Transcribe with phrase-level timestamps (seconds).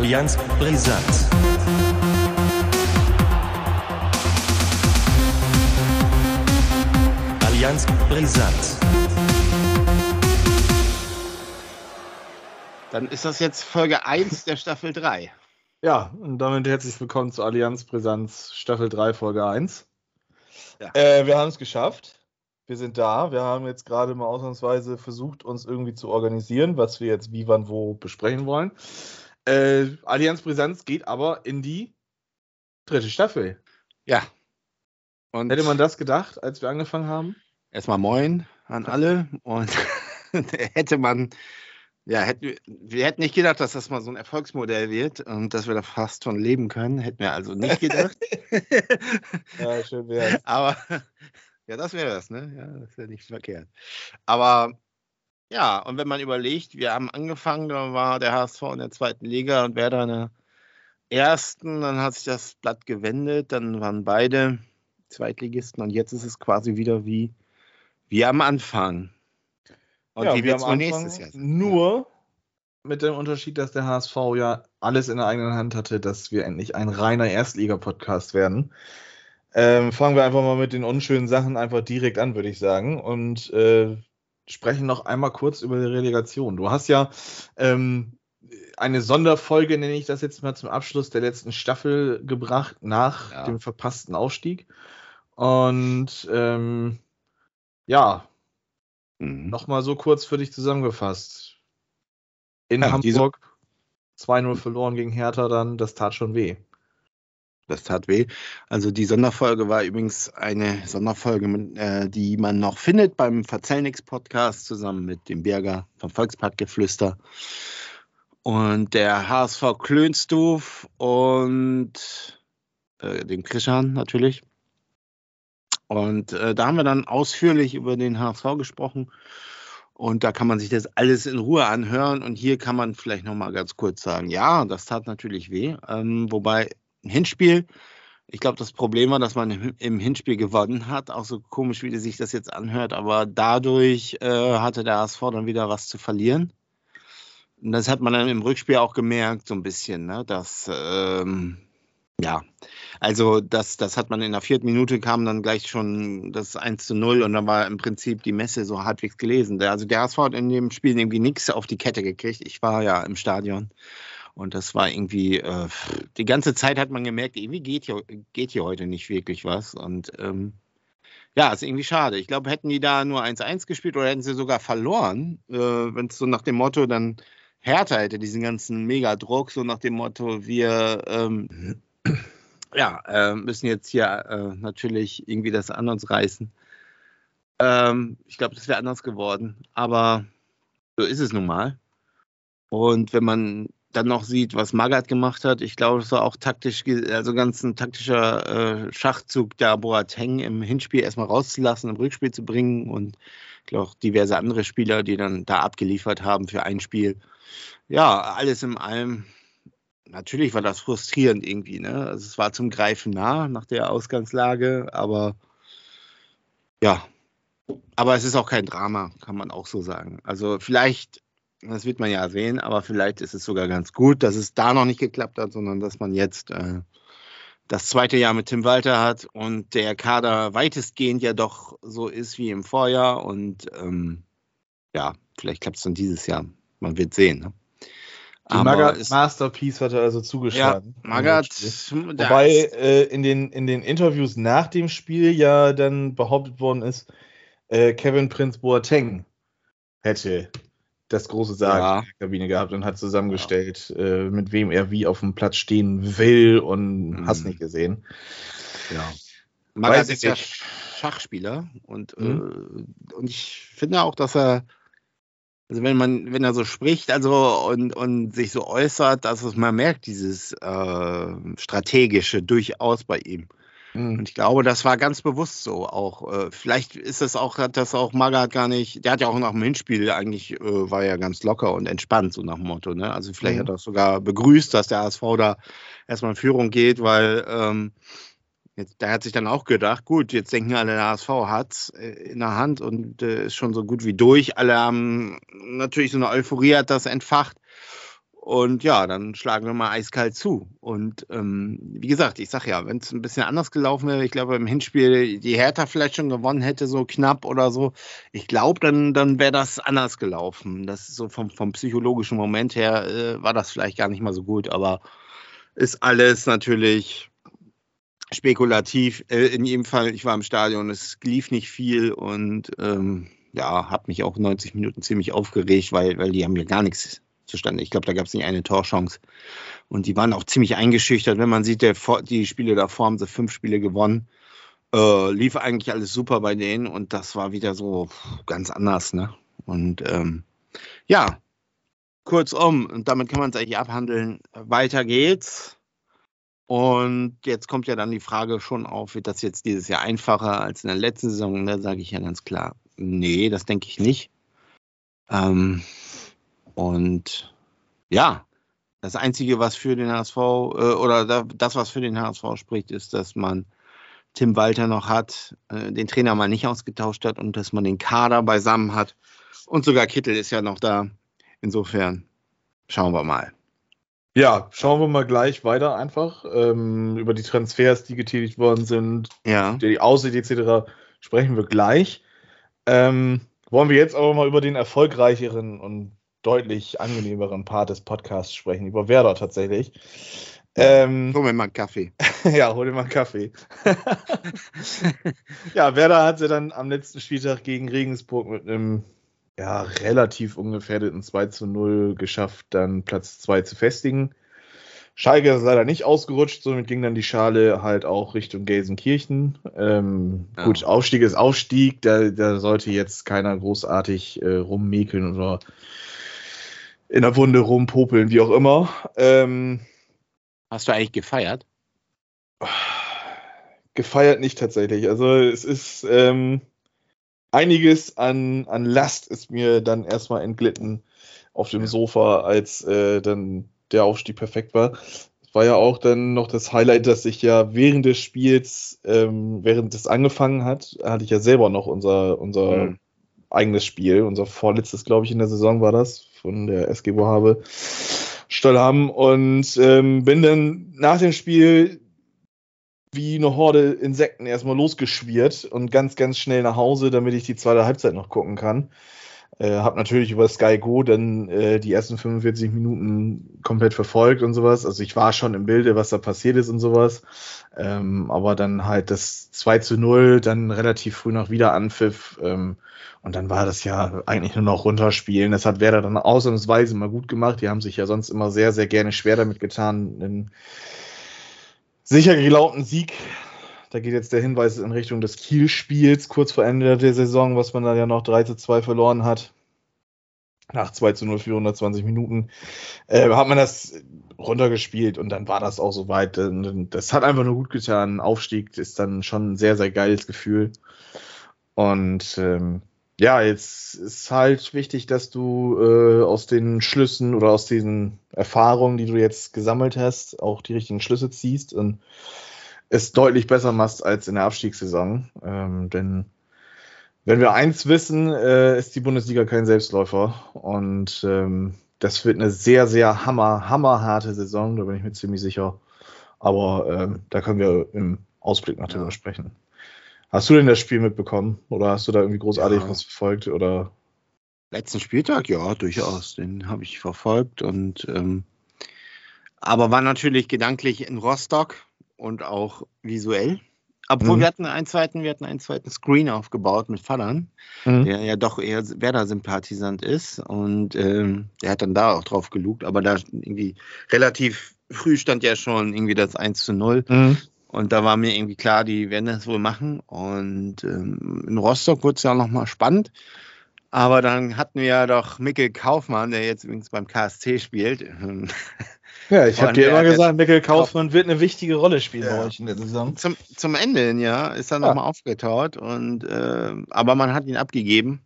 [0.00, 1.04] Allianz Brisant.
[7.44, 8.54] Allianz Brisant.
[12.92, 15.30] Dann ist das jetzt Folge 1 der Staffel 3.
[15.82, 19.86] Ja, und damit herzlich willkommen zu Allianz Brisanz Staffel 3, Folge 1.
[20.80, 20.92] Ja.
[20.94, 22.18] Äh, wir haben es geschafft.
[22.66, 23.32] Wir sind da.
[23.32, 27.46] Wir haben jetzt gerade mal ausnahmsweise versucht, uns irgendwie zu organisieren, was wir jetzt wie,
[27.48, 28.72] wann, wo besprechen wollen.
[29.50, 31.94] Äh, Allianz Brisanz geht aber in die
[32.86, 33.60] dritte Staffel.
[34.04, 34.22] Ja.
[35.32, 37.36] Und Hätte man das gedacht, als wir angefangen haben?
[37.72, 39.28] Erstmal moin an alle.
[39.42, 39.70] Und
[40.74, 41.30] hätte man
[42.06, 45.66] ja, hätten, wir hätten nicht gedacht, dass das mal so ein Erfolgsmodell wird und dass
[45.66, 46.98] wir da fast von leben können.
[46.98, 48.16] Hätten wir also nicht gedacht.
[49.58, 50.40] ja, schön wär's.
[50.44, 50.76] Aber
[51.66, 52.52] ja, das wäre das, ne?
[52.56, 53.68] Ja, das wäre nicht verkehrt.
[54.26, 54.72] Aber
[55.50, 59.26] ja, und wenn man überlegt, wir haben angefangen, da war der HSV in der zweiten
[59.26, 60.30] Liga und wer da in der
[61.10, 64.58] ersten, dann hat sich das Blatt gewendet, dann waren beide
[65.08, 67.34] Zweitligisten und jetzt ist es quasi wieder wie,
[68.08, 69.10] wie am Anfang.
[70.14, 71.30] Und ja, wie es wohl nächstes Jahr?
[71.34, 72.06] Nur
[72.82, 76.44] mit dem Unterschied, dass der HSV ja alles in der eigenen Hand hatte, dass wir
[76.44, 78.72] endlich ein reiner Erstliga-Podcast werden.
[79.52, 83.00] Ähm, fangen wir einfach mal mit den unschönen Sachen einfach direkt an, würde ich sagen.
[83.00, 83.96] Und äh,
[84.52, 86.56] sprechen noch einmal kurz über die Relegation.
[86.56, 87.10] Du hast ja
[87.56, 88.18] ähm,
[88.76, 93.44] eine Sonderfolge, nenne ich das jetzt mal zum Abschluss der letzten Staffel gebracht, nach ja.
[93.44, 94.66] dem verpassten Aufstieg.
[95.36, 96.98] Und ähm,
[97.86, 98.28] ja,
[99.20, 99.50] Mhm.
[99.50, 101.58] Nochmal so kurz für dich zusammengefasst.
[102.68, 103.38] In ja, Hamburg
[104.18, 106.56] 2-0 verloren gegen Hertha dann, das tat schon weh.
[107.70, 108.26] Das tat weh.
[108.68, 114.66] Also die Sonderfolge war übrigens eine Sonderfolge, äh, die man noch findet beim Verzellnix Podcast
[114.66, 117.16] zusammen mit dem Berger vom Volksparkgeflüster
[118.42, 122.40] und der HSV Klönstuf und
[122.98, 124.42] äh, dem Krishan natürlich.
[125.86, 129.10] Und äh, da haben wir dann ausführlich über den HSV gesprochen.
[129.92, 132.22] Und da kann man sich das alles in Ruhe anhören.
[132.22, 135.76] Und hier kann man vielleicht nochmal ganz kurz sagen, ja, das tat natürlich weh.
[135.88, 136.70] Ähm, wobei
[137.04, 137.66] ein Hinspiel,
[138.32, 141.10] ich glaube, das Problem war, dass man im Hinspiel gewonnen hat.
[141.10, 142.92] Auch so komisch, wie sich das jetzt anhört.
[142.92, 146.52] Aber dadurch äh, hatte der HSV dann wieder was zu verlieren.
[147.60, 150.24] Und das hat man dann im Rückspiel auch gemerkt, so ein bisschen, ne?
[150.24, 151.58] dass ähm,
[152.20, 152.42] ja,
[153.00, 156.86] also das, das hat man in der vierten Minute kam dann gleich schon das 1
[156.86, 159.60] zu 0 und dann war im Prinzip die Messe so halbwegs gelesen.
[159.62, 162.42] Also der HSV hat in dem Spiel irgendwie nichts auf die Kette gekriegt.
[162.46, 163.70] Ich war ja im Stadion
[164.34, 165.68] und das war irgendwie, äh,
[166.16, 168.02] die ganze Zeit hat man gemerkt, irgendwie geht hier,
[168.32, 170.54] geht hier heute nicht wirklich was und ähm,
[171.36, 172.18] ja, ist irgendwie schade.
[172.18, 176.06] Ich glaube, hätten die da nur 1-1 gespielt oder hätten sie sogar verloren, äh, wenn
[176.06, 177.16] es so nach dem Motto dann
[177.60, 181.80] Hertha hätte diesen ganzen Megadruck, so nach dem Motto, wir ähm,
[182.74, 186.50] ja, äh, müssen jetzt hier äh, natürlich irgendwie das an uns reißen.
[187.58, 190.24] Ähm, ich glaube, das wäre anders geworden, aber
[190.96, 191.78] so ist es nun mal.
[192.70, 196.36] Und wenn man dann noch sieht, was Magath gemacht hat, ich glaube, es war auch
[196.36, 202.30] taktisch, also ganz ein taktischer äh, Schachzug, da Boateng im Hinspiel erstmal rauszulassen, im Rückspiel
[202.30, 203.16] zu bringen und
[203.60, 207.16] ich glaube auch diverse andere Spieler, die dann da abgeliefert haben für ein Spiel.
[207.88, 209.24] Ja, alles in allem
[210.10, 211.80] natürlich war das frustrierend irgendwie.
[211.80, 212.06] Ne?
[212.06, 215.36] Also es war zum Greifen nah nach der Ausgangslage, aber
[216.82, 217.04] ja,
[217.96, 220.18] aber es ist auch kein Drama, kann man auch so sagen.
[220.24, 221.22] Also vielleicht,
[221.62, 224.72] das wird man ja sehen, aber vielleicht ist es sogar ganz gut, dass es da
[224.72, 226.80] noch nicht geklappt hat, sondern dass man jetzt äh,
[227.68, 232.38] das zweite Jahr mit Tim Walter hat und der Kader weitestgehend ja doch so ist
[232.38, 234.24] wie im Vorjahr und ähm,
[234.94, 236.44] ja, vielleicht klappt es dann dieses Jahr.
[236.80, 237.40] Man wird sehen.
[237.40, 237.52] Ne?
[238.50, 240.96] Die Magath Masterpiece hat er also zugeschlagen.
[241.04, 241.50] Ja, Magath.
[241.92, 247.12] Wobei äh, in, den, in den Interviews nach dem Spiel ja dann behauptet worden ist,
[247.68, 249.24] äh, Kevin Prince Boateng
[250.02, 250.50] hätte
[251.10, 251.98] das große Sagen ja.
[251.98, 254.04] in der Kabine gehabt und hat zusammengestellt, ja.
[254.04, 257.26] äh, mit wem er wie auf dem Platz stehen will und mhm.
[257.26, 258.06] hast nicht gesehen.
[258.90, 259.12] Ja.
[259.74, 262.86] Magath ist ja Schachspieler und, mhm.
[263.10, 264.64] äh, und ich finde auch, dass er
[265.68, 269.54] also wenn man, wenn er so spricht, also und, und sich so äußert, dass es
[269.54, 271.26] man merkt, dieses äh,
[271.56, 273.46] strategische durchaus bei ihm.
[273.94, 274.18] Mhm.
[274.18, 276.32] Und ich glaube, das war ganz bewusst so auch.
[276.32, 279.38] Äh, vielleicht ist das auch, hat das auch Magath gar nicht, der hat ja auch
[279.38, 282.94] nach dem Hinspiel eigentlich, äh, war ja ganz locker und entspannt, so nach dem Motto.
[282.94, 283.12] Ne?
[283.12, 283.60] Also vielleicht mhm.
[283.62, 285.56] hat er sogar begrüßt, dass der ASV da
[286.06, 287.92] erstmal in Führung geht, weil ähm,
[288.80, 291.88] Jetzt, der hat sich dann auch gedacht, gut, jetzt denken alle, der HSV hat es
[291.90, 294.56] äh, in der Hand und äh, ist schon so gut wie durch.
[294.56, 297.58] Alle haben natürlich so eine Euphorie hat das entfacht.
[298.50, 300.66] Und ja, dann schlagen wir mal eiskalt zu.
[300.80, 304.32] Und ähm, wie gesagt, ich sage ja, wenn es ein bisschen anders gelaufen wäre, ich
[304.32, 307.92] glaube im Hinspiel die Hertha vielleicht schon gewonnen hätte, so knapp oder so,
[308.32, 310.84] ich glaube, dann, dann wäre das anders gelaufen.
[310.84, 314.42] Das so vom, vom psychologischen Moment her äh, war das vielleicht gar nicht mal so
[314.42, 315.00] gut, aber
[315.76, 317.30] ist alles natürlich
[318.32, 319.24] spekulativ.
[319.28, 323.90] Äh, in jedem Fall, ich war im Stadion, es lief nicht viel und ähm, ja,
[323.90, 327.82] habe mich auch 90 Minuten ziemlich aufgeregt, weil, weil die haben ja gar nichts zustande.
[327.82, 329.20] Ich glaube, da gab es nicht eine Torchance.
[329.88, 331.38] Und die waren auch ziemlich eingeschüchtert.
[331.38, 334.28] Wenn man sieht, der, die Spiele davor haben sie fünf Spiele gewonnen.
[334.94, 338.08] Äh, lief eigentlich alles super bei denen und das war wieder so
[338.46, 339.12] ganz anders.
[339.12, 339.32] Ne?
[339.64, 340.44] Und ähm,
[341.06, 341.38] ja,
[342.24, 344.40] kurzum, und damit kann man es eigentlich abhandeln.
[344.52, 345.76] Weiter geht's.
[346.66, 350.60] Und jetzt kommt ja dann die Frage schon auf, wird das jetzt dieses Jahr einfacher
[350.60, 351.66] als in der letzten Saison?
[351.66, 354.30] Da sage ich ja ganz klar, nee, das denke ich nicht.
[355.28, 355.82] Ähm,
[356.80, 357.52] und
[358.08, 358.46] ja,
[359.02, 363.12] das Einzige, was für den HSV äh, oder das, was für den HSV spricht, ist,
[363.12, 363.66] dass man
[364.32, 367.98] Tim Walter noch hat, äh, den Trainer mal nicht ausgetauscht hat und dass man den
[367.98, 369.14] Kader beisammen hat.
[369.66, 371.06] Und sogar Kittel ist ja noch da.
[371.60, 372.24] Insofern
[372.88, 373.52] schauen wir mal.
[374.34, 379.28] Ja, schauen wir mal gleich weiter einfach ähm, über die Transfers, die getätigt worden sind,
[379.44, 379.74] ja.
[379.74, 380.90] die Aussicht etc.
[381.20, 382.22] sprechen wir gleich.
[382.86, 388.54] Ähm, wollen wir jetzt aber mal über den erfolgreicheren und deutlich angenehmeren Part des Podcasts
[388.54, 389.92] sprechen, über Werder tatsächlich.
[390.76, 392.12] Ähm, hol mir mal einen Kaffee.
[392.44, 393.52] ja, hol dir mal einen Kaffee.
[395.74, 399.04] ja, Werder hat sie dann am letzten Spieltag gegen Regensburg mit einem
[399.58, 404.30] ja, relativ ungefährdeten 2 zu 0 geschafft, dann Platz 2 zu festigen.
[405.14, 409.58] Schalke ist leider nicht ausgerutscht, somit ging dann die Schale halt auch Richtung Gelsenkirchen.
[409.76, 410.64] Ähm, ja.
[410.64, 415.60] Gut, Aufstieg ist Aufstieg, da, da sollte jetzt keiner großartig äh, rummäkeln oder
[417.10, 418.88] in der Wunde rumpopeln, wie auch immer.
[419.16, 419.80] Ähm,
[420.70, 421.66] Hast du eigentlich gefeiert?
[423.94, 425.08] Gefeiert nicht tatsächlich.
[425.08, 426.60] Also es ist ähm,
[427.50, 431.02] einiges an, an Last ist mir dann erstmal entglitten
[431.52, 434.92] auf dem Sofa, als äh, dann der Aufstieg perfekt war.
[435.42, 439.64] Es war ja auch dann noch das Highlight, dass ich ja während des Spiels, ähm,
[439.64, 442.98] während es angefangen hat, hatte ich ja selber noch unser, unser mhm.
[443.50, 447.62] eigenes Spiel, unser vorletztes, glaube ich, in der Saison war das, von der SG Bohave
[448.48, 452.00] Stollham und ähm, bin dann nach dem Spiel
[453.12, 457.56] wie eine Horde Insekten erstmal losgeschwirrt und ganz, ganz schnell nach Hause, damit ich die
[457.56, 458.90] zweite Halbzeit noch gucken kann.
[459.60, 464.54] Äh, hab natürlich über Sky Go dann äh, die ersten 45 Minuten komplett verfolgt und
[464.54, 464.86] sowas.
[464.86, 467.22] Also ich war schon im Bilde, was da passiert ist und sowas.
[467.76, 472.40] Ähm, aber dann halt das 2 zu 0, dann relativ früh noch wieder Anpfiff.
[472.42, 472.76] Ähm,
[473.20, 475.52] und dann war das ja eigentlich nur noch runterspielen.
[475.52, 477.60] Das hat Werder dann ausnahmsweise mal gut gemacht.
[477.60, 480.50] Die haben sich ja sonst immer sehr, sehr gerne schwer damit getan, einen
[482.02, 483.12] sicher geglaubten Sieg.
[483.90, 487.74] Da geht jetzt der Hinweis in Richtung des Kiel-Spiels kurz vor Ende der Saison, was
[487.74, 489.52] man dann ja noch 3 zu 2 verloren hat.
[490.72, 492.50] Nach 2 zu 0 420 Minuten
[493.08, 494.00] äh, hat man das
[494.38, 496.38] runtergespielt und dann war das auch soweit.
[496.90, 498.20] Das hat einfach nur gut getan.
[498.20, 500.70] Aufstieg ist dann schon ein sehr, sehr geiles Gefühl.
[501.74, 502.82] Und ähm,
[503.18, 508.98] ja, jetzt ist halt wichtig, dass du äh, aus den Schlüssen oder aus diesen Erfahrungen,
[508.98, 511.98] die du jetzt gesammelt hast, auch die richtigen Schlüsse ziehst und
[512.90, 515.30] es deutlich besser machst als in der Abstiegssaison.
[515.42, 516.26] Ähm, denn
[517.24, 522.50] wenn wir eins wissen, äh, ist die Bundesliga kein Selbstläufer und ähm, das wird eine
[522.50, 525.78] sehr, sehr hammer, hammerharte Saison, da bin ich mir ziemlich sicher.
[526.38, 529.50] Aber ähm, da können wir im Ausblick noch drüber sprechen.
[530.30, 531.58] Hast du denn das Spiel mitbekommen?
[531.68, 532.88] Oder hast du da irgendwie großartig ja.
[532.88, 533.48] was verfolgt?
[533.48, 533.90] Oder?
[534.70, 536.36] Letzten Spieltag, ja, durchaus.
[536.36, 538.44] Den habe ich verfolgt und ähm,
[539.60, 541.76] aber war natürlich gedanklich in Rostock
[542.20, 543.60] und auch visuell.
[544.08, 544.40] Obwohl mhm.
[544.40, 547.48] wir hatten einen zweiten, wir hatten einen zweiten Screen aufgebaut mit Fallern,
[547.84, 548.04] mhm.
[548.04, 550.40] der ja doch eher Werder-Sympathisant ist.
[550.40, 553.76] Und ähm, der hat dann da auch drauf gelugt, aber da irgendwie
[554.10, 557.04] relativ früh stand ja schon irgendwie das 1 zu 0.
[557.08, 557.38] Mhm.
[557.68, 560.00] Und da war mir irgendwie klar, die werden das wohl machen.
[560.00, 563.12] Und ähm, in Rostock wurde es ja nochmal spannend.
[563.92, 568.02] Aber dann hatten wir ja doch Mikkel Kaufmann, der jetzt übrigens beim KSC spielt.
[569.30, 572.36] Ja, ich habe dir immer gesagt, Mikkel Kaufmann wird eine wichtige Rolle spielen ja.
[572.36, 573.14] bei euch in der Saison.
[573.16, 575.10] Zum, zum Ende, ja, ist er nochmal ja.
[575.10, 575.76] aufgetaut.
[575.76, 578.22] Und, äh, aber man hat ihn abgegeben.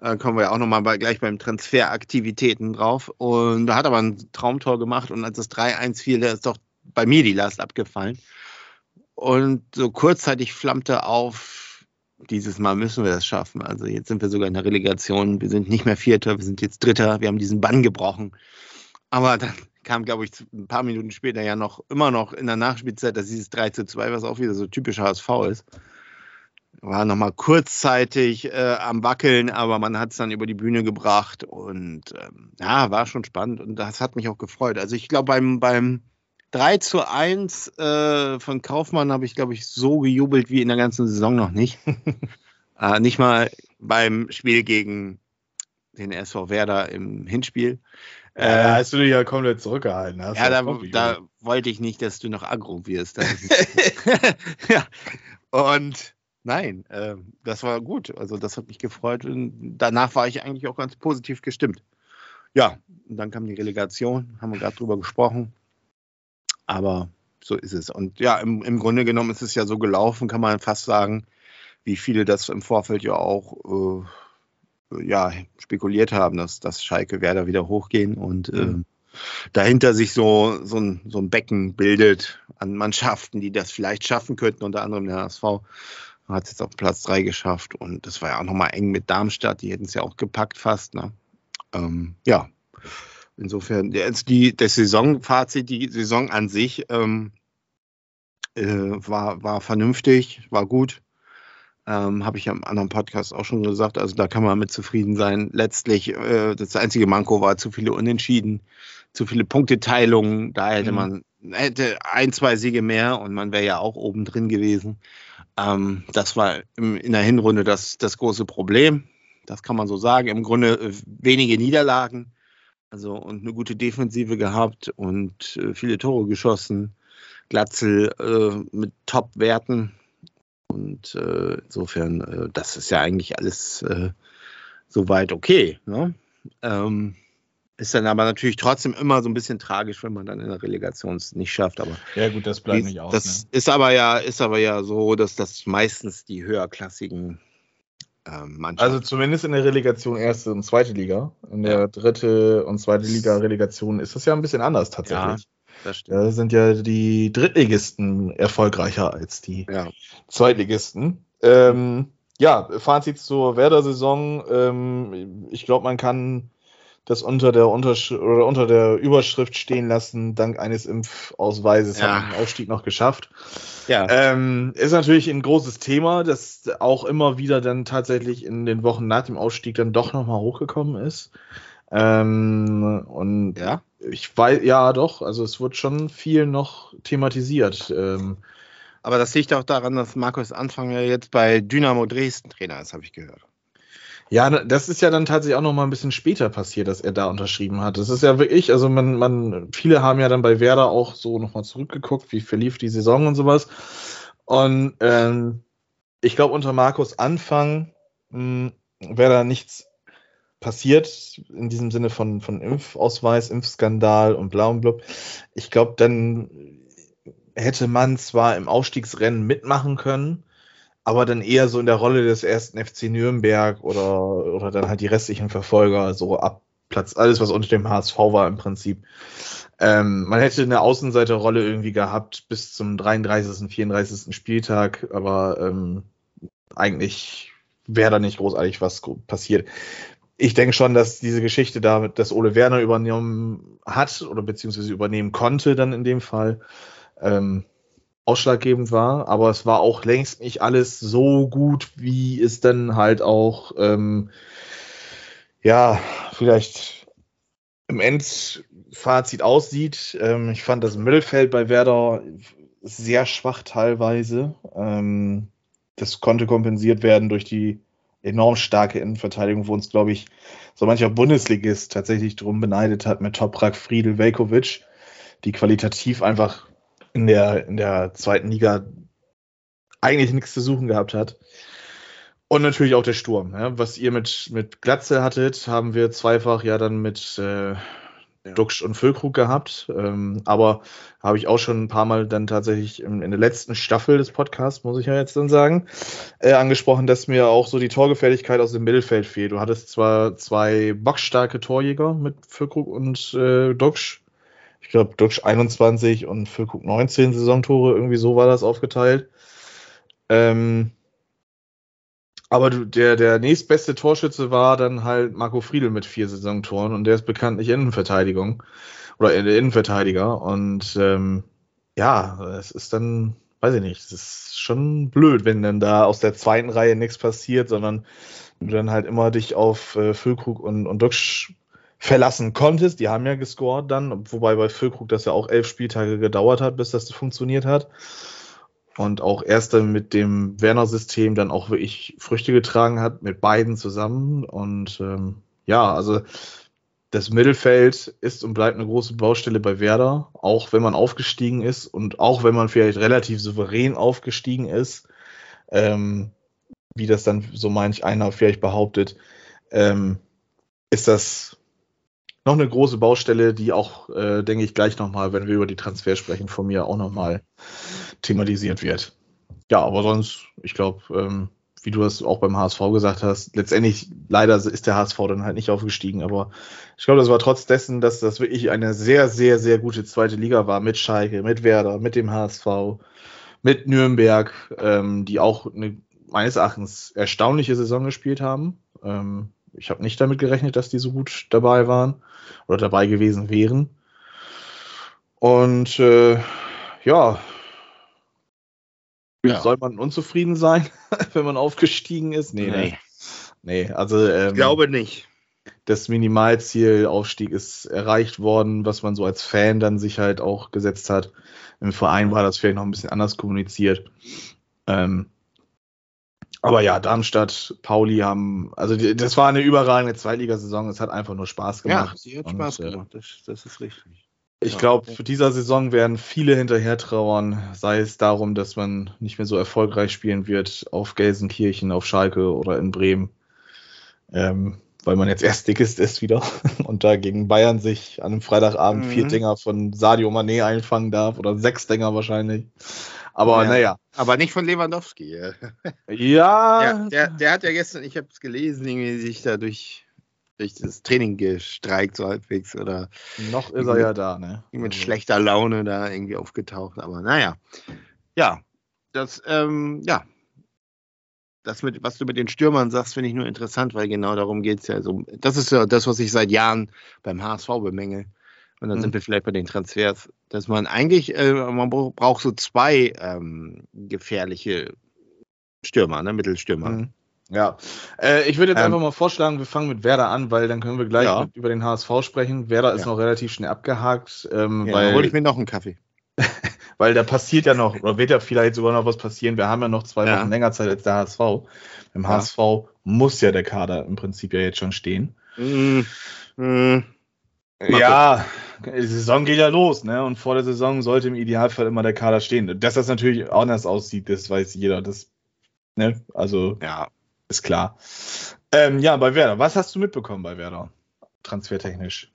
[0.00, 3.10] Äh, kommen wir ja auch nochmal bei, gleich beim Transferaktivitäten drauf.
[3.18, 5.10] Und da hat aber ein Traumtor gemacht.
[5.10, 8.18] Und als das 3-1 fiel, da ist doch bei mir die Last abgefallen.
[9.16, 11.84] Und so kurzzeitig flammte auf,
[12.30, 13.62] dieses Mal müssen wir das schaffen.
[13.62, 15.40] Also jetzt sind wir sogar in der Relegation.
[15.40, 17.20] Wir sind nicht mehr Vierter, wir sind jetzt Dritter.
[17.20, 18.32] Wir haben diesen Bann gebrochen.
[19.10, 19.54] Aber dann
[19.86, 23.28] kam, glaube ich, ein paar Minuten später ja noch immer noch in der Nachspielzeit, dass
[23.28, 25.64] dieses 3 zu 2, was auch wieder so typisch HSV ist.
[26.82, 31.42] War nochmal kurzzeitig äh, am Wackeln, aber man hat es dann über die Bühne gebracht
[31.44, 34.76] und ähm, ja, war schon spannend und das hat mich auch gefreut.
[34.76, 36.02] Also ich glaube, beim, beim
[36.50, 40.76] 3 zu 1 äh, von Kaufmann habe ich, glaube ich, so gejubelt wie in der
[40.76, 41.78] ganzen Saison noch nicht.
[42.78, 45.20] äh, nicht mal beim Spiel gegen
[45.92, 47.78] den SV Werder im Hinspiel.
[48.38, 50.22] Ja, da hast du dich ja komplett zurückgehalten.
[50.22, 50.62] Hast ja, da,
[50.92, 53.18] da wollte ich nicht, dass du noch aggro wirst.
[54.68, 54.86] ja.
[55.50, 58.16] Und nein, äh, das war gut.
[58.18, 59.24] Also das hat mich gefreut.
[59.24, 61.82] Und danach war ich eigentlich auch ganz positiv gestimmt.
[62.52, 62.78] Ja,
[63.08, 65.54] und dann kam die Relegation, haben wir gerade drüber gesprochen.
[66.66, 67.08] Aber
[67.42, 67.88] so ist es.
[67.88, 71.26] Und ja, im, im Grunde genommen ist es ja so gelaufen, kann man fast sagen,
[71.84, 74.06] wie viele das im Vorfeld ja auch äh,
[74.90, 78.84] ja, spekuliert haben, dass, dass Schalke Werder wieder hochgehen und mhm.
[78.84, 79.18] äh,
[79.52, 84.36] dahinter sich so, so, ein, so ein Becken bildet an Mannschaften, die das vielleicht schaffen
[84.36, 85.42] könnten, unter anderem der HSV
[86.28, 89.08] hat es jetzt auf Platz 3 geschafft und das war ja auch nochmal eng mit
[89.08, 90.94] Darmstadt, die hätten es ja auch gepackt fast.
[90.94, 91.12] Ne?
[91.72, 92.48] Ähm, ja,
[93.36, 97.32] insofern, jetzt die, das Saisonfazit, die Saison an sich ähm,
[98.54, 101.00] äh, war, war vernünftig, war gut.
[101.86, 103.98] Ähm, Habe ich ja im anderen Podcast auch schon gesagt.
[103.98, 105.50] Also da kann man mit zufrieden sein.
[105.52, 108.60] Letztlich, äh, das einzige Manko war zu viele Unentschieden,
[109.12, 110.52] zu viele Punkteteilungen.
[110.52, 110.96] Da hätte mhm.
[110.96, 114.98] man hätte ein, zwei Siege mehr und man wäre ja auch oben drin gewesen.
[115.56, 119.04] Ähm, das war im, in der Hinrunde das, das große Problem.
[119.46, 120.28] Das kann man so sagen.
[120.28, 122.32] Im Grunde äh, wenige Niederlagen.
[122.90, 126.94] Also und eine gute Defensive gehabt und äh, viele Tore geschossen.
[127.48, 129.92] Glatzel äh, mit Top-Werten.
[130.76, 134.10] Und äh, insofern, äh, das ist ja eigentlich alles äh,
[134.88, 135.78] soweit okay.
[135.86, 136.14] Ne?
[136.60, 137.16] Ähm,
[137.78, 140.62] ist dann aber natürlich trotzdem immer so ein bisschen tragisch, wenn man dann in der
[140.62, 141.80] Relegation es nicht schafft.
[141.80, 143.12] Aber ja, gut, das bleibt nicht aus.
[143.12, 143.48] Das ne?
[143.52, 147.40] ist aber ja, ist aber ja so, dass das meistens die höherklassigen
[148.26, 148.92] ähm, Mannschaften.
[148.92, 151.32] Also zumindest in der Relegation erste und zweite Liga.
[151.50, 151.86] In der ja.
[151.86, 155.42] dritte und zweite Liga Relegation ist das ja ein bisschen anders tatsächlich.
[155.42, 155.55] Ja.
[156.06, 159.88] Da sind ja die Drittligisten erfolgreicher als die ja.
[160.28, 161.24] Zweitligisten.
[161.42, 164.44] Ähm, ja, Fazit zur Werder-Saison.
[164.50, 166.50] Ähm, ich glaube, man kann
[167.06, 170.34] das unter der, Untersch oder unter der Überschrift stehen lassen.
[170.34, 172.08] Dank eines Impfausweises ja.
[172.08, 173.30] hat man den Aufstieg noch geschafft.
[173.86, 174.06] Ja.
[174.10, 179.06] Ähm, ist natürlich ein großes Thema, das auch immer wieder dann tatsächlich in den Wochen
[179.06, 181.30] nach dem Ausstieg dann doch nochmal hochgekommen ist.
[181.90, 183.82] Ähm, und ja.
[183.98, 187.92] ich weiß, ja doch, also es wird schon viel noch thematisiert.
[187.96, 188.38] Ähm,
[189.02, 192.92] aber das liegt auch daran, dass Markus Anfang ja jetzt bei Dynamo Dresden Trainer ist,
[192.92, 193.42] habe ich gehört.
[194.28, 197.12] Ja, das ist ja dann tatsächlich auch noch mal ein bisschen später passiert, dass er
[197.12, 197.96] da unterschrieben hat.
[197.96, 201.38] Das ist ja wirklich, also man, man, viele haben ja dann bei Werder auch so
[201.38, 203.68] noch mal zurückgeguckt, wie verlief die Saison und sowas.
[204.44, 205.62] Und ähm,
[206.20, 207.94] ich glaube, unter Markus Anfang
[208.30, 209.85] hm, wäre da nichts
[210.66, 215.00] passiert, in diesem Sinne von, von Impfausweis, Impfskandal und bla und blub.
[215.54, 216.50] Ich glaube, dann
[217.54, 220.42] hätte man zwar im Aufstiegsrennen mitmachen können,
[221.04, 224.20] aber dann eher so in der Rolle des ersten FC Nürnberg oder,
[224.54, 228.48] oder dann halt die restlichen Verfolger, so ab Platz, alles was unter dem HSV war
[228.48, 229.04] im Prinzip.
[229.78, 234.34] Ähm, man hätte eine Außenseiterrolle irgendwie gehabt bis zum 33., 34.
[234.34, 236.02] Spieltag, aber ähm,
[236.74, 237.52] eigentlich
[237.86, 239.68] wäre da nicht großartig was passiert
[240.38, 245.32] ich denke schon, dass diese Geschichte da, dass Ole Werner übernommen hat oder beziehungsweise übernehmen
[245.32, 246.60] konnte, dann in dem Fall,
[247.20, 247.64] ähm,
[248.26, 249.28] ausschlaggebend war.
[249.28, 254.30] Aber es war auch längst nicht alles so gut, wie es dann halt auch, ähm,
[255.62, 255.98] ja,
[256.32, 257.06] vielleicht
[257.88, 260.18] im Endfazit aussieht.
[260.20, 262.22] Ähm, ich fand das Mittelfeld bei Werder
[262.82, 264.54] sehr schwach teilweise.
[264.74, 265.48] Ähm,
[265.94, 267.80] das konnte kompensiert werden durch die
[268.26, 270.26] enorm starke Innenverteidigung, wo uns, glaube ich,
[270.74, 274.82] so mancher Bundesligist tatsächlich drum beneidet hat mit Toprak, Friedel, Velkovic,
[275.44, 276.66] die qualitativ einfach
[277.12, 278.84] in der, in der zweiten Liga
[280.00, 281.38] eigentlich nichts zu suchen gehabt hat.
[282.48, 283.54] Und natürlich auch der Sturm.
[283.54, 283.76] Ja.
[283.78, 287.74] Was ihr mit, mit Glatze hattet, haben wir zweifach ja dann mit äh,
[288.46, 288.52] ja.
[288.52, 289.90] Duxch und Füllkrug gehabt.
[289.94, 290.80] Ähm, aber
[291.22, 294.30] habe ich auch schon ein paar Mal dann tatsächlich in, in, der letzten Staffel des
[294.30, 295.86] Podcasts, muss ich ja jetzt dann sagen,
[296.38, 299.52] äh, angesprochen, dass mir auch so die Torgefährlichkeit aus dem Mittelfeld fehlt.
[299.52, 304.22] Du hattest zwar zwei boxstarke Torjäger mit Füllkrug und äh, Duxch.
[304.80, 309.28] Ich glaube, Duxch 21 und Füllkrug 19 Saisontore, irgendwie so war das aufgeteilt.
[310.28, 310.92] Ähm,
[312.48, 317.04] Aber du, der, der nächstbeste Torschütze war dann halt Marco Friedl mit vier Saisontoren und
[317.04, 318.62] der ist bekanntlich Innenverteidigung
[319.18, 320.40] oder Innenverteidiger.
[320.40, 321.42] Und ähm,
[321.96, 326.20] ja, es ist dann, weiß ich nicht, es ist schon blöd, wenn dann da aus
[326.20, 328.06] der zweiten Reihe nichts passiert, sondern
[328.60, 331.52] du dann halt immer dich auf äh, Füllkrug und, und Duxch
[331.98, 333.00] verlassen konntest.
[333.00, 336.76] Die haben ja gescored dann, wobei bei Füllkrug das ja auch elf Spieltage gedauert hat,
[336.76, 337.88] bis das funktioniert hat
[338.96, 343.76] und auch erst dann mit dem Werner-System dann auch wirklich Früchte getragen hat, mit beiden
[343.76, 344.44] zusammen.
[344.44, 346.20] Und ähm, ja, also
[347.10, 351.86] das Mittelfeld ist und bleibt eine große Baustelle bei Werder, auch wenn man aufgestiegen ist
[351.86, 355.08] und auch wenn man vielleicht relativ souverän aufgestiegen ist,
[355.68, 356.30] ähm,
[356.94, 359.16] wie das dann so manch einer vielleicht behauptet,
[359.70, 360.18] ähm,
[360.90, 361.56] ist das
[362.44, 365.76] noch eine große Baustelle, die auch, äh, denke ich, gleich nochmal, wenn wir über die
[365.76, 367.42] Transfer sprechen, von mir auch nochmal
[368.26, 369.12] thematisiert wird.
[369.70, 371.48] Ja, aber sonst, ich glaube, ähm,
[371.82, 375.54] wie du das auch beim HSV gesagt hast, letztendlich leider ist der HSV dann halt
[375.54, 376.50] nicht aufgestiegen, aber
[376.98, 380.36] ich glaube, das war trotz dessen, dass das wirklich eine sehr, sehr, sehr gute zweite
[380.36, 382.66] Liga war mit Schalke, mit Werder, mit dem HSV,
[383.62, 385.96] mit Nürnberg, ähm, die auch eine
[386.28, 388.78] meines Erachtens erstaunliche Saison gespielt haben.
[389.02, 392.16] Ähm, ich habe nicht damit gerechnet, dass die so gut dabei waren
[392.66, 393.90] oder dabei gewesen wären.
[395.38, 396.40] Und äh,
[397.04, 397.38] ja,
[399.54, 400.88] ja, soll man unzufrieden sein,
[401.32, 402.54] wenn man aufgestiegen ist?
[402.54, 402.90] Nee, nee.
[402.90, 402.98] Ne?
[403.62, 405.28] Nee, also ähm, ich glaube nicht.
[405.84, 410.70] Das Minimalziel Aufstieg ist erreicht worden, was man so als Fan dann sich halt auch
[410.70, 411.32] gesetzt hat.
[411.80, 414.10] Im Verein war das vielleicht noch ein bisschen anders kommuniziert.
[414.86, 415.26] Ähm,
[416.62, 420.88] aber ja, Darmstadt, Pauli haben, also das war eine überragende Zweitligasaison.
[420.88, 422.10] Es hat einfach nur Spaß gemacht.
[422.12, 424.25] Ja, sie hat Spaß und, äh, gemacht, das, das, ist richtig.
[424.60, 429.38] Ich glaube, für dieser Saison werden viele hinterher trauern, sei es darum, dass man nicht
[429.38, 433.30] mehr so erfolgreich spielen wird auf Gelsenkirchen, auf Schalke oder in Bremen.
[434.32, 436.42] Ähm, weil man jetzt erst dickest ist wieder
[436.84, 439.10] und da gegen Bayern sich an einem Freitagabend mhm.
[439.10, 442.66] vier Dinger von Sadio Mané einfangen darf oder sechs Dinger wahrscheinlich.
[443.32, 443.96] Aber ja, naja.
[444.16, 445.38] Aber nicht von Lewandowski.
[446.08, 446.80] Ja.
[446.80, 449.58] Der, der, der hat ja gestern, ich habe es gelesen, irgendwie sich da
[450.58, 452.74] durch, das Training gestreikt, so halbwegs.
[452.76, 453.08] Oder
[453.50, 454.64] Noch ist er ja da, ne?
[454.72, 455.04] Mit also.
[455.04, 456.98] schlechter Laune da irgendwie aufgetaucht.
[456.98, 457.56] Aber naja.
[458.36, 458.60] Ja.
[459.12, 460.24] Das, ähm, ja.
[461.62, 464.62] Das, mit, was du mit den Stürmern sagst, finde ich nur interessant, weil genau darum
[464.62, 465.02] geht es ja.
[465.02, 466.90] So, das ist ja das, was ich seit Jahren
[467.22, 468.26] beim HSV bemängel.
[468.80, 469.02] Und dann mhm.
[469.02, 473.84] sind wir vielleicht bei den Transfers, dass man eigentlich, äh, man braucht so zwei ähm,
[473.94, 474.92] gefährliche
[475.82, 476.90] Stürmer, ne, Mittelstürmer.
[476.90, 477.12] Mhm.
[477.48, 477.76] Ja,
[478.20, 480.80] äh, ich würde jetzt ähm, einfach mal vorschlagen, wir fangen mit Werder an, weil dann
[480.80, 481.46] können wir gleich ja.
[481.54, 482.70] über den HSV sprechen.
[482.70, 483.06] Werder ist ja.
[483.06, 484.48] noch relativ schnell abgehakt.
[484.52, 485.96] Ähm, ja, weil, hole ich mir noch einen Kaffee.
[486.98, 489.56] weil da passiert ja noch, oder wird ja vielleicht sogar noch was passieren.
[489.56, 491.40] Wir haben ja noch zwei Wochen länger Zeit als der HSV.
[492.14, 492.58] Im HSV
[493.04, 495.36] muss ja der Kader im Prinzip ja jetzt schon stehen.
[495.56, 496.06] Mhm.
[496.56, 497.04] Mhm.
[497.88, 498.44] Ja,
[498.84, 500.24] die Saison geht ja los, ne?
[500.24, 502.80] Und vor der Saison sollte im Idealfall immer der Kader stehen.
[502.80, 505.02] Dass das natürlich anders aussieht, das weiß jeder.
[505.02, 505.30] Das,
[505.94, 506.20] ne?
[506.34, 507.08] Also, ja,
[507.48, 507.98] ist klar.
[508.72, 509.58] Ähm, ja, bei Werder.
[509.58, 510.90] Was hast du mitbekommen bei Werder?
[511.42, 512.30] Transfertechnisch.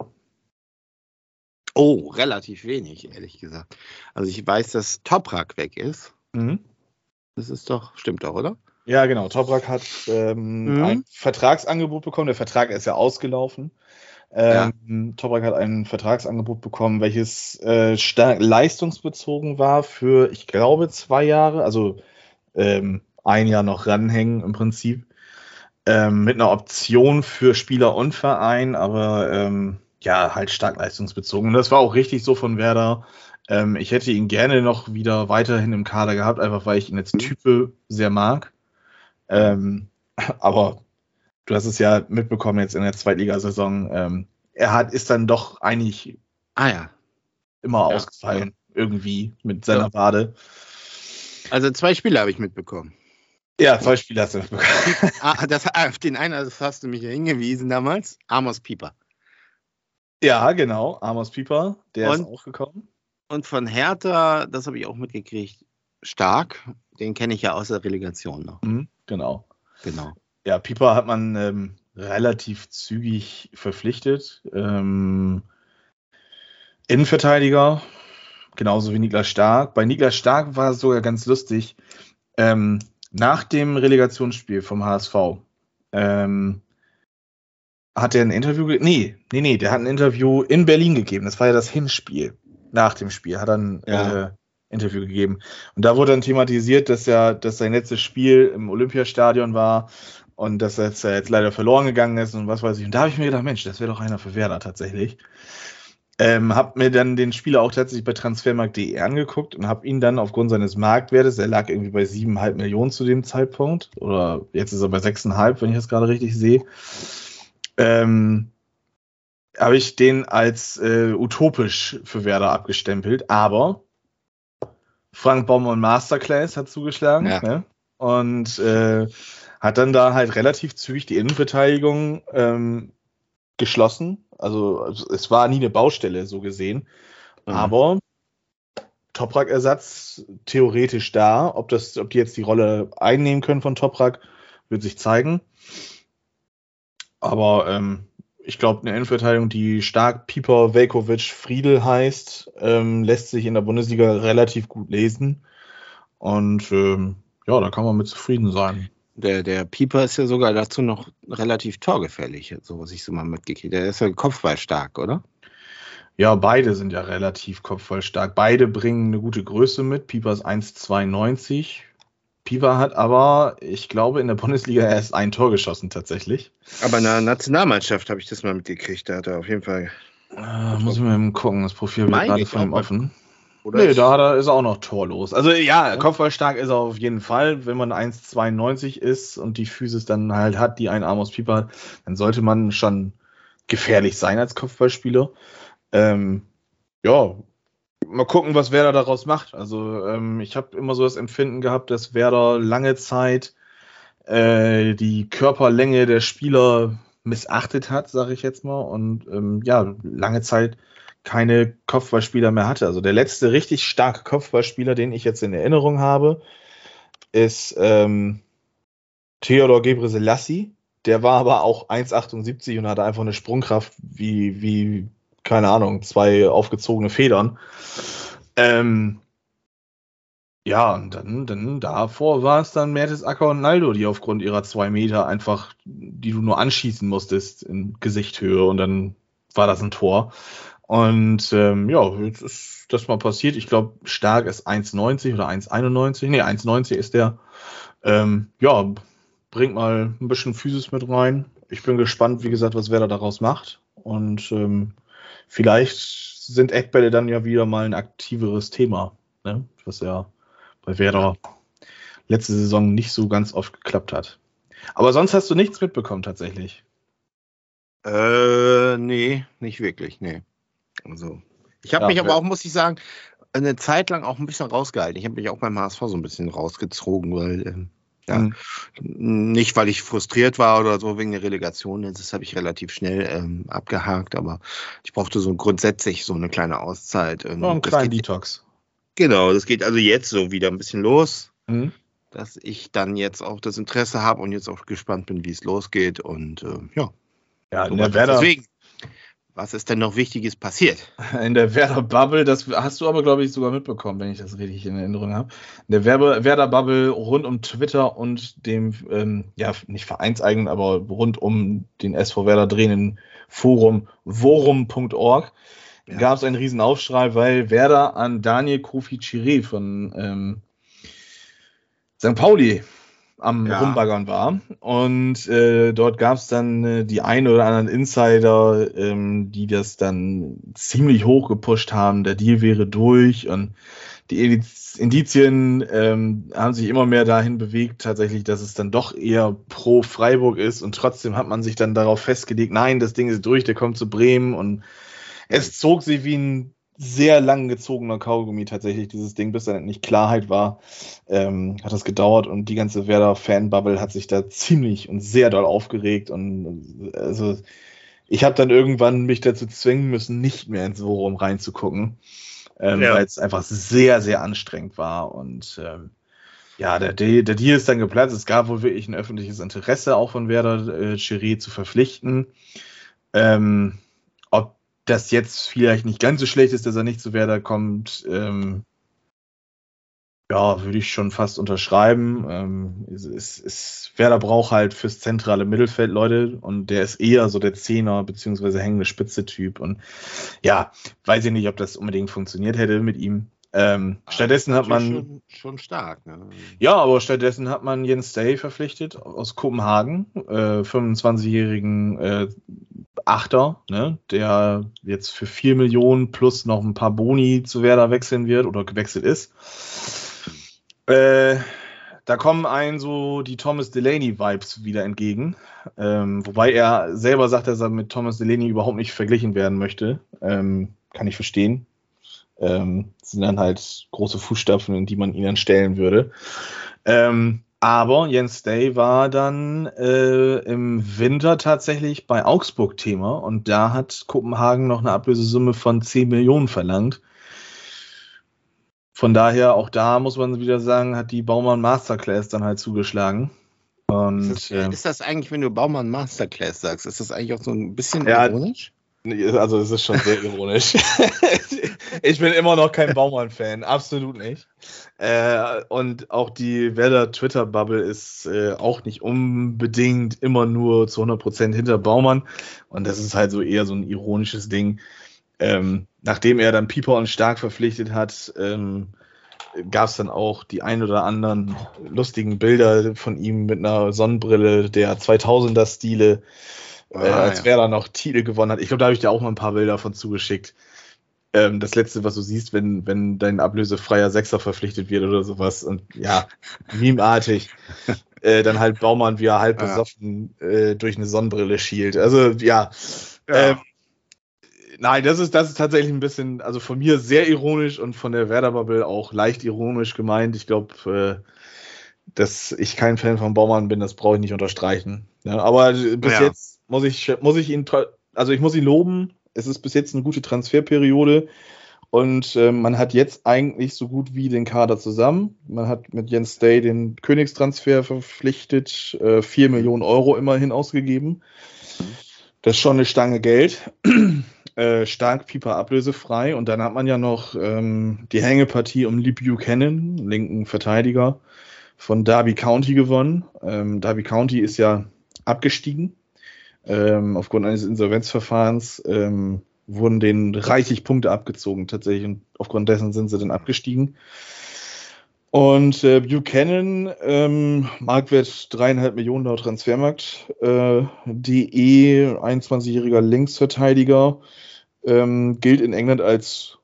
[1.74, 3.78] Oh, relativ wenig, ehrlich gesagt.
[4.14, 6.14] Also ich weiß, dass Toprak weg ist.
[6.34, 6.60] Mhm.
[7.36, 8.58] Das ist doch, stimmt doch, oder?
[8.86, 9.30] Ja, genau.
[9.30, 10.84] Toprak hat ähm, mhm.
[10.84, 12.28] ein Vertragsangebot bekommen.
[12.28, 13.72] Der Vertrag ist ja ausgelaufen.
[14.34, 15.14] Ähm, ja.
[15.18, 21.64] Toprak hat ein Vertragsangebot bekommen, welches äh, stark leistungsbezogen war für, ich glaube, zwei Jahre,
[21.64, 21.98] also
[22.56, 25.06] ähm, ein Jahr noch ranhängen im Prinzip,
[25.86, 31.50] ähm, mit einer Option für Spieler und Verein, aber ähm, ja, halt stark leistungsbezogen.
[31.50, 33.06] Und das war auch richtig so von Werder.
[33.48, 36.98] Ähm, ich hätte ihn gerne noch wieder weiterhin im Kader gehabt, einfach weil ich ihn
[36.98, 38.52] als Type sehr mag.
[39.30, 39.88] Ähm,
[40.40, 40.82] aber
[41.46, 45.62] du hast es ja mitbekommen jetzt in der Zweitligasaison, ähm, er hat, ist dann doch
[45.62, 46.20] eigentlich
[46.56, 46.90] ah, ja.
[47.62, 48.82] immer ja, ausgefallen, ja.
[48.82, 49.94] irgendwie mit seiner.
[49.94, 50.34] Wade.
[51.50, 52.94] Also zwei Spiele habe ich mitbekommen.
[53.62, 55.12] Ja, zwei Spiele hast du mitbekommen.
[55.22, 58.96] ah, das, auf den einen das hast du mich ja hingewiesen damals, Amos Pieper.
[60.24, 62.88] Ja, genau, Amos Pieper, der und, ist auch gekommen.
[63.28, 65.64] Und von Hertha, das habe ich auch mitgekriegt,
[66.02, 66.60] stark.
[67.00, 68.64] Den kenne ich ja aus der Relegation noch.
[68.64, 69.48] Mhm, genau.
[69.84, 70.14] Genau.
[70.46, 74.42] Ja, Pieper hat man ähm, relativ zügig verpflichtet.
[74.54, 75.44] Ähm,
[76.88, 77.82] Innenverteidiger,
[78.56, 79.76] genauso wie Niklas Stark.
[79.76, 81.76] Bei Niklas Stark war es sogar ganz lustig.
[82.38, 82.80] Ähm,
[83.12, 85.16] nach dem Relegationsspiel vom HSV
[85.92, 86.62] ähm,
[87.96, 91.26] hat er ein Interview, nee, nee, nee, der hat ein Interview in Berlin gegeben.
[91.26, 92.38] Das war ja das Hinspiel.
[92.72, 94.24] Nach dem Spiel hat dann ja.
[94.24, 94.30] äh,
[94.70, 95.40] Interview gegeben.
[95.76, 99.90] Und da wurde dann thematisiert, dass ja, dass sein letztes Spiel im Olympiastadion war
[100.36, 102.86] und dass er jetzt, jetzt leider verloren gegangen ist und was weiß ich.
[102.86, 105.18] Und da habe ich mir gedacht, Mensch, das wäre doch einer für Werder tatsächlich.
[106.24, 110.20] Ähm, hab mir dann den Spieler auch tatsächlich bei transfermarkt.de angeguckt und habe ihn dann
[110.20, 114.84] aufgrund seines Marktwertes, er lag irgendwie bei 7,5 Millionen zu dem Zeitpunkt, oder jetzt ist
[114.84, 116.64] er bei 6,5, wenn ich das gerade richtig sehe,
[117.78, 118.52] ähm,
[119.58, 123.82] habe ich den als äh, utopisch für Werder abgestempelt, aber
[125.12, 127.42] Frank Baum und Masterclass hat zugeschlagen ja.
[127.42, 127.64] ne?
[127.98, 129.08] und äh,
[129.60, 132.92] hat dann da halt relativ zügig die Innenverteidigung ähm,
[133.62, 134.26] geschlossen.
[134.38, 136.88] Also es war nie eine Baustelle so gesehen,
[137.46, 137.54] mhm.
[137.54, 138.00] aber
[139.14, 141.54] Toprak-Ersatz theoretisch da.
[141.54, 144.20] Ob, das, ob die jetzt die Rolle einnehmen können von Toprak,
[144.70, 145.42] wird sich zeigen.
[147.20, 148.08] Aber ähm,
[148.40, 153.62] ich glaube, eine Innenverteidigung, die stark Pieper, Velkovic, Friedel heißt, ähm, lässt sich in der
[153.62, 155.44] Bundesliga relativ gut lesen.
[156.18, 158.90] Und ähm, ja, da kann man mit zufrieden sein.
[159.22, 163.24] Der, der Pieper ist ja sogar dazu noch relativ torgefällig, so was ich so mal
[163.24, 163.84] mitgekriegt habe.
[163.84, 165.24] Der ist ja kopfballstark, oder?
[166.18, 168.36] Ja, beide sind ja relativ kopfballstark.
[168.36, 170.08] Beide bringen eine gute Größe mit.
[170.08, 171.82] Pieper ist 1,92.
[172.44, 176.52] Pieper hat aber, ich glaube, in der Bundesliga erst ein Tor geschossen tatsächlich.
[176.84, 179.08] Aber in der Nationalmannschaft habe ich das mal mitgekriegt.
[179.08, 179.90] Da hat er auf jeden Fall.
[180.36, 183.12] Äh, muss ich mal eben gucken, das Profil wird gerade von ihm offen.
[183.64, 185.34] Oder nee, da ist er auch noch torlos.
[185.34, 187.66] Also ja, kopfballstark ist er auf jeden Fall.
[187.66, 191.56] Wenn man 1,92 ist und die Physis dann halt hat, die ein Arm aus Pieper
[191.56, 191.70] hat,
[192.06, 193.14] dann sollte man schon
[193.68, 195.30] gefährlich sein als Kopfballspieler.
[195.92, 196.42] Ähm,
[197.04, 197.36] ja,
[198.08, 199.54] mal gucken, was Werder daraus macht.
[199.54, 203.54] Also ähm, ich habe immer so das Empfinden gehabt, dass Werder lange Zeit
[204.26, 208.82] äh, die Körperlänge der Spieler missachtet hat, sage ich jetzt mal.
[208.82, 210.78] Und ähm, ja, lange Zeit
[211.24, 212.88] keine Kopfballspieler mehr hatte.
[212.88, 216.42] Also der letzte richtig starke Kopfballspieler, den ich jetzt in Erinnerung habe,
[217.32, 218.42] ist ähm,
[219.42, 220.74] Theodor Gebre Selassie.
[221.06, 225.08] Der war aber auch 1,78 und hatte einfach eine Sprungkraft wie, wie,
[225.44, 227.58] keine Ahnung, zwei aufgezogene Federn.
[228.56, 229.20] Ähm,
[230.64, 234.92] ja, und dann, dann davor war es dann Mertesacker und Naldo, die aufgrund ihrer zwei
[234.92, 239.16] Meter einfach, die du nur anschießen musstest in Gesichthöhe und dann
[239.56, 240.34] war das ein Tor.
[240.92, 243.56] Und ähm, ja, jetzt ist das mal passiert.
[243.56, 246.28] Ich glaube, stark ist 1,90 oder 1,91.
[246.28, 247.38] Nee, 1,90 ist der.
[248.04, 248.94] Ähm, ja,
[249.52, 251.46] bringt mal ein bisschen Physis mit rein.
[251.70, 253.80] Ich bin gespannt, wie gesagt, was Werder daraus macht.
[253.96, 254.92] Und ähm,
[255.48, 255.98] vielleicht
[256.46, 259.64] sind Eckbälle dann ja wieder mal ein aktiveres Thema, ne?
[259.86, 260.26] was ja
[260.82, 261.38] bei Werder
[262.28, 264.40] letzte Saison nicht so ganz oft geklappt hat.
[264.94, 266.84] Aber sonst hast du nichts mitbekommen tatsächlich.
[268.04, 270.42] Äh, nee, nicht wirklich, nee.
[271.06, 271.42] Also,
[271.84, 272.98] ich habe ja, mich aber auch, muss ich sagen,
[273.54, 275.18] eine Zeit lang auch ein bisschen rausgehalten.
[275.18, 277.90] Ich habe mich auch beim HSV so ein bisschen rausgezogen, weil ähm,
[278.28, 279.52] ja, mhm.
[279.52, 282.04] nicht, weil ich frustriert war oder so wegen der Relegation.
[282.04, 284.60] Das habe ich relativ schnell ähm, abgehakt, aber
[285.04, 287.46] ich brauchte so grundsätzlich so eine kleine Auszeit.
[287.46, 288.64] Ähm, oh, ein kleiner Detox.
[289.16, 291.92] Genau, das geht also jetzt so wieder ein bisschen los, mhm.
[292.30, 295.64] dass ich dann jetzt auch das Interesse habe und jetzt auch gespannt bin, wie es
[295.64, 297.10] losgeht und äh, ja.
[297.74, 298.66] Ja, so deswegen
[299.54, 301.12] was ist denn noch Wichtiges passiert?
[301.44, 304.58] In der Werder Bubble, das hast du aber, glaube ich, sogar mitbekommen, wenn ich das
[304.58, 305.50] richtig in Erinnerung habe.
[305.88, 311.38] In der Werder Bubble rund um Twitter und dem, ähm, ja, nicht vereinseigenen, aber rund
[311.38, 315.52] um den SV Werder drehenden Forum worum.org
[316.08, 316.18] ja.
[316.18, 320.62] gab es einen riesen Aufschrei, weil Werder an Daniel Kofi Chiré von ähm,
[322.20, 322.36] St.
[322.36, 322.84] Pauli
[323.42, 323.80] am ja.
[323.80, 324.60] Rumbaggern war.
[324.80, 329.98] Und äh, dort gab es dann äh, die ein oder anderen Insider, ähm, die das
[329.98, 332.24] dann ziemlich hoch gepusht haben.
[332.24, 333.74] Der Deal wäre durch und
[334.30, 334.62] die
[334.98, 340.04] Indizien ähm, haben sich immer mehr dahin bewegt, tatsächlich, dass es dann doch eher pro
[340.04, 340.82] Freiburg ist.
[340.82, 343.98] Und trotzdem hat man sich dann darauf festgelegt, nein, das Ding ist durch, der kommt
[343.98, 344.54] zu Bremen.
[344.54, 344.84] Und
[345.50, 350.04] es zog sich wie ein sehr lang gezogener Kaugummi tatsächlich, dieses Ding, bis dann endlich
[350.04, 350.80] Klarheit war,
[351.28, 355.66] ähm, hat das gedauert und die ganze Werder-Fan-Bubble hat sich da ziemlich und sehr doll
[355.66, 357.58] aufgeregt und also
[358.28, 362.18] ich habe dann irgendwann mich dazu zwingen müssen, nicht mehr ins Forum reinzugucken,
[362.80, 363.16] ähm, ja.
[363.16, 366.12] weil es einfach sehr, sehr anstrengend war und ähm,
[366.78, 368.36] ja, der, der Deal ist dann geplatzt.
[368.36, 372.48] Es gab wohl wirklich ein öffentliches Interesse auch von Werder, äh, Chiri zu verpflichten.
[373.34, 374.00] Ähm,
[375.12, 378.84] das jetzt vielleicht nicht ganz so schlecht ist, dass er nicht zu Werder kommt, ähm,
[380.50, 382.46] ja, würde ich schon fast unterschreiben.
[382.50, 387.48] Ähm, es, es, es, Werder braucht halt fürs zentrale Mittelfeld Leute und der ist eher
[387.48, 389.80] so der Zehner beziehungsweise hängende Spitze-Typ.
[389.80, 390.00] Und
[390.64, 390.92] ja,
[391.26, 393.48] weiß ich nicht, ob das unbedingt funktioniert hätte mit ihm.
[393.74, 395.02] Ähm, stattdessen hat man.
[395.02, 396.40] Schon, schon stark, ne?
[396.80, 402.48] Ja, aber stattdessen hat man Jens Day verpflichtet aus Kopenhagen, äh, 25-jährigen äh,
[403.24, 408.48] Achter, ne, der jetzt für 4 Millionen plus noch ein paar Boni zu Werder wechseln
[408.48, 409.54] wird oder gewechselt ist.
[411.06, 411.58] Äh,
[412.26, 415.56] da kommen einen so die Thomas Delaney-Vibes wieder entgegen.
[415.98, 420.20] Ähm, wobei er selber sagt, dass er mit Thomas Delaney überhaupt nicht verglichen werden möchte.
[420.42, 421.86] Ähm, kann ich verstehen.
[422.62, 426.32] Ähm, sind dann halt große Fußstapfen, in die man ihn dann stellen würde.
[427.06, 433.92] Ähm, aber Jens Day war dann äh, im Winter tatsächlich bei Augsburg Thema und da
[433.92, 437.22] hat Kopenhagen noch eine Ablösesumme von 10 Millionen verlangt.
[439.14, 443.50] Von daher, auch da muss man wieder sagen, hat die Baumann Masterclass dann halt zugeschlagen.
[444.08, 447.54] Und, ist, das, äh, ist das eigentlich, wenn du Baumann Masterclass sagst, ist das eigentlich
[447.54, 448.94] auch so ein bisschen ja, ironisch?
[449.24, 450.96] Also es ist schon sehr ironisch.
[452.24, 454.68] ich bin immer noch kein Baumann-Fan, absolut nicht.
[455.20, 461.76] Äh, und auch die Werder Twitter-Bubble ist äh, auch nicht unbedingt immer nur zu 100%
[461.76, 462.44] hinter Baumann.
[462.90, 465.00] Und das ist halt so eher so ein ironisches Ding.
[465.60, 469.10] Ähm, nachdem er dann Pieper und Stark verpflichtet hat, ähm,
[469.92, 471.76] gab es dann auch die ein oder anderen
[472.10, 476.42] lustigen Bilder von ihm mit einer Sonnenbrille der 2000er-Stile
[477.14, 477.66] äh, ah, als ja.
[477.66, 478.80] wer da noch Titel gewonnen hat.
[478.80, 480.74] Ich glaube, da habe ich dir auch mal ein paar Bilder von zugeschickt.
[481.54, 485.84] Ähm, das letzte, was du siehst, wenn, wenn dein ablösefreier Sechser verpflichtet wird oder sowas.
[485.84, 486.48] Und ja,
[486.94, 487.70] memeartig.
[488.42, 492.16] äh, dann halt Baumann, wie er halb besoffen äh, durch eine Sonnenbrille schielt.
[492.16, 492.90] Also ja.
[493.50, 493.70] ja.
[493.72, 493.78] Ähm,
[494.98, 498.32] nein, das ist, das ist tatsächlich ein bisschen, also von mir sehr ironisch und von
[498.32, 500.56] der Werder-Bubble auch leicht ironisch gemeint.
[500.56, 501.50] Ich glaube, äh,
[502.34, 505.28] dass ich kein Fan von Baumann bin, das brauche ich nicht unterstreichen.
[505.44, 506.44] Ja, aber bis ja.
[506.44, 507.86] jetzt muss ich, muss ich ihn,
[508.36, 509.34] also ich muss ihn loben.
[509.54, 511.48] Es ist bis jetzt eine gute Transferperiode.
[512.10, 515.58] Und äh, man hat jetzt eigentlich so gut wie den Kader zusammen.
[515.68, 521.42] Man hat mit Jens Day den Königstransfer verpflichtet, äh, 4 Millionen Euro immerhin ausgegeben.
[522.62, 523.90] Das ist schon eine Stange Geld.
[524.76, 526.58] äh, stark Pieper ablösefrei.
[526.58, 531.40] Und dann hat man ja noch ähm, die Hängepartie um Lee Buchanan, linken Verteidiger,
[531.96, 533.46] von Derby County gewonnen.
[533.64, 535.06] Ähm, Derby County ist ja
[535.46, 536.18] abgestiegen
[536.86, 543.30] ähm, aufgrund eines Insolvenzverfahrens ähm, wurden denen reichlich Punkte abgezogen tatsächlich und aufgrund dessen sind
[543.30, 544.16] sie dann abgestiegen.
[545.52, 554.40] Und äh, Buchanan, ähm, Marktwert dreieinhalb Millionen laut Transfermarkt, äh, DE, 21-jähriger Linksverteidiger,
[555.04, 556.78] ähm, gilt in England als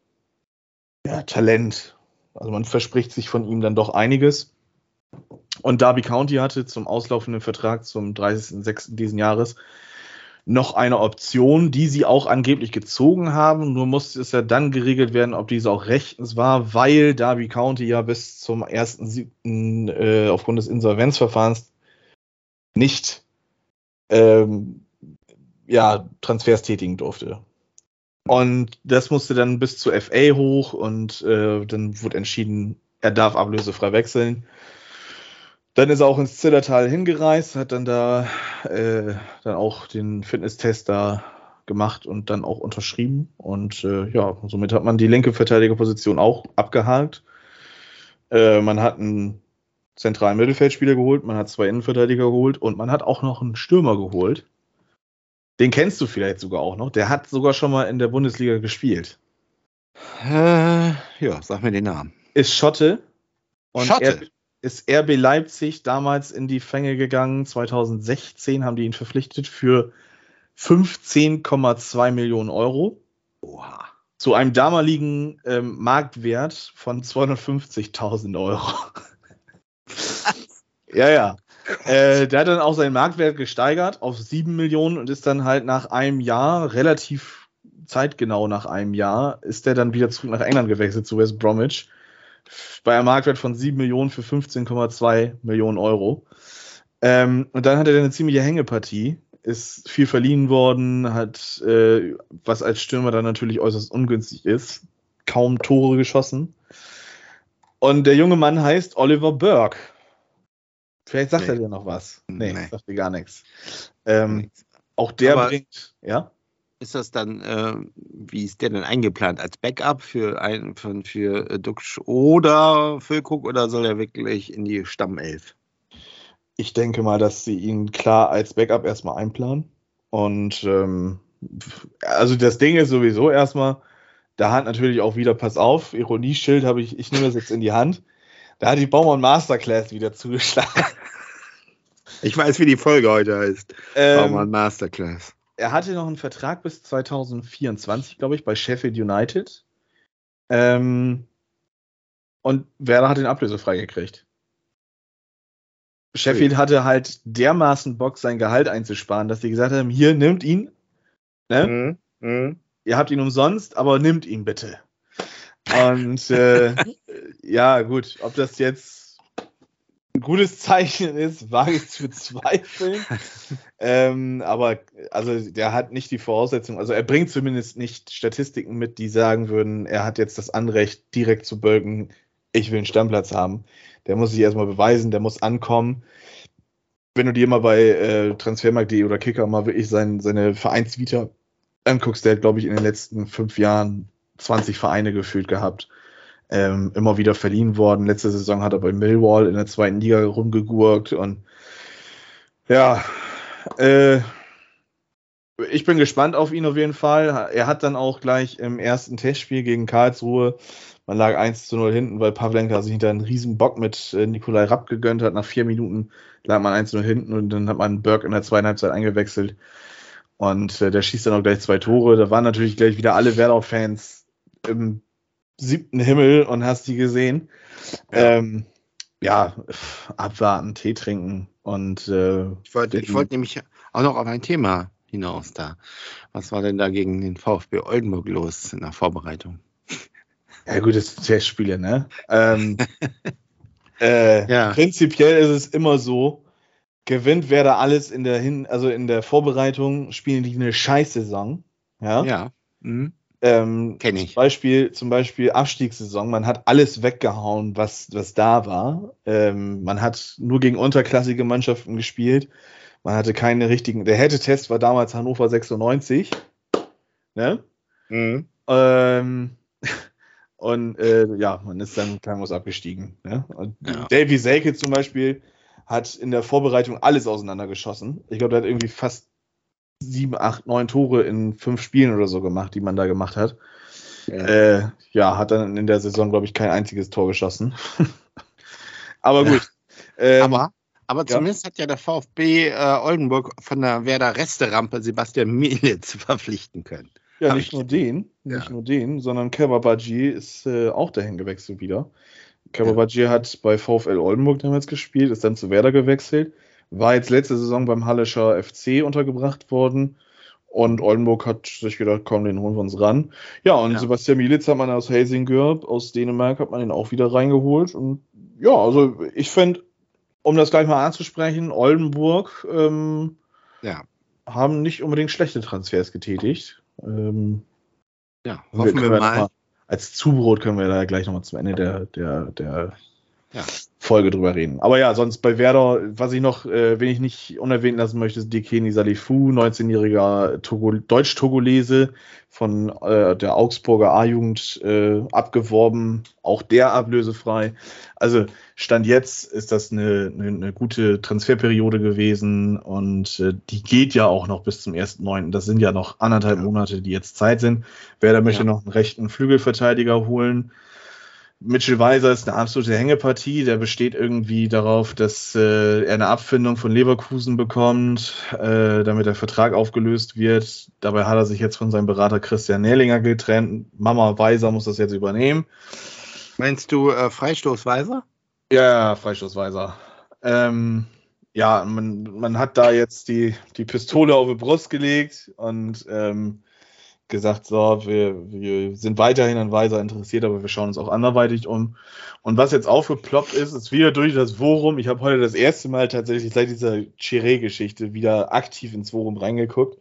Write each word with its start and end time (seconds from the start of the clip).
ja, 1.06 1.24
Talent. 1.24 1.96
Also 2.34 2.52
man 2.52 2.66
verspricht 2.66 3.14
sich 3.14 3.30
von 3.30 3.48
ihm 3.48 3.62
dann 3.62 3.76
doch 3.76 3.90
einiges. 3.90 4.54
Und 5.62 5.80
Derby 5.80 6.02
County 6.02 6.36
hatte 6.36 6.66
zum 6.66 6.88
auslaufenden 6.88 7.40
Vertrag 7.40 7.86
zum 7.86 8.14
30.06. 8.14 8.96
diesen 8.96 9.18
Jahres 9.18 9.56
noch 10.50 10.76
eine 10.76 11.00
Option, 11.00 11.72
die 11.72 11.88
sie 11.88 12.06
auch 12.06 12.26
angeblich 12.26 12.72
gezogen 12.72 13.34
haben. 13.34 13.74
Nur 13.74 13.86
musste 13.86 14.22
es 14.22 14.32
ja 14.32 14.42
dann 14.42 14.72
geregelt 14.72 15.14
werden, 15.14 15.34
ob 15.34 15.50
diese 15.50 15.70
auch 15.70 15.88
rechtens 15.88 16.38
war, 16.38 16.74
weil 16.74 17.14
Derby 17.14 17.50
County 17.50 17.86
ja 17.86 18.02
bis 18.02 18.40
zum 18.40 18.64
1.7. 18.64 19.92
Äh, 19.92 20.30
aufgrund 20.30 20.58
des 20.58 20.70
Insolvenzverfahrens 20.70 21.70
nicht 22.76 23.24
ähm, 24.10 24.86
ja, 25.68 26.10
Transfers 26.22 26.62
tätigen 26.62 26.96
durfte. 26.96 27.40
Und 28.26 28.80
das 28.86 29.10
musste 29.10 29.34
dann 29.34 29.60
bis 29.60 29.78
zur 29.78 30.00
FA 30.00 30.32
hoch 30.34 30.72
und 30.72 31.22
äh, 31.24 31.66
dann 31.66 32.02
wurde 32.02 32.18
entschieden, 32.18 32.80
er 33.02 33.12
darf 33.12 33.36
ablösefrei 33.36 33.92
wechseln. 33.92 34.46
Dann 35.78 35.92
ist 35.92 36.00
er 36.00 36.08
auch 36.08 36.18
ins 36.18 36.38
Zillertal 36.38 36.90
hingereist, 36.90 37.56
hat 37.56 37.72
dann 37.72 37.86
da 37.86 38.28
äh, 38.64 39.14
dann 39.44 39.54
auch 39.54 39.86
den 39.86 40.24
Fitnesstest 40.24 40.90
da 40.90 41.24
gemacht 41.68 42.08
und 42.08 42.32
dann 42.32 42.44
auch 42.44 42.58
unterschrieben. 42.58 43.32
Und 43.38 43.84
äh, 43.84 44.10
ja, 44.10 44.38
somit 44.48 44.74
hat 44.74 44.84
man 44.84 44.98
die 44.98 45.06
linke 45.06 45.34
Verteidigerposition 45.34 46.18
auch 46.18 46.46
abgehakt. 46.56 47.24
Äh, 48.32 48.60
man 48.62 48.82
hat 48.82 48.98
einen 48.98 49.40
zentralen 49.96 50.38
Mittelfeldspieler 50.38 50.96
geholt, 50.96 51.24
man 51.24 51.38
hat 51.38 51.48
zwei 51.48 51.68
Innenverteidiger 51.68 52.24
geholt 52.24 52.58
und 52.58 52.76
man 52.76 52.90
hat 52.90 53.04
auch 53.04 53.22
noch 53.22 53.44
einen 53.44 53.56
Stürmer 53.56 53.98
geholt. 53.98 54.48
Den 55.60 55.70
kennst 55.70 56.02
du 56.02 56.08
vielleicht 56.08 56.40
sogar 56.40 56.62
auch 56.62 56.76
noch. 56.76 56.90
Der 56.90 57.08
hat 57.08 57.28
sogar 57.28 57.54
schon 57.54 57.70
mal 57.70 57.84
in 57.84 58.00
der 58.00 58.08
Bundesliga 58.08 58.58
gespielt. 58.58 59.20
Äh, 60.24 60.94
ja, 61.20 61.40
sag 61.44 61.62
mir 61.62 61.72
den 61.72 61.84
Namen. 61.84 62.14
Ist 62.34 62.56
Schotte. 62.56 63.04
Und 63.74 63.86
Schotte. 63.86 64.32
Ist 64.68 64.92
RB 64.92 65.16
Leipzig 65.16 65.84
damals 65.84 66.30
in 66.32 66.50
die 66.50 66.60
Fänge 66.60 66.98
gegangen. 66.98 67.46
2016 67.46 68.66
haben 68.66 68.76
die 68.76 68.84
ihn 68.84 68.92
verpflichtet 68.92 69.48
für 69.48 69.94
15,2 70.60 72.12
Millionen 72.12 72.50
Euro. 72.50 73.02
Oha. 73.40 73.86
Zu 74.18 74.34
einem 74.34 74.52
damaligen 74.52 75.40
ähm, 75.46 75.78
Marktwert 75.78 76.74
von 76.76 77.02
250.000 77.02 78.38
Euro. 78.38 78.74
ja, 80.94 81.10
ja. 81.12 81.38
Äh, 81.86 82.28
der 82.28 82.42
hat 82.42 82.50
dann 82.50 82.60
auch 82.60 82.74
seinen 82.74 82.92
Marktwert 82.92 83.38
gesteigert 83.38 84.02
auf 84.02 84.18
7 84.18 84.54
Millionen 84.54 84.98
und 84.98 85.10
ist 85.10 85.26
dann 85.26 85.46
halt 85.46 85.64
nach 85.64 85.86
einem 85.86 86.20
Jahr, 86.20 86.74
relativ 86.74 87.48
zeitgenau 87.86 88.50
nach 88.50 88.66
einem 88.66 88.94
Jahr, 88.94 89.42
ist 89.44 89.66
der 89.66 89.76
dann 89.76 89.94
wieder 89.94 90.10
zurück 90.10 90.32
nach 90.32 90.42
England 90.42 90.68
gewechselt 90.68 91.08
zu 91.08 91.18
West 91.18 91.40
Bromwich 91.40 91.88
bei 92.84 92.96
einem 92.96 93.06
Marktwert 93.06 93.38
von 93.38 93.56
7 93.56 93.78
Millionen 93.78 94.10
für 94.10 94.22
15,2 94.22 95.36
Millionen 95.44 95.78
Euro. 95.78 96.26
Ähm, 97.02 97.48
und 97.52 97.66
dann 97.66 97.78
hat 97.78 97.88
er 97.88 97.98
eine 97.98 98.12
ziemliche 98.12 98.42
Hängepartie, 98.42 99.18
ist 99.44 99.90
viel 99.90 100.08
verliehen 100.08 100.50
worden, 100.50 101.14
hat, 101.14 101.62
äh, 101.66 102.16
was 102.44 102.64
als 102.64 102.82
Stürmer 102.82 103.12
dann 103.12 103.24
natürlich 103.24 103.60
äußerst 103.60 103.92
ungünstig 103.92 104.46
ist, 104.46 104.84
kaum 105.26 105.60
Tore 105.60 105.98
geschossen. 105.98 106.54
Und 107.80 108.06
der 108.06 108.16
junge 108.16 108.36
Mann 108.36 108.62
heißt 108.62 108.98
Oliver 108.98 109.32
Burke. 109.34 109.78
Vielleicht 111.08 111.32
sagt 111.32 111.44
nee. 111.48 111.54
er 111.54 111.60
dir 111.60 111.70
noch 111.70 111.86
was. 111.86 112.24
Nee, 112.28 112.52
nee. 112.52 112.68
sagt 112.70 112.88
dir 112.88 112.96
gar 112.96 113.10
nichts. 113.10 113.44
Ähm, 114.06 114.52
auch 114.96 115.12
der 115.12 115.34
Aber 115.34 115.48
bringt, 115.48 115.96
ja? 116.02 116.32
Ist 116.80 116.96
das 116.96 117.12
dann, 117.12 117.42
äh, 117.42 117.76
wie 117.96 118.44
ist 118.44 118.62
der 118.62 118.70
denn 118.70 118.84
eingeplant? 118.84 119.40
Als 119.40 119.58
Backup 119.58 120.02
für, 120.02 120.42
ein, 120.42 120.76
für, 120.76 121.02
für 121.04 121.50
äh, 121.50 121.60
Duxch 121.60 122.00
oder 122.06 123.02
Füllkrug 123.02 123.46
oder 123.46 123.70
soll 123.70 123.86
er 123.86 123.98
wirklich 123.98 124.54
in 124.54 124.66
die 124.66 124.86
Stammelf? 124.86 125.56
Ich 126.56 126.74
denke 126.74 127.04
mal, 127.04 127.20
dass 127.20 127.44
sie 127.44 127.58
ihn 127.58 127.92
klar 127.92 128.30
als 128.30 128.54
Backup 128.54 128.86
erstmal 128.86 129.18
einplanen. 129.18 129.70
Und 130.10 130.64
ähm, 130.64 131.20
also 132.02 132.36
das 132.36 132.58
Ding 132.58 132.78
ist 132.78 132.90
sowieso 132.90 133.30
erstmal, 133.30 133.78
da 134.38 134.52
hat 134.52 134.66
natürlich 134.66 135.02
auch 135.02 135.16
wieder, 135.16 135.34
pass 135.34 135.58
auf, 135.58 135.94
Ironieschild 135.94 136.64
habe 136.64 136.82
ich, 136.82 136.98
ich 136.98 137.12
nehme 137.12 137.26
das 137.26 137.36
jetzt 137.36 137.52
in 137.52 137.62
die 137.62 137.72
Hand. 137.72 138.04
Da 138.60 138.72
hat 138.72 138.80
die 138.80 138.88
Baumann 138.88 139.22
Masterclass 139.22 139.92
wieder 139.92 140.14
zugeschlagen. 140.14 140.86
Ich 142.22 142.36
weiß, 142.36 142.60
wie 142.60 142.66
die 142.66 142.78
Folge 142.78 143.12
heute 143.12 143.38
heißt. 143.38 143.76
Ähm, 143.96 144.32
Baumann 144.32 144.50
Masterclass. 144.50 145.37
Er 145.58 145.72
hatte 145.72 145.94
noch 145.94 146.08
einen 146.08 146.18
Vertrag 146.18 146.62
bis 146.62 146.84
2024, 146.84 148.18
glaube 148.20 148.36
ich, 148.36 148.46
bei 148.46 148.56
Sheffield 148.56 148.98
United. 148.98 149.66
Ähm, 150.50 151.28
und 152.44 152.68
Werder 152.78 153.10
hat 153.10 153.18
den 153.18 153.26
ablösefrei 153.26 153.78
gekriegt. 153.78 154.26
Sheffield 156.16 156.58
hatte 156.58 156.84
halt 156.84 157.20
dermaßen 157.26 157.98
Bock, 157.98 158.18
sein 158.18 158.38
Gehalt 158.40 158.68
einzusparen, 158.68 159.28
dass 159.28 159.42
sie 159.42 159.50
gesagt 159.50 159.74
haben: 159.74 159.90
hier, 159.90 160.14
nimmt 160.16 160.44
ihn. 160.44 160.72
Ne? 161.50 161.68
Mhm. 161.68 162.28
Mhm. 162.28 162.60
Ihr 162.86 162.98
habt 162.98 163.12
ihn 163.12 163.20
umsonst, 163.20 163.78
aber 163.78 164.00
nimmt 164.00 164.26
ihn 164.26 164.46
bitte. 164.46 164.80
Und 165.90 166.30
äh, 166.30 166.76
ja, 167.42 167.82
gut, 167.82 168.18
ob 168.22 168.36
das 168.36 168.58
jetzt 168.60 168.97
ein 170.18 170.22
gutes 170.22 170.60
Zeichen 170.60 171.16
ist, 171.16 171.52
wage 171.52 171.74
ich 171.74 171.90
zu 171.90 172.04
bezweifeln. 172.04 173.06
ähm, 173.80 174.42
aber 174.44 174.80
also 175.12 175.40
der 175.40 175.74
hat 175.74 175.92
nicht 175.92 176.12
die 176.12 176.18
Voraussetzung, 176.18 176.80
also 176.80 176.94
er 176.94 177.04
bringt 177.04 177.30
zumindest 177.30 177.78
nicht 177.78 178.12
Statistiken 178.12 178.78
mit, 178.78 178.98
die 178.98 179.10
sagen 179.10 179.50
würden, 179.50 179.86
er 179.86 180.04
hat 180.04 180.18
jetzt 180.18 180.38
das 180.38 180.50
Anrecht, 180.50 181.14
direkt 181.16 181.46
zu 181.46 181.62
bölken, 181.62 182.10
ich 182.52 182.72
will 182.72 182.80
einen 182.80 182.88
Stammplatz 182.88 183.32
haben. 183.32 183.66
Der 184.08 184.16
muss 184.16 184.32
sich 184.32 184.40
erstmal 184.40 184.66
beweisen, 184.66 185.12
der 185.12 185.20
muss 185.20 185.42
ankommen. 185.42 186.04
Wenn 187.14 187.28
du 187.28 187.34
dir 187.34 187.48
mal 187.48 187.62
bei 187.62 187.82
äh, 187.82 188.36
Transfermarkt.de 188.36 189.04
oder 189.04 189.20
Kicker 189.20 189.46
mal 189.46 189.66
wirklich 189.66 189.90
sein, 189.90 190.20
seine 190.20 190.56
Vereinsvita 190.56 191.30
anguckst, 191.84 192.26
der 192.26 192.34
hat, 192.34 192.42
glaube 192.42 192.60
ich, 192.60 192.66
in 192.66 192.76
den 192.76 192.84
letzten 192.84 193.28
fünf 193.28 193.60
Jahren 193.60 194.10
20 194.38 194.78
Vereine 194.78 195.14
gefühlt 195.14 195.48
gehabt. 195.48 195.90
Ähm, 196.50 196.94
immer 196.96 197.18
wieder 197.18 197.36
verliehen 197.36 197.76
worden. 197.76 198.06
Letzte 198.06 198.32
Saison 198.32 198.64
hat 198.64 198.72
er 198.74 198.80
bei 198.80 198.94
Millwall 198.94 199.48
in 199.48 199.56
der 199.56 199.66
zweiten 199.66 200.00
Liga 200.00 200.24
rumgegurkt 200.24 201.12
und 201.12 201.44
ja, 202.70 203.04
äh, 203.78 204.20
ich 205.70 205.84
bin 205.84 205.98
gespannt 205.98 206.36
auf 206.36 206.54
ihn 206.54 206.66
auf 206.66 206.78
jeden 206.78 206.94
Fall. 206.94 207.50
Er 207.54 207.68
hat 207.68 207.84
dann 207.84 207.96
auch 207.98 208.22
gleich 208.22 208.60
im 208.60 208.80
ersten 208.80 209.18
Testspiel 209.18 209.64
gegen 209.64 209.88
Karlsruhe 209.88 210.58
man 211.08 211.18
lag 211.18 211.38
1 211.38 211.68
zu 211.68 211.78
0 211.78 211.94
hinten, 211.94 212.20
weil 212.20 212.34
Pavlenka 212.34 212.82
sich 212.82 212.92
hinter 212.92 213.10
einen 213.10 213.22
riesen 213.22 213.58
Bock 213.58 213.80
mit 213.80 214.14
äh, 214.14 214.28
Nikolai 214.28 214.66
Rapp 214.66 214.88
gegönnt 214.88 215.22
hat. 215.22 215.34
Nach 215.34 215.46
vier 215.46 215.64
Minuten 215.64 216.10
lag 216.44 216.60
man 216.60 216.74
1 216.74 216.92
zu 216.92 216.98
0 216.98 217.06
hinten 217.06 217.34
und 217.34 217.50
dann 217.50 217.70
hat 217.70 217.78
man 217.78 218.02
Burke 218.02 218.26
in 218.26 218.34
der 218.34 218.42
zweiten 218.42 218.68
Halbzeit 218.68 218.92
eingewechselt. 218.92 219.56
Und 220.36 220.82
äh, 220.82 220.92
der 220.92 221.02
schießt 221.02 221.26
dann 221.26 221.34
auch 221.34 221.44
gleich 221.44 221.62
zwei 221.62 221.78
Tore. 221.80 222.18
Da 222.18 222.30
waren 222.30 222.44
natürlich 222.44 222.76
gleich 222.76 222.98
wieder 222.98 223.16
alle 223.16 223.38
Werder-Fans 223.38 224.28
im 224.68 225.02
siebten 225.58 226.00
Himmel 226.00 226.44
und 226.44 226.64
hast 226.64 226.88
die 226.88 226.96
gesehen. 226.96 227.50
Ja, 228.12 228.38
ähm, 228.38 228.66
ja 229.22 229.56
abwarten, 230.16 230.76
Tee 230.76 230.94
trinken 230.94 231.50
und 231.64 232.08
äh, 232.08 232.52
ich 232.64 232.76
wollte 232.76 233.14
wollt 233.14 233.32
nämlich 233.32 233.60
auch 233.94 234.04
noch 234.04 234.16
auf 234.16 234.28
ein 234.28 234.42
Thema 234.42 234.92
hinaus 235.06 235.54
da. 235.54 235.78
Was 236.34 236.52
war 236.52 236.62
denn 236.62 236.78
da 236.78 236.90
gegen 236.90 237.22
den 237.22 237.38
VfB 237.38 237.80
Oldenburg 237.80 238.28
los 238.28 238.74
in 238.74 238.82
der 238.82 238.92
Vorbereitung? 238.92 239.60
Ja, 240.66 240.80
gut, 240.80 240.96
das 240.96 241.16
sind 241.16 241.26
Testspiele, 241.26 241.80
ne? 241.80 242.10
Ähm, 242.30 242.78
äh, 244.02 244.52
ja. 244.52 244.74
Prinzipiell 244.74 245.38
ist 245.38 245.50
es 245.50 245.68
immer 245.68 245.98
so, 245.98 246.44
gewinnt 247.06 247.50
wer 247.50 247.64
da 247.64 247.78
alles 247.78 248.12
in 248.12 248.24
der 248.24 248.40
Hin 248.40 248.68
also 248.68 248.90
in 248.90 249.08
der 249.08 249.24
Vorbereitung, 249.24 250.12
spielen 250.12 250.44
die 250.44 250.54
eine 250.56 250.74
Scheißsaison. 250.74 251.64
Ja. 252.02 252.24
Ja. 252.26 252.52
Mhm. 252.82 253.14
Ähm, 253.42 253.98
Kenn 254.00 254.16
ich. 254.16 254.34
Zum 254.34 254.36
Beispiel, 254.36 254.92
zum 254.92 255.10
Beispiel 255.10 255.52
Abstiegssaison, 255.52 256.30
man 256.30 256.48
hat 256.48 256.68
alles 256.68 257.04
weggehauen, 257.04 257.78
was, 257.78 258.08
was 258.12 258.34
da 258.34 258.66
war. 258.66 259.14
Ähm, 259.26 259.84
man 259.84 260.02
hat 260.02 260.36
nur 260.40 260.60
gegen 260.60 260.78
unterklassige 260.78 261.44
Mannschaften 261.44 261.96
gespielt. 261.96 262.50
Man 263.04 263.16
hatte 263.16 263.34
keine 263.34 263.70
richtigen. 263.70 264.06
Der 264.06 264.16
Härtetest 264.16 264.70
war 264.70 264.80
damals 264.80 265.14
Hannover 265.14 265.48
96. 265.50 266.32
Ne? 267.36 267.64
Mhm. 268.10 268.48
Ähm, 268.68 269.52
und 270.58 270.98
äh, 271.00 271.28
ja, 271.38 271.62
man 271.64 271.80
ist 271.80 271.98
dann 271.98 272.20
klanglos 272.20 272.52
abgestiegen. 272.52 273.18
Ne? 273.24 273.46
Ja. 273.82 274.08
Davy 274.10 274.38
Selke 274.38 274.74
zum 274.74 274.92
Beispiel 274.92 275.44
hat 275.86 276.16
in 276.16 276.32
der 276.32 276.44
Vorbereitung 276.44 277.02
alles 277.02 277.28
auseinandergeschossen. 277.28 278.24
Ich 278.30 278.40
glaube, 278.40 278.50
der 278.50 278.62
hat 278.62 278.68
irgendwie 278.68 278.90
fast 278.90 279.27
sieben, 280.00 280.36
acht, 280.38 280.68
neun 280.68 280.88
Tore 280.88 281.24
in 281.24 281.54
fünf 281.54 281.82
Spielen 281.82 282.16
oder 282.16 282.28
so 282.28 282.42
gemacht, 282.42 282.76
die 282.76 282.82
man 282.82 282.96
da 282.96 283.08
gemacht 283.08 283.36
hat. 283.36 283.58
Ja, 284.28 284.36
äh, 284.36 284.88
ja 285.12 285.38
hat 285.38 285.52
dann 285.52 285.78
in 285.78 285.88
der 285.88 286.00
Saison, 286.00 286.30
glaube 286.30 286.46
ich, 286.46 286.54
kein 286.54 286.70
einziges 286.70 287.10
Tor 287.10 287.28
geschossen. 287.28 287.76
aber 289.22 289.46
gut. 289.46 289.72
Ähm, 290.18 290.44
aber 290.44 290.72
aber 291.08 291.26
zumindest 291.26 291.64
ja. 291.64 291.70
hat 291.70 291.78
ja 291.78 291.86
der 291.88 291.98
VfB 291.98 292.68
äh, 292.68 293.00
Oldenburg 293.02 293.54
von 293.62 293.82
der 293.82 294.06
Werder 294.06 294.36
Resterampe 294.36 295.02
Sebastian 295.02 295.50
Mielitz 295.52 296.12
verpflichten 296.18 296.84
können. 296.84 297.10
Ja, 297.40 297.56
nicht 297.56 297.72
nur 297.72 297.84
den, 297.84 298.32
nicht 298.44 298.66
ja. 298.66 298.72
nur 298.72 298.84
den, 298.84 299.22
sondern 299.22 299.52
Kebabaji 299.52 300.28
ist 300.28 300.66
äh, 300.66 300.90
auch 300.90 301.12
dahin 301.12 301.38
gewechselt 301.38 301.80
wieder. 301.80 302.10
Kebabaji 302.74 303.24
ja. 303.24 303.30
hat 303.30 303.60
bei 303.62 303.78
VfL 303.78 304.18
Oldenburg 304.18 304.60
damals 304.60 304.88
gespielt, 304.88 305.32
ist 305.32 305.44
dann 305.44 305.56
zu 305.56 305.70
Werder 305.70 305.92
gewechselt, 305.92 306.54
war 306.92 307.16
jetzt 307.16 307.30
letzte 307.30 307.58
Saison 307.58 307.86
beim 307.86 308.06
Hallischer 308.06 308.62
FC 308.62 309.04
untergebracht 309.04 309.72
worden 309.72 310.18
und 310.68 311.02
Oldenburg 311.02 311.46
hat 311.46 311.66
sich 311.66 311.98
gedacht, 311.98 312.22
komm, 312.26 312.44
den 312.46 312.60
holen 312.60 312.76
wir 312.76 312.82
uns 312.82 313.00
ran. 313.00 313.32
Ja, 313.64 313.74
und 313.76 313.94
ja. 313.94 314.00
Sebastian 314.00 314.38
Mielitz 314.38 314.68
hat 314.68 314.78
man 314.78 314.92
aus 314.92 315.10
Helsingør, 315.10 315.80
aus 315.88 316.12
Dänemark, 316.12 316.60
hat 316.60 316.72
man 316.72 316.82
ihn 316.82 316.92
auch 316.92 317.12
wieder 317.12 317.34
reingeholt. 317.34 317.96
Und 317.96 318.22
ja, 318.60 318.76
also 318.76 319.18
ich 319.34 319.50
finde, 319.50 319.84
um 320.44 320.56
das 320.56 320.70
gleich 320.70 320.88
mal 320.88 321.04
anzusprechen, 321.04 321.72
Oldenburg 321.72 322.68
ähm, 322.72 323.38
ja. 323.82 324.04
haben 324.46 324.82
nicht 324.82 325.02
unbedingt 325.02 325.32
schlechte 325.32 325.62
Transfers 325.62 326.12
getätigt. 326.12 326.82
Ähm, 327.02 327.64
ja, 328.46 328.64
hoffen 328.72 328.96
wir, 328.96 329.10
wir 329.10 329.20
mal. 329.20 329.38
mal. 329.40 329.48
Als 329.88 330.14
Zubrot 330.14 330.60
können 330.60 330.78
wir 330.78 330.90
da 330.90 331.06
gleich 331.06 331.26
nochmal 331.26 331.44
zum 331.44 331.60
Ende 331.60 331.74
der, 331.74 332.06
der, 332.06 332.52
der 332.52 332.94
ja. 333.58 333.64
Folge 334.00 334.30
drüber 334.30 334.56
reden. 334.56 334.80
Aber 334.80 335.00
ja, 335.00 335.14
sonst 335.16 335.40
bei 335.40 335.58
Werder, 335.58 336.00
was 336.18 336.32
ich 336.32 336.42
noch, 336.42 336.66
äh, 336.66 337.00
wen 337.00 337.10
ich 337.10 337.20
nicht 337.20 337.60
unerwähnt 337.60 337.98
lassen 337.98 338.20
möchte, 338.20 338.40
ist 338.40 338.54
Dekeni 338.54 338.92
Salifu, 338.92 339.50
19-jähriger 339.50 340.60
Deutsch-Togolese 341.08 342.14
von 342.50 342.90
äh, 343.02 343.36
der 343.36 343.58
Augsburger 343.58 344.14
A-Jugend 344.14 344.80
äh, 344.84 345.22
abgeworben, 345.32 346.24
auch 346.42 346.62
der 346.62 346.94
ablösefrei. 346.94 347.74
Also 348.16 348.46
Stand 348.76 349.06
jetzt 349.06 349.52
ist 349.52 349.72
das 349.72 349.92
eine, 349.92 350.32
eine, 350.34 350.48
eine 350.48 350.74
gute 350.74 351.22
Transferperiode 351.22 352.00
gewesen 352.00 352.78
und 352.78 353.40
äh, 353.40 353.54
die 353.70 353.84
geht 353.84 354.14
ja 354.14 354.28
auch 354.28 354.48
noch 354.48 354.64
bis 354.64 354.82
zum 354.82 354.94
1.9. 354.94 355.52
Das 355.52 355.66
sind 355.66 355.80
ja 355.80 355.92
noch 355.92 356.20
anderthalb 356.20 356.60
Monate, 356.60 357.02
die 357.02 357.12
jetzt 357.12 357.38
Zeit 357.38 357.60
sind. 357.60 357.86
Werder 358.22 358.42
möchte 358.42 358.64
ja. 358.64 358.68
noch 358.68 358.84
einen 358.84 358.94
rechten 358.94 359.30
Flügelverteidiger 359.30 360.28
holen. 360.28 360.72
Mitchell 361.60 361.98
Weiser 361.98 362.32
ist 362.32 362.48
eine 362.48 362.58
absolute 362.58 362.96
Hängepartie. 362.96 363.64
Der 363.64 363.78
besteht 363.78 364.14
irgendwie 364.14 364.68
darauf, 364.68 365.16
dass 365.16 365.56
äh, 365.56 366.04
er 366.04 366.14
eine 366.14 366.28
Abfindung 366.28 366.78
von 366.78 366.92
Leverkusen 366.92 367.58
bekommt, 367.58 368.36
äh, 368.52 369.04
damit 369.04 369.26
der 369.26 369.34
Vertrag 369.34 369.74
aufgelöst 369.74 370.38
wird. 370.38 370.92
Dabei 371.00 371.26
hat 371.26 371.36
er 371.36 371.46
sich 371.46 371.60
jetzt 371.60 371.78
von 371.78 371.90
seinem 371.90 372.06
Berater 372.06 372.40
Christian 372.40 372.82
Nählinger 372.82 373.22
getrennt. 373.22 373.88
Mama 374.00 374.38
Weiser 374.38 374.72
muss 374.72 374.86
das 374.86 375.00
jetzt 375.00 375.14
übernehmen. 375.14 375.66
Meinst 376.58 376.92
du 376.92 377.10
äh, 377.10 377.32
Freistoß 377.32 377.86
Weiser? 377.88 378.24
Ja, 378.72 379.16
Freistoß 379.16 379.56
Weiser. 379.56 379.98
Ähm, 380.44 381.08
ja, 381.54 381.84
man, 381.86 382.24
man 382.40 382.60
hat 382.60 382.78
da 382.78 382.92
jetzt 382.92 383.30
die, 383.30 383.56
die 383.78 383.86
Pistole 383.86 384.36
auf 384.36 384.48
die 384.48 384.56
Brust 384.56 384.92
gelegt 384.92 385.52
und 385.58 386.06
ähm, 386.08 386.62
gesagt, 387.28 387.66
so, 387.66 388.06
wir, 388.06 388.36
wir 388.52 388.96
sind 388.96 389.18
weiterhin 389.18 389.58
an 389.58 389.72
Weiser 389.72 390.00
interessiert, 390.00 390.46
aber 390.46 390.62
wir 390.62 390.70
schauen 390.70 390.90
uns 390.90 390.98
auch 390.98 391.10
anderweitig 391.10 391.68
um. 391.68 391.96
Und 392.42 392.58
was 392.58 392.72
jetzt 392.72 392.88
aufgeploppt 392.88 393.54
ist, 393.54 393.74
ist 393.74 393.92
wieder 393.92 394.12
durch 394.12 394.34
das 394.34 394.54
Forum. 394.54 394.98
Ich 394.98 395.08
habe 395.08 395.22
heute 395.22 395.40
das 395.40 395.54
erste 395.54 395.90
Mal 395.90 396.08
tatsächlich 396.08 396.54
seit 396.54 396.70
dieser 396.70 397.02
Chiré-Geschichte 397.18 398.14
wieder 398.14 398.54
aktiv 398.54 398.94
ins 398.94 399.12
Forum 399.12 399.38
reingeguckt. 399.38 400.00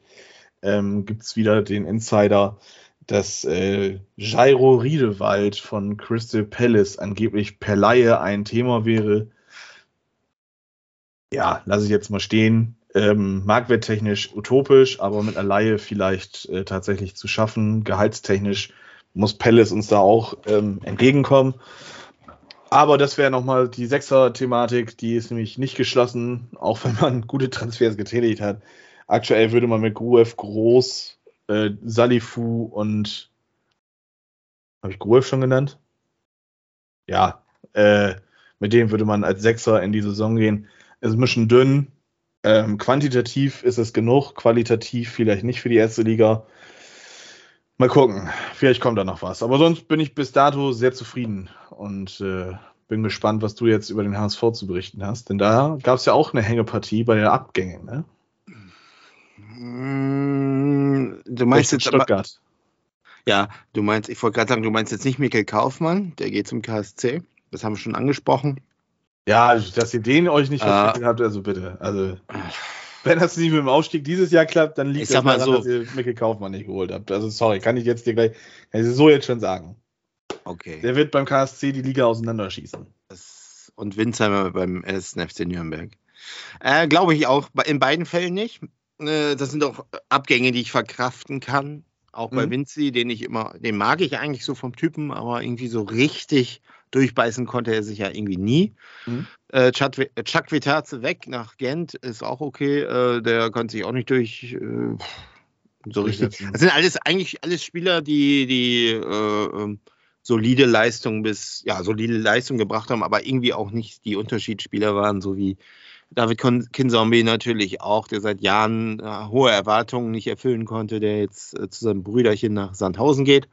Ähm, 0.63 1.05
Gibt 1.05 1.23
es 1.23 1.37
wieder 1.37 1.63
den 1.63 1.85
Insider, 1.85 2.59
dass 3.07 3.45
äh, 3.45 3.99
Jairo 4.17 4.77
Riedewald 4.77 5.57
von 5.57 5.97
Crystal 5.97 6.45
Palace 6.45 6.99
angeblich 6.99 7.59
per 7.59 7.77
Laie 7.77 8.21
ein 8.21 8.45
Thema 8.45 8.85
wäre. 8.85 9.29
Ja, 11.33 11.63
lasse 11.67 11.85
ich 11.85 11.91
jetzt 11.91 12.11
mal 12.11 12.21
stehen 12.21 12.76
ähm, 12.97 13.45
marktwerttechnisch 13.45 14.35
utopisch, 14.35 15.01
aber 15.01 15.23
mit 15.23 15.37
einer 15.37 15.47
Laie 15.47 15.79
vielleicht 15.79 16.49
äh, 16.49 16.65
tatsächlich 16.65 17.15
zu 17.15 17.29
schaffen. 17.29 17.85
Gehaltstechnisch 17.85 18.73
muss 19.13 19.35
Palace 19.35 19.73
uns 19.73 19.89
da 19.89 19.99
auch 19.99 20.39
ähm, 20.47 20.81
entgegenkommen. 20.83 21.55
Aber 22.71 22.97
das 22.97 23.19
wäre 23.19 23.31
nochmal 23.31 23.69
die 23.69 23.85
Sechser-Thematik, 23.85 24.97
die 24.97 25.15
ist 25.15 25.31
nämlich 25.31 25.59
nicht 25.59 25.77
geschlossen, 25.77 26.49
auch 26.57 26.85
wenn 26.85 26.97
man 26.99 27.21
gute 27.27 27.51
Transfers 27.51 27.99
getätigt 27.99 28.41
hat. 28.41 28.63
Aktuell 29.07 29.53
würde 29.53 29.67
man 29.67 29.83
mit 29.83 29.95
Gruev 29.95 30.35
Groß, 30.35 31.19
äh, 31.49 31.71
Salifu 31.85 32.65
und 32.65 33.31
Habe 34.83 34.95
ich 34.95 34.99
Gruev 34.99 35.29
schon 35.29 35.43
genannt? 35.43 35.79
Ja, 37.07 37.43
äh, 37.75 38.15
mit 38.59 38.73
dem 38.73 38.91
würde 38.91 39.05
man 39.05 39.23
als 39.23 39.43
Sechser 39.43 39.83
in 39.83 39.93
die 39.93 40.01
Saison 40.01 40.37
gehen. 40.37 40.67
Es 41.01 41.11
ist 41.11 41.17
ein 41.17 41.21
bisschen 41.21 41.49
dünn. 41.49 41.93
Ähm, 42.43 42.79
quantitativ 42.79 43.63
ist 43.63 43.79
es 43.79 43.93
genug, 43.93 44.35
qualitativ 44.35 45.11
vielleicht 45.11 45.45
nicht 45.45 45.61
für 45.61 45.69
die 45.69 45.77
erste 45.77 46.03
Liga. 46.03 46.47
Mal 47.79 47.89
gucken, 47.89 48.31
vielleicht 48.55 48.81
kommt 48.81 48.99
da 48.99 49.05
noch 49.05 49.23
was. 49.23 49.43
Aber 49.43 49.59
sonst 49.59 49.89
bin 49.89 50.01
ich 50.01 50.15
bis 50.15 50.33
dato 50.33 50.73
sehr 50.73 50.93
zufrieden 50.93 51.51
und 51.71 52.21
äh, 52.21 52.55
bin 52.89 53.03
gespannt, 53.03 53.43
was 53.43 53.55
du 53.55 53.67
jetzt 53.67 53.91
über 53.91 54.03
den 54.03 54.17
HSV 54.17 54.53
zu 54.53 54.67
berichten 54.67 55.05
hast. 55.05 55.29
Denn 55.29 55.39
da 55.39 55.77
gab 55.83 55.99
es 55.99 56.05
ja 56.07 56.13
auch 56.13 56.33
eine 56.33 56.43
Hängepartie 56.43 57.05
bei 57.05 57.17
den 57.17 57.27
Abgängen, 57.27 57.85
ne? 57.85 58.05
Mm, 59.59 61.21
du 61.25 61.47
meinst 61.47 61.73
jetzt 61.73 61.87
Stuttgart. 61.87 62.41
Aber, 62.41 63.29
ja, 63.29 63.49
du 63.73 63.83
meinst, 63.83 64.09
ich 64.09 64.23
wollte 64.23 64.37
gerade 64.37 64.49
sagen, 64.49 64.63
du 64.63 64.71
meinst 64.71 64.93
jetzt 64.93 65.05
nicht 65.05 65.19
Mikkel 65.19 65.45
Kaufmann, 65.45 66.15
der 66.19 66.31
geht 66.31 66.47
zum 66.47 66.63
KSC. 66.63 67.23
Das 67.51 67.65
haben 67.65 67.75
wir 67.75 67.79
schon 67.79 67.95
angesprochen. 67.95 68.61
Ja, 69.29 69.57
dass 69.57 69.93
ihr 69.93 70.01
den 70.01 70.29
euch 70.29 70.51
nicht 70.51 70.63
verpflichtet 70.63 71.03
uh, 71.03 71.07
habt, 71.07 71.21
also 71.21 71.43
bitte. 71.43 71.77
Also. 71.81 72.17
wenn 73.05 73.19
das 73.19 73.37
nicht 73.37 73.51
mit 73.51 73.61
dem 73.61 73.69
Aufstieg 73.69 74.05
dieses 74.05 74.31
Jahr 74.31 74.47
klappt, 74.47 74.79
dann 74.79 74.89
liegt 74.89 75.05
es 75.05 75.11
daran, 75.11 75.41
so, 75.41 75.55
dass 75.55 75.67
ihr 75.67 75.87
Mikkel 75.95 76.15
Kaufmann 76.15 76.53
nicht 76.53 76.67
geholt 76.67 76.93
habt. 76.93 77.11
Also 77.11 77.29
sorry, 77.29 77.61
kann 77.61 77.77
ich 77.77 77.85
jetzt 77.85 78.07
dir 78.07 78.15
gleich, 78.15 78.33
kann 78.71 78.83
ich 78.83 78.95
so 78.95 79.09
jetzt 79.09 79.27
schon 79.27 79.41
sagen. 79.41 79.77
Okay. 80.45 80.81
Der 80.81 80.95
wird 80.95 81.11
beim 81.11 81.25
KSC 81.25 81.73
die 81.73 81.83
Liga 81.83 82.07
auseinanderschießen. 82.07 82.87
Das, 83.09 83.73
und 83.75 83.97
Winsheimer 83.97 84.51
beim 84.53 84.85
1. 84.85 85.17
FC 85.19 85.41
Nürnberg. 85.41 85.91
Äh, 86.61 86.89
Glaube 86.89 87.15
ich 87.15 87.27
auch 87.27 87.49
in 87.65 87.79
beiden 87.79 88.07
Fällen 88.07 88.35
nicht. 88.35 88.63
Äh, 88.99 89.37
das 89.37 89.51
sind 89.51 89.65
auch 89.65 89.85
Abgänge, 90.09 90.53
die 90.53 90.61
ich 90.61 90.71
verkraften 90.71 91.41
kann. 91.41 91.85
Auch 92.13 92.31
bei 92.31 92.47
mhm. 92.47 92.51
Vinci, 92.51 92.93
den 92.93 93.11
ich 93.11 93.23
immer, 93.23 93.55
den 93.59 93.77
mag 93.77 94.01
ich 94.01 94.19
eigentlich 94.19 94.45
so 94.45 94.55
vom 94.55 94.75
Typen, 94.75 95.11
aber 95.11 95.43
irgendwie 95.43 95.69
so 95.69 95.83
richtig 95.83 96.63
durchbeißen 96.91 97.47
konnte 97.47 97.75
er 97.75 97.83
sich 97.83 97.99
ja 97.99 98.09
irgendwie 98.09 98.37
nie. 98.37 98.75
Mhm. 99.07 99.27
Äh, 99.49 99.73
Chuck 99.73 100.53
Vitaze 100.53 101.03
weg 101.03 101.27
nach 101.29 101.57
Gent 101.57 101.95
ist 101.95 102.23
auch 102.23 102.41
okay. 102.41 102.81
Äh, 102.81 103.23
der 103.23 103.51
konnte 103.51 103.73
sich 103.73 103.85
auch 103.85 103.93
nicht 103.93 104.11
durch 104.11 104.55
äh, 104.55 104.97
so 105.93 106.03
richtig. 106.03 106.45
Das 106.53 106.61
sind 106.61 106.75
alles 106.75 106.97
eigentlich 106.97 107.43
alles 107.45 107.63
Spieler, 107.63 108.03
die 108.03 108.47
die 108.47 108.89
äh, 108.89 109.63
ähm, 109.63 109.81
solide 110.23 110.67
Leistung 110.67 111.23
bis 111.23 111.63
ja 111.65 111.83
solide 111.83 112.19
Leistung 112.19 112.59
gebracht 112.59 112.91
haben, 112.91 113.03
aber 113.03 113.27
irgendwie 113.27 113.53
auch 113.53 113.71
nicht 113.71 114.05
die 114.05 114.17
Unterschiedsspieler 114.17 114.95
waren, 114.95 115.21
so 115.21 115.37
wie 115.37 115.57
David 116.11 116.39
Kinzombie 116.73 117.23
natürlich 117.23 117.81
auch, 117.81 118.09
der 118.09 118.21
seit 118.21 118.41
Jahren 118.41 119.01
äh, 119.01 119.27
hohe 119.29 119.51
Erwartungen 119.51 120.11
nicht 120.11 120.27
erfüllen 120.27 120.65
konnte, 120.65 121.01
der 121.01 121.19
jetzt 121.21 121.59
äh, 121.59 121.69
zu 121.69 121.85
seinem 121.85 122.03
Brüderchen 122.03 122.55
nach 122.55 122.75
Sandhausen 122.75 123.25
geht. 123.25 123.49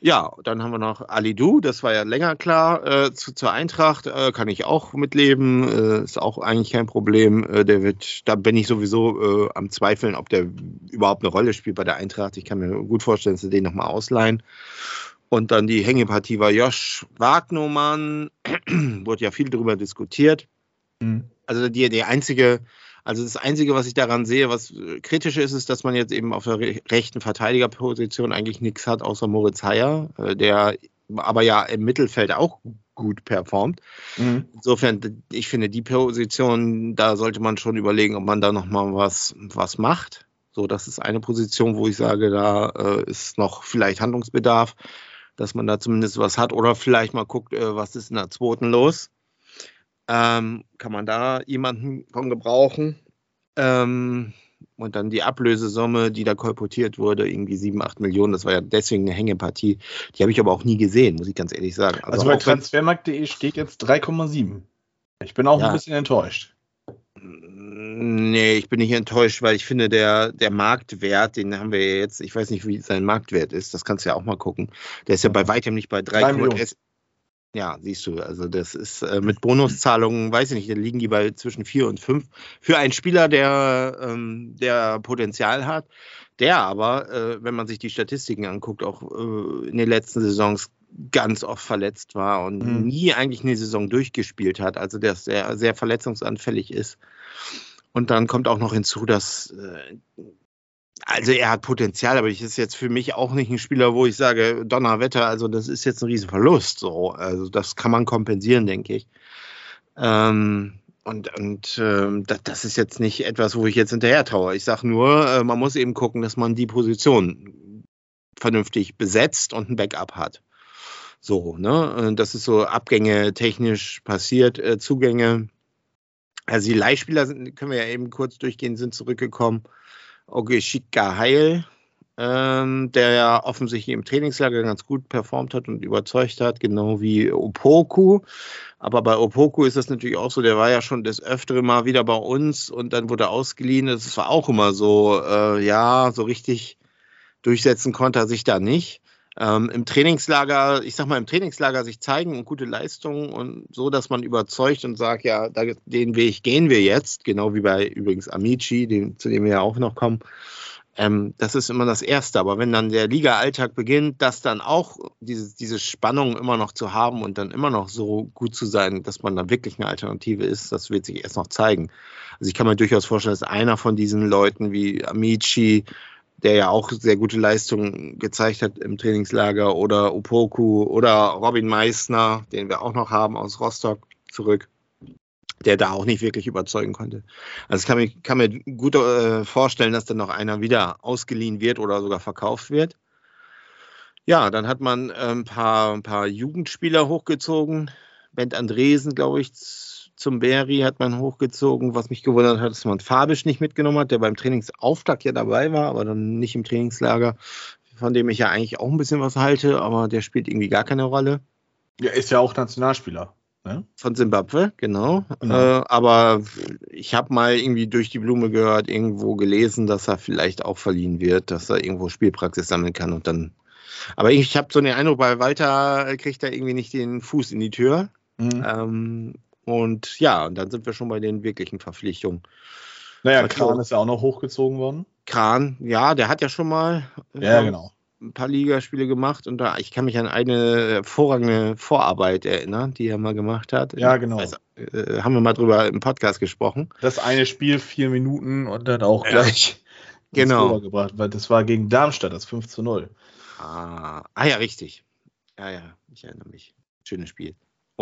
Ja, 0.00 0.32
dann 0.44 0.62
haben 0.62 0.70
wir 0.70 0.78
noch 0.78 1.08
Ali 1.08 1.34
Du, 1.34 1.60
das 1.60 1.82
war 1.82 1.92
ja 1.92 2.04
länger 2.04 2.34
klar, 2.34 2.86
äh, 2.86 3.12
zu, 3.12 3.34
zur 3.34 3.52
Eintracht 3.52 4.06
äh, 4.06 4.32
kann 4.32 4.48
ich 4.48 4.64
auch 4.64 4.94
mitleben, 4.94 5.68
äh, 5.68 6.02
ist 6.02 6.18
auch 6.18 6.38
eigentlich 6.38 6.70
kein 6.70 6.86
Problem. 6.86 7.44
Äh, 7.44 7.64
der 7.64 7.82
wird, 7.82 8.26
da 8.26 8.34
bin 8.34 8.56
ich 8.56 8.66
sowieso 8.66 9.46
äh, 9.46 9.50
am 9.54 9.70
Zweifeln, 9.70 10.14
ob 10.14 10.28
der 10.30 10.46
überhaupt 10.90 11.22
eine 11.22 11.30
Rolle 11.30 11.52
spielt 11.52 11.76
bei 11.76 11.84
der 11.84 11.96
Eintracht. 11.96 12.36
Ich 12.38 12.44
kann 12.44 12.58
mir 12.58 12.70
gut 12.70 13.02
vorstellen, 13.02 13.34
dass 13.34 13.42
sie 13.42 13.50
den 13.50 13.64
nochmal 13.64 13.88
ausleihen. 13.88 14.42
Und 15.28 15.50
dann 15.50 15.66
die 15.66 15.82
Hängepartie 15.82 16.38
war 16.38 16.50
Josh 16.50 17.06
Wagnermann, 17.16 18.30
wurde 19.04 19.24
ja 19.24 19.30
viel 19.30 19.50
darüber 19.50 19.76
diskutiert. 19.76 20.48
Mhm. 21.00 21.24
Also 21.46 21.68
die, 21.68 21.88
die 21.88 22.04
einzige 22.04 22.60
also 23.04 23.22
das 23.22 23.36
Einzige, 23.36 23.74
was 23.74 23.86
ich 23.86 23.94
daran 23.94 24.26
sehe, 24.26 24.48
was 24.48 24.70
äh, 24.70 25.00
kritisch 25.00 25.36
ist, 25.36 25.52
ist, 25.52 25.70
dass 25.70 25.84
man 25.84 25.94
jetzt 25.94 26.12
eben 26.12 26.32
auf 26.32 26.44
der 26.44 26.58
rechten 26.58 27.20
Verteidigerposition 27.20 28.32
eigentlich 28.32 28.60
nichts 28.60 28.86
hat, 28.86 29.02
außer 29.02 29.26
Moritz 29.26 29.62
Heyer, 29.62 30.10
äh, 30.18 30.36
der 30.36 30.76
aber 31.16 31.42
ja 31.42 31.62
im 31.62 31.82
Mittelfeld 31.84 32.32
auch 32.32 32.58
gut 32.94 33.24
performt. 33.24 33.80
Mhm. 34.16 34.46
Insofern, 34.54 35.22
ich 35.32 35.48
finde, 35.48 35.70
die 35.70 35.82
Position, 35.82 36.94
da 36.94 37.16
sollte 37.16 37.40
man 37.40 37.56
schon 37.56 37.76
überlegen, 37.76 38.14
ob 38.14 38.24
man 38.24 38.40
da 38.40 38.52
nochmal 38.52 38.94
was, 38.94 39.34
was 39.36 39.78
macht. 39.78 40.26
So, 40.52 40.66
das 40.66 40.88
ist 40.88 41.00
eine 41.00 41.20
Position, 41.20 41.76
wo 41.76 41.86
ich 41.86 41.96
sage, 41.96 42.30
da 42.30 42.68
äh, 42.68 43.10
ist 43.10 43.38
noch 43.38 43.62
vielleicht 43.62 44.00
Handlungsbedarf, 44.00 44.74
dass 45.36 45.54
man 45.54 45.66
da 45.66 45.80
zumindest 45.80 46.18
was 46.18 46.38
hat 46.38 46.52
oder 46.52 46.74
vielleicht 46.74 47.14
mal 47.14 47.24
guckt, 47.24 47.52
äh, 47.52 47.74
was 47.74 47.96
ist 47.96 48.10
in 48.10 48.16
der 48.16 48.30
zweiten 48.30 48.70
los. 48.70 49.10
Ähm, 50.12 50.64
kann 50.78 50.90
man 50.90 51.06
da 51.06 51.40
jemanden 51.46 52.04
von 52.12 52.28
gebrauchen? 52.30 52.98
Ähm, 53.54 54.32
und 54.76 54.96
dann 54.96 55.08
die 55.08 55.22
Ablösesumme, 55.22 56.10
die 56.10 56.24
da 56.24 56.34
kolportiert 56.34 56.98
wurde, 56.98 57.30
irgendwie 57.30 57.56
7, 57.56 57.80
8 57.80 58.00
Millionen, 58.00 58.32
das 58.32 58.44
war 58.44 58.52
ja 58.52 58.60
deswegen 58.60 59.04
eine 59.04 59.12
Hängepartie. 59.12 59.78
Die 60.16 60.22
habe 60.22 60.32
ich 60.32 60.40
aber 60.40 60.50
auch 60.50 60.64
nie 60.64 60.76
gesehen, 60.76 61.14
muss 61.14 61.28
ich 61.28 61.36
ganz 61.36 61.52
ehrlich 61.52 61.76
sagen. 61.76 61.98
Also, 62.02 62.12
also 62.12 62.26
bei 62.26 62.36
transfermarkt.de 62.36 63.24
steht 63.26 63.56
jetzt 63.56 63.84
3,7. 63.84 64.62
Ich 65.22 65.34
bin 65.34 65.46
auch 65.46 65.60
ja. 65.60 65.68
ein 65.68 65.74
bisschen 65.74 65.94
enttäuscht. 65.94 66.56
Nee, 67.22 68.54
ich 68.54 68.68
bin 68.68 68.80
nicht 68.80 68.92
enttäuscht, 68.92 69.42
weil 69.42 69.54
ich 69.54 69.64
finde, 69.64 69.88
der, 69.88 70.32
der 70.32 70.50
Marktwert, 70.50 71.36
den 71.36 71.56
haben 71.56 71.70
wir 71.70 71.98
jetzt, 71.98 72.20
ich 72.20 72.34
weiß 72.34 72.50
nicht, 72.50 72.66
wie 72.66 72.78
sein 72.78 73.04
Marktwert 73.04 73.52
ist, 73.52 73.74
das 73.74 73.84
kannst 73.84 74.04
du 74.04 74.08
ja 74.08 74.16
auch 74.16 74.24
mal 74.24 74.36
gucken. 74.36 74.70
Der 75.06 75.14
ist 75.14 75.22
ja 75.22 75.30
bei 75.30 75.46
weitem 75.46 75.74
nicht 75.74 75.88
bei 75.88 76.00
3,1. 76.00 76.74
Ja, 77.52 77.78
siehst 77.80 78.06
du, 78.06 78.20
also 78.20 78.46
das 78.46 78.76
ist 78.76 79.02
äh, 79.02 79.20
mit 79.20 79.40
Bonuszahlungen, 79.40 80.30
weiß 80.30 80.52
ich 80.52 80.56
nicht, 80.56 80.70
da 80.70 80.74
liegen 80.74 81.00
die 81.00 81.08
bei 81.08 81.32
zwischen 81.32 81.64
vier 81.64 81.88
und 81.88 81.98
fünf. 81.98 82.26
Für 82.60 82.78
einen 82.78 82.92
Spieler, 82.92 83.28
der, 83.28 83.98
ähm, 84.00 84.54
der 84.60 85.00
Potenzial 85.00 85.66
hat, 85.66 85.86
der 86.38 86.58
aber, 86.58 87.10
äh, 87.10 87.42
wenn 87.42 87.56
man 87.56 87.66
sich 87.66 87.80
die 87.80 87.90
Statistiken 87.90 88.46
anguckt, 88.46 88.84
auch 88.84 89.02
äh, 89.02 89.68
in 89.68 89.78
den 89.78 89.88
letzten 89.88 90.20
Saisons 90.20 90.70
ganz 91.10 91.42
oft 91.42 91.64
verletzt 91.64 92.14
war 92.14 92.44
und 92.44 92.64
mhm. 92.64 92.86
nie 92.86 93.14
eigentlich 93.14 93.42
eine 93.42 93.56
Saison 93.56 93.90
durchgespielt 93.90 94.60
hat, 94.60 94.76
also 94.76 94.98
der 94.98 95.16
sehr, 95.16 95.56
sehr 95.56 95.74
verletzungsanfällig 95.74 96.72
ist. 96.72 96.98
Und 97.92 98.10
dann 98.10 98.28
kommt 98.28 98.46
auch 98.46 98.58
noch 98.58 98.72
hinzu, 98.72 99.06
dass 99.06 99.50
äh, 99.50 99.96
also 101.06 101.32
er 101.32 101.50
hat 101.50 101.62
Potenzial, 101.62 102.18
aber 102.18 102.28
ich 102.28 102.42
ist 102.42 102.56
jetzt 102.56 102.76
für 102.76 102.88
mich 102.88 103.14
auch 103.14 103.32
nicht 103.32 103.50
ein 103.50 103.58
Spieler, 103.58 103.94
wo 103.94 104.06
ich 104.06 104.16
sage, 104.16 104.64
Donnerwetter, 104.64 105.26
also 105.26 105.48
das 105.48 105.68
ist 105.68 105.84
jetzt 105.84 106.02
ein 106.02 106.06
Riesenverlust. 106.06 106.78
So. 106.78 107.10
Also 107.10 107.48
das 107.48 107.76
kann 107.76 107.90
man 107.90 108.04
kompensieren, 108.04 108.66
denke 108.66 108.94
ich. 108.94 109.06
Ähm, 109.96 110.80
und 111.04 111.34
und 111.36 111.78
ähm, 111.82 112.24
das, 112.26 112.42
das, 112.44 112.64
ist 112.64 112.76
jetzt 112.76 113.00
nicht 113.00 113.24
etwas, 113.24 113.56
wo 113.56 113.66
ich 113.66 113.74
jetzt 113.74 113.90
hinterher 113.90 114.24
traue. 114.24 114.54
Ich 114.54 114.64
sage 114.64 114.86
nur, 114.86 115.26
äh, 115.26 115.44
man 115.44 115.58
muss 115.58 115.76
eben 115.76 115.94
gucken, 115.94 116.22
dass 116.22 116.36
man 116.36 116.54
die 116.54 116.66
Position 116.66 117.84
vernünftig 118.38 118.96
besetzt 118.96 119.52
und 119.52 119.70
ein 119.70 119.76
Backup 119.76 120.12
hat. 120.12 120.42
So, 121.20 121.56
ne? 121.58 122.12
Das 122.16 122.34
ist 122.34 122.44
so 122.44 122.64
Abgänge 122.64 123.34
technisch 123.34 124.00
passiert, 124.00 124.58
äh, 124.58 124.78
Zugänge. 124.78 125.48
Also 126.46 126.68
die 126.68 126.78
Leihspieler 126.78 127.26
sind, 127.26 127.54
können 127.56 127.70
wir 127.70 127.78
ja 127.78 127.92
eben 127.92 128.10
kurz 128.10 128.38
durchgehen, 128.38 128.76
sind 128.76 128.94
zurückgekommen. 128.94 129.62
Ogeshika 130.30 131.16
Heil, 131.16 131.64
ähm, 132.16 132.92
der 132.92 133.10
ja 133.12 133.44
offensichtlich 133.44 133.94
im 133.94 134.04
Trainingslager 134.04 134.62
ganz 134.62 134.84
gut 134.84 135.08
performt 135.08 135.54
hat 135.54 135.68
und 135.68 135.84
überzeugt 135.84 136.40
hat, 136.40 136.60
genau 136.60 137.00
wie 137.00 137.32
Opoku. 137.32 138.20
Aber 138.78 139.02
bei 139.02 139.16
Opoku 139.16 139.64
ist 139.64 139.76
das 139.76 139.88
natürlich 139.88 140.16
auch 140.16 140.30
so, 140.30 140.42
der 140.42 140.56
war 140.56 140.70
ja 140.70 140.82
schon 140.82 141.04
des 141.04 141.22
Öfteren 141.22 141.64
mal 141.64 141.84
wieder 141.84 142.04
bei 142.04 142.14
uns 142.14 142.70
und 142.70 142.92
dann 142.92 143.10
wurde 143.10 143.28
ausgeliehen. 143.28 143.86
Das 143.86 144.16
war 144.16 144.30
auch 144.30 144.48
immer 144.48 144.72
so, 144.72 145.22
äh, 145.22 145.64
ja, 145.64 146.12
so 146.12 146.22
richtig 146.22 146.78
durchsetzen 147.42 147.92
konnte 147.92 148.18
er 148.18 148.26
sich 148.26 148.44
da 148.44 148.60
nicht. 148.60 149.00
Ähm, 149.40 149.70
Im 149.70 149.86
Trainingslager, 149.86 150.82
ich 150.84 150.94
sag 150.94 151.06
mal, 151.06 151.16
im 151.16 151.24
Trainingslager 151.24 151.82
sich 151.82 151.98
zeigen 152.00 152.36
und 152.36 152.44
gute 152.44 152.66
Leistungen 152.66 153.32
und 153.32 153.64
so, 153.74 153.88
dass 153.88 154.10
man 154.10 154.22
überzeugt 154.22 154.84
und 154.84 154.96
sagt, 154.96 155.24
ja, 155.24 155.48
da, 155.48 155.62
den 155.86 156.14
Weg 156.14 156.42
gehen 156.42 156.68
wir 156.68 156.82
jetzt, 156.82 157.24
genau 157.24 157.54
wie 157.54 157.62
bei 157.62 157.86
übrigens 157.86 158.28
Amici, 158.28 158.86
den, 158.86 159.18
zu 159.18 159.30
dem 159.30 159.44
wir 159.44 159.52
ja 159.52 159.60
auch 159.62 159.78
noch 159.78 159.94
kommen. 159.94 160.20
Ähm, 160.94 161.32
das 161.38 161.54
ist 161.54 161.70
immer 161.70 161.86
das 161.86 162.02
Erste. 162.02 162.38
Aber 162.38 162.58
wenn 162.58 162.70
dann 162.70 162.90
der 162.90 163.08
Liga-Alltag 163.08 163.74
beginnt, 163.74 164.20
das 164.20 164.42
dann 164.42 164.60
auch 164.60 164.98
diese, 165.20 165.56
diese 165.56 165.78
Spannung 165.78 166.36
immer 166.36 166.58
noch 166.58 166.72
zu 166.72 166.92
haben 166.92 167.22
und 167.22 167.38
dann 167.38 167.50
immer 167.50 167.70
noch 167.70 167.88
so 167.88 168.30
gut 168.34 168.54
zu 168.54 168.66
sein, 168.66 169.02
dass 169.02 169.22
man 169.22 169.36
da 169.36 169.48
wirklich 169.48 169.78
eine 169.78 169.88
Alternative 169.88 170.44
ist, 170.44 170.70
das 170.70 170.90
wird 170.90 171.06
sich 171.06 171.24
erst 171.24 171.36
noch 171.36 171.46
zeigen. 171.46 171.88
Also 172.38 172.48
ich 172.48 172.54
kann 172.54 172.66
mir 172.66 172.76
durchaus 172.76 173.06
vorstellen, 173.06 173.32
dass 173.32 173.42
einer 173.42 173.78
von 173.78 173.96
diesen 173.96 174.28
Leuten 174.28 174.70
wie 174.70 175.02
Amici, 175.02 175.86
der 176.42 176.54
ja 176.54 176.68
auch 176.68 176.90
sehr 176.90 177.16
gute 177.16 177.38
Leistungen 177.38 178.18
gezeigt 178.18 178.62
hat 178.62 178.78
im 178.78 178.98
Trainingslager, 178.98 179.76
oder 179.76 180.14
Upoku 180.14 180.84
oder 180.84 181.28
Robin 181.30 181.66
Meissner, 181.66 182.46
den 182.52 182.68
wir 182.68 182.82
auch 182.82 182.94
noch 182.94 183.10
haben 183.10 183.36
aus 183.36 183.60
Rostock 183.60 184.06
zurück, 184.30 184.68
der 185.64 185.76
da 185.76 185.90
auch 185.90 186.04
nicht 186.04 186.22
wirklich 186.22 186.46
überzeugen 186.46 186.92
konnte. 186.92 187.22
Also 187.68 187.82
ich 187.82 187.86
kann 187.86 187.98
mir, 187.98 188.10
kann 188.22 188.38
mir 188.38 188.48
gut 188.48 188.94
äh, 188.94 189.44
vorstellen, 189.44 189.92
dass 189.92 190.06
dann 190.06 190.16
noch 190.16 190.30
einer 190.30 190.60
wieder 190.60 190.96
ausgeliehen 191.04 191.60
wird 191.60 191.78
oder 191.78 192.00
sogar 192.00 192.20
verkauft 192.20 192.70
wird. 192.70 192.96
Ja, 194.26 194.50
dann 194.50 194.68
hat 194.68 194.80
man 194.80 195.10
äh, 195.10 195.14
ein, 195.14 195.44
paar, 195.44 195.92
ein 195.92 196.02
paar 196.02 196.26
Jugendspieler 196.26 197.08
hochgezogen. 197.08 197.90
Bent 198.32 198.54
Andresen, 198.54 199.14
glaube 199.14 199.40
ich, 199.40 199.52
zum 200.20 200.38
Berry 200.38 200.80
hat 200.80 200.98
man 200.98 201.18
hochgezogen. 201.18 201.94
Was 201.94 202.10
mich 202.10 202.22
gewundert 202.22 202.60
hat, 202.60 202.70
dass 202.70 202.84
man 202.84 203.00
Fabisch 203.00 203.46
nicht 203.46 203.60
mitgenommen 203.60 203.98
hat, 203.98 204.10
der 204.10 204.18
beim 204.18 204.36
Trainingsauftakt 204.36 205.24
ja 205.24 205.32
dabei 205.32 205.72
war, 205.72 205.86
aber 205.86 206.04
dann 206.04 206.38
nicht 206.38 206.54
im 206.54 206.62
Trainingslager. 206.62 207.36
von 207.96 208.12
dem 208.12 208.28
ich 208.28 208.38
ja 208.38 208.48
eigentlich 208.48 208.80
auch 208.80 208.90
ein 208.90 208.98
bisschen 208.98 209.20
was 209.20 209.36
halte, 209.36 209.80
aber 209.80 210.08
der 210.08 210.20
spielt 210.20 210.46
irgendwie 210.46 210.68
gar 210.68 210.84
keine 210.84 211.04
Rolle. 211.04 211.40
Ja, 212.00 212.10
ist 212.12 212.30
ja 212.30 212.38
auch 212.38 212.54
Nationalspieler. 212.54 213.34
Ne? 213.64 213.84
Von 213.96 214.14
Simbabwe, 214.14 214.72
genau. 214.76 215.24
genau. 215.38 215.54
Äh, 215.54 215.84
aber 215.88 216.42
ich 216.88 217.14
habe 217.14 217.32
mal 217.32 217.56
irgendwie 217.56 217.86
durch 217.86 218.10
die 218.10 218.18
Blume 218.18 218.50
gehört, 218.50 218.88
irgendwo 218.88 219.36
gelesen, 219.36 219.86
dass 219.86 220.08
er 220.08 220.18
vielleicht 220.18 220.64
auch 220.64 220.78
verliehen 220.78 221.20
wird, 221.20 221.50
dass 221.50 221.68
er 221.70 221.82
irgendwo 221.82 222.08
Spielpraxis 222.08 222.68
sammeln 222.68 222.92
kann 222.92 223.12
und 223.12 223.26
dann. 223.26 223.52
Aber 224.16 224.30
ich 224.30 224.56
habe 224.56 224.68
so 224.70 224.80
den 224.80 224.94
Eindruck, 224.94 225.18
bei 225.18 225.38
Walter 225.38 226.16
kriegt 226.18 226.42
er 226.42 226.52
irgendwie 226.52 226.74
nicht 226.74 226.92
den 226.92 227.20
Fuß 227.20 227.52
in 227.52 227.60
die 227.60 227.70
Tür. 227.70 228.08
Mhm. 228.38 228.64
Ähm, 228.66 229.34
und 229.70 230.18
ja, 230.20 230.46
und 230.46 230.56
dann 230.56 230.70
sind 230.70 230.86
wir 230.86 230.92
schon 230.92 231.08
bei 231.08 231.20
den 231.20 231.42
wirklichen 231.42 231.80
Verpflichtungen. 231.80 232.42
Naja, 233.22 233.46
Kran 233.48 233.78
ist 233.80 233.90
ja 233.90 233.98
auch 233.98 234.06
noch 234.06 234.22
hochgezogen 234.22 234.78
worden. 234.78 235.06
Kran, 235.26 235.76
ja, 235.80 236.14
der 236.14 236.28
hat 236.28 236.40
ja 236.40 236.48
schon 236.48 236.68
mal. 236.68 237.04
Ja, 237.34 237.60
äh, 237.60 237.64
genau 237.66 237.92
ein 238.20 238.32
paar 238.32 238.48
Ligaspiele 238.48 239.06
gemacht 239.06 239.46
und 239.46 239.58
da, 239.58 239.78
ich 239.78 239.90
kann 239.90 240.04
mich 240.04 240.18
an 240.18 240.28
eine 240.28 240.92
hervorragende 240.92 241.76
Vorarbeit 241.76 242.44
erinnern, 242.44 242.92
die 242.92 243.08
er 243.08 243.18
mal 243.18 243.34
gemacht 243.34 243.72
hat. 243.72 243.98
Ja, 243.98 244.16
genau. 244.18 244.36
Weiß, 244.38 244.54
äh, 244.76 245.22
haben 245.22 245.34
wir 245.34 245.40
mal 245.40 245.54
drüber 245.54 245.86
im 245.86 246.00
Podcast 246.00 246.38
gesprochen. 246.38 246.90
Das 247.00 247.18
eine 247.18 247.46
Spiel, 247.46 247.78
vier 247.78 248.10
Minuten 248.10 248.66
und 248.66 248.86
dann 248.88 249.02
auch 249.02 249.24
gleich 249.24 249.82
ja, 250.32 250.44
genau. 250.44 250.80
gebracht, 250.80 251.14
weil 251.16 251.30
das 251.30 251.48
war 251.48 251.64
gegen 251.64 251.88
Darmstadt, 251.88 252.32
das 252.32 252.44
5 252.44 252.68
zu 252.68 252.82
0. 252.82 253.08
Ah, 253.58 254.22
ah 254.34 254.46
ja, 254.46 254.56
richtig. 254.56 255.04
Ja, 255.58 255.70
ja, 255.70 255.82
ich 256.12 256.24
erinnere 256.24 256.48
mich. 256.48 256.74
Schönes 257.04 257.30
Spiel. 257.30 257.54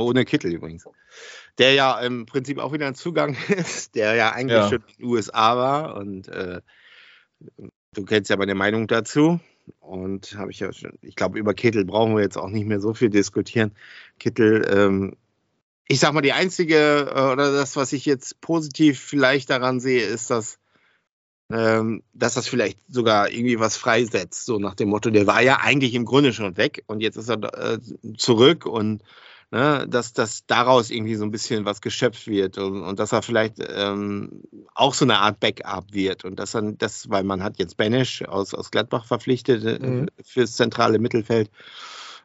Ohne 0.05 0.25
Kittel 0.25 0.53
übrigens. 0.53 0.85
Der 1.59 1.75
ja 1.75 1.99
im 2.01 2.27
Prinzip 2.27 2.59
auch 2.59 2.73
wieder 2.73 2.87
ein 2.87 2.95
Zugang 2.95 3.37
ist, 3.49 3.95
der 3.95 4.15
ja 4.15 4.33
eigentlich 4.33 4.59
ja. 4.59 4.69
schon 4.69 4.85
in 4.87 4.95
den 4.99 5.05
USA 5.07 5.57
war 5.57 5.97
und 5.97 6.29
äh, 6.29 6.61
du 7.95 8.05
kennst 8.05 8.31
ja 8.31 8.37
meine 8.37 8.55
Meinung 8.55 8.87
dazu. 8.87 9.41
Und 9.81 10.35
habe 10.39 10.51
ich 10.51 10.61
ja 10.61 10.73
schon, 10.73 10.93
ich 11.03 11.15
glaube, 11.15 11.39
über 11.39 11.53
Kittel 11.53 11.85
brauchen 11.85 12.15
wir 12.17 12.23
jetzt 12.23 12.39
auch 12.39 12.49
nicht 12.49 12.67
mehr 12.67 12.81
so 12.81 12.95
viel 12.95 13.11
diskutieren. 13.11 13.73
Kittel, 14.19 14.67
ähm, 14.71 15.17
ich 15.87 16.01
sag 16.01 16.13
mal, 16.15 16.23
die 16.23 16.33
einzige 16.33 17.13
äh, 17.15 17.33
oder 17.33 17.53
das, 17.53 17.77
was 17.77 17.93
ich 17.93 18.07
jetzt 18.07 18.41
positiv 18.41 18.99
vielleicht 18.99 19.51
daran 19.51 19.81
sehe, 19.81 20.07
ist, 20.07 20.31
dass, 20.31 20.59
ähm, 21.53 22.03
dass 22.15 22.35
das 22.35 22.49
vielleicht 22.49 22.79
sogar 22.89 23.31
irgendwie 23.31 23.61
was 23.61 23.77
freisetzt, 23.77 24.47
so 24.47 24.59
nach 24.59 24.75
dem 24.75 24.89
Motto, 24.89 25.11
der 25.11 25.27
war 25.27 25.43
ja 25.43 25.59
eigentlich 25.61 25.95
im 25.95 26.07
Grunde 26.07 26.33
schon 26.33 26.57
weg 26.57 26.85
und 26.87 27.01
jetzt 27.01 27.17
ist 27.17 27.29
er 27.29 27.75
äh, 27.75 27.79
zurück 28.17 28.65
und 28.65 29.03
ne, 29.51 29.87
dass, 29.89 30.13
dass 30.13 30.47
daraus 30.47 30.91
irgendwie 30.91 31.15
so 31.15 31.25
ein 31.25 31.31
bisschen 31.31 31.65
was 31.65 31.81
geschöpft 31.81 32.27
wird 32.27 32.59
und, 32.59 32.83
und 32.83 32.99
dass 32.99 33.13
er 33.13 33.23
vielleicht 33.23 33.57
ähm, 33.59 34.43
auch 34.75 34.95
so 34.95 35.05
eine 35.05 35.19
Art 35.19 35.41
Backup 35.41 35.93
wird 35.93 36.25
und 36.25 36.39
dass 36.39 36.53
dann 36.53 36.79
das, 36.79 37.09
weil 37.11 37.25
man 37.25 37.43
hat 37.43 37.59
jetzt 37.59 37.77
Banish 37.77 38.23
aus, 38.23 38.55
aus 38.55 38.71
Gladbach 38.71 39.05
verpflichtet 39.07 39.65
äh, 39.65 39.79
mhm. 39.79 40.09
fürs 40.23 40.55
zentrale 40.55 40.99
Mittelfeld, 40.99 41.51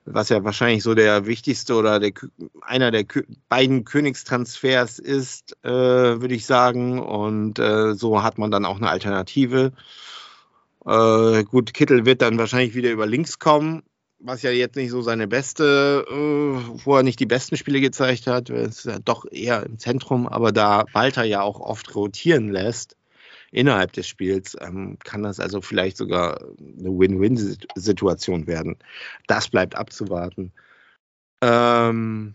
was 0.06 0.30
ja 0.30 0.44
wahrscheinlich 0.44 0.84
so 0.84 0.96
der 0.96 1.26
wichtigste 1.26 1.76
oder 1.76 2.00
der, 2.00 2.12
einer 2.62 2.92
der 2.92 3.06
beiden 3.48 3.86
Königstransfers 3.86 5.00
ist, 5.00 5.56
äh, 5.64 5.70
würde 5.72 6.36
ich 6.36 6.46
sagen. 6.46 7.00
Und 7.00 7.58
äh, 7.60 7.94
so 7.94 8.22
hat 8.22 8.38
man 8.38 8.52
dann 8.52 8.66
auch 8.66 8.78
eine 8.78 8.90
Alternative. 8.90 9.72
Äh, 10.86 11.44
gut, 11.46 11.74
Kittel 11.74 12.06
wird 12.06 12.22
dann 12.22 12.38
wahrscheinlich 12.38 12.76
wieder 12.76 12.92
über 12.92 13.06
links 13.06 13.40
kommen 13.40 13.84
was 14.24 14.42
ja 14.42 14.52
jetzt 14.52 14.76
nicht 14.76 14.90
so 14.90 15.02
seine 15.02 15.28
beste, 15.28 16.06
äh, 16.10 16.86
wo 16.86 16.96
er 16.96 17.04
nicht 17.04 17.20
die 17.20 17.26
besten 17.26 17.58
Spiele 17.58 17.82
gezeigt 17.82 18.28
hat, 18.28 18.50
ist 18.50 18.86
ja 18.86 19.00
doch 19.00 19.26
eher 19.30 19.64
im 19.66 19.78
Zentrum, 19.78 20.28
aber 20.28 20.52
da 20.52 20.86
Walter 20.94 21.24
ja 21.24 21.42
auch 21.42 21.60
oft 21.60 21.94
rotieren 21.96 22.50
lässt 22.50 22.96
innerhalb 23.52 23.94
des 23.94 24.08
Spiels, 24.08 24.58
ähm, 24.62 24.98
kann 25.04 25.24
das 25.24 25.40
also 25.40 25.62
vielleicht 25.62 25.98
sogar 25.98 26.42
eine 26.42 26.90
Win-Win-Situation 26.90 28.48
werden. 28.48 28.78
Das 29.28 29.48
bleibt 29.48 29.76
abzuwarten. 29.76 30.52
Ähm, 31.42 32.34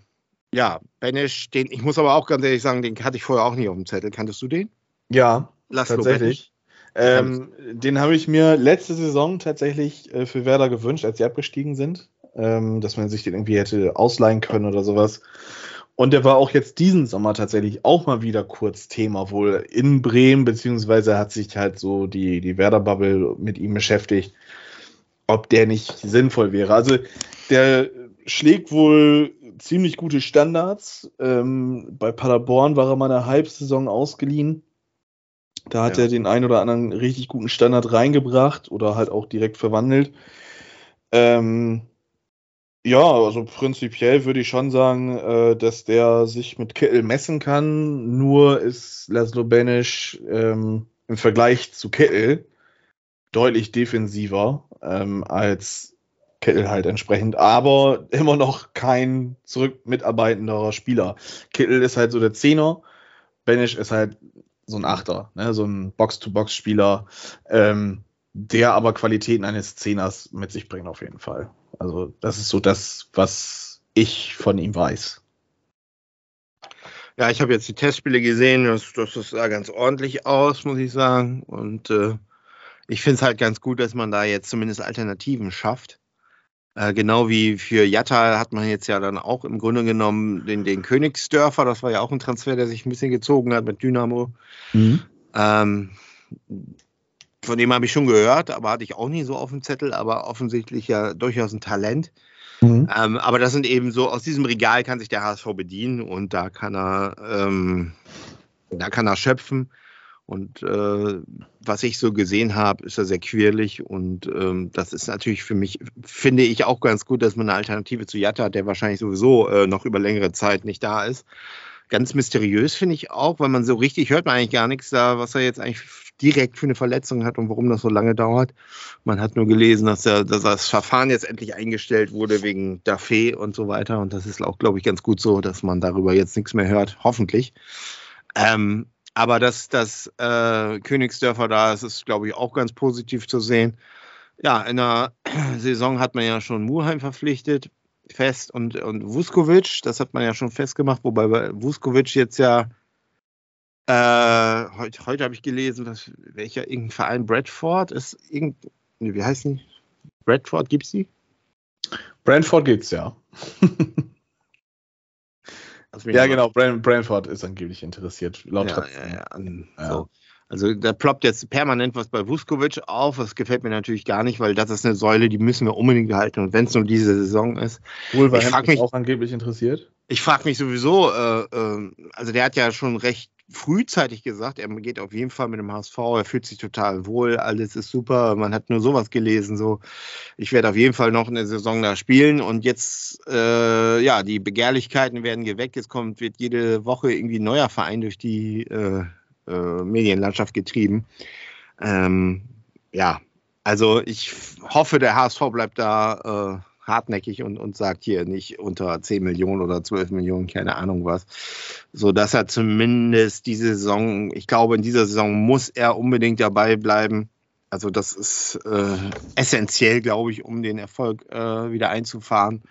ja, 0.55 0.81
Benisch, 1.01 1.51
den, 1.51 1.67
ich 1.71 1.83
muss 1.83 1.99
aber 1.99 2.15
auch 2.15 2.27
ganz 2.27 2.45
ehrlich 2.45 2.63
sagen, 2.63 2.83
den 2.83 2.97
hatte 3.03 3.17
ich 3.17 3.25
vorher 3.25 3.45
auch 3.45 3.57
nicht 3.57 3.69
auf 3.69 3.75
dem 3.75 3.87
Zettel. 3.87 4.11
Kanntest 4.11 4.41
du 4.43 4.49
den? 4.49 4.71
Ja, 5.09 5.53
Laszlo 5.69 5.97
tatsächlich. 5.97 6.53
Ähm, 6.99 7.53
den 7.73 8.01
habe 8.01 8.15
ich 8.17 8.27
mir 8.27 8.57
letzte 8.57 8.95
Saison 8.95 9.39
tatsächlich 9.39 10.13
äh, 10.13 10.27
für 10.27 10.45
Werder 10.45 10.69
gewünscht, 10.69 11.05
als 11.05 11.19
sie 11.19 11.25
abgestiegen 11.25 11.77
sind, 11.77 12.09
ähm, 12.35 12.81
dass 12.81 12.97
man 12.97 13.09
sich 13.09 13.23
den 13.23 13.35
irgendwie 13.35 13.59
hätte 13.59 13.97
ausleihen 13.97 14.41
können 14.41 14.67
oder 14.67 14.83
sowas. 14.83 15.21
Und 15.95 16.13
der 16.13 16.25
war 16.25 16.37
auch 16.37 16.51
jetzt 16.51 16.79
diesen 16.79 17.07
Sommer 17.07 17.35
tatsächlich 17.35 17.85
auch 17.85 18.07
mal 18.07 18.23
wieder 18.23 18.45
kurz 18.45 18.89
Thema, 18.89 19.31
wohl 19.31 19.65
in 19.71 20.03
Bremen, 20.03 20.45
beziehungsweise 20.45 21.19
hat 21.19 21.33
sich 21.33 21.57
halt 21.57 21.79
so 21.79 22.07
die, 22.07 22.41
die 22.41 22.57
Werder-Bubble 22.57 23.37
mit 23.39 23.59
ihm 23.59 23.75
beschäftigt, 23.75 24.33
ob 25.27 25.49
der 25.49 25.67
nicht 25.67 25.99
sinnvoll 25.99 26.53
wäre. 26.53 26.75
Also 26.75 26.99
der 27.51 27.91
schlägt 28.27 28.71
wohl 28.71 29.33
ziemlich 29.59 29.97
gute 29.97 30.21
Standards. 30.21 31.11
Ähm, 31.19 31.89
bei 31.91 32.13
Paderborn 32.13 32.77
war 32.77 32.91
er 32.91 32.97
mal 32.97 33.11
eine 33.11 33.27
Halbsaison 33.27 33.89
ausgeliehen. 33.89 34.63
Da 35.71 35.85
hat 35.85 35.97
ja. 35.97 36.05
er 36.05 36.09
den 36.09 36.27
einen 36.27 36.45
oder 36.45 36.61
anderen 36.61 36.93
richtig 36.93 37.29
guten 37.29 37.49
Standard 37.49 37.93
reingebracht 37.93 38.71
oder 38.71 38.97
halt 38.97 39.11
auch 39.11 39.27
direkt 39.27 39.57
verwandelt. 39.57 40.13
Ähm, 41.13 41.83
ja, 42.85 43.03
also 43.03 43.45
prinzipiell 43.45 44.25
würde 44.25 44.41
ich 44.41 44.49
schon 44.49 44.71
sagen, 44.71 45.19
äh, 45.19 45.57
dass 45.57 45.85
der 45.85 46.27
sich 46.27 46.59
mit 46.59 46.75
Kittel 46.75 47.03
messen 47.03 47.39
kann. 47.39 48.19
Nur 48.19 48.61
ist 48.61 49.09
Laszlo 49.09 49.45
Benisch 49.45 50.19
ähm, 50.29 50.87
im 51.07 51.17
Vergleich 51.17 51.73
zu 51.75 51.91
Kittel 51.91 52.47
deutlich 53.33 53.73
defensiver 53.73 54.65
ähm, 54.83 55.25
als 55.25 55.97
Kittel 56.41 56.71
halt 56.71 56.87
entsprechend, 56.87 57.37
aber 57.37 58.07
immer 58.11 58.37
noch 58.37 58.73
kein 58.73 59.37
zurück 59.45 59.81
mitarbeitender 59.85 60.73
Spieler. 60.73 61.17
Kittel 61.53 61.83
ist 61.83 61.97
halt 61.97 62.13
so 62.13 62.21
der 62.21 62.33
Zehner, 62.33 62.83
Benisch 63.45 63.75
ist 63.75 63.91
halt 63.91 64.17
so 64.69 64.77
ein 64.77 64.85
Achter, 64.85 65.33
ne? 65.35 65.55
so 65.55 65.65
ein 65.65 65.93
Box-to-Box-Spieler, 65.93 67.07
ähm, 67.49 68.05
der 68.35 68.75
aber 68.75 68.93
Qualitäten 68.93 69.45
eines 69.45 69.75
Zehners 69.75 70.31
mit 70.33 70.53
sich 70.53 70.69
bringt 70.69 70.87
auf 70.87 71.01
jeden 71.01 71.19
Fall. 71.19 71.51
Also 71.79 72.15
das 72.21 72.39
ist 72.39 72.51
so 72.51 72.61
das, 72.61 73.09
was 73.15 73.81
ich 73.95 74.37
von 74.37 74.59
ihm 74.59 74.75
weiß. 74.75 75.23
Ja, 77.17 77.31
ich 77.31 77.41
habe 77.41 77.53
jetzt 77.53 77.67
die 77.67 77.75
Testspiele 77.75 78.21
gesehen, 78.21 78.65
das, 78.65 78.93
das 78.93 79.13
sah 79.31 79.49
ganz 79.49 79.71
ordentlich 79.71 80.27
aus, 80.27 80.65
muss 80.65 80.79
ich 80.79 80.93
sagen. 80.93 81.43
Und 81.43 81.91
äh, 81.91 82.17
ich 82.87 83.01
finde 83.03 83.17
es 83.17 83.23
halt 83.23 83.39
ganz 83.39 83.61
gut, 83.61 83.81
dass 83.81 83.95
man 83.95 84.13
da 84.13 84.23
jetzt 84.23 84.51
zumindest 84.51 84.81
Alternativen 84.81 85.51
schafft. 85.51 85.99
Äh, 86.79 86.95
genau 86.95 87.29
wie 87.29 87.59
für 87.59 87.85
Jatta 87.85 88.39
hat 88.39 88.53
man 88.53 88.69
jetzt 88.69 88.87
ja 88.87 89.01
dann 89.01 89.19
auch 89.19 89.45
im 89.45 89.59
Grunde 89.59 89.83
genommen 89.83 90.47
den, 90.47 90.63
den 90.63 90.83
Königsdörfer, 90.83 91.65
das 91.65 91.83
war 91.83 91.91
ja 91.91 92.01
auch 92.01 92.13
ein 92.13 92.21
Transfer, 92.21 92.55
der 92.55 92.69
sich 92.69 92.87
ein 92.87 92.91
bisschen 92.91 93.11
gezogen 93.11 93.53
hat 93.53 93.65
mit 93.65 93.83
Dynamo. 93.83 94.31
Mhm. 94.73 95.03
Ähm, 95.35 95.91
von 97.43 97.59
dem 97.59 97.73
habe 97.73 97.85
ich 97.85 97.91
schon 97.91 98.07
gehört, 98.07 98.53
aber 98.53 98.71
hatte 98.71 98.85
ich 98.85 98.95
auch 98.95 99.09
nie 99.09 99.25
so 99.25 99.35
auf 99.35 99.51
dem 99.51 99.63
Zettel, 99.63 99.93
aber 99.93 100.29
offensichtlich 100.29 100.87
ja 100.87 101.15
durchaus 101.15 101.53
ein 101.53 101.61
Talent. 101.61 102.13
Mhm. 102.61 102.89
Ähm, 102.97 103.19
aber 103.19 103.41
das 103.41 103.51
sind 103.51 103.67
eben 103.67 103.91
so, 103.91 104.09
aus 104.09 104.23
diesem 104.23 104.45
Regal 104.45 104.85
kann 104.85 105.01
sich 105.01 105.09
der 105.09 105.25
HSV 105.25 105.47
bedienen 105.57 106.01
und 106.01 106.33
da 106.33 106.49
kann 106.49 106.77
er, 106.77 107.17
ähm, 107.29 107.91
da 108.71 108.89
kann 108.89 109.09
er 109.09 109.17
schöpfen. 109.17 109.69
Und 110.29 110.63
äh, 110.63 111.23
was 111.61 111.83
ich 111.83 111.97
so 111.97 112.13
gesehen 112.13 112.55
habe, 112.55 112.85
ist 112.85 112.99
er 112.99 113.07
sehr 113.07 113.19
quirlig 113.19 113.87
und 113.87 114.27
ähm, 114.27 114.71
das 114.75 114.93
ist 114.93 115.07
natürlich 115.07 115.43
für 115.43 115.55
mich, 115.55 115.79
finde 116.05 116.43
ich 116.43 116.67
auch 116.67 116.81
ganz 116.81 117.07
gut, 117.07 117.23
dass 117.23 117.35
man 117.35 117.49
eine 117.49 117.57
Alternative 117.57 118.05
zu 118.05 118.19
Jatta 118.19 118.45
hat, 118.45 118.55
der 118.55 118.67
wahrscheinlich 118.67 119.01
sowieso 119.01 119.49
äh, 119.49 119.67
noch 119.67 119.87
über 119.87 119.99
längere 119.99 120.31
Zeit 120.31 120.67
nicht 120.67 120.83
da 120.83 121.07
ist. 121.07 121.25
Ganz 121.89 122.13
mysteriös 122.13 122.75
finde 122.75 122.95
ich 122.95 123.11
auch, 123.11 123.41
weil 123.41 123.49
man 123.49 123.65
so 123.65 123.77
richtig 123.77 124.11
hört 124.11 124.27
man 124.27 124.35
eigentlich 124.35 124.51
gar 124.51 124.69
nichts 124.69 124.91
da, 124.91 125.19
was 125.19 125.35
er 125.35 125.41
jetzt 125.41 125.61
eigentlich 125.61 125.81
direkt 126.21 126.59
für 126.59 126.67
eine 126.67 126.75
Verletzung 126.75 127.25
hat 127.25 127.39
und 127.39 127.49
warum 127.49 127.71
das 127.71 127.81
so 127.81 127.89
lange 127.89 128.15
dauert. 128.15 128.53
Man 129.05 129.23
hat 129.23 129.35
nur 129.35 129.47
gelesen, 129.47 129.87
dass, 129.87 130.05
er, 130.05 130.25
dass 130.25 130.43
das 130.43 130.69
Verfahren 130.69 131.09
jetzt 131.09 131.27
endlich 131.27 131.55
eingestellt 131.55 132.13
wurde 132.13 132.43
wegen 132.43 132.83
Daffé 132.83 133.35
und 133.35 133.57
so 133.57 133.67
weiter. 133.67 133.99
Und 133.99 134.13
das 134.13 134.27
ist 134.27 134.43
auch, 134.43 134.59
glaube 134.59 134.77
ich, 134.77 134.85
ganz 134.85 135.03
gut 135.03 135.21
so, 135.23 135.41
dass 135.41 135.63
man 135.63 135.81
darüber 135.81 136.13
jetzt 136.13 136.37
nichts 136.37 136.53
mehr 136.53 136.69
hört, 136.69 136.99
hoffentlich. 137.03 137.55
Ähm, 138.35 138.89
aber 139.15 139.39
dass 139.39 139.69
das 139.69 140.13
äh, 140.19 140.81
Königsdörfer 140.81 141.49
da 141.49 141.73
ist, 141.73 141.83
ist, 141.83 142.07
glaube 142.07 142.29
ich, 142.29 142.35
auch 142.35 142.53
ganz 142.53 142.73
positiv 142.73 143.27
zu 143.27 143.41
sehen. 143.41 143.77
Ja, 144.43 144.63
in 144.63 144.77
der 144.77 145.13
Saison 145.59 145.99
hat 145.99 146.15
man 146.15 146.25
ja 146.25 146.41
schon 146.41 146.63
Murheim 146.63 147.01
verpflichtet, 147.01 147.71
fest 148.11 148.53
und, 148.53 148.77
und 148.77 149.05
Vuskovic, 149.05 149.81
das 149.83 150.01
hat 150.01 150.15
man 150.15 150.23
ja 150.23 150.35
schon 150.35 150.51
festgemacht, 150.51 151.05
wobei 151.05 151.27
bei 151.27 151.51
Vuskovic 151.53 152.15
jetzt 152.15 152.39
ja 152.39 152.69
äh, 153.87 154.69
heute, 154.77 155.07
heute 155.07 155.25
habe 155.25 155.35
ich 155.35 155.43
gelesen, 155.43 155.85
dass 155.85 156.11
welcher 156.17 156.69
irgendein 156.69 156.91
Verein 156.91 157.27
Bradford 157.27 157.91
ist 157.91 158.17
irgend 158.31 158.57
wie 159.01 159.23
heißt 159.23 159.45
die? 159.45 159.61
Bradford 160.25 160.69
gibt's 160.69 160.91
die? 160.91 161.07
Brentford 162.25 162.65
gibt's 162.65 162.91
ja. 162.91 163.17
ja, 166.05 166.27
genau. 166.27 166.51
Bran 166.51 166.83
Branford 166.83 167.27
ist 167.27 167.45
angeblich 167.45 167.83
interessiert, 167.83 168.45
laut 168.45 168.71
ja, 168.71 168.85
ja, 169.09 169.25
ja. 169.79 169.91
So. 169.91 170.09
Also 170.51 170.73
da 170.75 170.95
ploppt 170.95 171.25
jetzt 171.25 171.51
permanent 171.51 171.95
was 171.95 172.09
bei 172.09 172.27
Vuskovic 172.27 172.81
auf. 172.87 173.19
Das 173.19 173.35
gefällt 173.35 173.65
mir 173.65 173.71
natürlich 173.71 174.05
gar 174.07 174.23
nicht, 174.23 174.41
weil 174.41 174.55
das 174.55 174.71
ist 174.71 174.87
eine 174.87 174.95
Säule, 174.95 175.29
die 175.29 175.39
müssen 175.39 175.67
wir 175.67 175.77
unbedingt 175.77 176.09
behalten. 176.09 176.41
Und 176.41 176.53
wenn 176.55 176.65
es 176.65 176.75
nur 176.75 176.85
diese 176.85 177.15
Saison 177.15 177.59
ist. 177.59 177.81
Wolverhampton 178.15 178.75
ist 178.75 178.81
auch 178.81 178.93
angeblich 178.95 179.33
interessiert. 179.33 179.91
Ich 180.09 180.23
frage 180.23 180.45
mich 180.45 180.57
sowieso, 180.57 181.11
äh, 181.13 181.41
äh, 181.43 181.91
also 182.15 182.33
der 182.33 182.45
hat 182.45 182.57
ja 182.57 182.73
schon 182.73 182.97
recht 182.97 183.31
frühzeitig 183.51 184.23
gesagt, 184.23 184.59
er 184.59 184.69
geht 184.69 184.99
auf 184.99 185.13
jeden 185.13 185.31
Fall 185.31 185.49
mit 185.49 185.59
dem 185.59 185.73
HSV, 185.73 185.97
er 185.99 186.25
fühlt 186.25 186.45
sich 186.45 186.59
total 186.59 187.07
wohl, 187.07 187.39
alles 187.39 187.77
ist 187.77 187.91
super, 187.91 188.37
man 188.37 188.55
hat 188.55 188.69
nur 188.69 188.81
sowas 188.81 189.11
gelesen, 189.11 189.57
so 189.57 189.81
ich 190.37 190.53
werde 190.53 190.69
auf 190.69 190.77
jeden 190.77 190.93
Fall 190.93 191.13
noch 191.13 191.29
eine 191.29 191.47
Saison 191.47 191.83
da 191.83 191.97
spielen 191.97 192.41
und 192.41 192.65
jetzt, 192.65 193.21
äh, 193.27 194.01
ja, 194.01 194.23
die 194.23 194.39
Begehrlichkeiten 194.39 195.23
werden 195.23 195.45
geweckt, 195.45 195.77
jetzt 195.77 195.89
kommt, 195.89 196.21
wird 196.21 196.35
jede 196.39 196.85
Woche 196.85 197.13
irgendwie 197.13 197.39
ein 197.39 197.45
neuer 197.45 197.71
Verein 197.71 198.03
durch 198.03 198.19
die 198.19 198.65
äh, 198.65 199.05
äh, 199.47 199.85
Medienlandschaft 199.85 200.53
getrieben. 200.53 201.07
Ähm, 201.81 202.43
ja, 202.93 203.21
also 203.65 204.03
ich 204.05 204.35
hoffe, 204.63 204.99
der 204.99 205.15
HSV 205.15 205.41
bleibt 205.51 205.79
da 205.79 206.61
äh, 206.65 206.68
hartnäckig 206.89 207.43
und, 207.43 207.59
und 207.59 207.77
sagt 207.77 208.05
hier 208.05 208.25
nicht 208.25 208.59
unter 208.59 209.01
10 209.01 209.23
Millionen 209.23 209.63
oder 209.63 209.85
12 209.85 210.11
Millionen, 210.11 210.47
keine 210.47 210.77
Ahnung 210.77 211.05
was. 211.05 211.27
So 211.93 212.13
dass 212.13 212.35
er 212.35 212.49
zumindest 212.49 213.47
diese 213.47 213.69
Saison, 213.75 214.33
ich 214.35 214.47
glaube, 214.47 214.75
in 214.75 214.83
dieser 214.83 215.07
Saison 215.07 215.35
muss 215.35 215.69
er 215.69 215.97
unbedingt 215.97 216.41
dabei 216.41 216.77
bleiben. 216.77 217.29
Also 217.71 217.91
das 217.91 218.13
ist 218.13 218.59
äh, 218.65 218.97
essentiell, 219.35 220.01
glaube 220.01 220.33
ich, 220.33 220.45
um 220.45 220.63
den 220.63 220.79
Erfolg 220.79 221.25
äh, 221.31 221.71
wieder 221.71 221.91
einzufahren. 221.91 222.63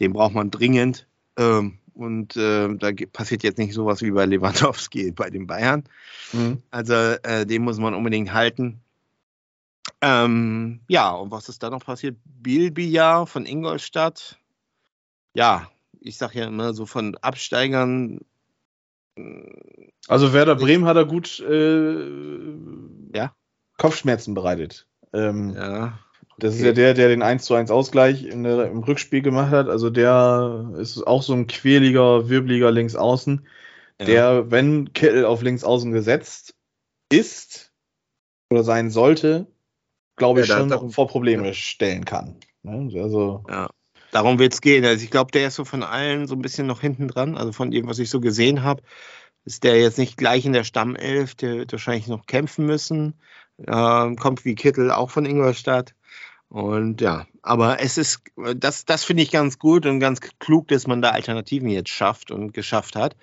Den 0.00 0.12
braucht 0.12 0.34
man 0.34 0.50
dringend. 0.50 1.06
Ähm, 1.38 1.78
und 1.94 2.36
äh, 2.36 2.68
da 2.76 2.90
passiert 3.12 3.42
jetzt 3.42 3.58
nicht 3.58 3.74
sowas 3.74 4.02
wie 4.02 4.12
bei 4.12 4.24
Lewandowski 4.24 5.10
bei 5.16 5.30
den 5.30 5.48
Bayern. 5.48 5.84
Mhm. 6.32 6.62
Also 6.70 6.94
äh, 6.94 7.44
den 7.44 7.62
muss 7.62 7.78
man 7.78 7.94
unbedingt 7.94 8.32
halten. 8.32 8.80
Ähm, 10.00 10.80
ja, 10.88 11.10
und 11.10 11.30
was 11.30 11.48
ist 11.48 11.62
da 11.62 11.70
noch 11.70 11.84
passiert? 11.84 12.16
Bilbia 12.24 13.26
von 13.26 13.46
Ingolstadt. 13.46 14.38
Ja, 15.34 15.68
ich 16.00 16.16
sage 16.16 16.38
ja 16.38 16.46
immer 16.46 16.72
so 16.72 16.86
von 16.86 17.16
Absteigern. 17.16 18.20
Äh, 19.16 19.90
also 20.06 20.32
Werder 20.32 20.54
Bremen 20.54 20.84
hat 20.84 20.96
er 20.96 21.04
gut 21.04 21.40
äh, 21.40 22.08
ja? 23.14 23.34
Kopfschmerzen 23.76 24.34
bereitet. 24.34 24.86
Ähm, 25.12 25.54
ja. 25.54 25.98
Das 26.38 26.54
ist 26.54 26.62
ja 26.62 26.72
der, 26.72 26.94
der 26.94 27.08
den 27.08 27.22
1 27.22 27.44
zu 27.44 27.54
1 27.54 27.70
Ausgleich 27.70 28.22
der, 28.22 28.70
im 28.70 28.84
Rückspiel 28.84 29.22
gemacht 29.22 29.50
hat. 29.50 29.68
Also 29.68 29.90
der 29.90 30.72
ist 30.78 31.04
auch 31.04 31.22
so 31.22 31.32
ein 31.32 31.48
quäliger, 31.48 32.28
wirbeliger 32.28 32.70
Linksaußen, 32.70 33.46
ja. 34.00 34.06
der, 34.06 34.50
wenn 34.50 34.92
Kittel 34.92 35.24
auf 35.24 35.42
Linksaußen 35.42 35.90
gesetzt 35.90 36.54
ist 37.10 37.72
oder 38.50 38.62
sein 38.62 38.90
sollte, 38.90 39.48
glaube 40.18 40.42
ich, 40.42 40.48
ja, 40.48 40.58
schon 40.58 40.68
darum, 40.68 40.90
vor 40.90 41.08
Probleme 41.08 41.54
stellen 41.54 42.04
kann. 42.04 42.36
Ne? 42.62 42.90
Also, 43.02 43.44
ja. 43.48 43.68
Darum 44.10 44.38
wird 44.38 44.54
es 44.54 44.60
gehen. 44.60 44.84
Also 44.84 45.04
ich 45.04 45.10
glaube, 45.10 45.32
der 45.32 45.48
ist 45.48 45.54
so 45.54 45.64
von 45.64 45.82
allen 45.82 46.26
so 46.26 46.34
ein 46.34 46.42
bisschen 46.42 46.66
noch 46.66 46.80
hinten 46.80 47.08
dran. 47.08 47.36
Also 47.36 47.52
von 47.52 47.70
dem, 47.70 47.86
was 47.88 47.98
ich 47.98 48.08
so 48.08 48.20
gesehen 48.20 48.62
habe, 48.62 48.82
ist 49.44 49.64
der 49.64 49.78
jetzt 49.80 49.98
nicht 49.98 50.16
gleich 50.16 50.46
in 50.46 50.52
der 50.52 50.64
Stammelf. 50.64 51.34
Der 51.34 51.56
wird 51.56 51.72
wahrscheinlich 51.72 52.06
noch 52.06 52.26
kämpfen 52.26 52.64
müssen. 52.64 53.20
Ähm, 53.66 54.16
kommt 54.16 54.44
wie 54.44 54.54
Kittel 54.54 54.90
auch 54.90 55.10
von 55.10 55.26
Ingolstadt. 55.26 55.94
Und 56.48 57.02
ja, 57.02 57.26
aber 57.42 57.80
es 57.80 57.98
ist, 57.98 58.22
das, 58.56 58.86
das 58.86 59.04
finde 59.04 59.22
ich 59.22 59.30
ganz 59.30 59.58
gut 59.58 59.84
und 59.84 60.00
ganz 60.00 60.20
klug, 60.38 60.68
dass 60.68 60.86
man 60.86 61.02
da 61.02 61.10
Alternativen 61.10 61.68
jetzt 61.68 61.90
schafft 61.90 62.30
und 62.30 62.54
geschafft 62.54 62.96
hat 62.96 63.14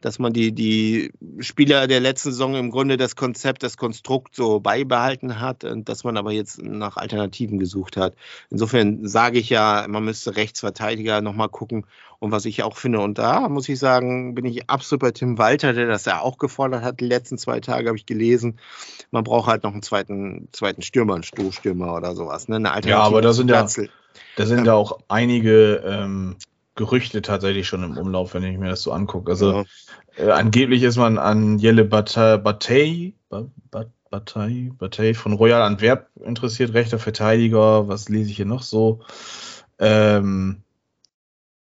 dass 0.00 0.18
man 0.18 0.32
die, 0.32 0.52
die 0.52 1.10
Spieler 1.40 1.86
der 1.86 2.00
letzten 2.00 2.30
Saison 2.30 2.54
im 2.54 2.70
Grunde 2.70 2.96
das 2.96 3.16
Konzept, 3.16 3.62
das 3.62 3.76
Konstrukt 3.76 4.34
so 4.34 4.60
beibehalten 4.60 5.40
hat 5.40 5.64
und 5.64 5.88
dass 5.88 6.04
man 6.04 6.16
aber 6.16 6.32
jetzt 6.32 6.62
nach 6.62 6.96
Alternativen 6.96 7.58
gesucht 7.58 7.96
hat. 7.96 8.14
Insofern 8.50 9.06
sage 9.06 9.38
ich 9.38 9.48
ja, 9.50 9.86
man 9.88 10.04
müsste 10.04 10.36
Rechtsverteidiger 10.36 11.20
nochmal 11.20 11.48
gucken. 11.48 11.84
Und 12.20 12.32
was 12.32 12.46
ich 12.46 12.64
auch 12.64 12.76
finde, 12.76 12.98
und 13.00 13.18
da 13.18 13.48
muss 13.48 13.68
ich 13.68 13.78
sagen, 13.78 14.34
bin 14.34 14.44
ich 14.44 14.68
absolut 14.68 15.00
bei 15.00 15.10
Tim 15.12 15.38
Walter, 15.38 15.72
der 15.72 15.86
das 15.86 16.04
ja 16.04 16.20
auch 16.20 16.38
gefordert 16.38 16.82
hat, 16.82 16.98
die 16.98 17.06
letzten 17.06 17.38
zwei 17.38 17.60
Tage 17.60 17.88
habe 17.88 17.96
ich 17.96 18.06
gelesen. 18.06 18.58
Man 19.12 19.22
braucht 19.22 19.46
halt 19.46 19.62
noch 19.62 19.72
einen 19.72 19.82
zweiten, 19.82 20.48
zweiten 20.52 20.82
Stürmer, 20.82 21.14
einen 21.14 21.22
Stoßstürmer 21.22 21.94
oder 21.94 22.16
sowas. 22.16 22.48
Ne? 22.48 22.56
Eine 22.56 22.72
Alternative 22.72 22.98
ja, 22.98 23.06
aber 23.06 23.22
da 23.22 23.32
sind 23.32 23.50
ja, 23.50 23.66
da 24.36 24.46
sind 24.46 24.66
ja 24.66 24.74
auch 24.74 24.98
einige 25.06 25.82
ähm, 25.86 26.36
Gerüchte 26.78 27.22
tatsächlich 27.22 27.66
schon 27.66 27.82
im 27.82 27.98
Umlauf, 27.98 28.34
wenn 28.34 28.44
ich 28.44 28.56
mir 28.56 28.68
das 28.68 28.82
so 28.82 28.92
angucke. 28.92 29.32
Also 29.32 29.52
ja. 29.52 29.64
äh, 30.16 30.30
angeblich 30.30 30.84
ist 30.84 30.96
man 30.96 31.18
an 31.18 31.58
Jelle 31.58 31.84
Bataille, 31.84 32.38
Bataille, 32.38 33.12
Bataille 34.78 35.14
von 35.14 35.32
Royal 35.32 35.62
Antwerp 35.62 36.08
interessiert, 36.24 36.74
rechter 36.74 37.00
Verteidiger. 37.00 37.88
Was 37.88 38.08
lese 38.08 38.30
ich 38.30 38.36
hier 38.36 38.46
noch 38.46 38.62
so? 38.62 39.00
Ähm, 39.80 40.62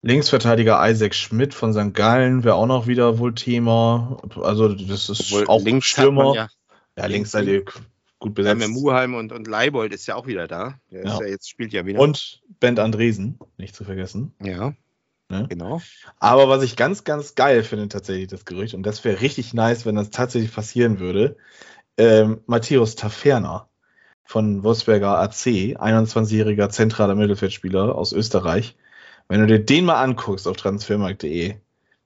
Linksverteidiger 0.00 0.80
Isaac 0.90 1.14
Schmidt 1.14 1.52
von 1.52 1.74
St. 1.74 1.92
Gallen 1.92 2.42
wäre 2.42 2.54
auch 2.54 2.66
noch 2.66 2.86
wieder 2.86 3.18
wohl 3.18 3.34
Thema. 3.34 4.16
Also 4.40 4.68
das 4.68 5.10
ist 5.10 5.32
Obwohl 5.32 5.46
auch 5.48 5.62
links 5.62 5.86
Stürmer. 5.86 6.34
Ja, 6.34 6.48
ja 6.96 7.06
links 7.06 7.32
seid 7.32 7.46
ihr 7.46 7.64
gut 8.18 8.34
besetzt. 8.34 8.62
Ja, 8.62 8.68
Muheim 8.68 9.14
und, 9.14 9.32
und 9.32 9.46
Leibold 9.46 9.92
ist 9.92 10.06
ja 10.06 10.14
auch 10.14 10.26
wieder 10.26 10.48
da. 10.48 10.78
Der 10.90 11.04
ja. 11.04 11.18
ja 11.20 11.26
jetzt 11.26 11.50
spielt 11.50 11.74
ja 11.74 11.84
wieder. 11.84 12.00
Und 12.00 12.42
Bent 12.58 12.78
Andresen, 12.78 13.38
nicht 13.58 13.74
zu 13.74 13.84
vergessen. 13.84 14.34
Ja. 14.42 14.72
Ne? 15.28 15.46
Genau. 15.48 15.80
Aber 16.18 16.48
was 16.48 16.62
ich 16.62 16.76
ganz, 16.76 17.04
ganz 17.04 17.34
geil 17.34 17.64
finde, 17.64 17.88
tatsächlich 17.88 18.28
das 18.28 18.44
Gerücht, 18.44 18.74
und 18.74 18.82
das 18.84 19.04
wäre 19.04 19.20
richtig 19.20 19.54
nice, 19.54 19.86
wenn 19.86 19.94
das 19.94 20.10
tatsächlich 20.10 20.54
passieren 20.54 20.98
würde, 20.98 21.36
ähm, 21.96 22.40
Matthäus 22.46 22.96
Taferner 22.96 23.68
von 24.24 24.62
Wolfsberger 24.62 25.18
AC, 25.18 25.76
21-jähriger 25.76 26.70
zentraler 26.70 27.14
Mittelfeldspieler 27.14 27.94
aus 27.94 28.12
Österreich. 28.12 28.76
Wenn 29.28 29.40
du 29.40 29.46
dir 29.46 29.64
den 29.64 29.84
mal 29.84 30.02
anguckst 30.02 30.46
auf 30.48 30.56
transfermarkt.de, 30.56 31.56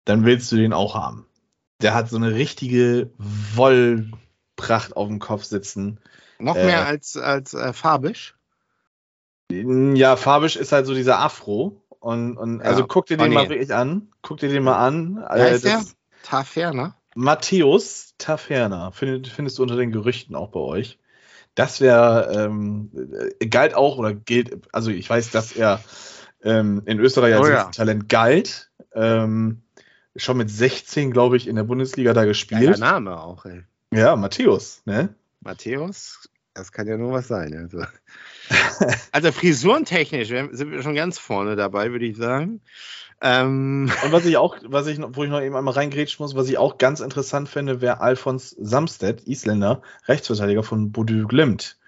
dann 0.05 0.25
willst 0.25 0.51
du 0.53 0.57
den 0.57 0.73
auch 0.73 0.95
haben. 0.95 1.27
Der 1.81 1.95
hat 1.95 2.09
so 2.09 2.17
eine 2.17 2.35
richtige 2.35 3.11
Wollpracht 3.19 4.97
auf 4.97 5.09
dem 5.09 5.19
Kopf 5.19 5.45
sitzen. 5.45 6.01
Noch 6.39 6.57
äh, 6.57 6.67
mehr 6.67 6.87
als, 6.87 7.17
als 7.17 7.55
äh, 7.55 7.73
Fabisch? 7.73 8.37
Ja, 9.51 10.17
Fabisch 10.17 10.57
ist 10.57 10.73
halt 10.73 10.87
so 10.87 10.95
dieser 10.95 11.21
Afro. 11.21 11.81
Und, 12.01 12.37
und 12.37 12.61
ja. 12.61 12.65
also 12.65 12.87
guck 12.87 13.07
dir 13.07 13.17
den 13.17 13.33
oh, 13.33 13.35
mal 13.35 13.49
wirklich 13.49 13.75
an. 13.75 14.09
Guck 14.23 14.39
dir 14.39 14.49
den 14.49 14.63
mal 14.63 14.79
an. 14.79 15.17
Wer 15.17 15.51
heißt 15.51 15.65
äh, 15.65 15.69
der? 15.69 15.85
Taferner? 16.23 16.97
Matthäus 17.15 18.15
Taferner. 18.19 18.93
Find, 18.93 19.29
findest 19.29 19.59
du 19.59 19.63
unter 19.63 19.77
den 19.77 19.91
Gerüchten 19.91 20.35
auch 20.35 20.51
bei 20.51 20.61
euch. 20.61 20.99
Das 21.55 21.81
wäre, 21.81 22.33
ähm, 22.33 22.91
galt 23.51 23.75
auch 23.75 23.99
oder 23.99 24.15
gilt, 24.15 24.69
also 24.73 24.91
ich 24.91 25.11
weiß, 25.11 25.33
dass 25.33 25.51
er 25.51 25.83
ähm, 26.45 26.83
in 26.87 27.01
Österreich 27.01 27.35
als 27.35 27.47
oh, 27.47 27.51
ja. 27.51 27.65
Talent 27.65 28.09
galt. 28.09 28.71
Ähm, 28.95 29.63
schon 30.15 30.37
mit 30.37 30.51
16, 30.51 31.11
glaube 31.11 31.37
ich, 31.37 31.49
in 31.49 31.57
der 31.57 31.65
Bundesliga 31.65 32.13
da 32.13 32.25
gespielt. 32.25 32.63
Der 32.63 32.79
Name 32.79 33.21
auch, 33.21 33.45
ey. 33.45 33.65
Ja, 33.93 34.17
Matthäus, 34.17 34.83
ne? 34.85 35.15
Matthäus, 35.41 36.29
das 36.55 36.73
kann 36.73 36.87
ja 36.87 36.97
nur 36.97 37.13
was 37.13 37.29
sein. 37.29 37.55
Also. 37.57 37.85
also 39.13 39.33
frisurentechnisch 39.33 40.29
sind 40.29 40.71
wir 40.71 40.83
schon 40.83 40.95
ganz 40.95 41.19
vorne 41.19 41.57
dabei, 41.57 41.91
würde 41.93 42.07
ich 42.07 42.17
sagen. 42.17 42.61
Ähm. 43.21 43.91
Und 44.05 44.13
was 44.13 44.25
ich 44.25 44.37
auch, 44.37 44.57
was 44.65 44.87
ich, 44.87 44.99
wo 45.01 45.25
ich 45.25 45.31
noch 45.31 45.43
eben 45.43 45.57
einmal 45.57 45.75
reingrätschen 45.75 46.23
muss, 46.23 46.37
was 46.37 46.49
ich 46.49 46.59
auch 46.59 46.79
ganz 46.79 47.01
interessant 47.01 47.49
finde, 47.49 47.81
wäre 47.81 48.01
Alfons 48.01 48.51
Samstedt, 48.51 49.27
Isländer, 49.27 49.83
Rechtsverteidiger 50.07 50.63
von 50.63 50.93
Bodø 50.93 51.27
Glimt. 51.27 51.79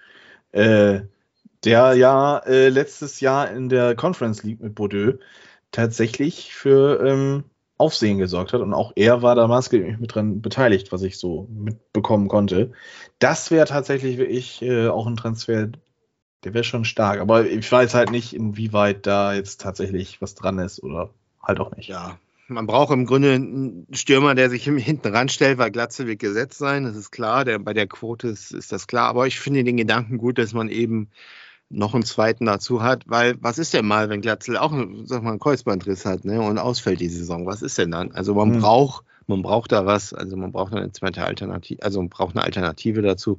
Äh, 0.51 1.01
der 1.63 1.93
ja 1.93 2.39
äh, 2.39 2.69
letztes 2.69 3.19
Jahr 3.19 3.51
in 3.51 3.69
der 3.69 3.95
Conference 3.95 4.43
League 4.43 4.61
mit 4.61 4.75
Bordeaux 4.75 5.19
tatsächlich 5.71 6.53
für 6.53 7.05
ähm, 7.05 7.43
Aufsehen 7.77 8.17
gesorgt 8.17 8.53
hat 8.53 8.61
und 8.61 8.73
auch 8.73 8.93
er 8.95 9.21
war 9.21 9.35
da 9.35 9.47
maßgeblich 9.47 9.97
mit 9.97 10.13
dran 10.13 10.41
beteiligt, 10.41 10.91
was 10.91 11.01
ich 11.01 11.17
so 11.17 11.47
mitbekommen 11.49 12.27
konnte. 12.27 12.71
Das 13.19 13.51
wäre 13.51 13.65
tatsächlich 13.65 14.17
wirklich 14.17 14.61
äh, 14.61 14.87
auch 14.87 15.07
ein 15.07 15.15
Transfer, 15.15 15.69
der 16.43 16.53
wäre 16.53 16.63
schon 16.63 16.85
stark. 16.85 17.19
Aber 17.19 17.45
ich 17.45 17.71
weiß 17.71 17.93
halt 17.93 18.11
nicht, 18.11 18.33
inwieweit 18.33 19.05
da 19.05 19.33
jetzt 19.33 19.61
tatsächlich 19.61 20.21
was 20.21 20.35
dran 20.35 20.59
ist 20.59 20.81
oder 20.83 21.09
halt 21.41 21.59
auch 21.59 21.75
nicht. 21.75 21.89
Ja, 21.89 22.17
man 22.47 22.67
braucht 22.67 22.91
im 22.91 23.05
Grunde 23.05 23.33
einen 23.33 23.87
Stürmer, 23.91 24.35
der 24.35 24.49
sich 24.49 24.63
hinten 24.63 25.07
ranstellt, 25.07 25.57
weil 25.57 25.71
Glatze 25.71 26.07
wird 26.07 26.19
gesetzt 26.19 26.57
sein, 26.57 26.83
das 26.83 26.95
ist 26.95 27.11
klar. 27.11 27.45
Der, 27.45 27.59
bei 27.59 27.73
der 27.73 27.87
Quote 27.87 28.27
ist, 28.27 28.51
ist 28.51 28.71
das 28.71 28.87
klar. 28.87 29.07
Aber 29.07 29.27
ich 29.27 29.39
finde 29.39 29.63
den 29.63 29.77
Gedanken 29.77 30.17
gut, 30.17 30.37
dass 30.37 30.53
man 30.53 30.69
eben 30.69 31.09
noch 31.69 31.93
einen 31.93 32.03
zweiten 32.03 32.45
dazu 32.45 32.83
hat, 32.83 33.03
weil 33.07 33.35
was 33.39 33.57
ist 33.57 33.73
denn 33.73 33.85
mal, 33.85 34.09
wenn 34.09 34.19
Glatzel 34.19 34.57
auch 34.57 34.73
sag 35.05 35.23
mal, 35.23 35.29
einen 35.29 35.39
Kreuzbandriss 35.39 36.05
hat 36.05 36.25
ne, 36.25 36.41
und 36.41 36.57
ausfällt 36.57 36.99
die 36.99 37.07
Saison? 37.07 37.45
Was 37.45 37.61
ist 37.61 37.77
denn 37.77 37.91
dann? 37.91 38.11
Also 38.11 38.35
man 38.35 38.55
hm. 38.55 38.61
braucht 38.61 39.05
man 39.27 39.41
braucht 39.41 39.71
da 39.71 39.85
was, 39.85 40.13
also 40.13 40.35
man 40.37 40.51
braucht 40.51 40.73
eine 40.73 40.91
zweite 40.91 41.23
Alternative, 41.23 41.81
also 41.83 41.99
man 41.99 42.09
braucht 42.09 42.35
eine 42.35 42.43
Alternative 42.43 43.01
dazu. 43.01 43.37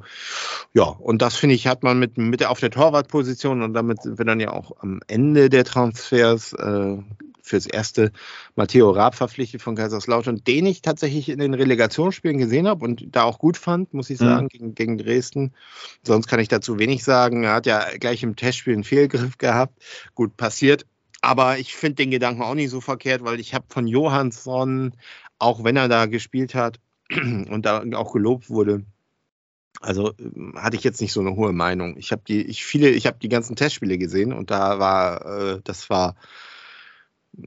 Ja, 0.73 0.85
und 0.85 1.23
das 1.23 1.37
finde 1.37 1.55
ich, 1.55 1.67
hat 1.67 1.83
man 1.83 1.99
mit, 1.99 2.19
mit 2.19 2.41
der, 2.41 2.51
auf 2.51 2.61
der 2.61 2.71
Torwartposition 2.71 3.63
und 3.63 3.75
damit 3.75 4.03
sind 4.03 4.19
wir 4.19 4.25
dann 4.25 4.41
ja 4.41 4.53
auch 4.53 4.73
am 4.81 5.01
Ende 5.07 5.51
der 5.51 5.65
Transfers, 5.65 6.53
äh, 6.55 6.99
fürs 7.43 7.67
erste 7.67 8.13
Matteo 8.55 8.91
Raab 8.91 9.15
verpflichtet 9.15 9.61
von 9.61 9.77
Kaiserslautern, 9.77 10.43
den 10.45 10.65
ich 10.65 10.81
tatsächlich 10.81 11.29
in 11.29 11.39
den 11.39 11.55
Relegationsspielen 11.55 12.39
gesehen 12.39 12.69
habe 12.69 12.85
und 12.85 13.05
da 13.11 13.25
auch 13.25 13.39
gut 13.39 13.57
fand, 13.57 13.93
muss 13.93 14.11
ich 14.11 14.21
mhm. 14.21 14.25
sagen, 14.25 14.45
mhm. 14.45 14.49
gegen, 14.49 14.75
gegen 14.75 14.99
Dresden. 14.99 15.53
Sonst 16.03 16.29
kann 16.29 16.41
ich 16.41 16.49
dazu 16.49 16.79
wenig 16.79 17.05
sagen. 17.05 17.45
Er 17.45 17.55
hat 17.55 17.67
ja 17.67 17.85
gleich 17.99 18.23
im 18.23 18.37
Testspiel 18.37 18.75
einen 18.75 18.85
Fehlgriff 18.85 19.39
gehabt. 19.39 19.83
Gut 20.15 20.37
passiert. 20.37 20.87
Aber 21.21 21.59
ich 21.59 21.75
finde 21.75 21.97
den 21.97 22.11
Gedanken 22.11 22.43
auch 22.43 22.55
nicht 22.55 22.71
so 22.71 22.81
verkehrt, 22.81 23.23
weil 23.23 23.39
ich 23.39 23.55
habe 23.55 23.67
von 23.69 23.87
Johansson, 23.87 24.95
auch 25.43 25.65
wenn 25.65 25.77
er 25.77 25.89
da 25.89 26.07
gespielt 26.07 26.55
hat 26.55 26.81
und 27.11 27.67
da 27.67 27.85
auch 27.95 28.13
gelobt 28.13 28.49
wurde, 28.49 28.85
also 29.81 30.13
ähm, 30.19 30.55
hatte 30.57 30.77
ich 30.77 30.85
jetzt 30.85 31.01
nicht 31.01 31.13
so 31.13 31.21
eine 31.21 31.37
hohe 31.37 31.53
Meinung. 31.53 31.97
Ich 31.97 32.13
habe 32.13 32.23
die, 32.27 32.43
ich 32.43 32.65
viele, 32.65 32.91
ich 32.91 33.07
habe 33.07 33.19
die 33.21 33.29
ganzen 33.29 33.57
Testspiele 33.57 33.99
gesehen 33.99 34.33
und 34.33 34.51
da 34.51 34.79
war, 34.79 35.27
äh, 35.27 35.61
das 35.65 35.91
war, 35.91 36.17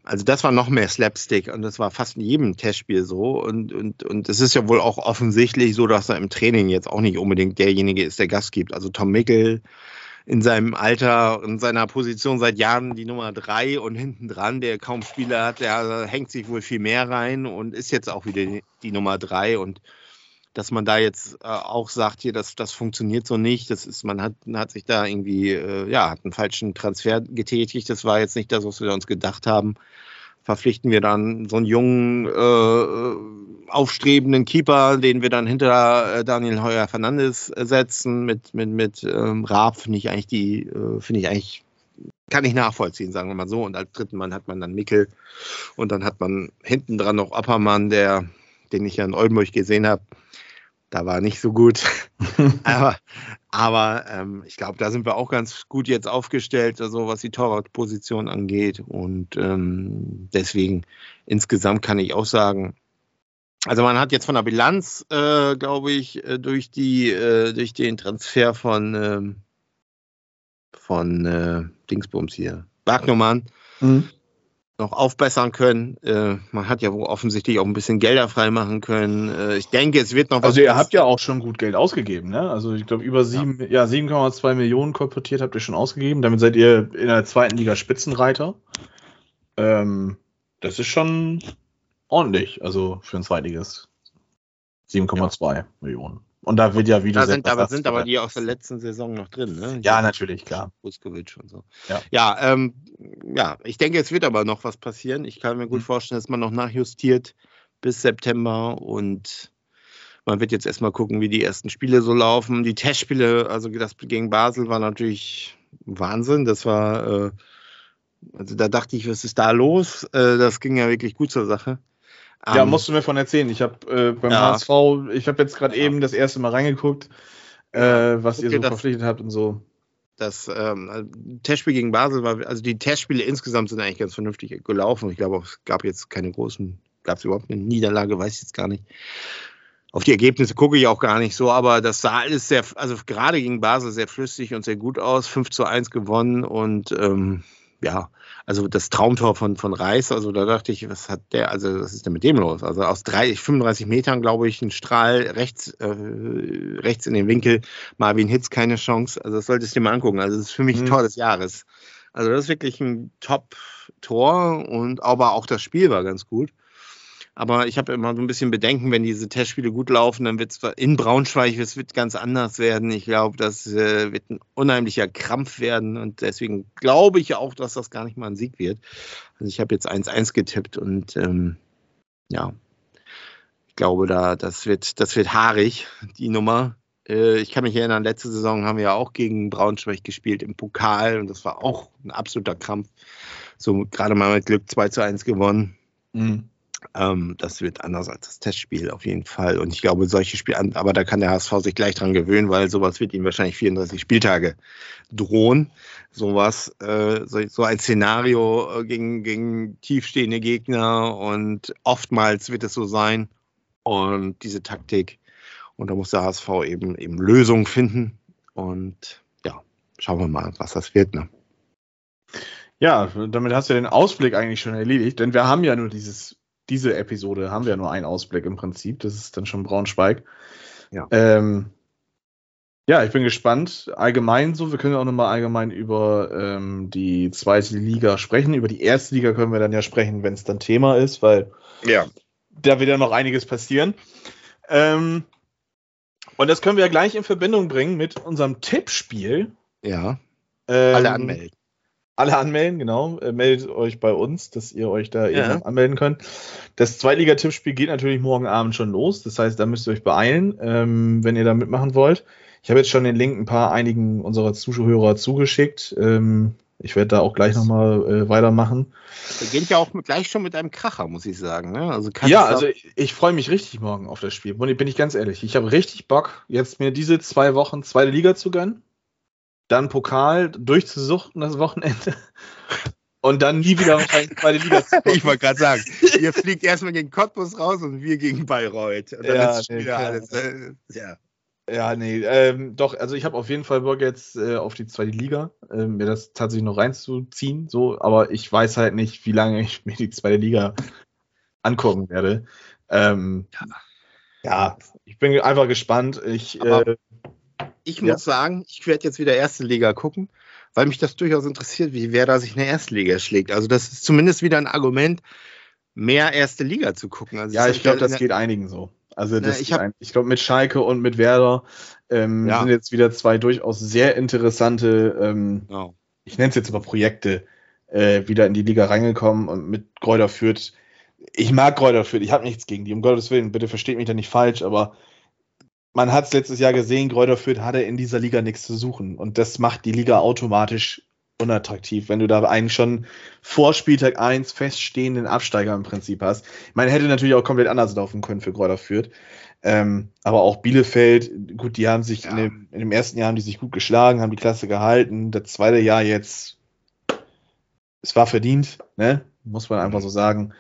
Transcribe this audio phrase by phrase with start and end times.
[0.04, 3.72] also das war noch mehr Slapstick und das war fast in jedem Testspiel so und
[3.72, 7.02] und und es ist ja wohl auch offensichtlich so, dass er im Training jetzt auch
[7.02, 8.74] nicht unbedingt derjenige ist, der Gas gibt.
[8.74, 9.62] Also Tom Mickel
[10.26, 14.80] in seinem Alter, in seiner Position seit Jahren die Nummer drei und hinten dran, der
[14.80, 18.45] kaum Spieler hat, der hängt sich wohl viel mehr rein und ist jetzt auch wieder
[18.45, 19.82] die, die Nummer drei und
[20.55, 23.69] dass man da jetzt äh, auch sagt, hier, das, das funktioniert so nicht.
[23.69, 27.89] Das ist, man hat, hat sich da irgendwie, äh, ja, hat einen falschen Transfer getätigt.
[27.89, 29.76] Das war jetzt nicht das, was wir uns gedacht haben.
[30.46, 36.62] Verpflichten wir dann so einen jungen, äh, aufstrebenden Keeper, den wir dann hinter äh, Daniel
[36.62, 41.28] Heuer Fernandes setzen mit, mit, mit ähm, Raab, finde ich eigentlich die, äh, finde ich
[41.28, 41.64] eigentlich
[42.30, 43.64] kann ich nachvollziehen, sagen wir mal so.
[43.64, 45.10] Und als dritten Mann hat man dann Mickel
[45.76, 48.26] und dann hat man hinten dran noch Oppermann, der,
[48.72, 50.02] den ich ja in Oldenburg gesehen habe,
[50.96, 51.84] da war nicht so gut.
[52.64, 52.96] aber
[53.52, 57.32] aber ähm, ich glaube, da sind wir auch ganz gut jetzt aufgestellt, also was die
[57.32, 58.80] Torwartposition angeht.
[58.80, 60.84] Und ähm, deswegen
[61.26, 62.76] insgesamt kann ich auch sagen,
[63.66, 67.74] also man hat jetzt von der Bilanz, äh, glaube ich, äh, durch die äh, durch
[67.74, 69.36] den Transfer von ähm,
[70.72, 73.43] von äh, Dingsbums hier, Wagnermann,
[73.82, 74.08] mhm
[74.78, 75.97] noch aufbessern können.
[76.03, 79.30] Äh, man hat ja wohl offensichtlich auch ein bisschen Gelder freimachen können.
[79.30, 80.49] Äh, ich denke, es wird noch was.
[80.49, 82.49] Also ihr habt ja auch schon gut Geld ausgegeben, ne?
[82.49, 86.21] Also ich glaube über sieben, ja, ja 7,2 Millionen kolportiert habt ihr schon ausgegeben.
[86.21, 88.55] Damit seid ihr in der zweiten Liga Spitzenreiter.
[89.55, 90.17] Ähm,
[90.59, 91.41] das ist schon
[92.07, 93.88] ordentlich, also für ein Zweitligist.
[94.89, 95.65] 7,2 ja.
[95.80, 96.19] Millionen.
[96.46, 97.22] Und da wird ja wieder.
[97.22, 99.80] Da sind aber, sind aber die aus der letzten Saison noch drin, ne?
[99.82, 100.72] Ja, natürlich, klar.
[100.84, 101.64] Buskovic und so.
[101.89, 102.76] Ja, ja, ähm,
[103.36, 105.26] ja, ich denke, es wird aber noch was passieren.
[105.26, 105.86] Ich kann mir gut mhm.
[105.86, 107.34] vorstellen, dass man noch nachjustiert
[107.82, 109.52] bis September und
[110.26, 112.64] man wird jetzt erstmal gucken, wie die ersten Spiele so laufen.
[112.64, 116.46] Die Testspiele, also das gegen Basel war natürlich Wahnsinn.
[116.46, 117.32] Das war, äh,
[118.34, 120.04] also da dachte ich, was ist da los?
[120.14, 121.80] Äh, das ging ja wirklich gut zur Sache.
[122.48, 123.50] Ja, um, ähm, musst du mir von erzählen.
[123.50, 124.54] Ich habe äh, beim ja.
[124.54, 124.70] HSV,
[125.14, 125.84] ich habe jetzt gerade ja.
[125.84, 127.10] eben das erste Mal reingeguckt,
[127.72, 129.62] äh, was okay, ihr so das, verpflichtet habt und so.
[130.18, 135.10] Das ähm, Testspiel gegen Basel war, also die Testspiele insgesamt sind eigentlich ganz vernünftig gelaufen.
[135.10, 138.54] Ich glaube, es gab jetzt keine großen, gab es überhaupt eine Niederlage, weiß ich jetzt
[138.54, 138.84] gar nicht.
[139.91, 142.96] Auf die Ergebnisse gucke ich auch gar nicht so, aber das sah alles sehr, also
[143.06, 145.28] gerade gegen Basel sehr flüssig und sehr gut aus.
[145.28, 147.43] 5 zu 1 gewonnen und ähm,
[147.82, 148.10] ja,
[148.46, 151.93] also das Traumtor von, von Reis, also da dachte ich, was hat der, also was
[151.93, 152.64] ist denn mit dem los?
[152.64, 157.62] Also aus 30, 35 Metern, glaube ich, ein Strahl rechts, äh, rechts in den Winkel,
[157.98, 159.24] Marvin Hitz keine Chance.
[159.24, 160.20] Also das solltest du dir mal angucken.
[160.20, 160.89] Also das ist für mich ein mhm.
[160.89, 161.66] Tor des Jahres.
[162.14, 166.52] Also das ist wirklich ein Top-Tor und aber auch das Spiel war ganz gut.
[167.38, 170.52] Aber ich habe immer so ein bisschen Bedenken, wenn diese Testspiele gut laufen, dann wird
[170.52, 172.90] es in Braunschweig, es wird ganz anders werden.
[172.92, 177.74] Ich glaube, das äh, wird ein unheimlicher Krampf werden und deswegen glaube ich auch, dass
[177.74, 178.80] das gar nicht mal ein Sieg wird.
[179.34, 181.58] Also ich habe jetzt 1-1 getippt und ähm,
[182.30, 182.54] ja,
[183.68, 186.78] ich glaube, da, das wird, das wird haarig, die Nummer.
[187.06, 190.56] Äh, ich kann mich erinnern, letzte Saison haben wir ja auch gegen Braunschweig gespielt im
[190.56, 192.88] Pokal und das war auch ein absoluter Krampf.
[193.58, 195.78] So gerade mal mit Glück 2 zu 1 gewonnen.
[196.14, 196.50] Mhm.
[196.93, 199.57] Ähm, das wird anders als das Testspiel auf jeden Fall.
[199.59, 202.69] Und ich glaube, solche Spiele, aber da kann der HSV sich gleich dran gewöhnen, weil
[202.69, 204.55] sowas wird ihm wahrscheinlich 34 Spieltage
[205.11, 205.71] drohen.
[206.11, 212.73] Sowas, äh, so, so, ein Szenario äh, gegen, gegen tiefstehende Gegner und oftmals wird es
[212.73, 213.30] so sein.
[213.84, 215.19] Und diese Taktik.
[215.76, 218.17] Und da muss der HSV eben, eben Lösungen finden.
[218.53, 219.61] Und ja,
[219.99, 221.13] schauen wir mal, was das wird.
[221.13, 221.30] Ne?
[222.80, 226.38] Ja, damit hast du den Ausblick eigentlich schon erledigt, denn wir haben ja nur dieses
[226.70, 228.99] diese Episode haben wir nur einen Ausblick im Prinzip.
[228.99, 230.24] Das ist dann schon Braunschweig.
[230.91, 231.07] Ja.
[231.11, 231.72] Ähm,
[232.88, 233.91] ja, ich bin gespannt.
[233.95, 238.53] Allgemein so, wir können auch nochmal allgemein über ähm, die zweite Liga sprechen.
[238.53, 241.51] Über die erste Liga können wir dann ja sprechen, wenn es dann Thema ist, weil
[241.84, 242.05] ja.
[242.49, 243.95] da wird ja noch einiges passieren.
[244.70, 245.24] Ähm,
[246.38, 249.51] und das können wir ja gleich in Verbindung bringen mit unserem Tippspiel.
[249.84, 250.20] Ja.
[250.68, 251.57] Ähm, Alle anmelden.
[252.16, 253.20] Alle anmelden, genau.
[253.20, 255.53] Äh, meldet euch bei uns, dass ihr euch da ja.
[255.53, 256.22] eben anmelden könnt.
[256.76, 259.24] Das Zweitliga-Tippspiel geht natürlich morgen Abend schon los.
[259.24, 262.24] Das heißt, da müsst ihr euch beeilen, ähm, wenn ihr da mitmachen wollt.
[262.63, 265.95] Ich habe jetzt schon den Link ein paar einigen unserer Zuhörer zugeschickt.
[265.99, 268.93] Ähm, Ich werde da auch gleich nochmal äh, weitermachen.
[269.39, 271.72] Wir gehen ja auch mit, gleich schon mit einem Kracher, muss ich sagen.
[271.72, 271.89] Ne?
[271.89, 274.53] Also ja, also ich, ich freue mich richtig morgen auf das Spiel.
[274.55, 275.43] Bin ich ganz ehrlich.
[275.43, 278.82] Ich habe richtig Bock, jetzt mir diese zwei Wochen zweite Liga zu gönnen.
[279.68, 282.16] Dann Pokal durchzusuchten das Wochenende.
[283.22, 285.16] Und dann nie wieder wahrscheinlich zweite Liga zu kommen.
[285.16, 285.84] Ich wollte gerade sagen,
[286.20, 289.13] ihr fliegt erstmal gegen Cottbus raus und wir gegen Bayreuth.
[289.13, 290.32] Und dann ja, ist nee, wieder alles.
[290.32, 291.18] Äh, ja.
[291.68, 294.86] Ja, nee, ähm, doch, also ich habe auf jeden Fall Bock jetzt äh, auf die
[294.86, 299.32] zweite Liga, äh, mir das tatsächlich noch reinzuziehen, so, aber ich weiß halt nicht, wie
[299.32, 300.76] lange ich mir die zweite Liga
[301.63, 302.45] angucken werde.
[302.89, 303.66] Ähm, ja.
[304.43, 304.78] ja.
[305.05, 306.22] ich bin einfach gespannt.
[306.24, 306.97] Ich, äh,
[307.86, 308.18] ich muss ja.
[308.18, 310.30] sagen, ich werde jetzt wieder erste Liga gucken,
[310.74, 313.52] weil mich das durchaus interessiert, wie wer da sich in der ersten Liga schlägt.
[313.52, 315.22] Also das ist zumindest wieder ein Argument,
[315.94, 317.40] mehr erste Liga zu gucken.
[317.40, 318.90] Also ja, ich glaube, das geht einigen so.
[319.16, 321.64] Also das, ich, ich glaube, mit Schalke und mit Werder
[322.10, 322.60] ähm, ja.
[322.60, 325.94] sind jetzt wieder zwei durchaus sehr interessante, ähm, oh.
[326.26, 327.46] ich nenne es jetzt aber Projekte,
[327.88, 330.74] äh, wieder in die Liga reingekommen und mit Kräuter führt.
[331.34, 334.06] Ich mag Kräuter führt, ich habe nichts gegen die, um Gottes Willen, bitte versteht mich
[334.06, 334.98] da nicht falsch, aber
[335.96, 339.18] man hat es letztes Jahr gesehen, Kräuter führt hatte in dieser Liga nichts zu suchen
[339.18, 341.02] und das macht die Liga automatisch
[341.41, 343.08] unattraktiv, wenn du da einen schon
[343.41, 346.46] vor Spieltag 1 feststehenden Absteiger im Prinzip hast.
[346.74, 349.10] Meine, hätte natürlich auch komplett anders laufen können für Kräuter Fürth.
[349.64, 352.32] Ähm, aber auch Bielefeld, gut, die haben sich ja.
[352.32, 355.32] in, dem, in, dem, ersten Jahr haben die sich gut geschlagen, haben die Klasse gehalten.
[355.32, 356.58] Das zweite Jahr jetzt,
[358.02, 359.22] es war verdient, ne?
[359.43, 360.54] Muss man einfach so sagen.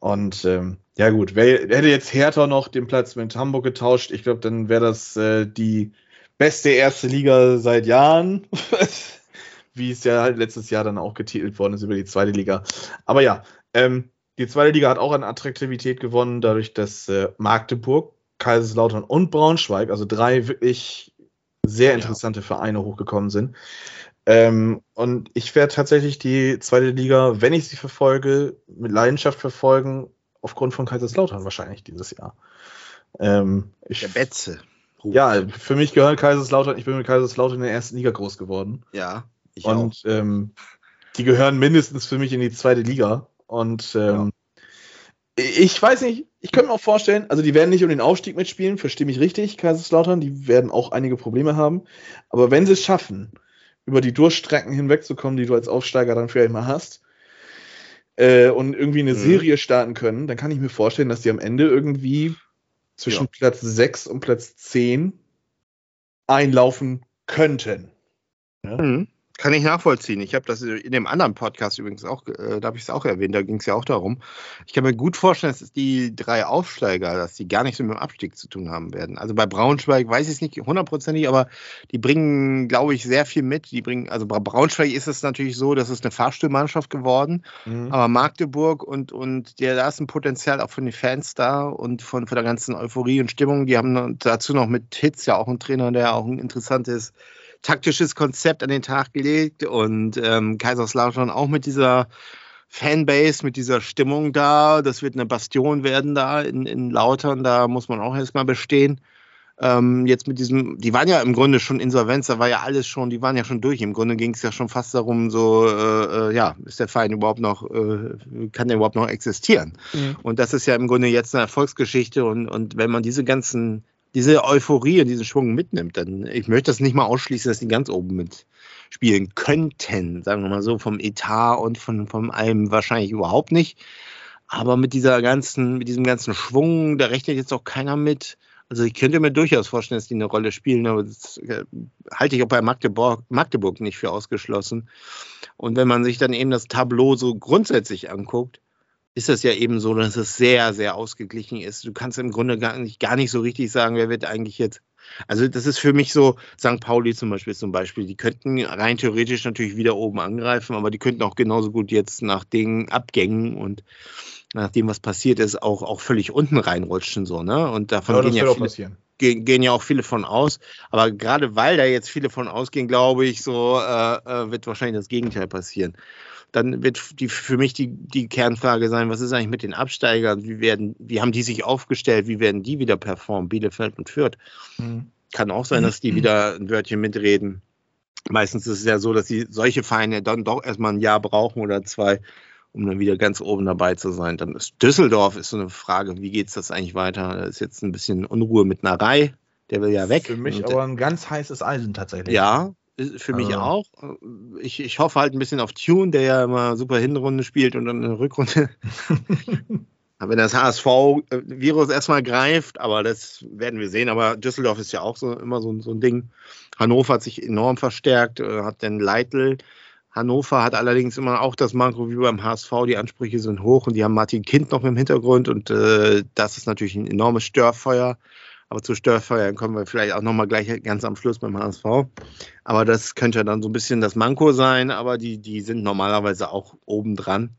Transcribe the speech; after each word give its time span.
Und 0.00 0.44
ähm, 0.44 0.78
ja 0.98 1.10
gut, 1.10 1.34
wer, 1.34 1.60
hätte 1.60 1.88
jetzt 1.88 2.12
Hertha 2.12 2.46
noch 2.46 2.68
den 2.68 2.86
Platz 2.86 3.16
mit 3.16 3.36
Hamburg 3.36 3.64
getauscht, 3.64 4.10
ich 4.10 4.22
glaube, 4.22 4.40
dann 4.40 4.68
wäre 4.68 4.84
das 4.84 5.16
äh, 5.16 5.46
die 5.46 5.92
beste 6.38 6.70
erste 6.70 7.06
Liga 7.06 7.58
seit 7.58 7.86
Jahren. 7.86 8.46
wie 9.76 9.90
es 9.90 10.04
ja 10.04 10.22
halt 10.22 10.38
letztes 10.38 10.70
Jahr 10.70 10.84
dann 10.84 10.98
auch 10.98 11.14
getitelt 11.14 11.58
worden 11.58 11.74
ist 11.74 11.82
über 11.82 11.94
die 11.94 12.04
zweite 12.04 12.32
Liga. 12.32 12.62
Aber 13.04 13.20
ja, 13.20 13.42
ähm, 13.74 14.10
die 14.38 14.46
zweite 14.46 14.72
Liga 14.72 14.88
hat 14.88 14.98
auch 14.98 15.12
an 15.12 15.22
Attraktivität 15.22 16.00
gewonnen, 16.00 16.40
dadurch, 16.40 16.74
dass 16.74 17.08
äh, 17.08 17.28
Magdeburg, 17.38 18.14
Kaiserslautern 18.38 19.04
und 19.04 19.30
Braunschweig, 19.30 19.90
also 19.90 20.04
drei 20.04 20.48
wirklich 20.48 21.14
sehr 21.64 21.94
interessante 21.94 22.40
ja. 22.40 22.46
Vereine 22.46 22.82
hochgekommen 22.82 23.30
sind. 23.30 23.56
Ähm, 24.26 24.82
und 24.94 25.30
ich 25.34 25.54
werde 25.54 25.74
tatsächlich 25.74 26.18
die 26.18 26.58
zweite 26.58 26.90
Liga, 26.90 27.40
wenn 27.40 27.52
ich 27.52 27.68
sie 27.68 27.76
verfolge, 27.76 28.56
mit 28.66 28.92
Leidenschaft 28.92 29.38
verfolgen, 29.38 30.10
aufgrund 30.46 30.74
von 30.74 30.86
Kaiserslautern 30.86 31.42
wahrscheinlich 31.42 31.82
dieses 31.82 32.12
Jahr. 32.12 32.36
Ähm, 33.18 33.72
ich, 33.88 34.00
Der 34.00 34.08
Betze. 34.08 34.60
Ja, 35.02 35.44
für 35.48 35.74
mich 35.74 35.92
gehört 35.92 36.20
Kaiserslautern, 36.20 36.78
ich 36.78 36.84
bin 36.84 36.96
mit 36.96 37.06
Kaiserslautern 37.06 37.56
in 37.56 37.64
der 37.64 37.72
ersten 37.72 37.96
Liga 37.96 38.12
groß 38.12 38.38
geworden. 38.38 38.84
Ja. 38.92 39.24
Ich 39.54 39.64
und 39.64 40.04
ähm, 40.06 40.52
die 41.16 41.24
gehören 41.24 41.58
mindestens 41.58 42.06
für 42.06 42.18
mich 42.18 42.32
in 42.32 42.40
die 42.40 42.52
zweite 42.52 42.82
Liga. 42.82 43.26
Und 43.48 43.96
ähm, 43.96 44.30
ja. 45.36 45.44
ich 45.44 45.82
weiß 45.82 46.02
nicht, 46.02 46.28
ich 46.40 46.52
könnte 46.52 46.68
mir 46.68 46.74
auch 46.74 46.80
vorstellen, 46.80 47.26
also 47.28 47.42
die 47.42 47.54
werden 47.54 47.70
nicht 47.70 47.82
um 47.82 47.90
den 47.90 48.00
Aufstieg 48.00 48.36
mitspielen, 48.36 48.78
verstehe 48.78 49.06
mich 49.06 49.18
richtig, 49.18 49.56
Kaiserslautern, 49.56 50.20
die 50.20 50.46
werden 50.46 50.70
auch 50.70 50.92
einige 50.92 51.16
Probleme 51.16 51.56
haben. 51.56 51.82
Aber 52.30 52.52
wenn 52.52 52.66
sie 52.66 52.74
es 52.74 52.84
schaffen, 52.84 53.32
über 53.84 54.00
die 54.00 54.14
Durchstrecken 54.14 54.72
hinwegzukommen, 54.72 55.36
die 55.36 55.46
du 55.46 55.54
als 55.54 55.66
Aufsteiger 55.66 56.14
dann 56.14 56.28
vielleicht 56.28 56.52
mal 56.52 56.68
hast, 56.68 57.02
äh, 58.16 58.48
und 58.48 58.74
irgendwie 58.74 59.00
eine 59.00 59.14
mhm. 59.14 59.18
Serie 59.18 59.56
starten 59.56 59.94
können, 59.94 60.26
dann 60.26 60.36
kann 60.36 60.50
ich 60.50 60.58
mir 60.58 60.68
vorstellen, 60.68 61.08
dass 61.08 61.20
die 61.20 61.30
am 61.30 61.38
Ende 61.38 61.64
irgendwie 61.66 62.34
zwischen 62.96 63.24
ja. 63.24 63.30
Platz 63.30 63.60
6 63.60 64.06
und 64.06 64.20
Platz 64.20 64.56
10 64.56 65.12
einlaufen 66.26 67.04
könnten. 67.26 67.90
Ja? 68.64 68.80
Mhm. 68.80 69.08
Kann 69.38 69.52
ich 69.52 69.62
nachvollziehen. 69.62 70.20
Ich 70.22 70.34
habe 70.34 70.46
das 70.46 70.62
in 70.62 70.92
dem 70.92 71.06
anderen 71.06 71.34
Podcast 71.34 71.78
übrigens 71.78 72.04
auch, 72.04 72.26
äh, 72.26 72.58
da 72.58 72.68
habe 72.68 72.78
ich 72.78 72.84
es 72.84 72.90
auch 72.90 73.04
erwähnt, 73.04 73.34
da 73.34 73.42
ging 73.42 73.56
es 73.56 73.66
ja 73.66 73.74
auch 73.74 73.84
darum. 73.84 74.22
Ich 74.66 74.72
kann 74.72 74.82
mir 74.82 74.94
gut 74.94 75.16
vorstellen, 75.16 75.54
dass 75.58 75.72
die 75.72 76.16
drei 76.16 76.46
Aufsteiger, 76.46 77.14
dass 77.16 77.34
die 77.34 77.46
gar 77.46 77.62
nichts 77.62 77.78
mit 77.78 77.90
dem 77.90 77.98
Abstieg 77.98 78.36
zu 78.36 78.48
tun 78.48 78.70
haben 78.70 78.94
werden. 78.94 79.18
Also 79.18 79.34
bei 79.34 79.44
Braunschweig 79.44 80.08
weiß 80.08 80.26
ich 80.28 80.34
es 80.34 80.40
nicht 80.40 80.56
hundertprozentig, 80.56 81.28
aber 81.28 81.48
die 81.90 81.98
bringen, 81.98 82.66
glaube 82.68 82.94
ich, 82.94 83.04
sehr 83.04 83.26
viel 83.26 83.42
mit. 83.42 83.70
Die 83.70 83.82
bringen, 83.82 84.08
also 84.08 84.24
bei 84.24 84.38
Braunschweig 84.38 84.90
ist 84.90 85.06
es 85.06 85.22
natürlich 85.22 85.56
so, 85.56 85.74
dass 85.74 85.90
es 85.90 86.00
eine 86.00 86.12
Fahrstuhlmannschaft 86.12 86.88
geworden, 86.88 87.44
mhm. 87.66 87.92
aber 87.92 88.08
Magdeburg 88.08 88.82
und, 88.82 89.12
und 89.12 89.60
der, 89.60 89.76
da 89.76 89.86
ist 89.88 90.00
ein 90.00 90.06
Potenzial 90.06 90.62
auch 90.62 90.70
von 90.70 90.84
den 90.84 90.92
Fans 90.92 91.34
da 91.34 91.64
und 91.64 92.00
von, 92.00 92.26
von 92.26 92.36
der 92.36 92.44
ganzen 92.44 92.74
Euphorie 92.74 93.20
und 93.20 93.30
Stimmung. 93.30 93.66
Die 93.66 93.76
haben 93.76 94.18
dazu 94.18 94.54
noch 94.54 94.66
mit 94.66 94.94
Hitz 94.94 95.26
ja 95.26 95.36
auch 95.36 95.46
einen 95.46 95.58
Trainer, 95.58 95.92
der 95.92 96.14
auch 96.14 96.24
ein 96.24 96.38
interessantes 96.38 97.12
taktisches 97.66 98.14
Konzept 98.14 98.62
an 98.62 98.68
den 98.68 98.82
Tag 98.82 99.12
gelegt 99.12 99.64
und 99.64 100.20
ähm, 100.22 100.56
Kaiserslautern 100.56 101.30
auch 101.30 101.48
mit 101.48 101.66
dieser 101.66 102.06
Fanbase, 102.68 103.44
mit 103.44 103.56
dieser 103.56 103.80
Stimmung 103.80 104.32
da. 104.32 104.82
Das 104.82 105.02
wird 105.02 105.14
eine 105.14 105.26
Bastion 105.26 105.82
werden 105.82 106.14
da 106.14 106.42
in, 106.42 106.64
in 106.64 106.90
Lautern, 106.90 107.42
da 107.42 107.66
muss 107.66 107.88
man 107.88 108.00
auch 108.00 108.14
erstmal 108.16 108.44
bestehen. 108.44 109.00
Ähm, 109.58 110.06
jetzt 110.06 110.28
mit 110.28 110.38
diesem, 110.38 110.78
die 110.78 110.92
waren 110.92 111.08
ja 111.08 111.20
im 111.22 111.32
Grunde 111.32 111.58
schon 111.58 111.80
Insolvenz, 111.80 112.26
da 112.26 112.38
war 112.38 112.48
ja 112.48 112.60
alles 112.60 112.86
schon, 112.86 113.10
die 113.10 113.22
waren 113.22 113.36
ja 113.36 113.44
schon 113.44 113.60
durch. 113.60 113.80
Im 113.80 113.94
Grunde 113.94 114.14
ging 114.14 114.34
es 114.34 114.42
ja 114.42 114.52
schon 114.52 114.68
fast 114.68 114.94
darum, 114.94 115.30
so, 115.30 115.66
äh, 115.66 116.28
äh, 116.28 116.34
ja, 116.34 116.54
ist 116.66 116.78
der 116.78 116.88
Verein 116.88 117.12
überhaupt 117.12 117.40
noch, 117.40 117.68
äh, 117.68 118.48
kann 118.52 118.68
der 118.68 118.76
überhaupt 118.76 118.96
noch 118.96 119.08
existieren? 119.08 119.72
Mhm. 119.92 120.16
Und 120.22 120.38
das 120.38 120.52
ist 120.52 120.66
ja 120.66 120.76
im 120.76 120.86
Grunde 120.86 121.08
jetzt 121.08 121.34
eine 121.34 121.42
Erfolgsgeschichte 121.42 122.24
und, 122.26 122.48
und 122.48 122.76
wenn 122.76 122.90
man 122.90 123.02
diese 123.02 123.24
ganzen 123.24 123.84
diese 124.16 124.44
Euphorie 124.44 125.02
und 125.02 125.08
diesen 125.08 125.26
Schwung 125.26 125.52
mitnimmt, 125.52 125.98
dann 125.98 126.26
ich 126.26 126.48
möchte 126.48 126.70
das 126.70 126.80
nicht 126.80 126.94
mal 126.94 127.04
ausschließen, 127.04 127.50
dass 127.50 127.58
die 127.58 127.68
ganz 127.68 127.90
oben 127.90 128.16
mitspielen 128.16 129.34
könnten, 129.34 130.22
sagen 130.22 130.42
wir 130.42 130.48
mal 130.48 130.62
so, 130.62 130.78
vom 130.78 130.98
Etat 130.98 131.56
und 131.56 131.76
von, 131.76 132.06
von 132.08 132.30
allem 132.30 132.70
wahrscheinlich 132.70 133.10
überhaupt 133.10 133.52
nicht. 133.52 133.78
Aber 134.48 134.78
mit 134.78 134.94
dieser 134.94 135.20
ganzen, 135.20 135.76
mit 135.76 135.88
diesem 135.88 136.02
ganzen 136.02 136.32
Schwung, 136.32 136.96
da 136.96 137.06
rechnet 137.06 137.36
jetzt 137.36 137.52
auch 137.52 137.64
keiner 137.64 137.96
mit. 137.96 138.38
Also 138.70 138.84
ich 138.84 138.94
könnte 138.94 139.20
mir 139.20 139.32
durchaus 139.32 139.68
vorstellen, 139.68 139.98
dass 139.98 140.08
die 140.08 140.14
eine 140.14 140.24
Rolle 140.24 140.50
spielen, 140.50 140.86
aber 140.86 141.02
das 141.02 141.36
äh, 141.36 141.64
halte 142.10 142.36
ich 142.36 142.42
auch 142.42 142.48
bei 142.48 142.62
Magdeburg, 142.62 143.22
Magdeburg 143.28 143.82
nicht 143.82 143.98
für 143.98 144.10
ausgeschlossen. 144.10 144.88
Und 145.58 145.76
wenn 145.76 145.88
man 145.88 146.04
sich 146.04 146.16
dann 146.16 146.32
eben 146.32 146.50
das 146.50 146.68
Tableau 146.68 147.16
so 147.16 147.34
grundsätzlich 147.34 148.10
anguckt, 148.10 148.62
ist 149.16 149.30
das 149.30 149.42
ja 149.42 149.52
eben 149.52 149.80
so, 149.80 149.94
dass 149.94 150.14
es 150.16 150.36
sehr, 150.36 150.74
sehr 150.74 150.94
ausgeglichen 150.94 151.58
ist. 151.58 151.86
Du 151.86 151.92
kannst 151.94 152.18
im 152.18 152.30
Grunde 152.30 152.58
gar 152.58 152.78
nicht, 152.78 153.00
gar 153.00 153.16
nicht 153.16 153.30
so 153.30 153.40
richtig 153.40 153.72
sagen, 153.72 153.96
wer 153.96 154.10
wird 154.10 154.26
eigentlich 154.26 154.58
jetzt. 154.58 154.82
Also 155.26 155.48
das 155.48 155.64
ist 155.64 155.78
für 155.78 155.94
mich 155.94 156.12
so, 156.12 156.36
St. 156.58 156.80
Pauli 156.80 157.14
zum 157.14 157.30
Beispiel 157.30 157.54
zum 157.54 157.72
Beispiel, 157.72 158.04
die 158.04 158.16
könnten 158.16 158.60
rein 158.60 158.98
theoretisch 158.98 159.42
natürlich 159.46 159.76
wieder 159.76 159.96
oben 159.96 160.20
angreifen, 160.20 160.76
aber 160.76 160.90
die 160.90 160.98
könnten 160.98 161.22
auch 161.22 161.34
genauso 161.34 161.70
gut 161.70 161.90
jetzt 161.90 162.20
nach 162.20 162.44
den 162.44 162.90
Abgängen 162.90 163.56
und 163.56 163.84
nach 164.52 164.68
dem, 164.68 164.86
was 164.86 165.00
passiert 165.00 165.38
ist, 165.38 165.62
auch, 165.62 165.82
auch 165.82 166.00
völlig 166.00 166.30
unten 166.30 166.58
reinrutschen. 166.58 167.24
So, 167.24 167.42
ne? 167.42 167.70
Und 167.70 167.92
davon 167.92 168.16
ja, 168.16 168.22
gehen, 168.22 168.34
ja 168.34 168.52
viele, 168.52 168.96
gehen, 169.16 169.44
gehen, 169.46 169.62
ja 169.62 169.72
auch 169.72 169.82
viele 169.82 170.02
von 170.02 170.26
aus. 170.26 170.60
Aber 170.90 171.10
gerade 171.10 171.56
weil 171.56 171.78
da 171.78 171.86
jetzt 171.86 172.10
viele 172.10 172.28
von 172.28 172.48
ausgehen, 172.48 172.86
glaube 172.86 173.24
ich, 173.24 173.42
so 173.42 173.80
äh, 173.80 174.16
äh 174.16 174.50
wird 174.50 174.66
wahrscheinlich 174.66 174.98
das 174.98 175.08
Gegenteil 175.08 175.46
passieren 175.46 175.96
dann 176.52 176.82
wird 176.82 177.20
die, 177.20 177.28
für 177.28 177.56
mich 177.56 177.74
die, 177.74 177.88
die 177.88 178.28
Kernfrage 178.28 178.88
sein, 178.88 179.10
was 179.10 179.20
ist 179.20 179.32
eigentlich 179.32 179.48
mit 179.48 179.62
den 179.62 179.74
Absteigern? 179.74 180.44
Wie, 180.44 180.60
werden, 180.60 180.96
wie 180.98 181.20
haben 181.20 181.32
die 181.32 181.42
sich 181.42 181.64
aufgestellt? 181.64 182.26
Wie 182.28 182.40
werden 182.40 182.62
die 182.62 182.78
wieder 182.78 182.96
performen? 182.96 183.48
Bielefeld 183.48 183.98
und 183.98 184.08
Fürth. 184.08 184.38
Mhm. 184.78 185.06
Kann 185.32 185.50
auch 185.50 185.64
sein, 185.64 185.82
dass 185.82 186.00
die 186.00 186.14
wieder 186.14 186.54
ein 186.54 186.70
Wörtchen 186.70 187.00
mitreden. 187.00 187.62
Meistens 188.30 188.66
ist 188.66 188.80
es 188.80 188.84
ja 188.84 188.98
so, 188.98 189.12
dass 189.12 189.26
sie 189.26 189.46
solche 189.50 189.82
Vereine 189.82 190.22
dann 190.22 190.44
doch 190.44 190.64
erstmal 190.64 190.92
ein 190.92 191.00
Jahr 191.00 191.20
brauchen 191.20 191.60
oder 191.60 191.82
zwei, 191.82 192.20
um 192.72 192.86
dann 192.86 192.98
wieder 192.98 193.16
ganz 193.16 193.40
oben 193.40 193.66
dabei 193.66 193.94
zu 193.94 194.12
sein. 194.12 194.36
Dann 194.36 194.54
ist 194.54 194.82
Düsseldorf 194.82 195.36
ist 195.36 195.50
so 195.50 195.58
eine 195.58 195.68
Frage, 195.68 196.20
wie 196.20 196.30
geht 196.30 196.48
es 196.48 196.54
das 196.54 196.70
eigentlich 196.70 196.94
weiter? 196.94 197.36
Da 197.36 197.44
ist 197.44 197.60
jetzt 197.60 197.82
ein 197.82 197.92
bisschen 197.92 198.24
Unruhe 198.24 198.64
mit 198.64 198.82
Narei, 198.82 199.34
der 199.70 199.82
will 199.82 199.90
ja 199.90 200.08
weg. 200.08 200.26
Für 200.26 200.36
mich 200.36 200.64
aber 200.64 200.82
ein 200.82 200.96
ganz 200.96 201.28
heißes 201.28 201.62
Eisen 201.62 201.94
tatsächlich. 201.94 202.34
Ja, 202.34 202.72
für 203.16 203.34
mich 203.34 203.48
also. 203.48 203.60
auch. 203.60 203.84
Ich, 204.60 204.80
ich 204.80 204.98
hoffe 204.98 205.20
halt 205.20 205.34
ein 205.34 205.38
bisschen 205.38 205.60
auf 205.60 205.72
Tune, 205.72 206.10
der 206.10 206.22
ja 206.22 206.44
immer 206.44 206.76
super 206.76 206.98
Hinrunde 206.98 207.44
spielt 207.44 207.76
und 207.76 207.84
dann 207.84 208.04
eine 208.04 208.18
Rückrunde. 208.18 208.70
Wenn 210.18 210.38
das 210.38 210.54
HSV-Virus 210.54 211.90
erstmal 211.90 212.22
greift, 212.22 212.80
aber 212.80 213.02
das 213.02 213.44
werden 213.50 213.78
wir 213.78 213.90
sehen. 213.90 214.08
Aber 214.08 214.36
Düsseldorf 214.36 214.78
ist 214.78 214.92
ja 214.92 215.02
auch 215.02 215.16
so 215.16 215.38
immer 215.38 215.60
so, 215.60 215.78
so 215.80 215.92
ein 215.92 216.00
Ding. 216.00 216.30
Hannover 216.78 217.14
hat 217.14 217.22
sich 217.22 217.42
enorm 217.42 217.76
verstärkt, 217.76 218.40
äh, 218.40 218.62
hat 218.62 218.82
den 218.82 218.98
Leitl. 218.98 219.58
Hannover 220.10 220.64
hat 220.64 220.74
allerdings 220.74 221.18
immer 221.18 221.42
auch 221.42 221.54
das 221.54 221.74
Manko 221.74 222.08
wie 222.08 222.16
beim 222.16 222.42
HSV, 222.42 222.70
die 222.86 222.96
Ansprüche 222.96 223.38
sind 223.38 223.62
hoch 223.62 223.86
und 223.86 223.94
die 223.94 224.02
haben 224.02 224.14
Martin 224.14 224.42
Kind 224.42 224.72
noch 224.72 224.82
im 224.82 224.96
Hintergrund 224.96 225.48
und 225.48 225.68
äh, 225.68 226.24
das 226.34 226.56
ist 226.56 226.66
natürlich 226.66 226.96
ein 226.96 227.06
enormes 227.06 227.44
Störfeuer. 227.44 228.16
Aber 228.68 228.82
zu 228.82 228.94
Störfeuern 228.94 229.54
kommen 229.54 229.76
wir 229.76 229.86
vielleicht 229.86 230.12
auch 230.12 230.22
nochmal 230.22 230.48
gleich 230.48 230.82
ganz 230.82 231.04
am 231.04 231.14
Schluss 231.14 231.38
beim 231.38 231.56
HSV. 231.56 231.84
Aber 232.64 232.84
das 232.84 233.14
könnte 233.14 233.44
dann 233.44 233.62
so 233.62 233.68
ein 233.68 233.72
bisschen 233.72 234.00
das 234.00 234.16
Manko 234.16 234.52
sein, 234.52 234.90
aber 234.90 235.18
die, 235.18 235.38
die 235.38 235.60
sind 235.60 235.82
normalerweise 235.82 236.50
auch 236.50 236.74
oben 236.84 237.14
dran. 237.14 237.50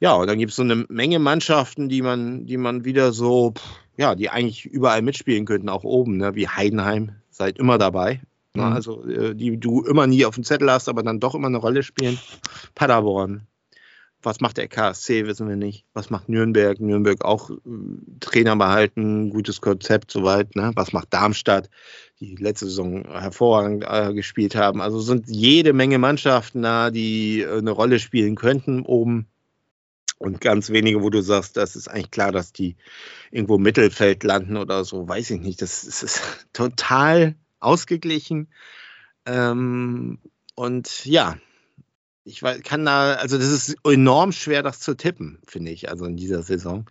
Ja, 0.00 0.14
und 0.14 0.26
dann 0.26 0.38
gibt 0.38 0.50
es 0.50 0.56
so 0.56 0.62
eine 0.62 0.84
Menge 0.88 1.20
Mannschaften, 1.20 1.88
die 1.88 2.02
man, 2.02 2.44
die 2.44 2.56
man 2.56 2.84
wieder 2.84 3.12
so, 3.12 3.54
ja, 3.96 4.16
die 4.16 4.30
eigentlich 4.30 4.66
überall 4.66 5.00
mitspielen 5.00 5.44
könnten, 5.46 5.68
auch 5.68 5.84
oben, 5.84 6.16
ne? 6.16 6.34
wie 6.34 6.48
Heidenheim, 6.48 7.12
seid 7.30 7.56
immer 7.58 7.78
dabei. 7.78 8.20
Ne? 8.54 8.64
Mhm. 8.64 8.72
Also 8.72 9.04
äh, 9.06 9.36
die 9.36 9.58
du 9.58 9.82
immer 9.82 10.08
nie 10.08 10.24
auf 10.24 10.34
dem 10.34 10.42
Zettel 10.42 10.70
hast, 10.72 10.88
aber 10.88 11.04
dann 11.04 11.20
doch 11.20 11.36
immer 11.36 11.46
eine 11.46 11.58
Rolle 11.58 11.84
spielen. 11.84 12.18
Paderborn, 12.74 13.46
was 14.22 14.40
macht 14.40 14.56
der 14.56 14.68
KSC, 14.68 15.26
wissen 15.26 15.48
wir 15.48 15.56
nicht. 15.56 15.84
Was 15.92 16.10
macht 16.10 16.28
Nürnberg? 16.28 16.80
Nürnberg 16.80 17.24
auch 17.24 17.50
äh, 17.50 17.54
Trainer 18.20 18.56
behalten, 18.56 19.30
gutes 19.30 19.60
Konzept 19.60 20.10
soweit. 20.10 20.56
Ne? 20.56 20.72
Was 20.74 20.92
macht 20.92 21.12
Darmstadt, 21.12 21.68
die 22.20 22.36
letzte 22.36 22.66
Saison 22.66 23.04
hervorragend 23.10 23.84
äh, 23.86 24.14
gespielt 24.14 24.54
haben? 24.54 24.80
Also 24.80 25.00
sind 25.00 25.28
jede 25.28 25.72
Menge 25.72 25.98
Mannschaften 25.98 26.62
da, 26.62 26.90
die 26.90 27.40
äh, 27.40 27.58
eine 27.58 27.70
Rolle 27.70 27.98
spielen 27.98 28.34
könnten 28.34 28.82
oben. 28.82 29.26
Und 30.18 30.40
ganz 30.40 30.70
wenige, 30.70 31.02
wo 31.02 31.10
du 31.10 31.20
sagst, 31.20 31.56
das 31.56 31.74
ist 31.74 31.88
eigentlich 31.88 32.12
klar, 32.12 32.30
dass 32.30 32.52
die 32.52 32.76
irgendwo 33.32 33.56
im 33.56 33.62
Mittelfeld 33.62 34.22
landen 34.22 34.56
oder 34.56 34.84
so, 34.84 35.08
weiß 35.08 35.30
ich 35.30 35.40
nicht. 35.40 35.60
Das, 35.60 35.82
das 35.84 36.04
ist 36.04 36.22
total 36.52 37.34
ausgeglichen. 37.58 38.48
Ähm, 39.26 40.18
und 40.54 41.04
ja, 41.06 41.38
ich 42.24 42.42
kann 42.62 42.84
da, 42.84 43.14
also 43.14 43.36
das 43.36 43.48
ist 43.48 43.76
enorm 43.84 44.32
schwer, 44.32 44.62
das 44.62 44.80
zu 44.80 44.94
tippen, 44.94 45.40
finde 45.46 45.72
ich, 45.72 45.88
also 45.88 46.04
in 46.04 46.16
dieser 46.16 46.42
Saison. 46.42 46.86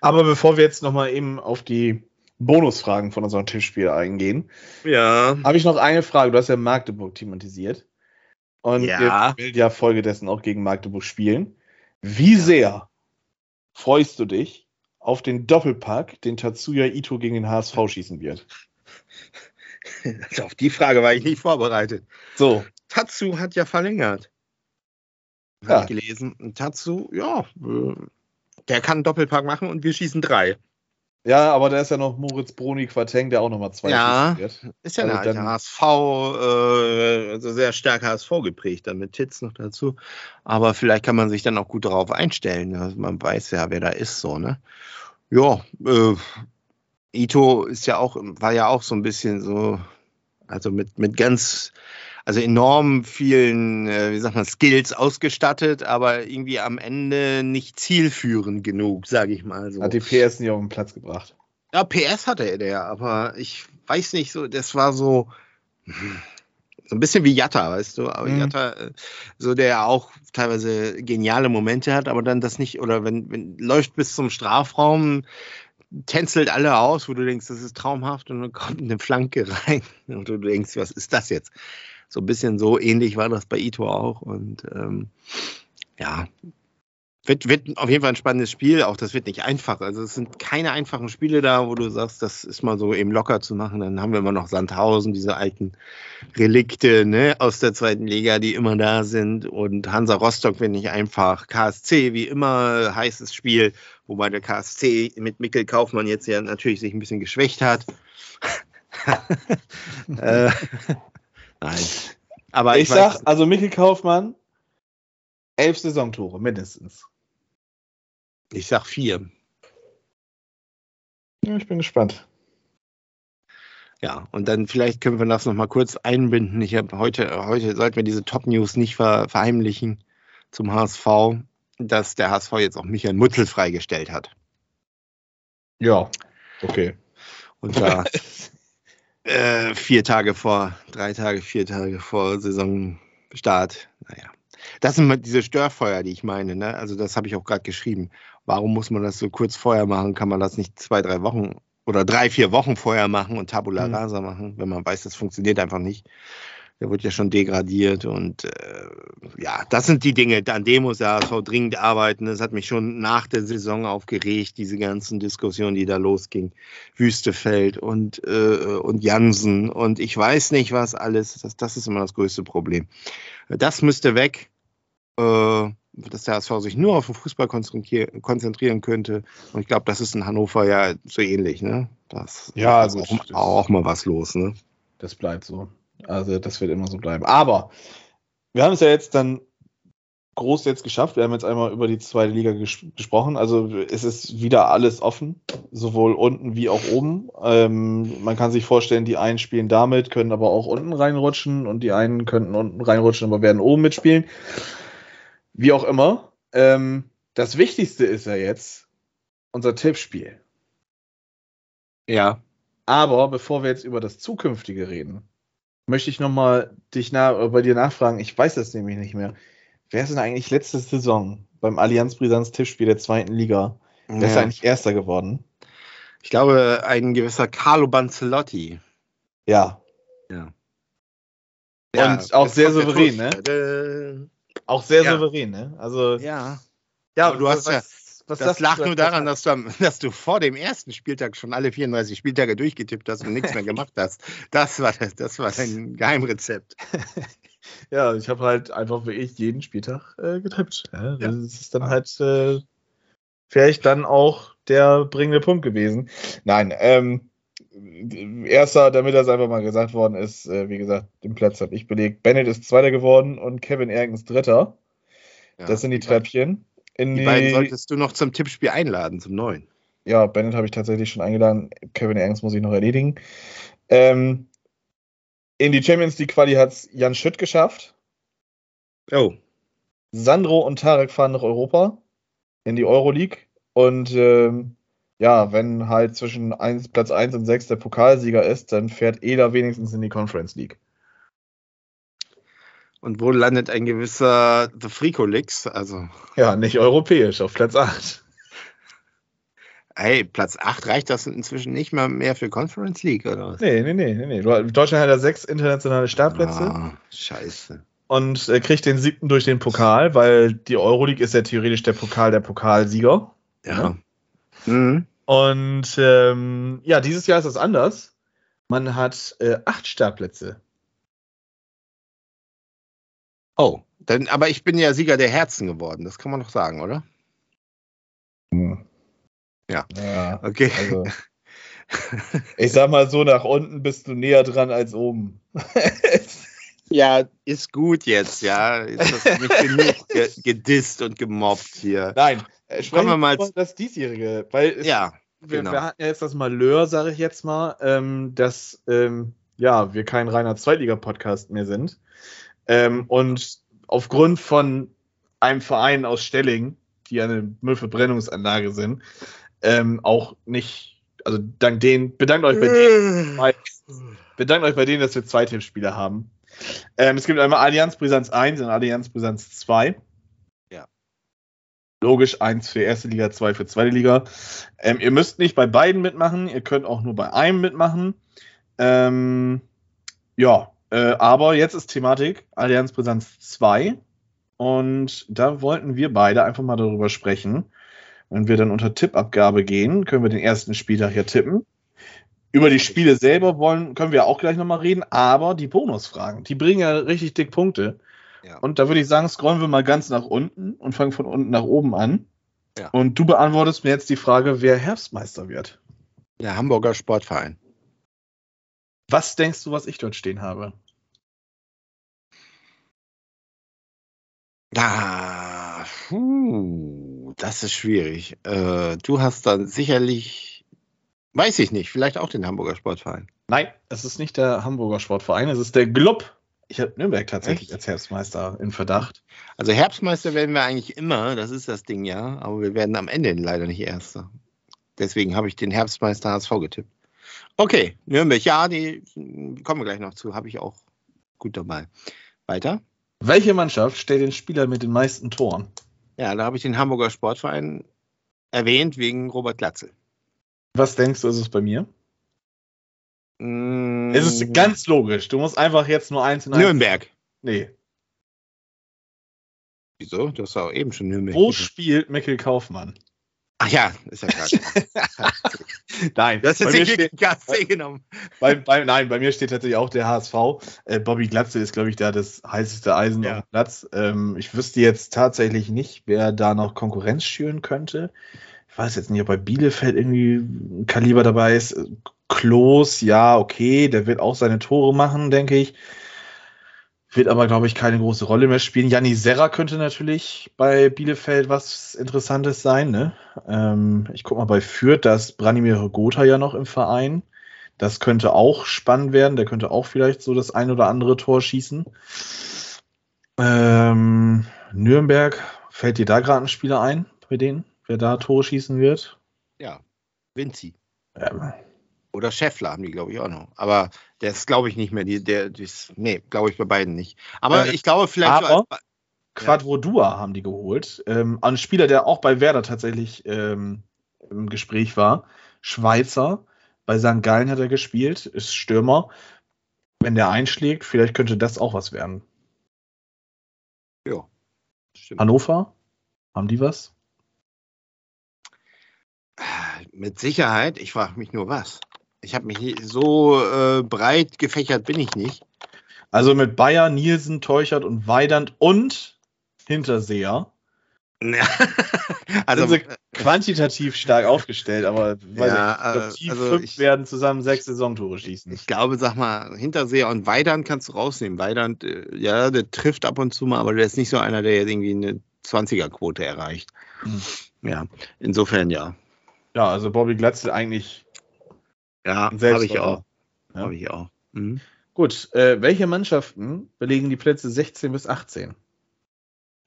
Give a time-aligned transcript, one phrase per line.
[0.00, 2.02] Aber bevor wir jetzt nochmal eben auf die
[2.38, 4.50] Bonusfragen von unserem Tippspiel eingehen,
[4.84, 5.38] ja.
[5.44, 6.32] habe ich noch eine Frage.
[6.32, 7.86] Du hast ja Magdeburg thematisiert.
[8.62, 9.34] Und ja.
[9.36, 11.56] wir will ja folgedessen auch gegen Magdeburg spielen.
[12.00, 12.88] Wie sehr
[13.72, 14.66] freust du dich
[14.98, 18.46] auf den Doppelpack, den Tatsuya Ito gegen den HSV schießen wird?
[20.30, 22.06] Also auf die Frage war ich nicht vorbereitet.
[22.36, 22.64] So.
[22.88, 24.30] Tatsu hat ja verlängert
[25.68, 25.80] ja.
[25.82, 26.34] ich gelesen.
[26.38, 27.94] Und Tatsu, ja, äh,
[28.68, 30.56] der kann einen Doppelpack machen und wir schießen drei.
[31.26, 34.62] Ja, aber da ist ja noch Moritz Bruni Quateng, der auch nochmal zwei ja, ist
[34.62, 39.54] ja also eine alte HSV, äh, also sehr stark HSV geprägt, dann mit Titz noch
[39.54, 39.96] dazu.
[40.44, 42.76] Aber vielleicht kann man sich dann auch gut darauf einstellen.
[42.76, 44.60] Also man weiß ja, wer da ist, so, ne?
[45.30, 46.14] Ja, äh,
[47.12, 49.80] Ito ist ja auch, war ja auch so ein bisschen so,
[50.46, 51.72] also mit, mit ganz
[52.24, 58.64] also enorm vielen, äh, wie sagt man, Skills ausgestattet, aber irgendwie am Ende nicht zielführend
[58.64, 59.82] genug, sage ich mal so.
[59.82, 61.36] Hat die PS nicht auf den Platz gebracht.
[61.72, 65.28] Ja, PS hatte er der, aber ich weiß nicht so, das war so
[66.86, 68.40] so ein bisschen wie Jatta, weißt du, aber mhm.
[68.40, 68.90] Jatta, äh,
[69.38, 73.96] so der auch teilweise geniale Momente hat, aber dann das nicht, oder wenn, wenn läuft
[73.96, 75.24] bis zum Strafraum,
[76.06, 79.82] tänzelt alle aus, wo du denkst, das ist traumhaft und dann kommt eine Flanke rein
[80.08, 81.52] und du denkst, was ist das jetzt?
[82.08, 84.22] So ein bisschen so ähnlich war das bei Ito auch.
[84.22, 85.08] Und ähm,
[85.98, 86.26] ja,
[87.26, 88.82] wird, wird auf jeden Fall ein spannendes Spiel.
[88.82, 89.80] Auch das wird nicht einfach.
[89.80, 93.10] Also es sind keine einfachen Spiele da, wo du sagst, das ist mal so eben
[93.10, 93.80] locker zu machen.
[93.80, 95.72] Dann haben wir immer noch Sandhausen, diese alten
[96.36, 99.46] Relikte ne, aus der zweiten Liga, die immer da sind.
[99.46, 101.46] Und Hansa Rostock wird nicht einfach.
[101.46, 103.72] KSC, wie immer, heißes Spiel.
[104.06, 107.86] Wobei der KSC mit Mikkel Kaufmann jetzt ja natürlich sich ein bisschen geschwächt hat.
[110.18, 110.50] äh,
[111.60, 111.78] Nein.
[112.52, 114.34] Aber ich, ich sag, also Michael Kaufmann,
[115.56, 117.04] elf Saisontore mindestens.
[118.52, 119.28] Ich sag vier.
[121.44, 122.26] Ja, ich bin gespannt.
[124.00, 126.60] Ja, und dann vielleicht können wir das nochmal kurz einbinden.
[126.60, 130.04] Ich habe heute, heute sollten wir diese Top-News nicht ver verheimlichen
[130.50, 131.06] zum HSV,
[131.78, 134.30] dass der HSV jetzt auch Michael Mutzel freigestellt hat.
[135.80, 136.10] Ja,
[136.62, 136.96] okay.
[137.60, 138.04] Und da
[139.24, 143.88] Äh, vier Tage vor, drei Tage, vier Tage vor Saisonstart.
[144.08, 144.30] Naja.
[144.80, 146.54] Das sind diese Störfeuer, die ich meine.
[146.54, 146.74] Ne?
[146.74, 148.10] Also das habe ich auch gerade geschrieben.
[148.44, 150.14] Warum muss man das so kurz vorher machen?
[150.14, 151.56] Kann man das nicht zwei, drei Wochen
[151.86, 153.94] oder drei, vier Wochen vorher machen und Tabula mhm.
[153.94, 156.06] Rasa machen, wenn man weiß, das funktioniert einfach nicht
[156.80, 158.88] der wird ja schon degradiert und äh,
[159.38, 162.26] ja, das sind die Dinge, an dem muss der HSV dringend arbeiten.
[162.26, 166.52] Das hat mich schon nach der Saison aufgeregt, diese ganzen Diskussionen, die da losging.
[166.96, 171.40] Wüstefeld und, äh, und Jansen und ich weiß nicht was alles.
[171.40, 172.86] Das, das ist immer das größte Problem.
[173.48, 174.50] Das müsste weg.
[175.18, 179.22] Äh, dass der HSV sich nur auf den Fußball konzentrieren könnte.
[179.52, 181.62] Und ich glaube, das ist in Hannover ja so ähnlich.
[181.62, 181.88] Ne?
[182.08, 184.34] Das ja, also auch, auch, mal was los.
[184.34, 184.54] Ne?
[184.98, 185.68] Das bleibt so.
[186.08, 187.24] Also das wird immer so bleiben.
[187.24, 187.70] Aber
[188.52, 189.40] wir haben es ja jetzt dann
[190.34, 191.16] groß jetzt geschafft.
[191.16, 193.36] Wir haben jetzt einmal über die zweite Liga ges gesprochen.
[193.36, 195.40] Also es ist wieder alles offen,
[195.70, 197.30] sowohl unten wie auch oben.
[197.42, 201.80] Ähm, man kann sich vorstellen, die einen spielen damit, können aber auch unten reinrutschen und
[201.80, 204.24] die einen könnten unten reinrutschen, aber werden oben mitspielen.
[205.52, 206.32] Wie auch immer.
[206.52, 208.88] Ähm, das Wichtigste ist ja jetzt
[209.52, 210.40] unser Tippspiel.
[212.08, 212.40] Ja.
[212.86, 215.22] Aber bevor wir jetzt über das Zukünftige reden,
[215.86, 218.18] möchte ich nochmal dich nach, bei dir nachfragen.
[218.18, 219.34] Ich weiß das nämlich nicht mehr.
[219.90, 223.78] Wer ist denn eigentlich letzte Saison beim Allianz Brisanz Tippspiel der zweiten Liga?
[224.08, 224.26] Wer ja.
[224.26, 225.44] ist eigentlich Erster geworden?
[226.22, 228.80] Ich glaube, ein gewisser Carlo Banzelotti.
[229.46, 229.82] Ja.
[230.30, 230.52] Ja.
[231.94, 234.28] Und ja, auch sehr souverän, ne?
[234.66, 235.12] Auch sehr ja.
[235.12, 235.74] souverän, ne?
[235.78, 236.16] Also.
[236.16, 236.58] Ja.
[237.16, 237.82] Ja, du hast ja.
[238.26, 241.72] Was das lag nur daran, dass du, dass du vor dem ersten Spieltag schon alle
[241.72, 244.22] 34 Spieltage durchgetippt hast und nichts mehr gemacht hast.
[244.50, 246.74] Das war, das war dein Geheimrezept.
[247.90, 250.84] ja, ich habe halt einfach wirklich jeden Spieltag äh, getippt.
[250.92, 252.60] Ja, das ist dann halt äh,
[253.48, 256.08] vielleicht dann auch der bringende Punkt gewesen.
[256.44, 257.30] Nein, ähm,
[258.46, 261.86] erster, damit das einfach mal gesagt worden ist, äh, wie gesagt, den Platz habe ich
[261.86, 262.22] belegt.
[262.22, 264.78] Bennett ist Zweiter geworden und Kevin Ergens Dritter.
[265.58, 266.64] Ja, das sind die Treppchen.
[266.96, 269.66] In die, die beiden solltest du noch zum Tippspiel einladen, zum neuen.
[270.04, 271.70] Ja, Bennett habe ich tatsächlich schon eingeladen.
[271.94, 273.16] Kevin Ergens muss ich noch erledigen.
[273.88, 274.48] Ähm,
[275.58, 277.94] in die Champions League Quali hat es Jan Schütt geschafft.
[279.10, 279.32] Oh.
[280.12, 281.98] Sandro und Tarek fahren nach Europa
[282.64, 283.38] in die Euroleague.
[283.72, 284.76] Und ähm,
[285.18, 289.52] ja, wenn halt zwischen 1, Platz 1 und 6 der Pokalsieger ist, dann fährt Eder
[289.52, 290.78] wenigstens in die Conference League.
[293.04, 295.66] Und wo landet ein gewisser The Frikolix?
[295.66, 296.08] Also.
[296.36, 298.24] Ja, nicht europäisch, auf Platz 8.
[299.94, 303.60] Hey, Platz 8 reicht das inzwischen nicht mal mehr für Conference League, oder was?
[303.60, 304.40] Nee, nee, nee, nee.
[304.40, 306.62] Deutschland hat ja sechs internationale Startplätze.
[306.62, 307.82] Ah, scheiße.
[308.06, 311.92] Und äh, kriegt den siebten durch den Pokal, weil die Euroleague ist ja theoretisch der
[311.92, 313.32] Pokal der Pokalsieger.
[313.66, 313.90] Ja.
[313.90, 313.98] Ne?
[314.64, 315.06] Mhm.
[315.26, 318.14] Und ähm, ja, dieses Jahr ist das anders.
[318.68, 320.62] Man hat äh, acht Startplätze.
[323.56, 326.80] Oh, dann, aber ich bin ja Sieger der Herzen geworden, das kann man doch sagen,
[326.80, 327.02] oder?
[328.52, 328.84] Hm.
[329.70, 329.86] Ja.
[329.96, 330.40] ja.
[330.42, 330.70] Okay.
[330.78, 331.04] Also,
[332.56, 335.40] ich sag mal so, nach unten bist du näher dran als oben.
[336.90, 338.78] ja, ist gut jetzt, ja.
[338.82, 342.12] Ist das nicht genug gedisst und gemobbt hier?
[342.16, 345.72] Nein, äh, sprechen wir mal das diesjährige, weil ja, wir, genau.
[345.72, 350.04] wir, hatten ja jetzt das Malheur, sage ich jetzt mal, ähm, dass ähm, ja wir
[350.04, 352.00] kein reiner Zweitliga-Podcast mehr sind
[352.66, 354.90] ähm, und aufgrund von
[355.40, 356.76] einem Verein aus Stelling,
[357.08, 359.02] die eine Müllverbrennungsanlage sind,
[359.62, 363.38] ähm, auch nicht, also dank denen, bedankt euch bei denen,
[364.36, 366.30] bedankt euch bei denen, dass wir zwei Tippspieler haben.
[366.96, 369.96] Ähm, es gibt einmal Allianz Brisanz 1 und Allianz Brisanz 2.
[372.04, 374.24] Logisch, eins für erste Liga, zwei für zweite Liga.
[374.78, 378.12] Ähm, ihr müsst nicht bei beiden mitmachen, ihr könnt auch nur bei einem mitmachen.
[378.76, 379.62] Ähm,
[380.36, 383.98] ja, äh, aber jetzt ist Thematik Allianz Brisanz 2.
[384.56, 387.64] Und da wollten wir beide einfach mal darüber sprechen.
[388.30, 391.66] Wenn wir dann unter Tippabgabe gehen, können wir den ersten Spieltag hier tippen.
[392.52, 396.54] Über die Spiele selber wollen, können wir auch gleich nochmal reden, aber die Bonusfragen, die
[396.54, 397.98] bringen ja richtig dick Punkte.
[398.60, 401.50] Und da würde ich sagen, scrollen wir mal ganz nach unten und fangen von unten
[401.50, 402.26] nach oben an.
[402.78, 402.90] Ja.
[402.90, 405.80] Und du beantwortest mir jetzt die Frage, wer Herbstmeister wird.
[406.40, 407.58] Der Hamburger Sportverein.
[409.08, 410.72] Was denkst du, was ich dort stehen habe?
[414.76, 418.36] Ah, puh, das ist schwierig.
[418.44, 420.64] Äh, du hast dann sicherlich,
[421.32, 423.28] weiß ich nicht, vielleicht auch den Hamburger Sportverein.
[423.48, 426.34] Nein, es ist nicht der Hamburger Sportverein, es ist der Glub
[426.68, 427.74] ich habe Nürnberg tatsächlich Echt?
[427.74, 429.22] als Herbstmeister in Verdacht.
[429.56, 433.08] Also Herbstmeister werden wir eigentlich immer, das ist das Ding ja, aber wir werden am
[433.08, 434.30] Ende leider nicht Erster.
[434.98, 436.88] Deswegen habe ich den Herbstmeister HSV getippt.
[437.56, 439.02] Okay, Nürnberg, ja, die
[439.62, 440.76] kommen wir gleich noch zu, habe ich auch
[441.38, 441.86] gut dabei.
[442.46, 442.82] Weiter.
[443.26, 445.68] Welche Mannschaft stellt den Spieler mit den meisten Toren?
[446.18, 447.84] Ja, da habe ich den Hamburger Sportverein
[448.50, 449.92] erwähnt wegen Robert Glatzel.
[450.74, 451.86] Was denkst du, ist es bei mir?
[453.38, 454.12] Mm.
[454.14, 455.28] Es ist ganz logisch.
[455.28, 456.62] Du musst einfach jetzt nur eins in eins.
[456.62, 457.10] Nürnberg.
[457.40, 457.70] Nee.
[459.98, 460.28] Wieso?
[460.28, 461.34] Du hast auch eben schon Nürnberg.
[461.34, 462.98] Wo spielt Mikkel Kaufmann?
[463.58, 464.48] Ach ja, ist ja klar.
[466.16, 468.04] nein, das ist jetzt steht, Gas genommen.
[468.40, 470.34] Bei, bei, nein, bei mir steht tatsächlich auch der HSV.
[470.84, 473.38] Äh, Bobby Glatze ist, glaube ich, da das heißeste Eisen ja.
[473.38, 473.86] auf dem Platz.
[473.92, 478.10] Ähm, ich wüsste jetzt tatsächlich nicht, wer da noch Konkurrenz schüren könnte.
[478.68, 481.76] Ich weiß jetzt nicht, ob bei Bielefeld irgendwie ein Kaliber dabei ist.
[482.28, 485.74] Klos, ja, okay, der wird auch seine Tore machen, denke ich.
[487.14, 488.88] Wird aber, glaube ich, keine große Rolle mehr spielen.
[488.88, 492.90] Janni Serra könnte natürlich bei Bielefeld was Interessantes sein.
[492.90, 493.12] Ne?
[493.46, 497.22] Ähm, ich gucke mal bei Fürth, da ist Branimir Gotha ja noch im Verein.
[497.78, 499.36] Das könnte auch spannend werden.
[499.36, 501.84] Der könnte auch vielleicht so das ein oder andere Tor schießen.
[503.38, 508.78] Ähm, Nürnberg, fällt dir da gerade ein Spieler ein bei denen, wer da Tore schießen
[508.78, 509.18] wird?
[509.58, 509.80] Ja,
[510.34, 510.74] Vinci.
[511.18, 511.54] Ja,
[512.14, 513.48] Oder Scheffler haben die, glaube ich, auch noch.
[513.56, 515.02] Aber der ist, glaube ich, nicht mehr.
[515.02, 517.18] Die, der, die ist, nee, glaube ich bei beiden nicht.
[517.40, 518.44] Aber äh, ich glaube, vielleicht.
[518.44, 518.76] Aber so
[519.34, 520.18] Quadrodua ja.
[520.18, 521.02] haben die geholt.
[521.08, 523.82] Ähm, ein Spieler, der auch bei Werder tatsächlich ähm,
[524.30, 525.26] im Gespräch war.
[525.60, 526.46] Schweizer.
[526.86, 527.20] Bei St.
[527.20, 529.08] Gallen hat er gespielt, ist Stürmer.
[530.00, 532.22] Wenn der einschlägt, vielleicht könnte das auch was werden.
[534.06, 534.28] Ja.
[534.94, 535.20] Stimmt.
[535.20, 535.74] Hannover?
[536.32, 536.94] Haben die was?
[539.92, 540.78] Mit Sicherheit.
[540.78, 541.80] Ich frage mich nur was.
[542.24, 545.44] Ich habe mich so äh, breit gefächert bin ich nicht.
[546.10, 549.16] Also mit Bayer, Nielsen, Teuchert und Weidand und
[549.66, 550.50] Hinterseher.
[552.46, 557.42] also sind sie quantitativ stark aufgestellt, aber ja, ich, glaub, also fünf ich, werden zusammen
[557.42, 558.52] sechs Saisontore schießen.
[558.52, 561.38] Ich glaube, sag mal, Hinterseher und Weidand kannst du rausnehmen.
[561.38, 564.42] Weidand, äh, ja, der trifft ab und zu mal, aber der ist nicht so einer,
[564.42, 566.70] der jetzt irgendwie eine 20er-Quote erreicht.
[567.00, 567.22] Hm.
[567.62, 567.84] Ja,
[568.18, 568.94] insofern ja.
[569.54, 571.03] Ja, also Bobby Glatzel eigentlich.
[572.04, 573.02] Ja, habe ich auch.
[573.54, 573.60] Ja.
[573.60, 574.08] Habe ich auch.
[574.32, 574.60] Mhm.
[574.94, 578.54] Gut, äh, welche Mannschaften belegen die Plätze 16 bis 18?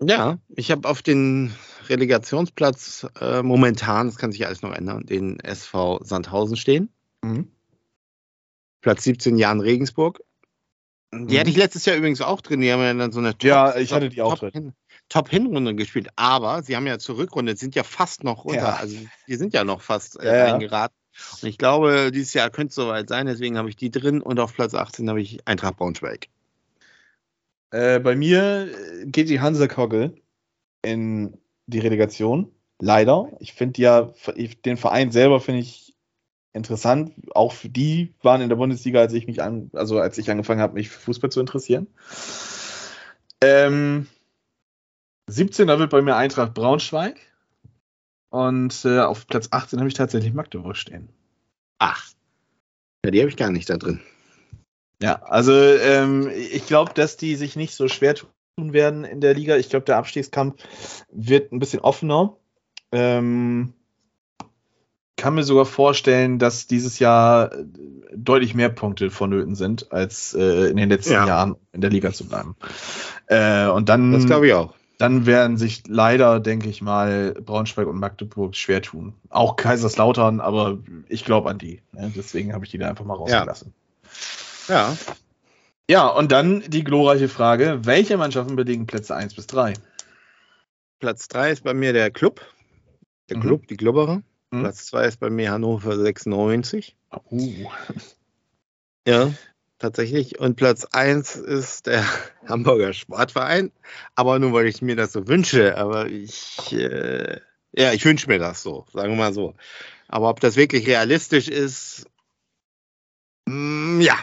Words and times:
Ja, 0.01 0.37
ich 0.55 0.71
habe 0.71 0.87
auf 0.87 1.01
den 1.01 1.53
Relegationsplatz 1.89 3.07
äh, 3.19 3.41
momentan, 3.41 4.07
das 4.07 4.17
kann 4.17 4.31
sich 4.31 4.45
alles 4.45 4.61
noch 4.61 4.71
ändern, 4.71 5.05
den 5.05 5.39
SV 5.39 6.01
Sandhausen 6.03 6.55
stehen. 6.55 6.89
Mhm. 7.23 7.51
Platz 8.81 9.03
17 9.03 9.37
Jan 9.37 9.59
Regensburg. 9.59 10.21
Die 11.11 11.17
mhm. 11.17 11.39
hatte 11.39 11.49
ich 11.49 11.57
letztes 11.57 11.85
Jahr 11.85 11.95
übrigens 11.95 12.21
auch 12.21 12.41
drin. 12.41 12.61
Die 12.61 12.71
haben 12.71 12.81
ja 12.81 12.93
dann 12.93 13.11
so 13.11 13.19
eine 13.19 13.31
Top, 13.31 13.43
Ja, 13.43 13.75
ich 13.75 13.91
hatte 13.91 14.09
die 14.09 14.21
auch 14.21 14.37
drin. 14.37 14.73
Top-Hinrunde 15.09 15.73
gespielt, 15.73 16.09
aber 16.15 16.63
sie 16.63 16.75
haben 16.75 16.85
ja 16.85 16.99
zur 16.99 17.17
Rückrunde, 17.17 17.55
sind 17.55 17.75
ja 17.75 17.83
fast 17.83 18.23
noch 18.23 18.45
runter. 18.45 18.61
Ja. 18.61 18.75
Also 18.75 18.97
die 19.27 19.35
sind 19.35 19.53
ja 19.53 19.63
noch 19.63 19.81
fast 19.81 20.19
äh, 20.19 20.47
ja, 20.47 20.53
eingeraten. 20.53 20.95
Und 21.41 21.47
ich 21.47 21.57
glaube, 21.57 22.11
dieses 22.11 22.33
Jahr 22.33 22.49
könnte 22.49 22.69
es 22.69 22.75
soweit 22.75 23.09
sein, 23.09 23.25
deswegen 23.25 23.57
habe 23.57 23.69
ich 23.69 23.75
die 23.75 23.91
drin 23.91 24.21
und 24.21 24.39
auf 24.39 24.53
Platz 24.53 24.73
18 24.73 25.09
habe 25.09 25.21
ich 25.21 25.47
Eintracht 25.47 25.77
Braunschweig. 25.77 26.27
Äh, 27.71 27.99
bei 27.99 28.15
mir 28.15 28.69
äh, 28.71 29.05
geht 29.05 29.29
die 29.29 29.41
Hansa 29.41 29.67
Kogel 29.67 30.15
in 30.81 31.37
die 31.65 31.79
Relegation. 31.79 32.51
Leider. 32.79 33.31
Ich 33.39 33.53
finde 33.53 33.81
ja, 33.81 34.13
den 34.65 34.77
Verein 34.77 35.11
selber 35.11 35.41
finde 35.41 35.61
ich 35.61 35.95
interessant. 36.53 37.13
Auch 37.33 37.53
für 37.53 37.69
die 37.69 38.13
waren 38.21 38.41
in 38.41 38.49
der 38.49 38.55
Bundesliga, 38.55 38.99
als 38.99 39.13
ich 39.13 39.27
mich 39.27 39.41
an, 39.41 39.71
also 39.73 39.99
als 39.99 40.17
ich 40.17 40.29
angefangen 40.29 40.61
habe, 40.61 40.75
mich 40.75 40.89
für 40.89 40.99
Fußball 40.99 41.31
zu 41.31 41.39
interessieren. 41.39 41.87
Ähm, 43.41 44.07
17. 45.27 45.67
wird 45.67 45.89
bei 45.89 46.01
mir 46.01 46.15
Eintracht 46.15 46.53
Braunschweig. 46.53 47.19
Und 48.29 48.85
äh, 48.85 48.99
auf 48.99 49.27
Platz 49.27 49.47
18 49.51 49.79
habe 49.79 49.87
ich 49.87 49.95
tatsächlich 49.95 50.33
Magdeburg 50.33 50.75
stehen. 50.75 51.09
Ach. 51.79 52.03
Ja, 53.05 53.11
die 53.11 53.19
habe 53.19 53.29
ich 53.29 53.37
gar 53.37 53.51
nicht 53.51 53.69
da 53.69 53.77
drin. 53.77 54.01
Ja, 55.01 55.21
also 55.23 55.53
ähm, 55.53 56.29
ich 56.29 56.65
glaube, 56.65 56.93
dass 56.93 57.17
die 57.17 57.35
sich 57.35 57.55
nicht 57.55 57.75
so 57.75 57.87
schwer 57.87 58.15
tun 58.15 58.73
werden 58.73 59.03
in 59.03 59.21
der 59.21 59.33
Liga. 59.33 59.55
Ich 59.57 59.69
glaube, 59.69 59.85
der 59.85 59.97
Abstiegskampf 59.97 60.55
wird 61.11 61.51
ein 61.51 61.59
bisschen 61.59 61.79
offener. 61.79 62.35
Ähm, 62.91 63.73
kann 65.17 65.35
mir 65.35 65.43
sogar 65.43 65.65
vorstellen, 65.65 66.39
dass 66.39 66.67
dieses 66.67 66.99
Jahr 66.99 67.51
deutlich 68.15 68.53
mehr 68.53 68.69
Punkte 68.69 69.09
vonnöten 69.09 69.55
sind, 69.55 69.91
als 69.91 70.33
äh, 70.33 70.69
in 70.69 70.77
den 70.77 70.89
letzten 70.89 71.13
ja. 71.13 71.27
Jahren 71.27 71.55
in 71.71 71.81
der 71.81 71.89
Liga 71.89 72.11
zu 72.11 72.27
bleiben. 72.27 72.55
Äh, 73.27 73.67
und 73.67 73.89
dann. 73.89 74.11
Das 74.11 74.25
glaube 74.25 74.47
ich 74.47 74.53
auch. 74.53 74.73
Dann 74.97 75.25
werden 75.27 75.57
sich 75.57 75.83
leider, 75.87 76.39
denke 76.39 76.69
ich 76.69 76.81
mal, 76.81 77.33
Braunschweig 77.33 77.87
und 77.87 77.99
Magdeburg 77.99 78.55
schwer 78.55 78.81
tun. 78.81 79.13
Auch 79.29 79.55
Kaiserslautern, 79.55 80.39
aber 80.39 80.79
ich 81.07 81.23
glaube 81.23 81.49
an 81.49 81.59
die. 81.59 81.81
Ne? 81.91 82.11
Deswegen 82.15 82.53
habe 82.53 82.65
ich 82.65 82.71
die 82.71 82.79
da 82.79 82.89
einfach 82.89 83.05
mal 83.05 83.13
rausgelassen. 83.13 83.73
Ja. 84.67 84.89
ja. 84.91 84.97
Ja, 85.89 86.07
und 86.07 86.33
dann 86.33 86.63
die 86.67 86.83
glorreiche 86.83 87.29
Frage: 87.29 87.79
Welche 87.83 88.17
Mannschaften 88.17 88.57
belegen 88.57 88.87
Plätze 88.87 89.15
1 89.15 89.35
bis 89.35 89.47
3? 89.47 89.73
Platz 90.99 91.29
3 91.29 91.51
ist 91.51 91.63
bei 91.63 91.73
mir 91.73 91.93
der 91.93 92.11
Club. 92.11 92.41
Der 93.29 93.37
mhm. 93.37 93.41
Club, 93.41 93.67
die 93.67 93.77
Glubberer. 93.77 94.21
Mhm. 94.51 94.61
Platz 94.61 94.87
2 94.87 95.05
ist 95.05 95.19
bei 95.21 95.29
mir 95.29 95.51
Hannover 95.51 95.97
96. 95.97 96.97
Uh. 97.29 97.69
Ja 99.07 99.31
tatsächlich. 99.79 100.39
Und 100.39 100.55
Platz 100.55 100.85
1 100.85 101.35
ist 101.35 101.87
der 101.87 102.05
Hamburger 102.47 102.93
Sportverein. 102.93 103.71
Aber 104.15 104.39
nur 104.39 104.53
weil 104.53 104.67
ich 104.67 104.81
mir 104.81 104.95
das 104.95 105.13
so 105.13 105.27
wünsche. 105.27 105.77
Aber 105.77 106.07
ich, 106.07 106.71
äh, 106.73 107.39
ja, 107.71 107.93
ich 107.93 108.05
wünsche 108.05 108.27
mir 108.27 108.39
das 108.39 108.61
so, 108.61 108.85
sagen 108.93 109.11
wir 109.11 109.17
mal 109.17 109.33
so. 109.33 109.55
Aber 110.07 110.29
ob 110.29 110.39
das 110.39 110.55
wirklich 110.55 110.87
realistisch 110.87 111.47
ist, 111.47 112.05
mh, 113.45 113.55
mm, 113.55 114.01
ja, 114.01 114.17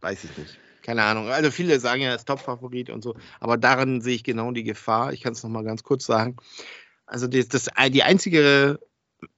weiß 0.00 0.24
ich 0.24 0.36
nicht. 0.36 0.58
Keine 0.82 1.04
Ahnung. 1.04 1.28
Also 1.28 1.50
viele 1.50 1.78
sagen 1.78 2.02
ja, 2.02 2.08
er 2.08 2.16
ist 2.16 2.26
Top-Favorit 2.26 2.90
und 2.90 3.02
so. 3.02 3.14
Aber 3.38 3.56
darin 3.56 4.00
sehe 4.00 4.14
ich 4.14 4.24
genau 4.24 4.50
die 4.50 4.64
Gefahr. 4.64 5.12
Ich 5.12 5.20
kann 5.20 5.34
es 5.34 5.42
nochmal 5.42 5.64
ganz 5.64 5.82
kurz 5.82 6.06
sagen. 6.06 6.36
Also 7.06 7.26
das, 7.26 7.48
das, 7.48 7.68
die 7.90 8.02
einzige 8.02 8.80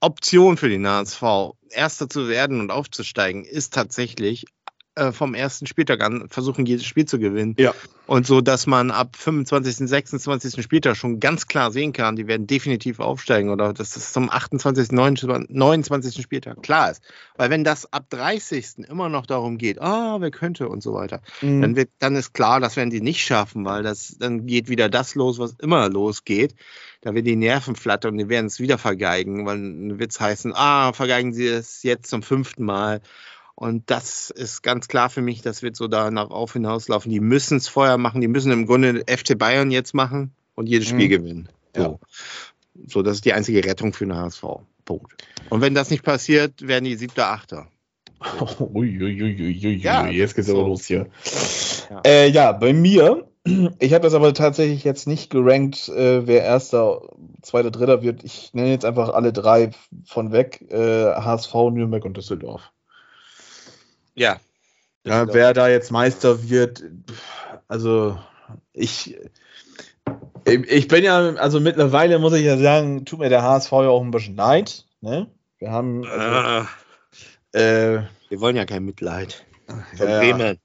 Option 0.00 0.56
für 0.56 0.68
den 0.68 0.86
HSV, 0.86 1.22
Erster 1.70 2.08
zu 2.08 2.28
werden 2.28 2.60
und 2.60 2.70
aufzusteigen, 2.70 3.44
ist 3.44 3.74
tatsächlich 3.74 4.46
äh, 4.94 5.10
vom 5.12 5.34
ersten 5.34 5.66
Spieltag 5.66 6.02
an 6.02 6.28
versuchen, 6.28 6.66
jedes 6.66 6.84
Spiel 6.84 7.06
zu 7.06 7.18
gewinnen. 7.18 7.54
Ja. 7.58 7.72
Und 8.06 8.26
so, 8.26 8.42
dass 8.42 8.66
man 8.66 8.90
ab 8.90 9.16
25., 9.16 9.88
26. 9.88 10.62
Spieltag 10.62 10.96
schon 10.96 11.18
ganz 11.18 11.46
klar 11.46 11.70
sehen 11.70 11.94
kann, 11.94 12.16
die 12.16 12.26
werden 12.26 12.46
definitiv 12.46 13.00
aufsteigen 13.00 13.48
oder 13.48 13.72
dass 13.72 13.94
das 13.94 14.12
zum 14.12 14.28
28., 14.28 14.92
29. 14.92 16.22
Spieltag 16.22 16.62
klar 16.62 16.90
ist. 16.90 17.02
Weil 17.36 17.48
wenn 17.48 17.64
das 17.64 17.90
ab 17.90 18.04
30. 18.10 18.86
immer 18.88 19.08
noch 19.08 19.24
darum 19.24 19.56
geht, 19.56 19.80
ah, 19.80 20.20
wer 20.20 20.30
könnte 20.30 20.68
und 20.68 20.82
so 20.82 20.92
weiter, 20.92 21.22
mhm. 21.40 21.62
dann, 21.62 21.76
wird, 21.76 21.88
dann 21.98 22.14
ist 22.16 22.34
klar, 22.34 22.60
das 22.60 22.76
werden 22.76 22.90
die 22.90 23.00
nicht 23.00 23.24
schaffen, 23.24 23.64
weil 23.64 23.82
das, 23.82 24.16
dann 24.18 24.46
geht 24.46 24.68
wieder 24.68 24.90
das 24.90 25.14
los, 25.14 25.38
was 25.38 25.54
immer 25.58 25.88
losgeht. 25.88 26.54
Da 27.00 27.14
werden 27.14 27.24
die 27.24 27.36
Nerven 27.36 27.76
flattern 27.76 28.12
und 28.12 28.18
die 28.18 28.28
werden 28.28 28.46
es 28.46 28.60
wieder 28.60 28.76
vergeigen, 28.78 29.46
weil 29.46 29.56
dann 29.56 29.98
wird 29.98 30.10
es 30.10 30.20
heißen, 30.20 30.52
ah, 30.54 30.92
vergeigen 30.92 31.32
sie 31.32 31.46
es 31.46 31.82
jetzt 31.82 32.10
zum 32.10 32.22
fünften 32.22 32.64
Mal. 32.64 33.00
Und 33.62 33.90
das 33.90 34.30
ist 34.30 34.64
ganz 34.64 34.88
klar 34.88 35.08
für 35.08 35.22
mich, 35.22 35.40
das 35.40 35.62
wird 35.62 35.76
so 35.76 35.86
danach 35.86 36.30
auf 36.30 36.54
hinauslaufen. 36.54 37.12
Die 37.12 37.20
müssen 37.20 37.58
es 37.58 37.68
vorher 37.68 37.96
machen, 37.96 38.20
die 38.20 38.26
müssen 38.26 38.50
im 38.50 38.66
Grunde 38.66 39.04
FC 39.06 39.38
Bayern 39.38 39.70
jetzt 39.70 39.94
machen 39.94 40.32
und 40.56 40.68
jedes 40.68 40.88
Spiel 40.88 41.06
mhm. 41.06 41.10
gewinnen. 41.10 41.48
So. 41.76 41.82
Ja. 41.82 41.98
so, 42.88 43.02
das 43.02 43.14
ist 43.14 43.24
die 43.24 43.34
einzige 43.34 43.64
Rettung 43.64 43.92
für 43.92 44.04
den 44.04 44.16
HSV. 44.16 44.42
Punkt. 44.84 45.12
Und 45.48 45.60
wenn 45.60 45.76
das 45.76 45.90
nicht 45.90 46.02
passiert, 46.02 46.66
werden 46.66 46.86
die 46.86 46.96
siebter, 46.96 47.28
achter. 47.28 47.68
Uiuiuiui, 48.58 49.76
ja, 49.76 50.08
jetzt 50.08 50.34
geht's 50.34 50.48
so. 50.48 50.58
aber 50.58 50.66
los 50.66 50.86
hier. 50.86 51.06
Ja. 51.88 52.00
Äh, 52.04 52.30
ja, 52.30 52.50
bei 52.50 52.72
mir, 52.72 53.28
ich 53.78 53.94
habe 53.94 54.02
das 54.02 54.14
aber 54.14 54.34
tatsächlich 54.34 54.82
jetzt 54.82 55.06
nicht 55.06 55.30
gerankt, 55.30 55.88
äh, 55.88 56.26
wer 56.26 56.42
erster, 56.42 57.02
zweiter, 57.42 57.70
dritter 57.70 58.02
wird. 58.02 58.24
Ich 58.24 58.52
nenne 58.54 58.70
jetzt 58.70 58.84
einfach 58.84 59.10
alle 59.10 59.32
drei 59.32 59.70
von 60.04 60.32
weg: 60.32 60.66
äh, 60.68 61.14
HSV, 61.14 61.54
Nürnberg 61.70 62.04
und 62.04 62.16
Düsseldorf. 62.16 62.72
Ja. 64.14 64.40
ja 65.04 65.32
wer 65.32 65.54
da 65.54 65.68
jetzt 65.68 65.90
Meister 65.90 66.48
wird, 66.48 66.84
also 67.68 68.18
ich, 68.72 69.16
ich 70.44 70.88
bin 70.88 71.04
ja, 71.04 71.34
also 71.34 71.60
mittlerweile 71.60 72.18
muss 72.18 72.34
ich 72.34 72.44
ja 72.44 72.58
sagen, 72.58 73.04
tut 73.04 73.18
mir 73.18 73.28
der 73.28 73.42
HSV 73.42 73.72
ja 73.72 73.88
auch 73.88 74.02
ein 74.02 74.10
bisschen 74.10 74.36
leid. 74.36 74.86
Ne? 75.00 75.28
Wir 75.58 75.70
haben. 75.70 76.04
Also, 76.04 76.68
äh, 77.52 78.02
wir 78.28 78.40
wollen 78.40 78.56
ja 78.56 78.64
kein 78.64 78.84
Mitleid. 78.84 79.44
Von 79.96 80.08
ja, 80.08 80.18
Bremen. 80.18 80.58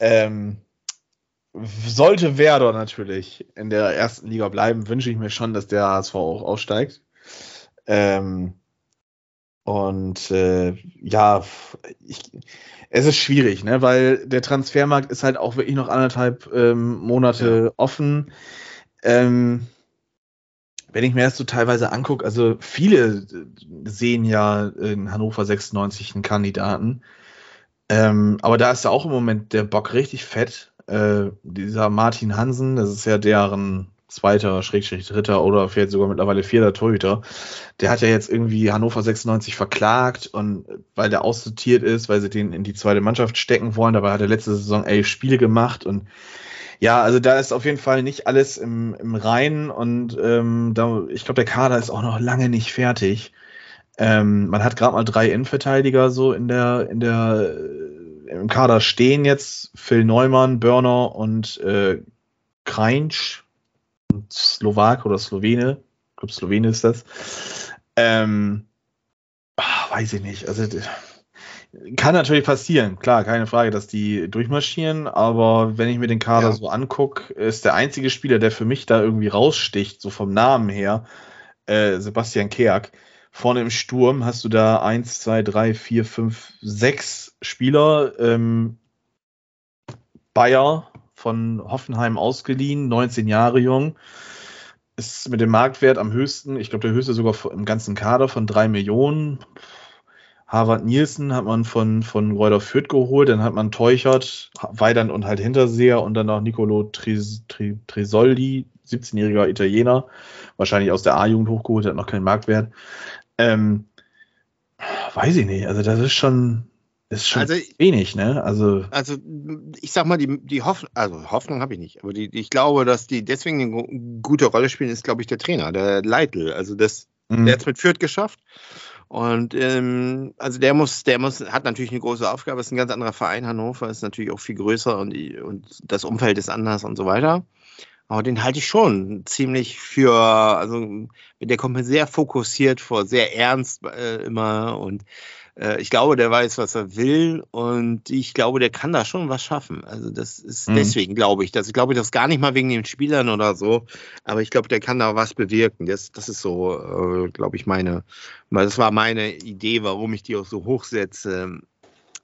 Ähm, 0.00 0.58
sollte 1.86 2.38
Werder 2.38 2.72
natürlich 2.72 3.46
in 3.56 3.70
der 3.70 3.96
ersten 3.96 4.28
Liga 4.28 4.48
bleiben, 4.48 4.88
wünsche 4.88 5.10
ich 5.10 5.16
mir 5.16 5.30
schon, 5.30 5.54
dass 5.54 5.66
der 5.66 5.86
HSV 5.86 6.14
auch 6.14 6.42
aufsteigt. 6.42 7.02
Ähm, 7.86 8.54
und 9.68 10.30
äh, 10.30 10.76
ja, 11.02 11.44
ich, 12.06 12.22
es 12.88 13.04
ist 13.04 13.18
schwierig, 13.18 13.64
ne? 13.64 13.82
weil 13.82 14.26
der 14.26 14.40
Transfermarkt 14.40 15.12
ist 15.12 15.24
halt 15.24 15.36
auch 15.36 15.56
wirklich 15.56 15.76
noch 15.76 15.90
anderthalb 15.90 16.50
ähm, 16.54 16.96
Monate 17.00 17.64
ja. 17.64 17.72
offen. 17.76 18.32
Ähm, 19.02 19.66
wenn 20.90 21.04
ich 21.04 21.12
mir 21.12 21.24
das 21.24 21.36
so 21.36 21.44
teilweise 21.44 21.92
angucke, 21.92 22.24
also 22.24 22.56
viele 22.60 23.26
sehen 23.84 24.24
ja 24.24 24.68
in 24.68 25.12
Hannover 25.12 25.44
96 25.44 26.14
einen 26.14 26.22
Kandidaten. 26.22 27.02
Ähm, 27.90 28.38
aber 28.40 28.56
da 28.56 28.70
ist 28.70 28.84
ja 28.84 28.90
auch 28.90 29.04
im 29.04 29.10
Moment 29.10 29.52
der 29.52 29.64
Bock 29.64 29.92
richtig 29.92 30.24
fett. 30.24 30.72
Äh, 30.86 31.26
dieser 31.42 31.90
Martin 31.90 32.38
Hansen, 32.38 32.76
das 32.76 32.88
ist 32.88 33.04
ja 33.04 33.18
deren 33.18 33.88
zweiter, 34.08 34.62
Schrägstrich 34.62 35.06
dritter 35.06 35.44
oder 35.44 35.68
vielleicht 35.68 35.90
sogar 35.90 36.08
mittlerweile 36.08 36.42
vierter 36.42 36.72
Torhüter. 36.72 37.22
Der 37.80 37.90
hat 37.90 38.00
ja 38.00 38.08
jetzt 38.08 38.30
irgendwie 38.30 38.72
Hannover 38.72 39.02
96 39.02 39.54
verklagt 39.54 40.26
und 40.26 40.64
weil 40.94 41.10
der 41.10 41.24
aussortiert 41.24 41.82
ist, 41.82 42.08
weil 42.08 42.20
sie 42.20 42.30
den 42.30 42.52
in 42.52 42.64
die 42.64 42.74
zweite 42.74 43.00
Mannschaft 43.00 43.36
stecken 43.36 43.76
wollen. 43.76 43.94
Dabei 43.94 44.12
hat 44.12 44.20
er 44.20 44.28
letzte 44.28 44.56
Saison 44.56 44.84
elf 44.84 45.06
Spiele 45.06 45.38
gemacht 45.38 45.86
und 45.86 46.08
ja, 46.80 47.02
also 47.02 47.18
da 47.18 47.38
ist 47.38 47.52
auf 47.52 47.64
jeden 47.64 47.78
Fall 47.78 48.02
nicht 48.02 48.26
alles 48.26 48.56
im, 48.56 48.94
im 48.94 49.14
Reinen 49.14 49.68
und 49.70 50.16
ähm, 50.22 50.72
da, 50.74 51.02
ich 51.08 51.24
glaube, 51.24 51.34
der 51.34 51.44
Kader 51.44 51.76
ist 51.76 51.90
auch 51.90 52.02
noch 52.02 52.20
lange 52.20 52.48
nicht 52.48 52.72
fertig. 52.72 53.32
Ähm, 53.98 54.46
man 54.46 54.62
hat 54.62 54.76
gerade 54.76 54.94
mal 54.94 55.04
drei 55.04 55.28
Innenverteidiger 55.30 56.10
so 56.10 56.32
in 56.32 56.46
der, 56.46 56.88
in 56.88 57.00
der, 57.00 57.50
äh, 58.28 58.30
im 58.30 58.46
Kader 58.46 58.80
stehen 58.80 59.24
jetzt. 59.24 59.72
Phil 59.74 60.04
Neumann, 60.04 60.60
Börner 60.60 61.16
und 61.16 61.58
äh, 61.60 62.00
Kreinsch, 62.64 63.44
Slowak 64.30 65.06
oder 65.06 65.18
Slowene. 65.18 65.82
Ich 66.10 66.16
glaube, 66.16 66.32
Slowene 66.32 66.68
ist 66.68 66.84
das. 66.84 67.04
Ähm, 67.96 68.66
ach, 69.56 69.90
weiß 69.90 70.12
ich 70.14 70.22
nicht. 70.22 70.48
Also 70.48 70.64
kann 71.96 72.14
natürlich 72.14 72.44
passieren, 72.44 72.98
klar, 72.98 73.24
keine 73.24 73.46
Frage, 73.46 73.70
dass 73.70 73.86
die 73.86 74.30
durchmarschieren, 74.30 75.06
aber 75.06 75.76
wenn 75.76 75.88
ich 75.88 75.98
mir 75.98 76.06
den 76.06 76.18
Kader 76.18 76.48
ja. 76.48 76.52
so 76.52 76.68
angucke, 76.68 77.32
ist 77.34 77.64
der 77.64 77.74
einzige 77.74 78.08
Spieler, 78.08 78.38
der 78.38 78.50
für 78.50 78.64
mich 78.64 78.86
da 78.86 79.02
irgendwie 79.02 79.28
raussticht, 79.28 80.00
so 80.00 80.08
vom 80.08 80.32
Namen 80.32 80.70
her, 80.70 81.04
äh, 81.66 81.98
Sebastian 81.98 82.48
Keak. 82.48 82.92
Vorne 83.30 83.60
im 83.60 83.70
Sturm 83.70 84.24
hast 84.24 84.42
du 84.44 84.48
da 84.48 84.82
eins, 84.82 85.20
zwei, 85.20 85.42
drei, 85.42 85.74
vier, 85.74 86.06
fünf, 86.06 86.54
sechs 86.60 87.36
Spieler. 87.42 88.18
Ähm, 88.18 88.78
Bayer 90.32 90.90
von 91.28 91.62
Hoffenheim 91.62 92.16
ausgeliehen, 92.16 92.88
19 92.88 93.28
Jahre 93.28 93.58
jung. 93.58 93.96
Ist 94.96 95.28
mit 95.28 95.42
dem 95.42 95.50
Marktwert 95.50 95.98
am 95.98 96.10
höchsten, 96.10 96.56
ich 96.56 96.70
glaube, 96.70 96.88
der 96.88 96.96
höchste 96.96 97.12
sogar 97.12 97.34
im 97.52 97.66
ganzen 97.66 97.94
Kader 97.94 98.28
von 98.28 98.46
drei 98.46 98.66
Millionen. 98.66 99.40
Harvard 100.46 100.86
Nielsen 100.86 101.34
hat 101.34 101.44
man 101.44 101.66
von, 101.66 102.02
von 102.02 102.32
Reuter 102.32 102.62
Fürth 102.62 102.88
geholt, 102.88 103.28
dann 103.28 103.42
hat 103.42 103.52
man 103.52 103.70
Teuchert, 103.70 104.50
Weidand 104.70 105.10
und 105.10 105.26
halt 105.26 105.38
Hinterseher 105.38 106.00
und 106.00 106.14
dann 106.14 106.28
noch 106.28 106.40
Nicolo 106.40 106.84
Tris, 106.84 107.44
Tri, 107.46 107.78
Trisoldi, 107.86 108.64
17-jähriger 108.86 109.50
Italiener, 109.50 110.06
wahrscheinlich 110.56 110.92
aus 110.92 111.02
der 111.02 111.18
A-Jugend 111.18 111.50
hochgeholt, 111.50 111.84
hat 111.84 111.94
noch 111.94 112.06
keinen 112.06 112.24
Marktwert. 112.24 112.72
Ähm, 113.36 113.84
weiß 115.12 115.36
ich 115.36 115.44
nicht, 115.44 115.66
also 115.66 115.82
das 115.82 115.98
ist 115.98 116.14
schon, 116.14 116.64
ist 117.10 117.26
schon 117.26 117.42
also, 117.42 117.54
wenig, 117.78 118.16
ne? 118.16 118.42
Also, 118.42 118.84
also 118.90 119.16
ich 119.80 119.92
sag 119.92 120.06
mal, 120.06 120.18
die, 120.18 120.38
die 120.42 120.62
Hoffnung, 120.62 120.90
also 120.94 121.30
Hoffnung 121.30 121.62
habe 121.62 121.74
ich 121.74 121.80
nicht, 121.80 122.02
aber 122.02 122.12
die, 122.12 122.28
ich 122.38 122.50
glaube, 122.50 122.84
dass 122.84 123.06
die 123.06 123.24
deswegen 123.24 123.62
eine 123.62 124.20
gute 124.22 124.46
Rolle 124.46 124.68
spielen, 124.68 124.90
ist, 124.90 125.04
glaube 125.04 125.22
ich, 125.22 125.26
der 125.26 125.38
Trainer, 125.38 125.72
der 125.72 126.02
Leitl. 126.02 126.52
Also 126.52 126.74
das, 126.74 127.08
mhm. 127.28 127.46
der 127.46 127.54
hat 127.54 127.60
es 127.60 127.66
mit 127.66 127.78
Fürth 127.78 127.98
geschafft. 127.98 128.40
Und 129.08 129.54
ähm, 129.54 130.34
also 130.36 130.58
der 130.58 130.74
muss, 130.74 131.02
der 131.02 131.18
muss, 131.18 131.40
hat 131.40 131.64
natürlich 131.64 131.92
eine 131.92 132.00
große 132.00 132.30
Aufgabe, 132.30 132.60
ist 132.60 132.72
ein 132.72 132.76
ganz 132.76 132.92
anderer 132.92 133.14
Verein. 133.14 133.46
Hannover 133.46 133.88
ist 133.88 134.02
natürlich 134.02 134.30
auch 134.30 134.40
viel 134.40 134.56
größer 134.56 134.98
und, 134.98 135.14
und 135.40 135.66
das 135.82 136.04
Umfeld 136.04 136.36
ist 136.36 136.50
anders 136.50 136.84
und 136.84 136.96
so 136.96 137.06
weiter. 137.06 137.46
Aber 138.08 138.22
den 138.22 138.42
halte 138.42 138.58
ich 138.58 138.66
schon 138.66 139.24
ziemlich 139.26 139.78
für, 139.78 140.12
also 140.14 141.08
der 141.40 141.56
kommt 141.56 141.74
mir 141.74 141.84
sehr 141.84 142.06
fokussiert 142.06 142.80
vor, 142.80 143.06
sehr 143.06 143.36
ernst 143.36 143.84
äh, 143.84 144.22
immer 144.22 144.78
und 144.78 145.04
äh, 145.58 145.80
ich 145.80 145.90
glaube, 145.90 146.16
der 146.16 146.30
weiß, 146.30 146.58
was 146.58 146.74
er 146.74 146.96
will 146.96 147.44
und 147.50 148.10
ich 148.10 148.32
glaube, 148.32 148.60
der 148.60 148.70
kann 148.70 148.92
da 148.92 149.04
schon 149.04 149.28
was 149.28 149.42
schaffen. 149.42 149.84
Also 149.84 150.10
das 150.10 150.38
ist 150.38 150.68
mhm. 150.68 150.76
deswegen, 150.76 151.14
glaube 151.14 151.44
ich, 151.44 151.52
dass 151.52 151.66
ich 151.66 151.72
glaube 151.72 151.94
das 151.94 152.10
gar 152.10 152.28
nicht 152.28 152.40
mal 152.40 152.54
wegen 152.54 152.68
den 152.68 152.84
Spielern 152.84 153.28
oder 153.28 153.54
so, 153.54 153.86
aber 154.24 154.40
ich 154.42 154.50
glaube, 154.50 154.68
der 154.68 154.80
kann 154.80 154.98
da 154.98 155.14
was 155.14 155.34
bewirken. 155.34 155.86
Das, 155.86 156.12
das 156.12 156.28
ist 156.28 156.40
so, 156.40 157.26
äh, 157.26 157.30
glaube 157.30 157.56
ich, 157.56 157.66
meine, 157.66 158.04
das 158.50 158.78
war 158.78 158.90
meine 158.90 159.34
Idee, 159.34 159.82
warum 159.82 160.12
ich 160.12 160.22
die 160.22 160.36
auch 160.36 160.46
so 160.46 160.64
hochsetze. 160.64 161.60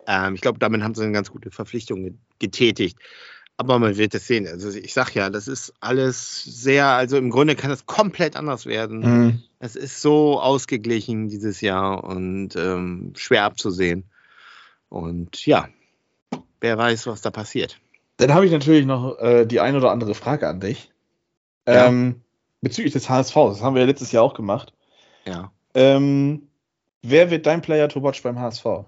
Ähm, 0.06 0.34
ich 0.34 0.40
glaube, 0.40 0.58
damit 0.58 0.82
haben 0.82 0.94
sie 0.94 1.02
eine 1.02 1.12
ganz 1.12 1.30
gute 1.30 1.50
Verpflichtung 1.50 2.18
getätigt. 2.38 2.98
Aber 3.56 3.78
man 3.78 3.96
wird 3.96 4.14
es 4.14 4.26
sehen. 4.26 4.48
Also 4.48 4.70
ich 4.70 4.92
sag 4.92 5.14
ja, 5.14 5.30
das 5.30 5.46
ist 5.46 5.72
alles 5.80 6.42
sehr, 6.42 6.86
also 6.86 7.16
im 7.16 7.30
Grunde 7.30 7.54
kann 7.54 7.70
es 7.70 7.86
komplett 7.86 8.34
anders 8.34 8.66
werden. 8.66 8.98
Mhm. 8.98 9.42
Es 9.60 9.76
ist 9.76 10.02
so 10.02 10.40
ausgeglichen 10.40 11.28
dieses 11.28 11.60
Jahr 11.60 12.02
und 12.02 12.56
ähm, 12.56 13.12
schwer 13.16 13.44
abzusehen. 13.44 14.04
Und 14.88 15.46
ja, 15.46 15.68
wer 16.60 16.78
weiß, 16.78 17.06
was 17.06 17.20
da 17.20 17.30
passiert. 17.30 17.78
Dann 18.16 18.34
habe 18.34 18.46
ich 18.46 18.52
natürlich 18.52 18.86
noch 18.86 19.18
äh, 19.18 19.44
die 19.46 19.60
ein 19.60 19.76
oder 19.76 19.90
andere 19.90 20.14
Frage 20.14 20.48
an 20.48 20.60
dich. 20.60 20.90
Ja. 21.66 21.86
Ähm, 21.86 22.22
bezüglich 22.60 22.92
des 22.92 23.08
HSV, 23.08 23.34
das 23.34 23.62
haben 23.62 23.74
wir 23.74 23.82
ja 23.82 23.86
letztes 23.86 24.12
Jahr 24.12 24.24
auch 24.24 24.34
gemacht. 24.34 24.72
Ja. 25.24 25.52
Ähm, 25.74 26.48
wer 27.02 27.30
wird 27.30 27.46
dein 27.46 27.62
Player 27.62 27.88
to 27.88 28.02
watch 28.02 28.22
beim 28.22 28.38
HSV? 28.38 28.84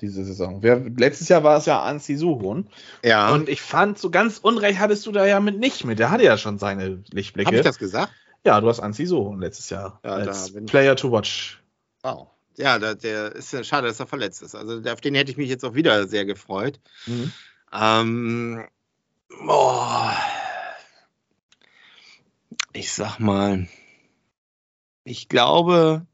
Diese 0.00 0.24
Saison. 0.24 0.62
Wer, 0.62 0.80
letztes 0.80 1.28
Jahr 1.28 1.44
war 1.44 1.56
es 1.56 1.66
ja 1.66 1.82
Ansi 1.82 2.16
Suhun. 2.16 2.68
Ja. 3.02 3.32
Und 3.32 3.48
ich 3.48 3.62
fand, 3.62 3.98
so 3.98 4.10
ganz 4.10 4.38
unrecht 4.38 4.78
hattest 4.78 5.06
du 5.06 5.12
da 5.12 5.26
ja 5.26 5.40
mit 5.40 5.58
nicht 5.58 5.84
mit. 5.84 5.98
Der 5.98 6.10
hatte 6.10 6.24
ja 6.24 6.36
schon 6.36 6.58
seine 6.58 7.02
Lichtblicke. 7.12 7.46
Habe 7.46 7.56
ich 7.56 7.62
das 7.62 7.78
gesagt? 7.78 8.12
Ja, 8.44 8.60
du 8.60 8.68
hast 8.68 8.80
Ansi 8.80 9.06
Suhun 9.06 9.40
letztes 9.40 9.70
Jahr 9.70 10.00
ja, 10.04 10.10
als 10.10 10.52
Player 10.66 10.96
to 10.96 11.10
watch. 11.10 11.62
Wow. 12.02 12.28
Ja, 12.56 12.78
der, 12.78 12.94
der 12.94 13.34
ist 13.34 13.52
ja 13.52 13.64
schade, 13.64 13.88
dass 13.88 14.00
er 14.00 14.06
verletzt 14.06 14.42
ist. 14.42 14.54
Also 14.54 14.80
auf 14.90 15.00
den 15.00 15.14
hätte 15.14 15.30
ich 15.30 15.36
mich 15.36 15.48
jetzt 15.48 15.64
auch 15.64 15.74
wieder 15.74 16.06
sehr 16.06 16.24
gefreut. 16.24 16.80
Mhm. 17.06 17.32
Ähm, 17.72 18.64
boah. 19.44 20.14
Ich 22.72 22.92
sag 22.92 23.18
mal, 23.18 23.68
ich 25.04 25.28
glaube, 25.28 26.06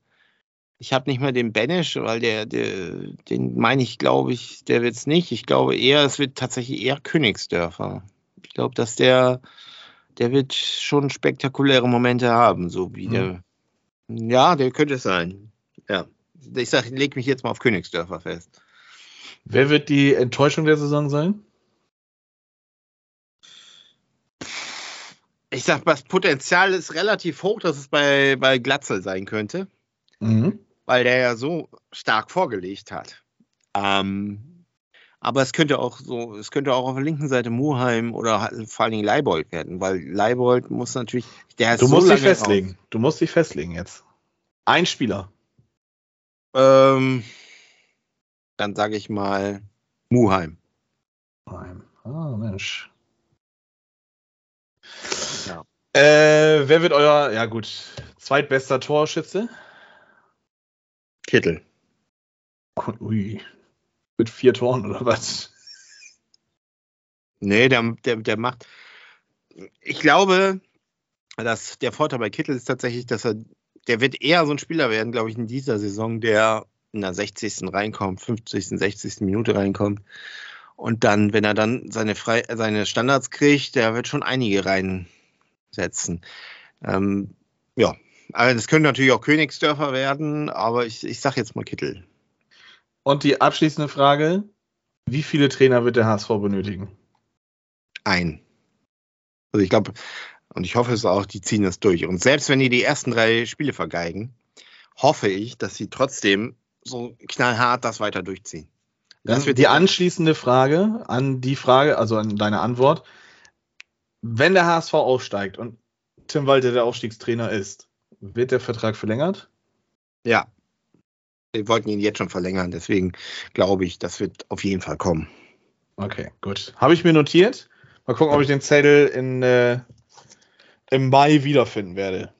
ich 0.80 0.94
habe 0.94 1.10
nicht 1.10 1.20
mehr 1.20 1.32
den 1.32 1.52
Banish, 1.52 1.96
weil 1.96 2.20
der, 2.20 2.46
der 2.46 2.92
den 3.28 3.58
meine 3.58 3.82
ich, 3.82 3.98
glaube 3.98 4.32
ich, 4.32 4.64
der 4.64 4.80
wird 4.80 4.94
es 4.94 5.06
nicht. 5.06 5.30
Ich 5.30 5.44
glaube 5.44 5.76
eher, 5.76 6.02
es 6.06 6.18
wird 6.18 6.38
tatsächlich 6.38 6.80
eher 6.80 6.98
Königsdörfer. 6.98 8.02
Ich 8.42 8.54
glaube, 8.54 8.74
dass 8.74 8.96
der, 8.96 9.42
der 10.16 10.32
wird 10.32 10.54
schon 10.54 11.10
spektakuläre 11.10 11.86
Momente 11.86 12.30
haben, 12.30 12.70
so 12.70 12.94
wie 12.94 13.08
mhm. 13.08 13.12
der. 13.12 13.44
Ja, 14.08 14.56
der 14.56 14.70
könnte 14.70 14.94
es 14.94 15.02
sein. 15.02 15.52
Ja. 15.86 16.06
Ich 16.56 16.70
sage, 16.70 16.88
ich 16.88 16.98
lege 16.98 17.18
mich 17.18 17.26
jetzt 17.26 17.44
mal 17.44 17.50
auf 17.50 17.58
Königsdörfer 17.58 18.18
fest. 18.20 18.62
Wer 19.44 19.68
wird 19.68 19.90
die 19.90 20.14
Enttäuschung 20.14 20.64
der 20.64 20.78
Saison 20.78 21.10
sein? 21.10 21.42
Ich 25.50 25.64
sage, 25.64 25.82
das 25.84 26.04
Potenzial 26.04 26.72
ist 26.72 26.94
relativ 26.94 27.42
hoch, 27.42 27.60
dass 27.60 27.76
es 27.76 27.88
bei, 27.88 28.36
bei 28.36 28.56
Glatzel 28.56 29.02
sein 29.02 29.26
könnte. 29.26 29.68
Mhm 30.20 30.58
weil 30.90 31.04
der 31.04 31.18
ja 31.18 31.36
so 31.36 31.68
stark 31.92 32.32
vorgelegt 32.32 32.90
hat. 32.90 33.22
Ähm, 33.76 34.64
aber 35.20 35.40
es 35.40 35.52
könnte 35.52 35.78
auch 35.78 36.00
so, 36.00 36.34
es 36.34 36.50
könnte 36.50 36.74
auch 36.74 36.88
auf 36.88 36.96
der 36.96 37.04
linken 37.04 37.28
Seite 37.28 37.48
Muheim 37.48 38.12
oder 38.12 38.50
vor 38.66 38.84
allen 38.84 38.90
Dingen 38.90 39.04
Leibold 39.04 39.52
werden, 39.52 39.80
weil 39.80 40.00
Leibold 40.00 40.68
muss 40.68 40.96
natürlich, 40.96 41.26
der 41.60 41.78
Du 41.78 41.86
musst 41.86 42.08
so 42.08 42.12
dich 42.12 42.22
festlegen. 42.22 42.70
Raus. 42.70 42.86
Du 42.90 42.98
musst 42.98 43.20
dich 43.20 43.30
festlegen 43.30 43.70
jetzt. 43.70 44.02
Ein 44.64 44.84
Spieler. 44.84 45.30
Ähm, 46.56 47.22
dann 48.56 48.74
sage 48.74 48.96
ich 48.96 49.08
mal 49.08 49.62
Muheim. 50.08 50.58
Muheim. 51.46 51.84
Ah, 52.02 52.36
Mensch. 52.36 52.90
Ja. 55.46 55.62
Äh, 55.92 56.66
wer 56.66 56.82
wird 56.82 56.92
euer, 56.92 57.30
ja 57.30 57.46
gut, 57.46 57.68
zweitbester 58.18 58.80
Torschütze? 58.80 59.48
Kittel. 61.30 61.62
Ui. 62.98 63.40
Mit 64.18 64.28
vier 64.28 64.52
Toren 64.52 64.84
oder 64.84 65.06
was? 65.06 65.54
Nee, 67.38 67.68
der, 67.68 67.94
der, 68.04 68.16
der 68.16 68.36
macht. 68.36 68.66
Ich 69.80 70.00
glaube, 70.00 70.60
dass 71.36 71.78
der 71.78 71.92
Vorteil 71.92 72.18
bei 72.18 72.30
Kittel 72.30 72.56
ist 72.56 72.64
tatsächlich, 72.64 73.06
dass 73.06 73.24
er, 73.24 73.36
der 73.86 74.00
wird 74.00 74.20
eher 74.20 74.44
so 74.44 74.50
ein 74.50 74.58
Spieler 74.58 74.90
werden, 74.90 75.12
glaube 75.12 75.30
ich, 75.30 75.38
in 75.38 75.46
dieser 75.46 75.78
Saison, 75.78 76.20
der 76.20 76.66
in 76.90 77.00
der 77.00 77.14
60. 77.14 77.72
reinkommt, 77.72 78.20
50., 78.20 78.66
60. 78.66 79.20
Minute 79.20 79.54
reinkommt. 79.54 80.02
Und 80.74 81.04
dann, 81.04 81.32
wenn 81.32 81.44
er 81.44 81.54
dann 81.54 81.92
seine, 81.92 82.16
Fre 82.16 82.42
seine 82.52 82.86
Standards 82.86 83.30
kriegt, 83.30 83.76
der 83.76 83.94
wird 83.94 84.08
schon 84.08 84.24
einige 84.24 84.64
reinsetzen. 84.64 86.22
Ähm, 86.82 87.36
ja, 87.76 87.94
also 88.34 88.54
das 88.54 88.68
können 88.68 88.84
natürlich 88.84 89.12
auch 89.12 89.20
Königsdörfer 89.20 89.92
werden, 89.92 90.48
aber 90.50 90.86
ich, 90.86 91.04
ich 91.04 91.20
sage 91.20 91.36
jetzt 91.36 91.56
mal 91.56 91.64
Kittel. 91.64 92.04
Und 93.02 93.24
die 93.24 93.40
abschließende 93.40 93.88
Frage: 93.88 94.44
Wie 95.06 95.22
viele 95.22 95.48
Trainer 95.48 95.84
wird 95.84 95.96
der 95.96 96.06
HSV 96.06 96.28
benötigen? 96.28 96.96
Ein. 98.04 98.40
Also 99.52 99.64
ich 99.64 99.70
glaube, 99.70 99.92
Und 100.54 100.64
ich 100.64 100.76
hoffe 100.76 100.92
es 100.92 101.04
auch, 101.04 101.26
die 101.26 101.40
ziehen 101.40 101.62
das 101.62 101.80
durch. 101.80 102.06
Und 102.06 102.20
selbst 102.20 102.48
wenn 102.48 102.58
die 102.58 102.68
die 102.68 102.82
ersten 102.82 103.10
drei 103.10 103.46
Spiele 103.46 103.72
vergeigen, 103.72 104.34
hoffe 104.96 105.28
ich, 105.28 105.58
dass 105.58 105.76
sie 105.76 105.88
trotzdem 105.88 106.56
so 106.82 107.16
knallhart 107.28 107.84
das 107.84 108.00
weiter 108.00 108.22
durchziehen. 108.22 108.68
Das 109.22 109.44
wird 109.44 109.58
die 109.58 109.68
anschließende 109.68 110.34
Frage 110.34 111.04
an 111.06 111.42
die 111.42 111.56
Frage, 111.56 111.98
also 111.98 112.16
an 112.16 112.36
deine 112.36 112.60
Antwort. 112.60 113.06
Wenn 114.22 114.54
der 114.54 114.64
HSV 114.64 114.94
aufsteigt 114.94 115.58
und 115.58 115.78
Tim 116.26 116.46
Walter 116.46 116.72
der 116.72 116.84
Aufstiegstrainer 116.84 117.50
ist, 117.50 117.89
wird 118.20 118.50
der 118.50 118.60
Vertrag 118.60 118.96
verlängert? 118.96 119.48
Ja. 120.24 120.46
Wir 121.52 121.66
wollten 121.66 121.88
ihn 121.88 122.00
jetzt 122.00 122.18
schon 122.18 122.28
verlängern, 122.28 122.70
deswegen 122.70 123.12
glaube 123.54 123.84
ich, 123.84 123.98
das 123.98 124.20
wird 124.20 124.46
auf 124.50 124.62
jeden 124.62 124.82
Fall 124.82 124.96
kommen. 124.96 125.28
Okay, 125.96 126.30
gut. 126.40 126.72
Habe 126.76 126.94
ich 126.94 127.04
mir 127.04 127.12
notiert. 127.12 127.68
Mal 128.06 128.14
gucken, 128.14 128.34
ob 128.34 128.40
ich 128.40 128.46
den 128.46 128.60
Zettel 128.60 129.08
in, 129.08 129.42
äh, 129.42 129.80
im 130.90 131.10
Mai 131.10 131.42
wiederfinden 131.44 131.96
werde. 131.96 132.32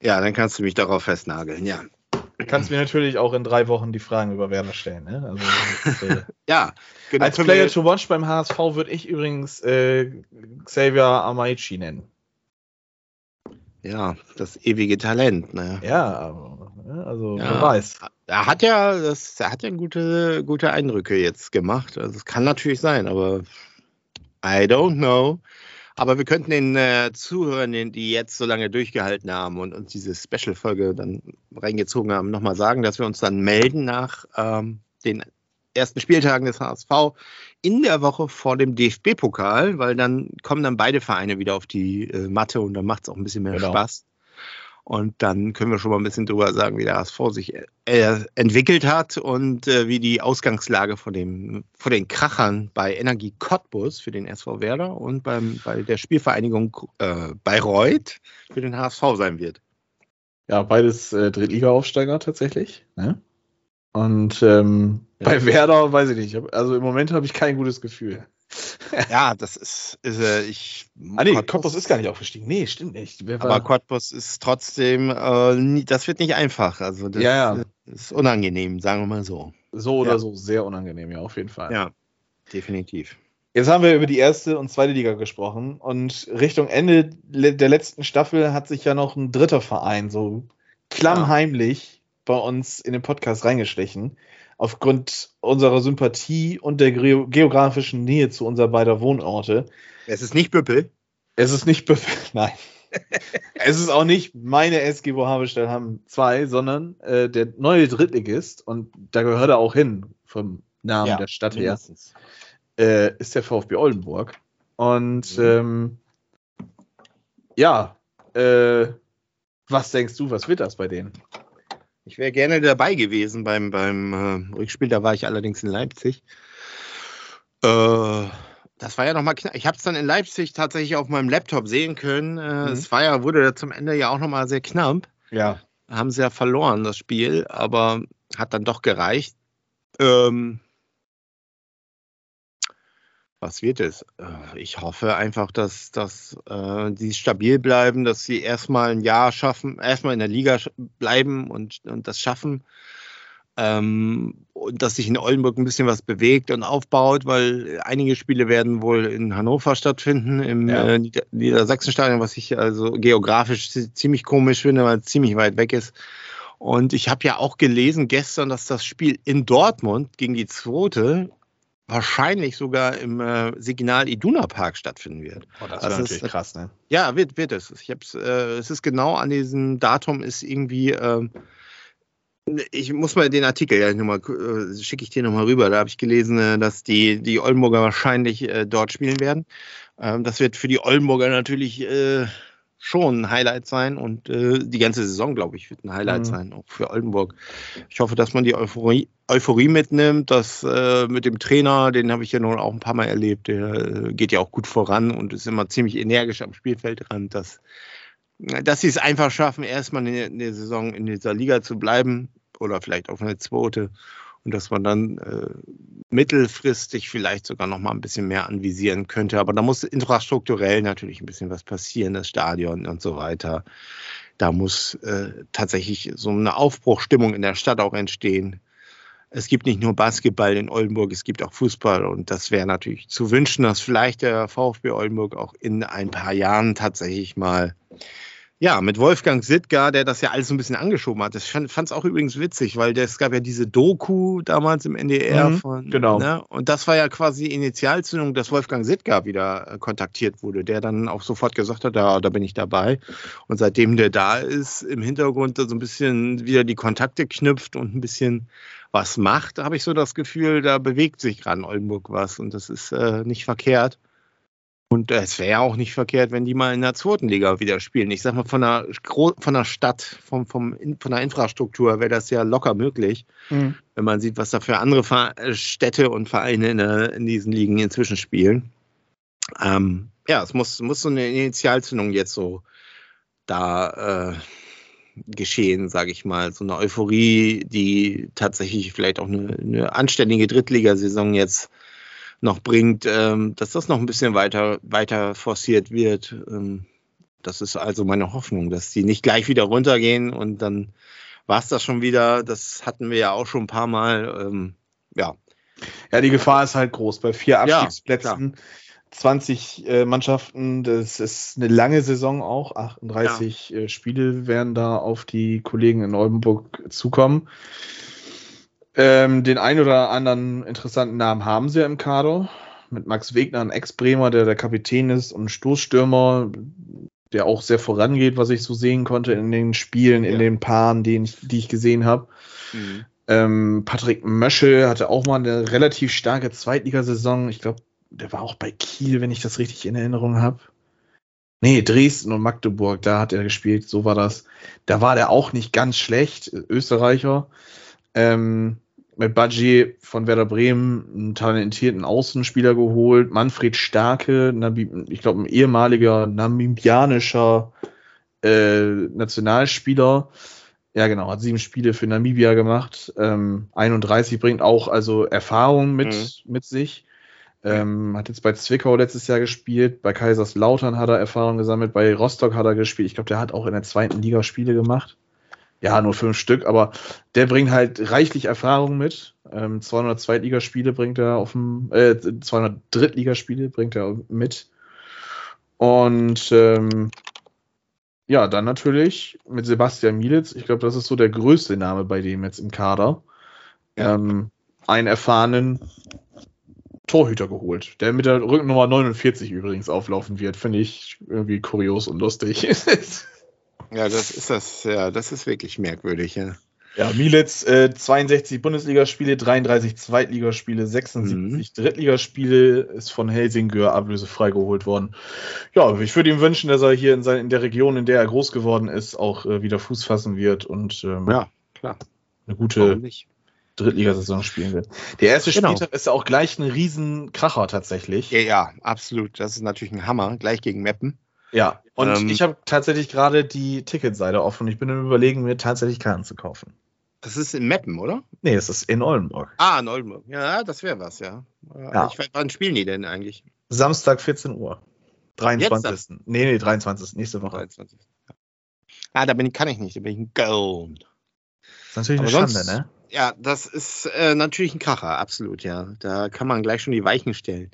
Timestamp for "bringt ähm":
292.60-293.54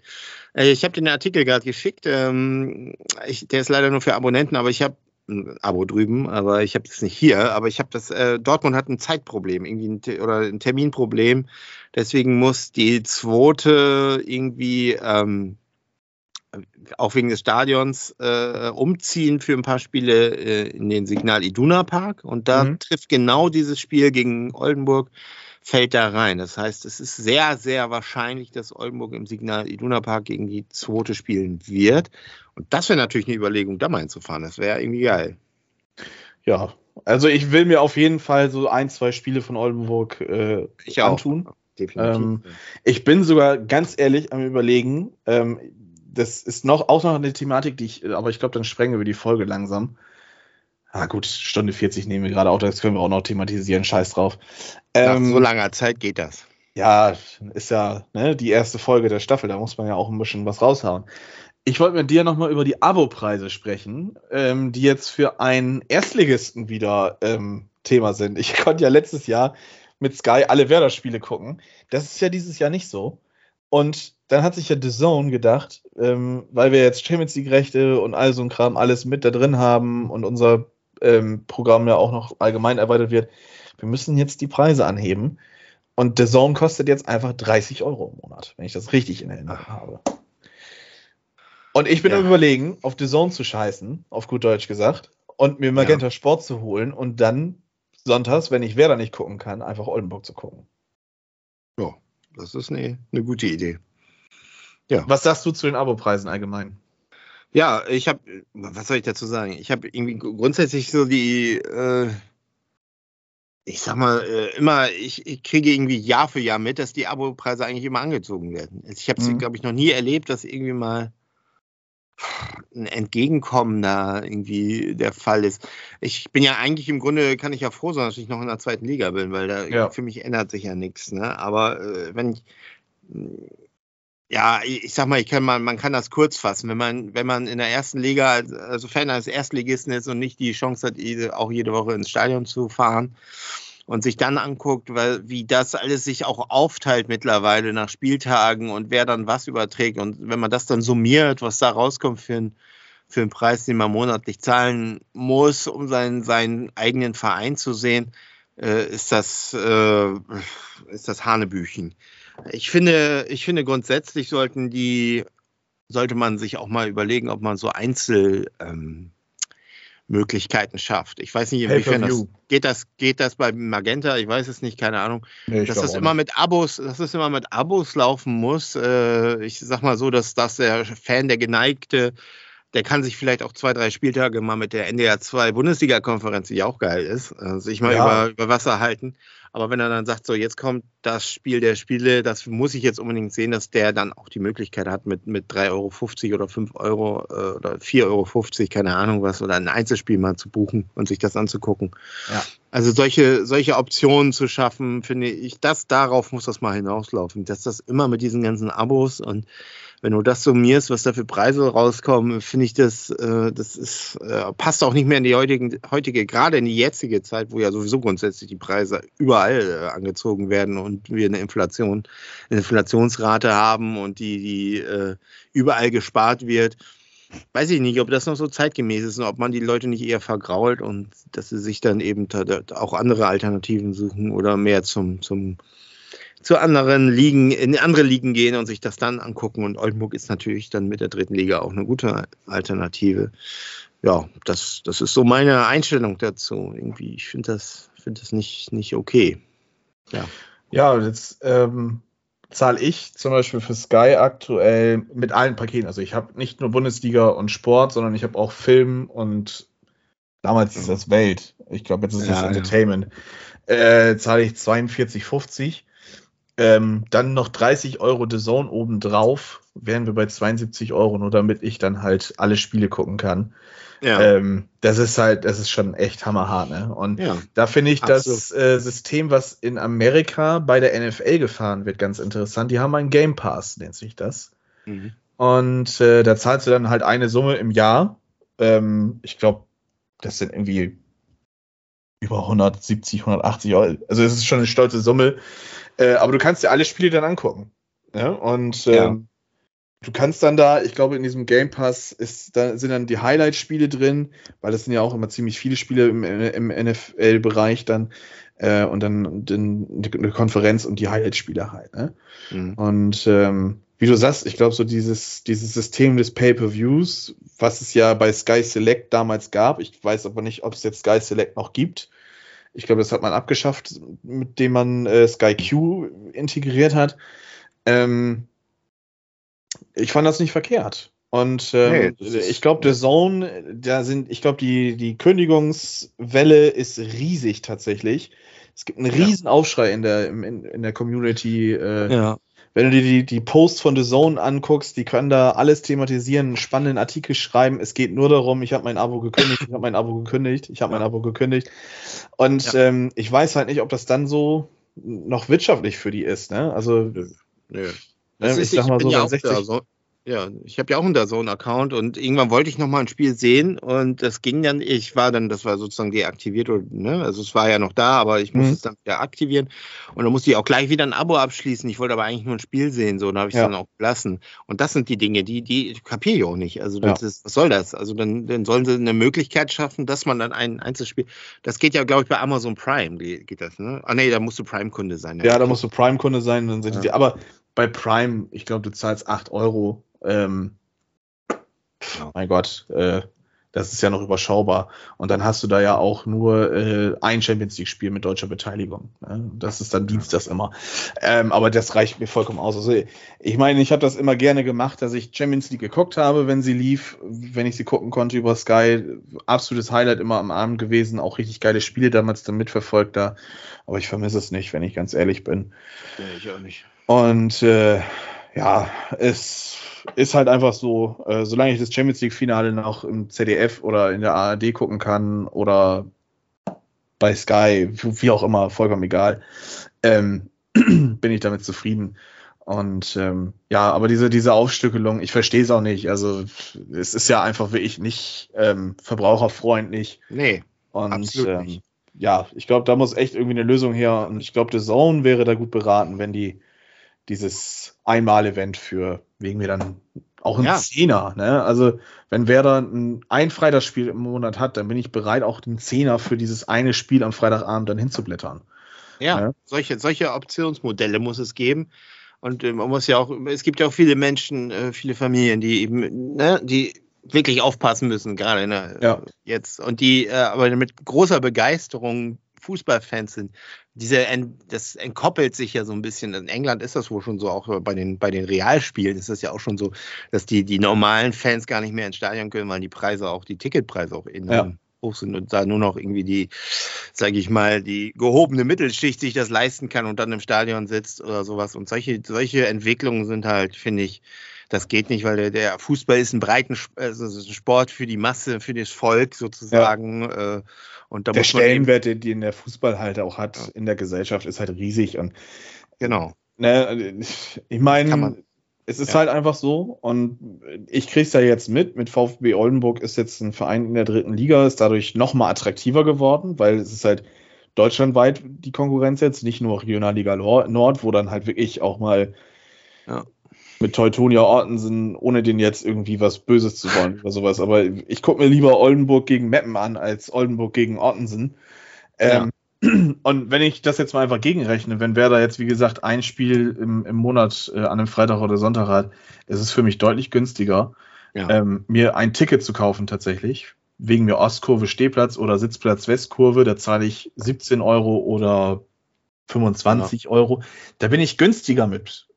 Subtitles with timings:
[0.52, 2.04] Äh, ich habe den Artikel gerade geschickt.
[2.04, 2.94] Ähm,
[3.26, 4.96] ich, der ist leider nur für Abonnenten, aber ich habe
[5.28, 7.54] ein Abo drüben, aber ich habe das nicht hier.
[7.54, 11.48] Aber ich habe das, äh, Dortmund hat ein Zeitproblem irgendwie ein, oder ein Terminproblem.
[11.94, 15.56] Deswegen muss die zweite irgendwie ähm,
[16.98, 21.84] auch wegen des Stadions äh, umziehen für ein paar Spiele äh, in den Signal Iduna
[21.84, 22.78] Park und da mhm.
[22.78, 25.10] trifft genau dieses Spiel gegen Oldenburg
[25.62, 26.38] fällt da rein.
[26.38, 30.68] Das heißt, es ist sehr, sehr wahrscheinlich, dass Oldenburg im Signal Iduna Park gegen die
[30.68, 32.10] zweite spielen wird.
[32.54, 34.42] Und das wäre natürlich eine Überlegung, da mal hinzufahren.
[34.42, 35.36] Das wäre irgendwie geil.
[36.44, 36.72] Ja,
[37.04, 41.02] also ich will mir auf jeden Fall so ein, zwei Spiele von Oldenburg äh, ich
[41.02, 41.48] antun.
[41.78, 42.22] Definitiv.
[42.22, 42.42] Ähm,
[42.84, 45.58] ich bin sogar ganz ehrlich am überlegen, ähm,
[46.12, 49.04] das ist noch auch noch eine Thematik, die ich, aber ich glaube, dann sprengen wir
[49.04, 49.96] die Folge langsam.
[50.92, 54.10] Ah, gut, Stunde 40 nehmen wir gerade auch, das können wir auch noch thematisieren, scheiß
[54.10, 54.38] drauf.
[54.92, 56.46] Ähm, Nach so langer Zeit geht das.
[56.74, 57.16] Ja,
[57.54, 60.46] ist ja ne, die erste Folge der Staffel, da muss man ja auch ein bisschen
[60.46, 61.04] was raushauen.
[61.64, 66.68] Ich wollte mit dir nochmal über die Abo-Preise sprechen, ähm, die jetzt für einen Erstligisten
[66.68, 68.38] wieder ähm, Thema sind.
[68.38, 69.54] Ich konnte ja letztes Jahr
[69.98, 71.60] mit Sky alle Werder-Spiele gucken.
[71.90, 73.18] Das ist ja dieses Jahr nicht so.
[73.70, 78.14] Und dann hat sich ja The Zone gedacht, ähm, weil wir jetzt Champions League-Rechte und
[78.14, 80.66] all so ein Kram alles mit da drin haben und unser
[81.00, 83.30] ähm, Programm ja auch noch allgemein erweitert wird,
[83.78, 85.38] wir müssen jetzt die Preise anheben.
[85.94, 89.30] Und The Zone kostet jetzt einfach 30 Euro im Monat, wenn ich das richtig in
[89.30, 90.00] Erinnerung habe.
[91.72, 92.18] Und ich bin ja.
[92.18, 96.10] am überlegen, auf The Zone zu scheißen, auf gut Deutsch gesagt, und mir Magenta ja.
[96.10, 97.62] Sport zu holen und dann
[98.04, 100.66] sonntags, wenn ich Werder nicht gucken kann, einfach Oldenburg zu gucken.
[101.78, 101.94] Ja,
[102.36, 103.78] das ist eine, eine gute Idee.
[104.90, 105.04] Ja.
[105.08, 106.76] Was sagst du zu den Abopreisen allgemein?
[107.52, 108.20] Ja, ich habe,
[108.52, 109.52] was soll ich dazu sagen?
[109.52, 112.10] Ich habe irgendwie grundsätzlich so die, äh,
[113.64, 117.06] ich sag mal, äh, immer, ich, ich, kriege irgendwie Jahr für Jahr mit, dass die
[117.06, 118.84] Abopreise eigentlich immer angezogen werden.
[118.88, 119.38] Ich habe es, mhm.
[119.38, 121.12] glaube ich, noch nie erlebt, dass irgendwie mal
[122.74, 125.68] ein Entgegenkommen da irgendwie der Fall ist.
[126.00, 128.46] Ich bin ja eigentlich im Grunde, kann ich ja froh sein, dass ich noch in
[128.46, 129.90] der zweiten Liga bin, weil da ja.
[129.90, 131.12] für mich ändert sich ja nichts.
[131.12, 131.38] Ne?
[131.38, 132.44] Aber äh, wenn ich,
[134.28, 136.68] ja, ich sag mal, ich kann mal, man kann das kurz fassen.
[136.68, 138.34] Wenn man, wenn man in der ersten Liga,
[138.68, 142.46] also Fan eines Erstligisten ist und nicht die Chance hat, auch jede Woche ins Stadion
[142.46, 143.16] zu fahren,
[143.90, 148.88] und sich dann anguckt, weil, wie das alles sich auch aufteilt mittlerweile nach Spieltagen und
[148.92, 149.98] wer dann was überträgt.
[149.98, 152.56] Und wenn man das dann summiert, was da rauskommt für, ein,
[153.08, 158.12] für einen Preis, den man monatlich zahlen muss, um seinen, seinen eigenen Verein zu sehen,
[158.56, 160.12] äh, ist, das, äh,
[160.86, 161.96] ist das Hanebüchen.
[162.52, 165.24] Ich finde, ich finde grundsätzlich sollten die,
[165.88, 169.10] sollte man sich auch mal überlegen, ob man so Einzel, ähm,
[170.10, 171.20] Möglichkeiten schafft.
[171.20, 174.16] Ich weiß nicht, inwiefern das geht das geht das bei Magenta.
[174.16, 175.24] Ich weiß es nicht, keine Ahnung.
[175.46, 178.74] Nee, dass das immer mit Abos, dass es immer mit Abos laufen muss.
[178.74, 182.12] Äh, ich sag mal so, dass das der Fan, der geneigte,
[182.74, 186.62] der kann sich vielleicht auch zwei, drei Spieltage mal mit der NDR 2 Bundesliga-Konferenz, die
[186.62, 188.04] auch geil ist, äh, sich mal ja.
[188.04, 189.16] über, über Wasser halten.
[189.52, 192.84] Aber wenn er dann sagt, so jetzt kommt das Spiel der Spiele, das muss ich
[192.84, 196.48] jetzt unbedingt sehen, dass der dann auch die Möglichkeit hat, mit, mit 3,50 Euro oder
[196.48, 198.26] 5 Euro äh, oder 4,50 Euro,
[198.70, 201.90] keine Ahnung was, oder ein Einzelspiel mal zu buchen und sich das anzugucken.
[202.28, 202.44] Ja.
[202.70, 207.62] Also solche, solche Optionen zu schaffen, finde ich, das darauf muss das mal hinauslaufen, dass
[207.62, 209.46] das immer mit diesen ganzen Abos und
[210.02, 214.16] wenn du das summierst, was da für Preise rauskommen, finde ich das, äh, das ist,
[214.22, 217.60] äh, passt auch nicht mehr in die heutigen, heutige, gerade in die jetzige Zeit, wo
[217.60, 222.04] ja sowieso grundsätzlich die Preise überall äh, angezogen werden und wir eine Inflation,
[222.48, 225.16] Inflationsrate haben und die, die äh,
[225.52, 226.78] überall gespart wird.
[227.52, 230.02] Weiß ich nicht, ob das noch so zeitgemäß ist und ob man die Leute nicht
[230.02, 232.26] eher vergrault und dass sie sich dann eben
[232.74, 235.58] auch andere Alternativen suchen oder mehr zum, zum
[236.42, 239.64] zu anderen Ligen, in andere Ligen gehen und sich das dann angucken.
[239.64, 243.30] Und Oldenburg ist natürlich dann mit der dritten Liga auch eine gute Alternative.
[244.02, 246.72] Ja, das, das ist so meine Einstellung dazu.
[246.74, 249.38] Irgendwie, ich finde das, finde das nicht, nicht okay.
[250.10, 250.24] Ja,
[250.70, 252.00] ja jetzt ähm,
[252.48, 255.86] zahle ich zum Beispiel für Sky aktuell mit allen Paketen.
[255.86, 259.68] Also ich habe nicht nur Bundesliga und Sport, sondern ich habe auch Film und
[260.40, 261.54] damals ist das Welt.
[261.68, 263.08] Ich glaube, jetzt ist ja, das Entertainment.
[263.68, 264.08] Ja.
[264.08, 265.82] Äh, zahle ich 42,50
[266.60, 271.62] ähm, dann noch 30 Euro The Zone obendrauf, wären wir bei 72 Euro, nur damit
[271.62, 273.54] ich dann halt alle Spiele gucken kann.
[274.02, 274.20] Ja.
[274.20, 276.94] Ähm, das ist halt, das ist schon echt hammerhart, ne?
[276.94, 278.38] Und ja, da finde ich absolut.
[278.38, 282.70] das äh, System, was in Amerika bei der NFL gefahren wird, ganz interessant.
[282.70, 284.52] Die haben einen Game Pass, nennt sich das.
[284.84, 285.12] Mhm.
[285.38, 288.20] Und äh, da zahlst du dann halt eine Summe im Jahr.
[288.58, 289.64] Ähm, ich glaube,
[290.20, 290.98] das sind irgendwie
[292.20, 293.96] über 170, 180 Euro.
[294.08, 295.36] Also es ist schon eine stolze Summe.
[296.00, 297.70] Äh, aber du kannst dir alle Spiele dann angucken.
[298.14, 298.30] Ja?
[298.30, 299.16] Und ähm, ja.
[300.02, 303.18] du kannst dann da, ich glaube, in diesem Game Pass ist, da sind dann die
[303.18, 304.30] Highlight-Spiele drin,
[304.62, 308.12] weil das sind ja auch immer ziemlich viele Spiele im, im NFL-Bereich dann.
[308.56, 311.94] Äh, und dann, dann eine Konferenz und die Highlight-Spiele halt.
[311.94, 312.14] Ne?
[312.50, 312.74] Mhm.
[312.74, 317.92] Und ähm, wie du sagst, ich glaube, so dieses, dieses System des Pay-Per-Views, was es
[317.92, 321.56] ja bei Sky Select damals gab, ich weiß aber nicht, ob es jetzt Sky Select
[321.56, 322.08] noch gibt,
[322.72, 327.16] ich glaube, das hat man abgeschafft, mit dem man äh, Sky Q integriert hat.
[327.86, 328.46] Ähm,
[329.94, 331.12] ich fand das nicht verkehrt.
[331.30, 336.98] Und ähm, nee, ich glaube, der Zone, da sind, ich glaube, die, die Kündigungswelle ist
[336.98, 338.32] riesig tatsächlich.
[338.74, 341.72] Es gibt einen riesen Aufschrei in der, in, in der Community.
[341.72, 342.38] Äh, ja
[342.72, 346.48] wenn du dir die, die Posts von The Zone anguckst, die können da alles thematisieren,
[346.48, 347.80] einen spannenden Artikel schreiben.
[347.80, 350.80] Es geht nur darum, ich habe mein Abo gekündigt, ich habe mein Abo gekündigt, ich
[350.80, 351.70] habe mein Abo gekündigt.
[352.36, 352.88] Und ja.
[352.88, 356.50] ähm, ich weiß halt nicht, ob das dann so noch wirtschaftlich für die ist.
[356.50, 356.72] Ne?
[356.72, 357.28] Also, Nö.
[357.68, 357.90] Nö.
[358.38, 359.82] Ne, ich sag mal so, ja 60, so,
[360.30, 363.34] ja, ich habe ja auch einen DAZN-Account und irgendwann wollte ich noch mal ein Spiel
[363.34, 367.24] sehen und das ging dann, ich war dann, das war sozusagen deaktiviert, ne?
[367.24, 368.74] also es war ja noch da, aber ich musste mhm.
[368.74, 369.70] es dann wieder aktivieren
[370.14, 371.90] und dann musste ich auch gleich wieder ein Abo abschließen.
[371.90, 373.66] Ich wollte aber eigentlich nur ein Spiel sehen, so, und da habe ich es ja.
[373.66, 374.38] dann auch gelassen.
[374.66, 376.80] Und das sind die Dinge, die, die kapiere ich auch nicht.
[376.80, 377.26] Also das ja.
[377.26, 377.94] ist, was soll das?
[377.94, 381.26] Also dann, dann sollen sie eine Möglichkeit schaffen, dass man dann ein Einzelspiel,
[381.62, 384.00] das geht ja, glaube ich, bei Amazon Prime geht das, ne?
[384.04, 385.38] Ah nee, da musst du Prime-Kunde sein.
[385.38, 387.36] Ja, ja da musst du Prime-Kunde sein, dann sind die, aber
[387.74, 390.76] bei Prime, ich glaube, du zahlst 8 Euro ähm,
[392.22, 393.22] oh mein Gott, äh,
[393.72, 394.88] Das ist ja noch überschaubar.
[395.16, 399.10] Und dann hast du da ja auch nur äh, ein Champions League-Spiel mit deutscher Beteiligung.
[399.20, 399.48] Ne?
[399.60, 400.72] Das ist dann Dienstags immer.
[401.22, 402.74] Ähm, aber das reicht mir vollkommen aus.
[402.74, 402.92] Also
[403.38, 406.62] ich meine, ich habe das immer gerne gemacht, dass ich Champions League geguckt habe, wenn
[406.62, 409.04] sie lief, wenn ich sie gucken konnte über Sky.
[409.46, 411.20] Absolutes Highlight immer am Abend gewesen.
[411.20, 413.36] Auch richtig geile Spiele damals dann mitverfolgt da.
[413.86, 415.72] Aber ich vermisse es nicht, wenn ich ganz ehrlich bin.
[416.18, 416.86] Ja, ich auch nicht.
[417.06, 418.00] Und äh,
[418.54, 419.78] ja, es
[420.16, 424.20] ist halt einfach so, äh, solange ich das Champions League-Finale noch im ZDF oder in
[424.20, 426.06] der ARD gucken kann oder
[427.18, 429.42] bei Sky, wie auch immer, vollkommen egal,
[430.02, 432.16] ähm, bin ich damit zufrieden.
[432.64, 436.08] Und ähm, ja, aber diese, diese Aufstückelung, ich verstehe es auch nicht.
[436.08, 436.44] Also
[436.92, 440.20] es ist ja einfach wirklich nicht ähm, verbraucherfreundlich.
[440.28, 440.62] Nee.
[440.92, 441.82] Und absolut ähm, nicht.
[442.14, 444.28] ja, ich glaube, da muss echt irgendwie eine Lösung her.
[444.28, 446.60] Und ich glaube, The Zone wäre da gut beraten, wenn die
[447.30, 450.00] dieses Einmal-Event für, wegen wir dann
[450.42, 450.76] auch ein ja.
[450.76, 451.32] Zehner.
[451.36, 451.62] Ne?
[451.62, 455.78] Also, wenn Werder ein, ein Freitagsspiel im Monat hat, dann bin ich bereit, auch den
[455.78, 458.62] Zehner für dieses eine Spiel am Freitagabend dann hinzublättern.
[459.20, 459.54] Ja, ne?
[459.64, 461.90] solche, solche Optionsmodelle muss es geben.
[462.40, 465.60] Und äh, man muss ja auch, es gibt ja auch viele Menschen, äh, viele Familien,
[465.60, 469.22] die eben, ne, die wirklich aufpassen müssen, gerade ne, ja.
[469.44, 469.78] jetzt.
[469.78, 473.52] Und die äh, aber mit großer Begeisterung Fußballfans sind
[473.94, 474.24] diese,
[474.68, 476.34] das entkoppelt sich ja so ein bisschen.
[476.34, 479.42] In England ist das wohl schon so, auch bei den, bei den Realspielen ist das
[479.42, 479.92] ja auch schon so,
[480.30, 483.44] dass die, die normalen Fans gar nicht mehr ins Stadion können, weil die Preise auch,
[483.44, 484.76] die Ticketpreise auch enorm ja.
[485.02, 486.48] hoch sind und da nur noch irgendwie die,
[487.12, 491.20] sage ich mal, die gehobene Mittelschicht sich das leisten kann und dann im Stadion sitzt
[491.20, 491.74] oder sowas.
[491.74, 494.22] Und solche, solche Entwicklungen sind halt, finde ich,
[494.70, 498.16] das geht nicht, weil der, der Fußball ist ein breiten also ein Sport für die
[498.16, 500.22] Masse, für das Volk sozusagen.
[500.22, 500.58] Ja.
[500.58, 500.62] Äh,
[501.08, 503.64] und da der Stellenwert, den, den der Fußball halt auch hat ja.
[503.74, 505.18] in der Gesellschaft, ist halt riesig.
[505.18, 505.32] Und
[505.98, 506.34] genau.
[506.56, 507.18] Ne,
[507.68, 508.44] ich meine,
[508.86, 509.14] es ist ja.
[509.18, 509.98] halt einfach so.
[510.00, 510.38] Und
[510.86, 511.96] ich kriege es ja jetzt mit.
[511.96, 515.50] Mit VfB Oldenburg ist jetzt ein Verein in der dritten Liga, ist dadurch noch mal
[515.50, 517.24] attraktiver geworden, weil es ist halt
[517.74, 522.34] deutschlandweit die Konkurrenz jetzt, nicht nur Regionalliga Nord, wo dann halt wirklich auch mal
[523.08, 523.24] ja
[523.80, 527.60] mit Teutonia Ortensen, ohne den jetzt irgendwie was Böses zu wollen oder sowas.
[527.60, 531.54] Aber ich gucke mir lieber Oldenburg gegen Meppen an als Oldenburg gegen Ortensen.
[532.18, 532.50] Ähm,
[532.82, 532.90] ja.
[533.22, 536.76] Und wenn ich das jetzt mal einfach gegenrechne, wenn Werder jetzt, wie gesagt, ein Spiel
[536.78, 539.10] im, im Monat äh, an einem Freitag oder Sonntag hat,
[539.46, 540.92] ist es für mich deutlich günstiger,
[541.34, 541.48] ja.
[541.50, 543.74] ähm, mir ein Ticket zu kaufen tatsächlich.
[543.98, 548.82] Wegen mir Ostkurve Stehplatz oder Sitzplatz Westkurve, da zahle ich 17 Euro oder
[549.48, 550.30] 25 ja.
[550.30, 550.62] Euro.
[550.98, 552.29] Da bin ich günstiger mit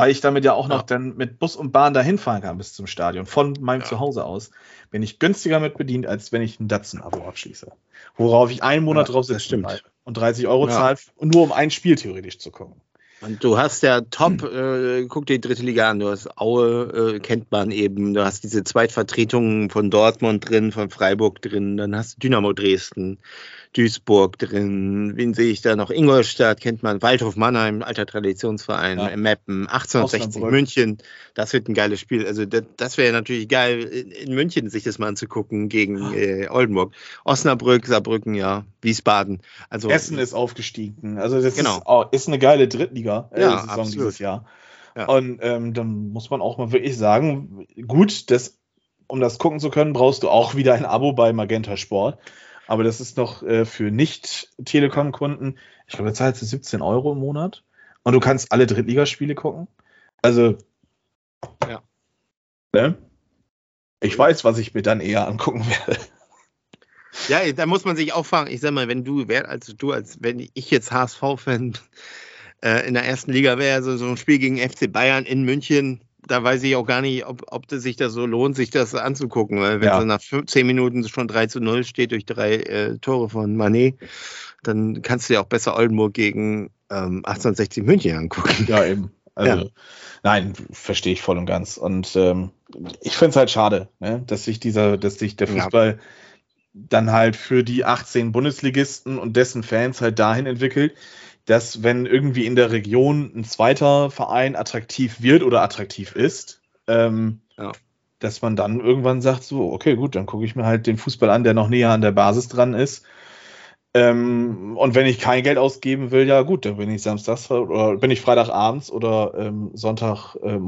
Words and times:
weil 0.00 0.10
ich 0.10 0.20
damit 0.20 0.44
ja 0.44 0.54
auch 0.54 0.68
noch 0.68 0.80
ja. 0.80 0.86
dann 0.86 1.16
mit 1.16 1.38
Bus 1.38 1.56
und 1.56 1.72
Bahn 1.72 1.94
dahin 1.94 2.18
fahren 2.18 2.42
kann 2.42 2.58
bis 2.58 2.72
zum 2.72 2.86
Stadion, 2.86 3.26
von 3.26 3.56
meinem 3.60 3.80
ja. 3.80 3.86
Zuhause 3.86 4.24
aus, 4.24 4.50
bin 4.90 5.02
ich 5.02 5.18
günstiger 5.18 5.60
mit 5.60 5.76
bedient, 5.76 6.06
als 6.06 6.32
wenn 6.32 6.42
ich 6.42 6.58
ein 6.58 6.68
Datsun-Abo 6.68 7.26
abschließe. 7.26 7.70
Worauf 8.16 8.50
ich 8.50 8.62
einen 8.62 8.84
Monat 8.84 9.08
ja, 9.08 9.12
drauf 9.14 9.26
sitze 9.26 9.62
und 10.04 10.16
30 10.16 10.46
Euro 10.46 10.68
ja. 10.68 10.74
zahle, 10.74 10.96
nur 11.20 11.42
um 11.42 11.52
ein 11.52 11.70
Spiel 11.70 11.96
theoretisch 11.96 12.38
zu 12.38 12.50
gucken. 12.50 12.80
Und 13.22 13.44
du 13.44 13.58
hast 13.58 13.82
ja 13.82 14.00
top, 14.00 14.40
hm. 14.42 15.02
äh, 15.02 15.06
guck 15.06 15.26
dir 15.26 15.34
die 15.34 15.46
dritte 15.46 15.62
Liga 15.62 15.90
an, 15.90 15.98
du 15.98 16.08
hast 16.08 16.38
Aue, 16.38 17.16
äh, 17.16 17.20
kennt 17.20 17.50
man 17.50 17.70
eben, 17.70 18.14
du 18.14 18.24
hast 18.24 18.42
diese 18.44 18.64
Zweitvertretungen 18.64 19.68
von 19.68 19.90
Dortmund 19.90 20.48
drin, 20.48 20.72
von 20.72 20.88
Freiburg 20.88 21.42
drin, 21.42 21.76
dann 21.76 21.94
hast 21.94 22.14
du 22.14 22.20
Dynamo 22.20 22.54
Dresden, 22.54 23.18
Duisburg 23.72 24.36
drin. 24.38 25.12
Wen 25.14 25.32
sehe 25.32 25.52
ich 25.52 25.62
da 25.62 25.76
noch? 25.76 25.90
Ingolstadt 25.90 26.60
kennt 26.60 26.82
man, 26.82 27.02
Waldhof 27.02 27.36
Mannheim, 27.36 27.82
alter 27.82 28.04
Traditionsverein, 28.04 28.98
ja. 28.98 29.16
Meppen, 29.16 29.68
1860 29.68 30.42
München. 30.42 30.98
Das 31.34 31.52
wird 31.52 31.68
ein 31.68 31.74
geiles 31.74 32.00
Spiel. 32.00 32.26
Also 32.26 32.46
das, 32.46 32.64
das 32.76 32.98
wäre 32.98 33.12
natürlich 33.12 33.48
geil, 33.48 33.82
in 33.82 34.34
München 34.34 34.68
sich 34.70 34.82
das 34.82 34.98
mal 34.98 35.06
anzugucken 35.06 35.68
gegen 35.68 36.12
äh, 36.14 36.48
Oldenburg. 36.50 36.94
Osnabrück, 37.24 37.86
Saarbrücken, 37.86 38.34
ja, 38.34 38.64
Wiesbaden. 38.82 39.40
Also 39.68 39.88
Essen 39.88 40.18
ist 40.18 40.34
aufgestiegen. 40.34 41.18
Also 41.18 41.40
das 41.40 41.54
genau. 41.54 42.08
ist, 42.10 42.22
ist 42.22 42.28
eine 42.28 42.40
geile 42.40 42.66
Drittliga-Saison 42.66 43.68
äh, 43.68 43.76
ja, 43.76 43.84
dieses 43.84 44.18
Jahr. 44.18 44.46
Ja. 44.96 45.06
Und 45.06 45.38
ähm, 45.42 45.74
dann 45.74 46.10
muss 46.10 46.30
man 46.30 46.40
auch 46.40 46.58
mal 46.58 46.72
wirklich 46.72 46.98
sagen, 46.98 47.66
gut, 47.86 48.32
das, 48.32 48.58
um 49.06 49.20
das 49.20 49.38
gucken 49.38 49.60
zu 49.60 49.70
können, 49.70 49.92
brauchst 49.92 50.24
du 50.24 50.28
auch 50.28 50.56
wieder 50.56 50.74
ein 50.74 50.84
Abo 50.84 51.12
bei 51.12 51.32
Magenta 51.32 51.76
Sport. 51.76 52.18
Aber 52.70 52.84
das 52.84 53.00
ist 53.00 53.16
noch 53.16 53.42
äh, 53.42 53.64
für 53.64 53.90
Nicht-Telekom-Kunden. 53.90 55.58
Ich 55.88 55.94
glaube, 55.94 56.10
da 56.10 56.14
zahlst 56.14 56.40
du 56.40 56.46
17 56.46 56.82
Euro 56.82 57.14
im 57.14 57.18
Monat. 57.18 57.64
Und 58.04 58.12
du 58.12 58.20
kannst 58.20 58.52
alle 58.52 58.68
Drittligaspiele 58.68 59.34
gucken. 59.34 59.66
Also, 60.22 60.56
ja. 61.68 61.82
Ne? 62.72 62.96
Ich 64.00 64.16
weiß, 64.16 64.44
was 64.44 64.56
ich 64.58 64.72
mir 64.72 64.82
dann 64.82 65.00
eher 65.00 65.26
angucken 65.26 65.66
werde. 65.66 66.00
Ja, 67.26 67.40
da 67.50 67.66
muss 67.66 67.84
man 67.84 67.96
sich 67.96 68.12
auch 68.12 68.24
fragen. 68.24 68.52
Ich 68.52 68.60
sag 68.60 68.70
mal, 68.70 68.86
wenn 68.86 69.02
du, 69.02 69.26
also 69.26 69.72
du, 69.72 69.90
als 69.90 70.18
wenn 70.20 70.38
ich 70.38 70.70
jetzt 70.70 70.92
HSV-Fan 70.92 71.76
äh, 72.62 72.86
in 72.86 72.94
der 72.94 73.04
ersten 73.04 73.32
Liga 73.32 73.58
wäre, 73.58 73.82
so, 73.82 73.96
so 73.96 74.06
ein 74.06 74.16
Spiel 74.16 74.38
gegen 74.38 74.58
FC 74.58 74.92
Bayern 74.92 75.24
in 75.24 75.42
München, 75.42 76.04
da 76.26 76.42
weiß 76.42 76.62
ich 76.62 76.76
auch 76.76 76.86
gar 76.86 77.00
nicht, 77.00 77.26
ob, 77.26 77.44
ob 77.48 77.66
das 77.68 77.82
sich 77.82 77.96
das 77.96 78.12
so 78.12 78.26
lohnt, 78.26 78.56
sich 78.56 78.70
das 78.70 78.94
anzugucken. 78.94 79.60
Weil 79.60 79.80
wenn 79.80 79.88
ja. 79.88 80.00
so 80.00 80.06
nach 80.06 80.20
10 80.20 80.66
Minuten 80.66 81.06
schon 81.08 81.28
3 81.28 81.46
zu 81.46 81.60
0 81.60 81.84
steht 81.84 82.12
durch 82.12 82.24
drei 82.24 82.56
äh, 82.56 82.98
Tore 82.98 83.28
von 83.28 83.56
Manet, 83.56 83.96
dann 84.62 85.02
kannst 85.02 85.28
du 85.28 85.34
ja 85.34 85.40
auch 85.40 85.46
besser 85.46 85.76
Oldenburg 85.76 86.14
gegen 86.14 86.70
ähm, 86.90 87.22
1860 87.24 87.84
München 87.84 88.16
angucken. 88.16 88.66
Ja, 88.68 88.84
eben. 88.84 89.10
Also, 89.34 89.64
ja. 89.64 89.70
nein, 90.22 90.52
verstehe 90.70 91.12
ich 91.12 91.22
voll 91.22 91.38
und 91.38 91.46
ganz. 91.46 91.76
Und 91.76 92.14
ähm, 92.16 92.50
ich 93.00 93.16
finde 93.16 93.30
es 93.30 93.36
halt 93.36 93.50
schade, 93.50 93.88
ne, 93.98 94.22
dass 94.26 94.44
sich 94.44 94.60
dieser, 94.60 94.98
dass 94.98 95.14
sich 95.14 95.36
der 95.36 95.48
Fußball 95.48 95.98
ja. 95.98 95.98
dann 96.74 97.12
halt 97.12 97.36
für 97.36 97.64
die 97.64 97.84
18 97.84 98.32
Bundesligisten 98.32 99.18
und 99.18 99.36
dessen 99.36 99.62
Fans 99.62 100.00
halt 100.00 100.18
dahin 100.18 100.46
entwickelt, 100.46 100.94
dass 101.50 101.82
wenn 101.82 102.06
irgendwie 102.06 102.46
in 102.46 102.54
der 102.54 102.70
Region 102.70 103.32
ein 103.34 103.42
zweiter 103.42 104.10
Verein 104.12 104.54
attraktiv 104.54 105.20
wird 105.20 105.42
oder 105.42 105.62
attraktiv 105.62 106.14
ist, 106.14 106.60
ähm, 106.86 107.40
ja. 107.58 107.72
dass 108.20 108.40
man 108.40 108.54
dann 108.54 108.78
irgendwann 108.78 109.20
sagt, 109.20 109.42
so, 109.42 109.72
okay, 109.72 109.96
gut, 109.96 110.14
dann 110.14 110.26
gucke 110.26 110.44
ich 110.44 110.54
mir 110.54 110.64
halt 110.64 110.86
den 110.86 110.96
Fußball 110.96 111.28
an, 111.28 111.42
der 111.42 111.54
noch 111.54 111.68
näher 111.68 111.90
an 111.90 112.02
der 112.02 112.12
Basis 112.12 112.46
dran 112.46 112.72
ist. 112.72 113.04
Ähm, 113.94 114.76
und 114.76 114.94
wenn 114.94 115.06
ich 115.06 115.18
kein 115.18 115.42
Geld 115.42 115.58
ausgeben 115.58 116.12
will, 116.12 116.28
ja 116.28 116.42
gut, 116.42 116.64
dann 116.64 116.76
bin 116.76 116.88
ich 116.88 117.02
samstags 117.02 117.50
oder 117.50 117.96
bin 117.96 118.12
ich 118.12 118.20
Freitagabends 118.20 118.88
oder 118.92 119.32
ähm, 119.36 119.72
Sonntag 119.74 120.36
äh, 120.44 120.60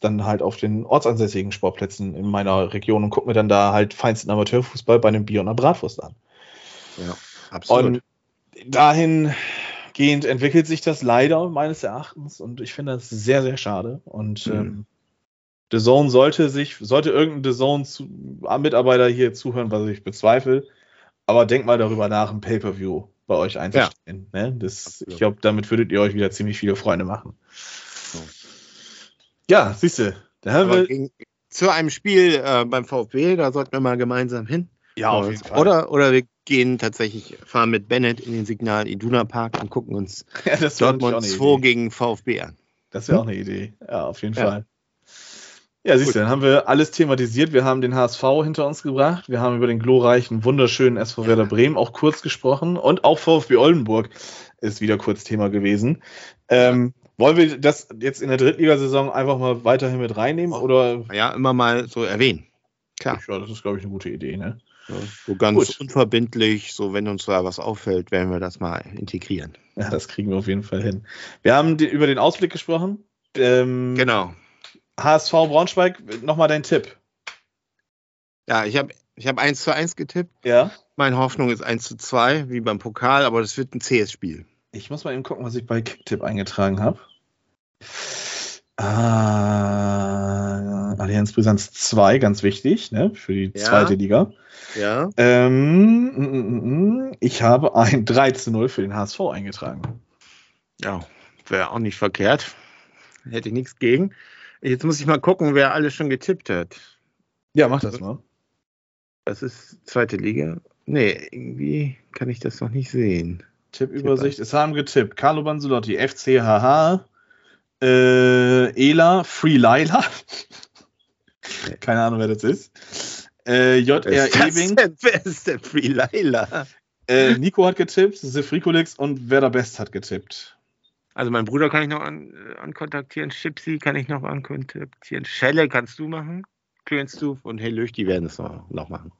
dann 0.00 0.24
halt 0.24 0.40
auf 0.40 0.56
den 0.56 0.86
ortsansässigen 0.86 1.52
Sportplätzen 1.52 2.14
in 2.14 2.26
meiner 2.26 2.72
Region 2.72 3.04
und 3.04 3.10
gucke 3.10 3.26
mir 3.26 3.34
dann 3.34 3.50
da 3.50 3.74
halt 3.74 3.92
feinsten 3.92 4.30
Amateurfußball 4.30 5.00
bei 5.00 5.08
einem 5.08 5.26
Bier 5.26 5.42
und 5.42 5.48
einer 5.48 5.54
Bratwurst 5.54 6.02
an. 6.02 6.14
Ja, 6.96 7.14
absolut. 7.50 7.84
Und 7.84 8.02
dahin 8.66 9.34
gehend 9.94 10.24
entwickelt 10.24 10.66
sich 10.66 10.82
das 10.82 11.02
leider 11.02 11.48
meines 11.48 11.82
Erachtens 11.82 12.40
und 12.40 12.60
ich 12.60 12.74
finde 12.74 12.92
das 12.92 13.08
sehr, 13.08 13.42
sehr 13.42 13.56
schade. 13.56 14.02
Und 14.04 14.46
mhm. 14.46 14.52
ähm, 14.52 14.86
The 15.72 15.78
Zone 15.78 16.10
sollte 16.10 16.50
sich, 16.50 16.76
sollte 16.78 17.10
irgendein 17.10 17.52
The 17.52 17.58
Zone-Mitarbeiter 17.58 19.08
hier 19.08 19.32
zuhören, 19.32 19.70
was 19.70 19.88
ich 19.88 20.04
bezweifle, 20.04 20.66
aber 21.26 21.46
denkt 21.46 21.66
mal 21.66 21.78
darüber 21.78 22.08
nach, 22.08 22.30
ein 22.30 22.40
Pay-Per-View 22.40 23.08
bei 23.26 23.36
euch 23.36 23.58
einzustellen. 23.58 24.26
Ja. 24.34 24.42
Ne? 24.42 24.56
Das, 24.58 25.02
ich 25.06 25.16
glaube, 25.16 25.38
damit 25.40 25.70
würdet 25.70 25.90
ihr 25.90 26.00
euch 26.02 26.12
wieder 26.12 26.30
ziemlich 26.30 26.58
viele 26.58 26.76
Freunde 26.76 27.06
machen. 27.06 27.38
So. 27.50 28.18
Ja, 29.48 29.72
siehst 29.72 30.00
du, 30.00 30.14
da 30.42 30.52
haben 30.52 30.70
wir. 30.70 30.86
Gegen, 30.86 31.10
zu 31.48 31.70
einem 31.70 31.90
Spiel 31.90 32.42
äh, 32.44 32.64
beim 32.64 32.84
VfB, 32.84 33.36
da 33.36 33.52
sollten 33.52 33.72
wir 33.72 33.80
mal 33.80 33.96
gemeinsam 33.96 34.46
hin. 34.46 34.68
Ja, 34.96 35.10
auf 35.10 35.30
jeden 35.30 35.42
Fall. 35.42 35.58
Oder, 35.58 35.90
oder 35.90 36.12
wir 36.12 36.24
gehen 36.44 36.78
tatsächlich, 36.78 37.38
fahren 37.44 37.70
mit 37.70 37.88
Bennett 37.88 38.20
in 38.20 38.32
den 38.32 38.46
Signal 38.46 38.86
Iduna 38.88 39.24
Park 39.24 39.60
und 39.60 39.70
gucken 39.70 39.94
uns 39.94 40.26
ja, 40.44 40.56
Dortmund 40.56 41.22
2 41.22 41.60
gegen 41.60 41.90
VfB 41.90 42.40
an. 42.40 42.56
Das 42.90 43.08
wäre 43.08 43.20
auch 43.20 43.26
eine 43.26 43.34
Idee. 43.34 43.72
Ja, 43.88 44.06
auf 44.06 44.22
jeden 44.22 44.34
ja. 44.34 44.44
Fall. 44.44 44.66
Ja, 45.86 45.98
siehst 45.98 46.14
du, 46.14 46.20
dann 46.20 46.28
haben 46.28 46.40
wir 46.40 46.66
alles 46.66 46.92
thematisiert. 46.92 47.52
Wir 47.52 47.64
haben 47.64 47.82
den 47.82 47.94
HSV 47.94 48.22
hinter 48.42 48.66
uns 48.66 48.82
gebracht. 48.82 49.28
Wir 49.28 49.40
haben 49.40 49.56
über 49.56 49.66
den 49.66 49.78
glorreichen, 49.78 50.42
wunderschönen 50.42 50.96
SV 50.96 51.26
Werder 51.26 51.44
Bremen 51.44 51.76
auch 51.76 51.92
kurz 51.92 52.22
gesprochen. 52.22 52.78
Und 52.78 53.04
auch 53.04 53.18
VfB 53.18 53.56
Oldenburg 53.56 54.08
ist 54.62 54.80
wieder 54.80 54.96
kurz 54.96 55.24
Thema 55.24 55.50
gewesen. 55.50 56.02
Ähm, 56.48 56.94
wollen 57.18 57.36
wir 57.36 57.58
das 57.58 57.88
jetzt 58.00 58.22
in 58.22 58.28
der 58.28 58.38
Drittligasaison 58.38 59.10
einfach 59.10 59.38
mal 59.38 59.62
weiterhin 59.64 60.00
mit 60.00 60.16
reinnehmen? 60.16 60.58
Oder? 60.58 61.04
Ja, 61.12 61.30
immer 61.32 61.52
mal 61.52 61.86
so 61.86 62.02
erwähnen. 62.02 62.46
Klar. 62.98 63.20
Ja, 63.28 63.38
das 63.38 63.50
ist, 63.50 63.60
glaube 63.60 63.76
ich, 63.76 63.84
eine 63.84 63.92
gute 63.92 64.08
Idee, 64.08 64.38
ne? 64.38 64.58
So 64.88 65.34
ganz 65.36 65.68
Gut. 65.68 65.80
unverbindlich, 65.80 66.74
so 66.74 66.92
wenn 66.92 67.08
uns 67.08 67.24
da 67.24 67.44
was 67.44 67.58
auffällt, 67.58 68.10
werden 68.10 68.30
wir 68.30 68.40
das 68.40 68.60
mal 68.60 68.84
integrieren. 68.96 69.56
Ja, 69.76 69.88
das 69.90 70.08
kriegen 70.08 70.30
wir 70.30 70.36
auf 70.36 70.46
jeden 70.46 70.62
Fall 70.62 70.82
hin. 70.82 71.06
Wir 71.42 71.54
haben 71.54 71.76
die, 71.76 71.86
über 71.86 72.06
den 72.06 72.18
Ausblick 72.18 72.52
gesprochen. 72.52 73.02
Ähm, 73.36 73.94
genau. 73.96 74.34
HSV 75.00 75.32
Braunschweig, 75.32 76.22
nochmal 76.22 76.48
dein 76.48 76.62
Tipp. 76.62 76.96
Ja, 78.48 78.64
ich 78.64 78.76
habe 78.76 78.92
ich 79.16 79.26
hab 79.26 79.38
1 79.38 79.62
zu 79.62 79.74
1 79.74 79.96
getippt. 79.96 80.44
Ja. 80.44 80.70
Meine 80.96 81.16
Hoffnung 81.16 81.50
ist 81.50 81.62
1 81.62 81.84
zu 81.84 81.96
2, 81.96 82.50
wie 82.50 82.60
beim 82.60 82.78
Pokal, 82.78 83.24
aber 83.24 83.40
das 83.40 83.56
wird 83.56 83.74
ein 83.74 83.80
CS-Spiel. 83.80 84.46
Ich 84.72 84.90
muss 84.90 85.04
mal 85.04 85.14
eben 85.14 85.22
gucken, 85.22 85.44
was 85.44 85.54
ich 85.54 85.66
bei 85.66 85.82
Kicktipp 85.82 86.22
eingetragen 86.22 86.80
habe. 86.80 86.98
Ah, 88.76 90.54
Allianz 90.98 91.32
Brisanz 91.32 91.72
2, 91.72 92.18
ganz 92.18 92.42
wichtig, 92.42 92.90
ne, 92.92 93.10
für 93.14 93.32
die 93.32 93.52
ja. 93.54 93.64
zweite 93.64 93.94
Liga. 93.94 94.32
Ja. 94.74 95.10
Ähm, 95.16 96.06
mm, 96.06 96.20
mm, 96.20 97.08
mm, 97.08 97.12
ich 97.20 97.42
habe 97.42 97.76
ein 97.76 98.04
3 98.06 98.32
zu 98.32 98.50
0 98.50 98.68
für 98.68 98.82
den 98.82 98.94
HSV 98.94 99.20
eingetragen. 99.20 100.00
Ja, 100.80 101.00
wäre 101.46 101.70
auch 101.70 101.78
nicht 101.78 101.96
verkehrt. 101.96 102.56
Hätte 103.28 103.48
ich 103.48 103.54
nichts 103.54 103.78
gegen. 103.78 104.12
Jetzt 104.60 104.84
muss 104.84 104.98
ich 105.00 105.06
mal 105.06 105.20
gucken, 105.20 105.54
wer 105.54 105.72
alles 105.72 105.94
schon 105.94 106.10
getippt 106.10 106.50
hat. 106.50 106.76
Ja, 107.54 107.68
mach 107.68 107.80
das 107.80 108.00
mal. 108.00 108.18
Das 109.24 109.42
ist 109.42 109.86
zweite 109.86 110.16
Liga. 110.16 110.60
Nee, 110.86 111.28
irgendwie 111.30 111.96
kann 112.12 112.28
ich 112.28 112.40
das 112.40 112.60
noch 112.60 112.70
nicht 112.70 112.90
sehen. 112.90 113.42
Tippübersicht. 113.72 114.38
Es 114.38 114.52
haben 114.52 114.74
getippt 114.74 115.16
Carlo 115.16 115.42
Banzulotti, 115.42 115.96
FCHH, 115.96 117.04
äh, 117.84 118.90
Ela, 118.90 119.24
Free 119.24 119.56
Lila. 119.56 120.04
Keine 121.80 122.02
Ahnung, 122.02 122.20
wer 122.20 122.28
das 122.28 122.44
ist. 122.44 123.28
Äh, 123.46 123.78
JR 123.78 124.06
Ewing. 124.06 124.76
Wer 125.00 125.26
ist 125.26 125.46
der 125.46 125.58
Free 125.58 125.88
Lila? 125.88 126.66
Äh, 127.06 127.36
Nico 127.38 127.66
hat 127.66 127.76
getippt, 127.76 128.16
Sefrikolix 128.16 128.94
und 128.94 129.28
Werder 129.28 129.50
Best 129.50 129.78
hat 129.78 129.92
getippt. 129.92 130.56
Also 131.12 131.30
mein 131.30 131.44
Bruder 131.44 131.68
kann 131.68 131.82
ich 131.82 131.88
noch 131.88 132.00
an, 132.00 132.32
äh, 132.32 132.58
ankontaktieren, 132.58 133.30
Chipsy 133.30 133.78
kann 133.78 133.94
ich 133.94 134.08
noch 134.08 134.24
ankontaktieren, 134.24 135.24
Schelle 135.24 135.68
kannst 135.68 135.98
du 135.98 136.08
machen, 136.08 136.44
Clearance 136.86 137.38
und 137.42 137.58
Hey 137.58 137.70
Löch, 137.70 137.92
die 137.92 138.06
werden 138.06 138.26
es 138.26 138.38
noch, 138.38 138.68
noch 138.70 138.88
machen. 138.88 139.12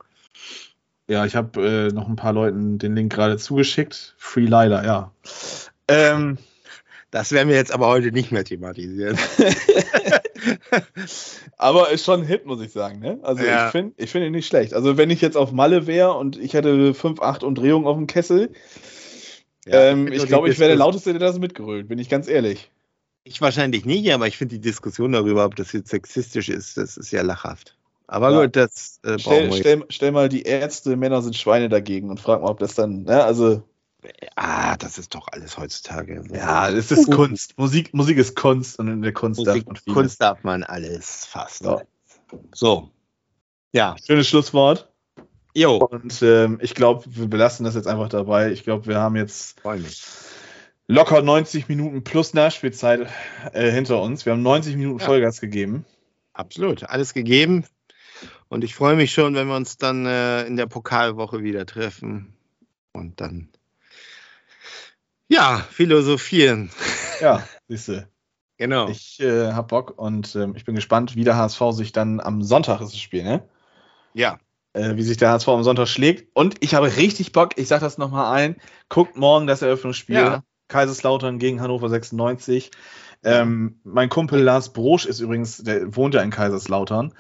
Ja, 1.07 1.27
ich 1.27 1.37
habe 1.37 1.89
äh, 1.91 1.93
noch 1.93 2.09
ein 2.09 2.17
paar 2.17 2.33
Leuten 2.33 2.79
den 2.79 2.97
Link 2.97 3.13
gerade 3.13 3.37
zugeschickt. 3.37 4.15
Free 4.17 4.47
Lila, 4.47 4.85
ja. 4.85 5.13
Ähm, 5.87 6.39
das 7.15 7.31
werden 7.31 7.49
wir 7.49 7.55
jetzt 7.55 7.73
aber 7.73 7.87
heute 7.87 8.11
nicht 8.11 8.33
mehr 8.33 8.43
thematisieren. 8.43 9.17
aber 11.57 11.91
ist 11.91 12.05
schon 12.05 12.23
ein 12.23 12.27
Hit, 12.27 12.45
muss 12.45 12.61
ich 12.61 12.73
sagen. 12.73 12.99
Ne? 12.99 13.21
Also 13.23 13.45
ja. 13.45 13.67
ich 13.67 13.71
finde 13.71 13.95
ich 13.99 14.11
find 14.11 14.27
ihn 14.27 14.33
nicht 14.33 14.49
schlecht. 14.49 14.75
Also 14.75 14.97
wenn 14.97 15.11
ich 15.11 15.21
jetzt 15.21 15.37
auf 15.37 15.53
Malle 15.53 15.87
wäre 15.87 16.15
und 16.15 16.37
ich 16.37 16.55
hätte 16.55 16.93
5, 16.93 17.23
8 17.23 17.45
Umdrehungen 17.45 17.87
auf 17.87 17.97
dem 17.97 18.09
Kessel, 18.09 18.51
ja, 19.65 19.91
ähm, 19.91 20.11
ich 20.11 20.27
glaube, 20.27 20.51
ich 20.51 20.59
wäre 20.59 20.71
der 20.71 20.77
Lauteste, 20.77 21.13
der 21.13 21.21
das 21.21 21.39
mitgerühlt, 21.39 21.87
bin 21.87 22.01
ich 22.01 22.09
ganz 22.09 22.27
ehrlich. 22.27 22.73
Ich 23.23 23.41
wahrscheinlich 23.41 23.85
nicht, 23.85 24.13
aber 24.13 24.27
ich 24.27 24.37
finde 24.37 24.57
die 24.57 24.61
Diskussion 24.61 25.13
darüber, 25.13 25.45
ob 25.45 25.55
das 25.55 25.73
jetzt 25.73 25.91
sexistisch 25.91 26.49
ist, 26.49 26.77
das 26.77 26.97
ist 26.97 27.13
ja 27.13 27.23
lachhaft. 27.23 27.77
Aber 28.09 28.33
ja. 28.33 28.43
gut, 28.43 28.57
das 28.57 28.99
äh, 29.05 29.21
stell, 29.21 29.53
stell, 29.53 29.85
stell, 29.89 30.11
mal 30.11 30.29
die 30.29 30.43
Ärzte, 30.43 30.97
Männer 30.97 31.23
sind 31.23 31.37
Schweine 31.37 31.69
dagegen 31.69 32.11
und 32.11 32.19
frag 32.19 32.43
mal, 32.43 32.51
ob 32.51 32.59
das 32.59 32.75
dann, 32.75 33.05
ne, 33.05 33.23
also. 33.23 33.63
Ah, 34.37 34.77
das 34.77 34.99
ist 34.99 35.15
doch 35.15 35.29
alles 35.29 35.57
heutzutage. 35.57 36.23
Ja, 36.33 36.69
es 36.69 36.91
ist 36.91 37.11
Kunst. 37.11 37.57
Musik, 37.59 37.95
Musik 37.95 38.19
ist 38.19 38.37
Kunst 38.37 38.79
und 38.79 38.89
in 38.89 39.03
der 39.03 39.13
Kunst 39.13 39.39
Musik, 39.39 39.67
darf 39.67 39.87
man 39.87 39.95
Kunst 39.95 40.21
darf 40.21 40.45
man 40.45 40.63
alles 40.63 41.25
fast. 41.27 41.63
Ja. 41.63 41.83
So. 42.53 42.91
Ja. 43.73 43.97
Schönes 44.05 44.29
Schlusswort. 44.29 44.91
Jo. 45.55 45.77
Und 45.77 46.21
ähm, 46.23 46.59
ich 46.61 46.75
glaube, 46.75 47.05
wir 47.07 47.29
belassen 47.29 47.65
das 47.65 47.75
jetzt 47.75 47.87
einfach 47.87 48.09
dabei. 48.09 48.51
Ich 48.51 48.65
glaube, 48.65 48.87
wir 48.87 48.99
haben 48.99 49.17
jetzt 49.17 49.63
locker 50.87 51.23
90 51.23 51.69
Minuten 51.69 52.05
plus 52.05 52.35
Nachspielzeit 52.35 53.09
äh, 53.53 53.71
hinter 53.71 54.03
uns. 54.03 54.27
Wir 54.27 54.33
haben 54.33 54.43
90 54.43 54.77
Minuten 54.77 55.01
ja. 55.01 55.07
Vollgas 55.07 55.41
gegeben. 55.41 55.85
Absolut, 56.33 56.85
alles 56.85 57.15
gegeben. 57.15 57.65
Und 58.49 58.65
ich 58.65 58.75
freue 58.75 58.97
mich 58.97 59.13
schon, 59.13 59.35
wenn 59.35 59.49
wir 59.49 59.57
uns 59.57 59.79
dann 59.79 60.07
äh, 60.07 60.45
in 60.45 60.57
der 60.57 60.67
Pokalwoche 60.67 61.43
wieder 61.43 61.67
treffen 61.67 62.35
und 62.93 63.21
dann 63.21 63.49
ja, 65.29 65.65
philosophieren. 65.71 66.71
Ja, 67.21 67.43
siehst 67.69 67.89
du. 67.89 68.09
Genau. 68.57 68.89
Ich 68.89 69.21
äh, 69.21 69.53
habe 69.53 69.67
Bock 69.67 69.99
und 69.99 70.35
äh, 70.35 70.49
ich 70.55 70.65
bin 70.65 70.75
gespannt, 70.75 71.17
wie 71.17 71.25
der 71.25 71.37
HSV 71.37 71.61
sich 71.71 71.93
dann 71.93 72.21
am 72.21 72.43
Sonntag 72.43 72.81
ist 72.81 72.93
das 72.93 73.01
Spiel, 73.01 73.25
ne? 73.25 73.49
Ja. 74.15 74.39
Äh, 74.73 74.97
wie 74.97 75.03
sich 75.03 75.17
der 75.17 75.31
HSV 75.31 75.49
am 75.49 75.65
Sonntag 75.65 75.89
schlägt. 75.89 76.35
Und 76.35 76.57
ich 76.61 76.75
habe 76.75 76.97
richtig 76.97 77.33
Bock, 77.33 77.59
ich 77.59 77.69
sage 77.69 77.85
das 77.85 77.99
nochmal 77.99 78.33
ein, 78.35 78.57
guckt 78.89 79.17
morgen 79.17 79.47
das 79.47 79.63
Eröffnungsspiel. 79.63 80.17
Ja. 80.17 80.43
Kaiserslautern 80.69 81.39
gegen 81.39 81.61
Hannover 81.61 81.89
96. 81.89 82.71
Ähm, 83.23 83.81
mein 83.85 84.09
Kumpel 84.09 84.41
Lars 84.41 84.73
Brosch 84.73 85.07
ist 85.07 85.21
übrigens, 85.21 85.59
der 85.59 85.95
wohnt 85.97 86.15
ja 86.15 86.23
in 86.23 86.31
Kaiserslautern. 86.31 87.15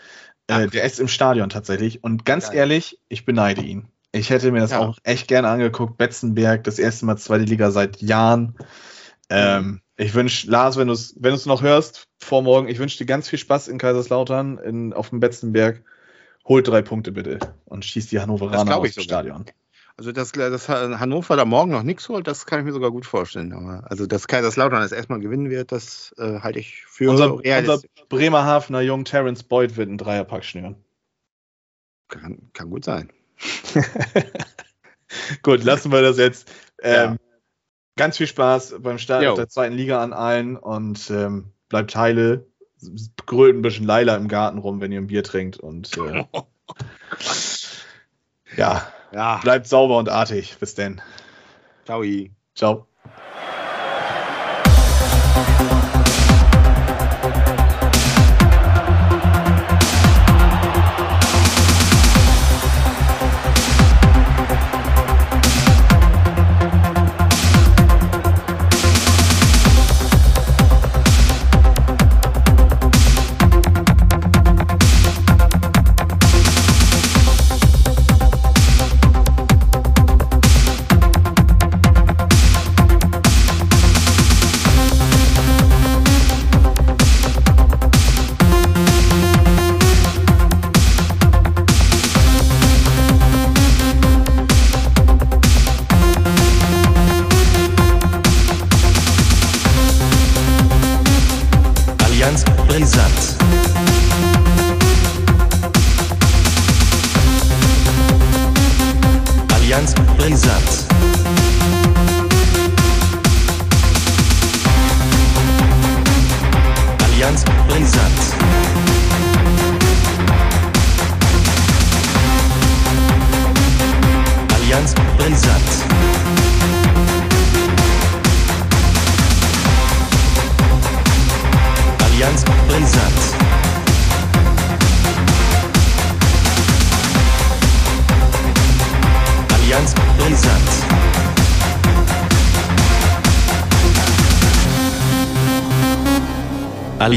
Äh, 0.46 0.68
der 0.68 0.84
ist 0.84 1.00
im 1.00 1.08
Stadion 1.08 1.48
tatsächlich. 1.48 2.04
Und 2.04 2.24
ganz 2.24 2.48
Geil. 2.48 2.56
ehrlich, 2.58 3.00
ich 3.08 3.24
beneide 3.24 3.62
ihn. 3.62 3.88
Ich 4.14 4.30
hätte 4.30 4.52
mir 4.52 4.60
das 4.60 4.70
ja. 4.70 4.78
auch 4.78 4.96
echt 5.02 5.26
gerne 5.26 5.48
angeguckt. 5.48 5.98
Betzenberg, 5.98 6.62
das 6.62 6.78
erste 6.78 7.04
Mal 7.04 7.16
zweite 7.16 7.44
Liga 7.44 7.72
seit 7.72 8.00
Jahren. 8.00 8.54
Ähm, 9.28 9.80
ich 9.96 10.14
wünsche, 10.14 10.48
Lars, 10.48 10.76
wenn 10.76 10.86
du 10.86 10.92
es 10.92 11.16
wenn 11.18 11.36
noch 11.46 11.62
hörst, 11.62 12.06
vor 12.20 12.42
morgen, 12.42 12.68
ich 12.68 12.78
wünsche 12.78 12.96
dir 12.96 13.06
ganz 13.06 13.28
viel 13.28 13.40
Spaß 13.40 13.66
in 13.66 13.78
Kaiserslautern, 13.78 14.58
in, 14.58 14.92
auf 14.92 15.10
dem 15.10 15.18
Betzenberg. 15.18 15.82
Holt 16.46 16.68
drei 16.68 16.82
Punkte 16.82 17.10
bitte 17.10 17.38
und 17.64 17.84
schießt 17.84 18.12
die 18.12 18.20
Hannoveraner 18.20 18.76
aus 18.76 18.92
dem 18.92 19.02
Stadion. 19.02 19.46
Also, 19.96 20.12
dass, 20.12 20.30
dass 20.32 20.68
Hannover 20.68 21.36
da 21.36 21.44
morgen 21.44 21.72
noch 21.72 21.82
nichts 21.82 22.08
holt, 22.08 22.28
das 22.28 22.46
kann 22.46 22.60
ich 22.60 22.66
mir 22.66 22.72
sogar 22.72 22.90
gut 22.90 23.06
vorstellen. 23.06 23.52
Aber 23.52 23.90
also, 23.90 24.06
dass 24.06 24.28
Kaiserslautern 24.28 24.82
das 24.82 24.92
erstmal 24.92 25.20
gewinnen 25.20 25.50
wird, 25.50 25.72
das 25.72 26.14
äh, 26.18 26.40
halte 26.40 26.58
ich 26.60 26.84
für 26.86 27.10
unser, 27.10 27.34
unser 27.34 27.80
Bremerhavener 28.08 28.82
Jung 28.82 29.04
Terence 29.04 29.42
Boyd 29.42 29.76
wird 29.76 29.88
einen 29.88 29.98
Dreierpack 29.98 30.44
schnüren. 30.44 30.76
Kann, 32.08 32.50
kann 32.52 32.70
gut 32.70 32.84
sein. 32.84 33.10
gut, 35.42 35.64
lassen 35.64 35.92
wir 35.92 36.02
das 36.02 36.18
jetzt. 36.18 36.50
Ähm, 36.82 36.94
ja. 36.94 37.16
Ganz 37.96 38.16
viel 38.16 38.26
Spaß 38.26 38.76
beim 38.80 38.98
Start 38.98 39.22
jo. 39.22 39.36
der 39.36 39.48
zweiten 39.48 39.74
Liga 39.74 40.02
an 40.02 40.12
allen 40.12 40.56
und 40.56 41.10
ähm, 41.10 41.52
bleibt 41.68 41.94
heile. 41.94 42.46
Grölt 43.26 43.56
ein 43.56 43.62
bisschen 43.62 43.86
Leila 43.86 44.16
im 44.16 44.28
Garten 44.28 44.58
rum, 44.58 44.80
wenn 44.80 44.92
ihr 44.92 45.00
ein 45.00 45.06
Bier 45.06 45.22
trinkt 45.22 45.58
und 45.58 45.96
äh, 45.96 46.24
ja. 48.56 48.88
Ja. 49.12 49.38
Bleibt 49.42 49.68
sauber 49.68 49.98
und 49.98 50.08
artig. 50.08 50.56
Bis 50.58 50.74
denn. 50.74 51.00
Ciao. 51.84 52.02
Ciao. 52.54 52.86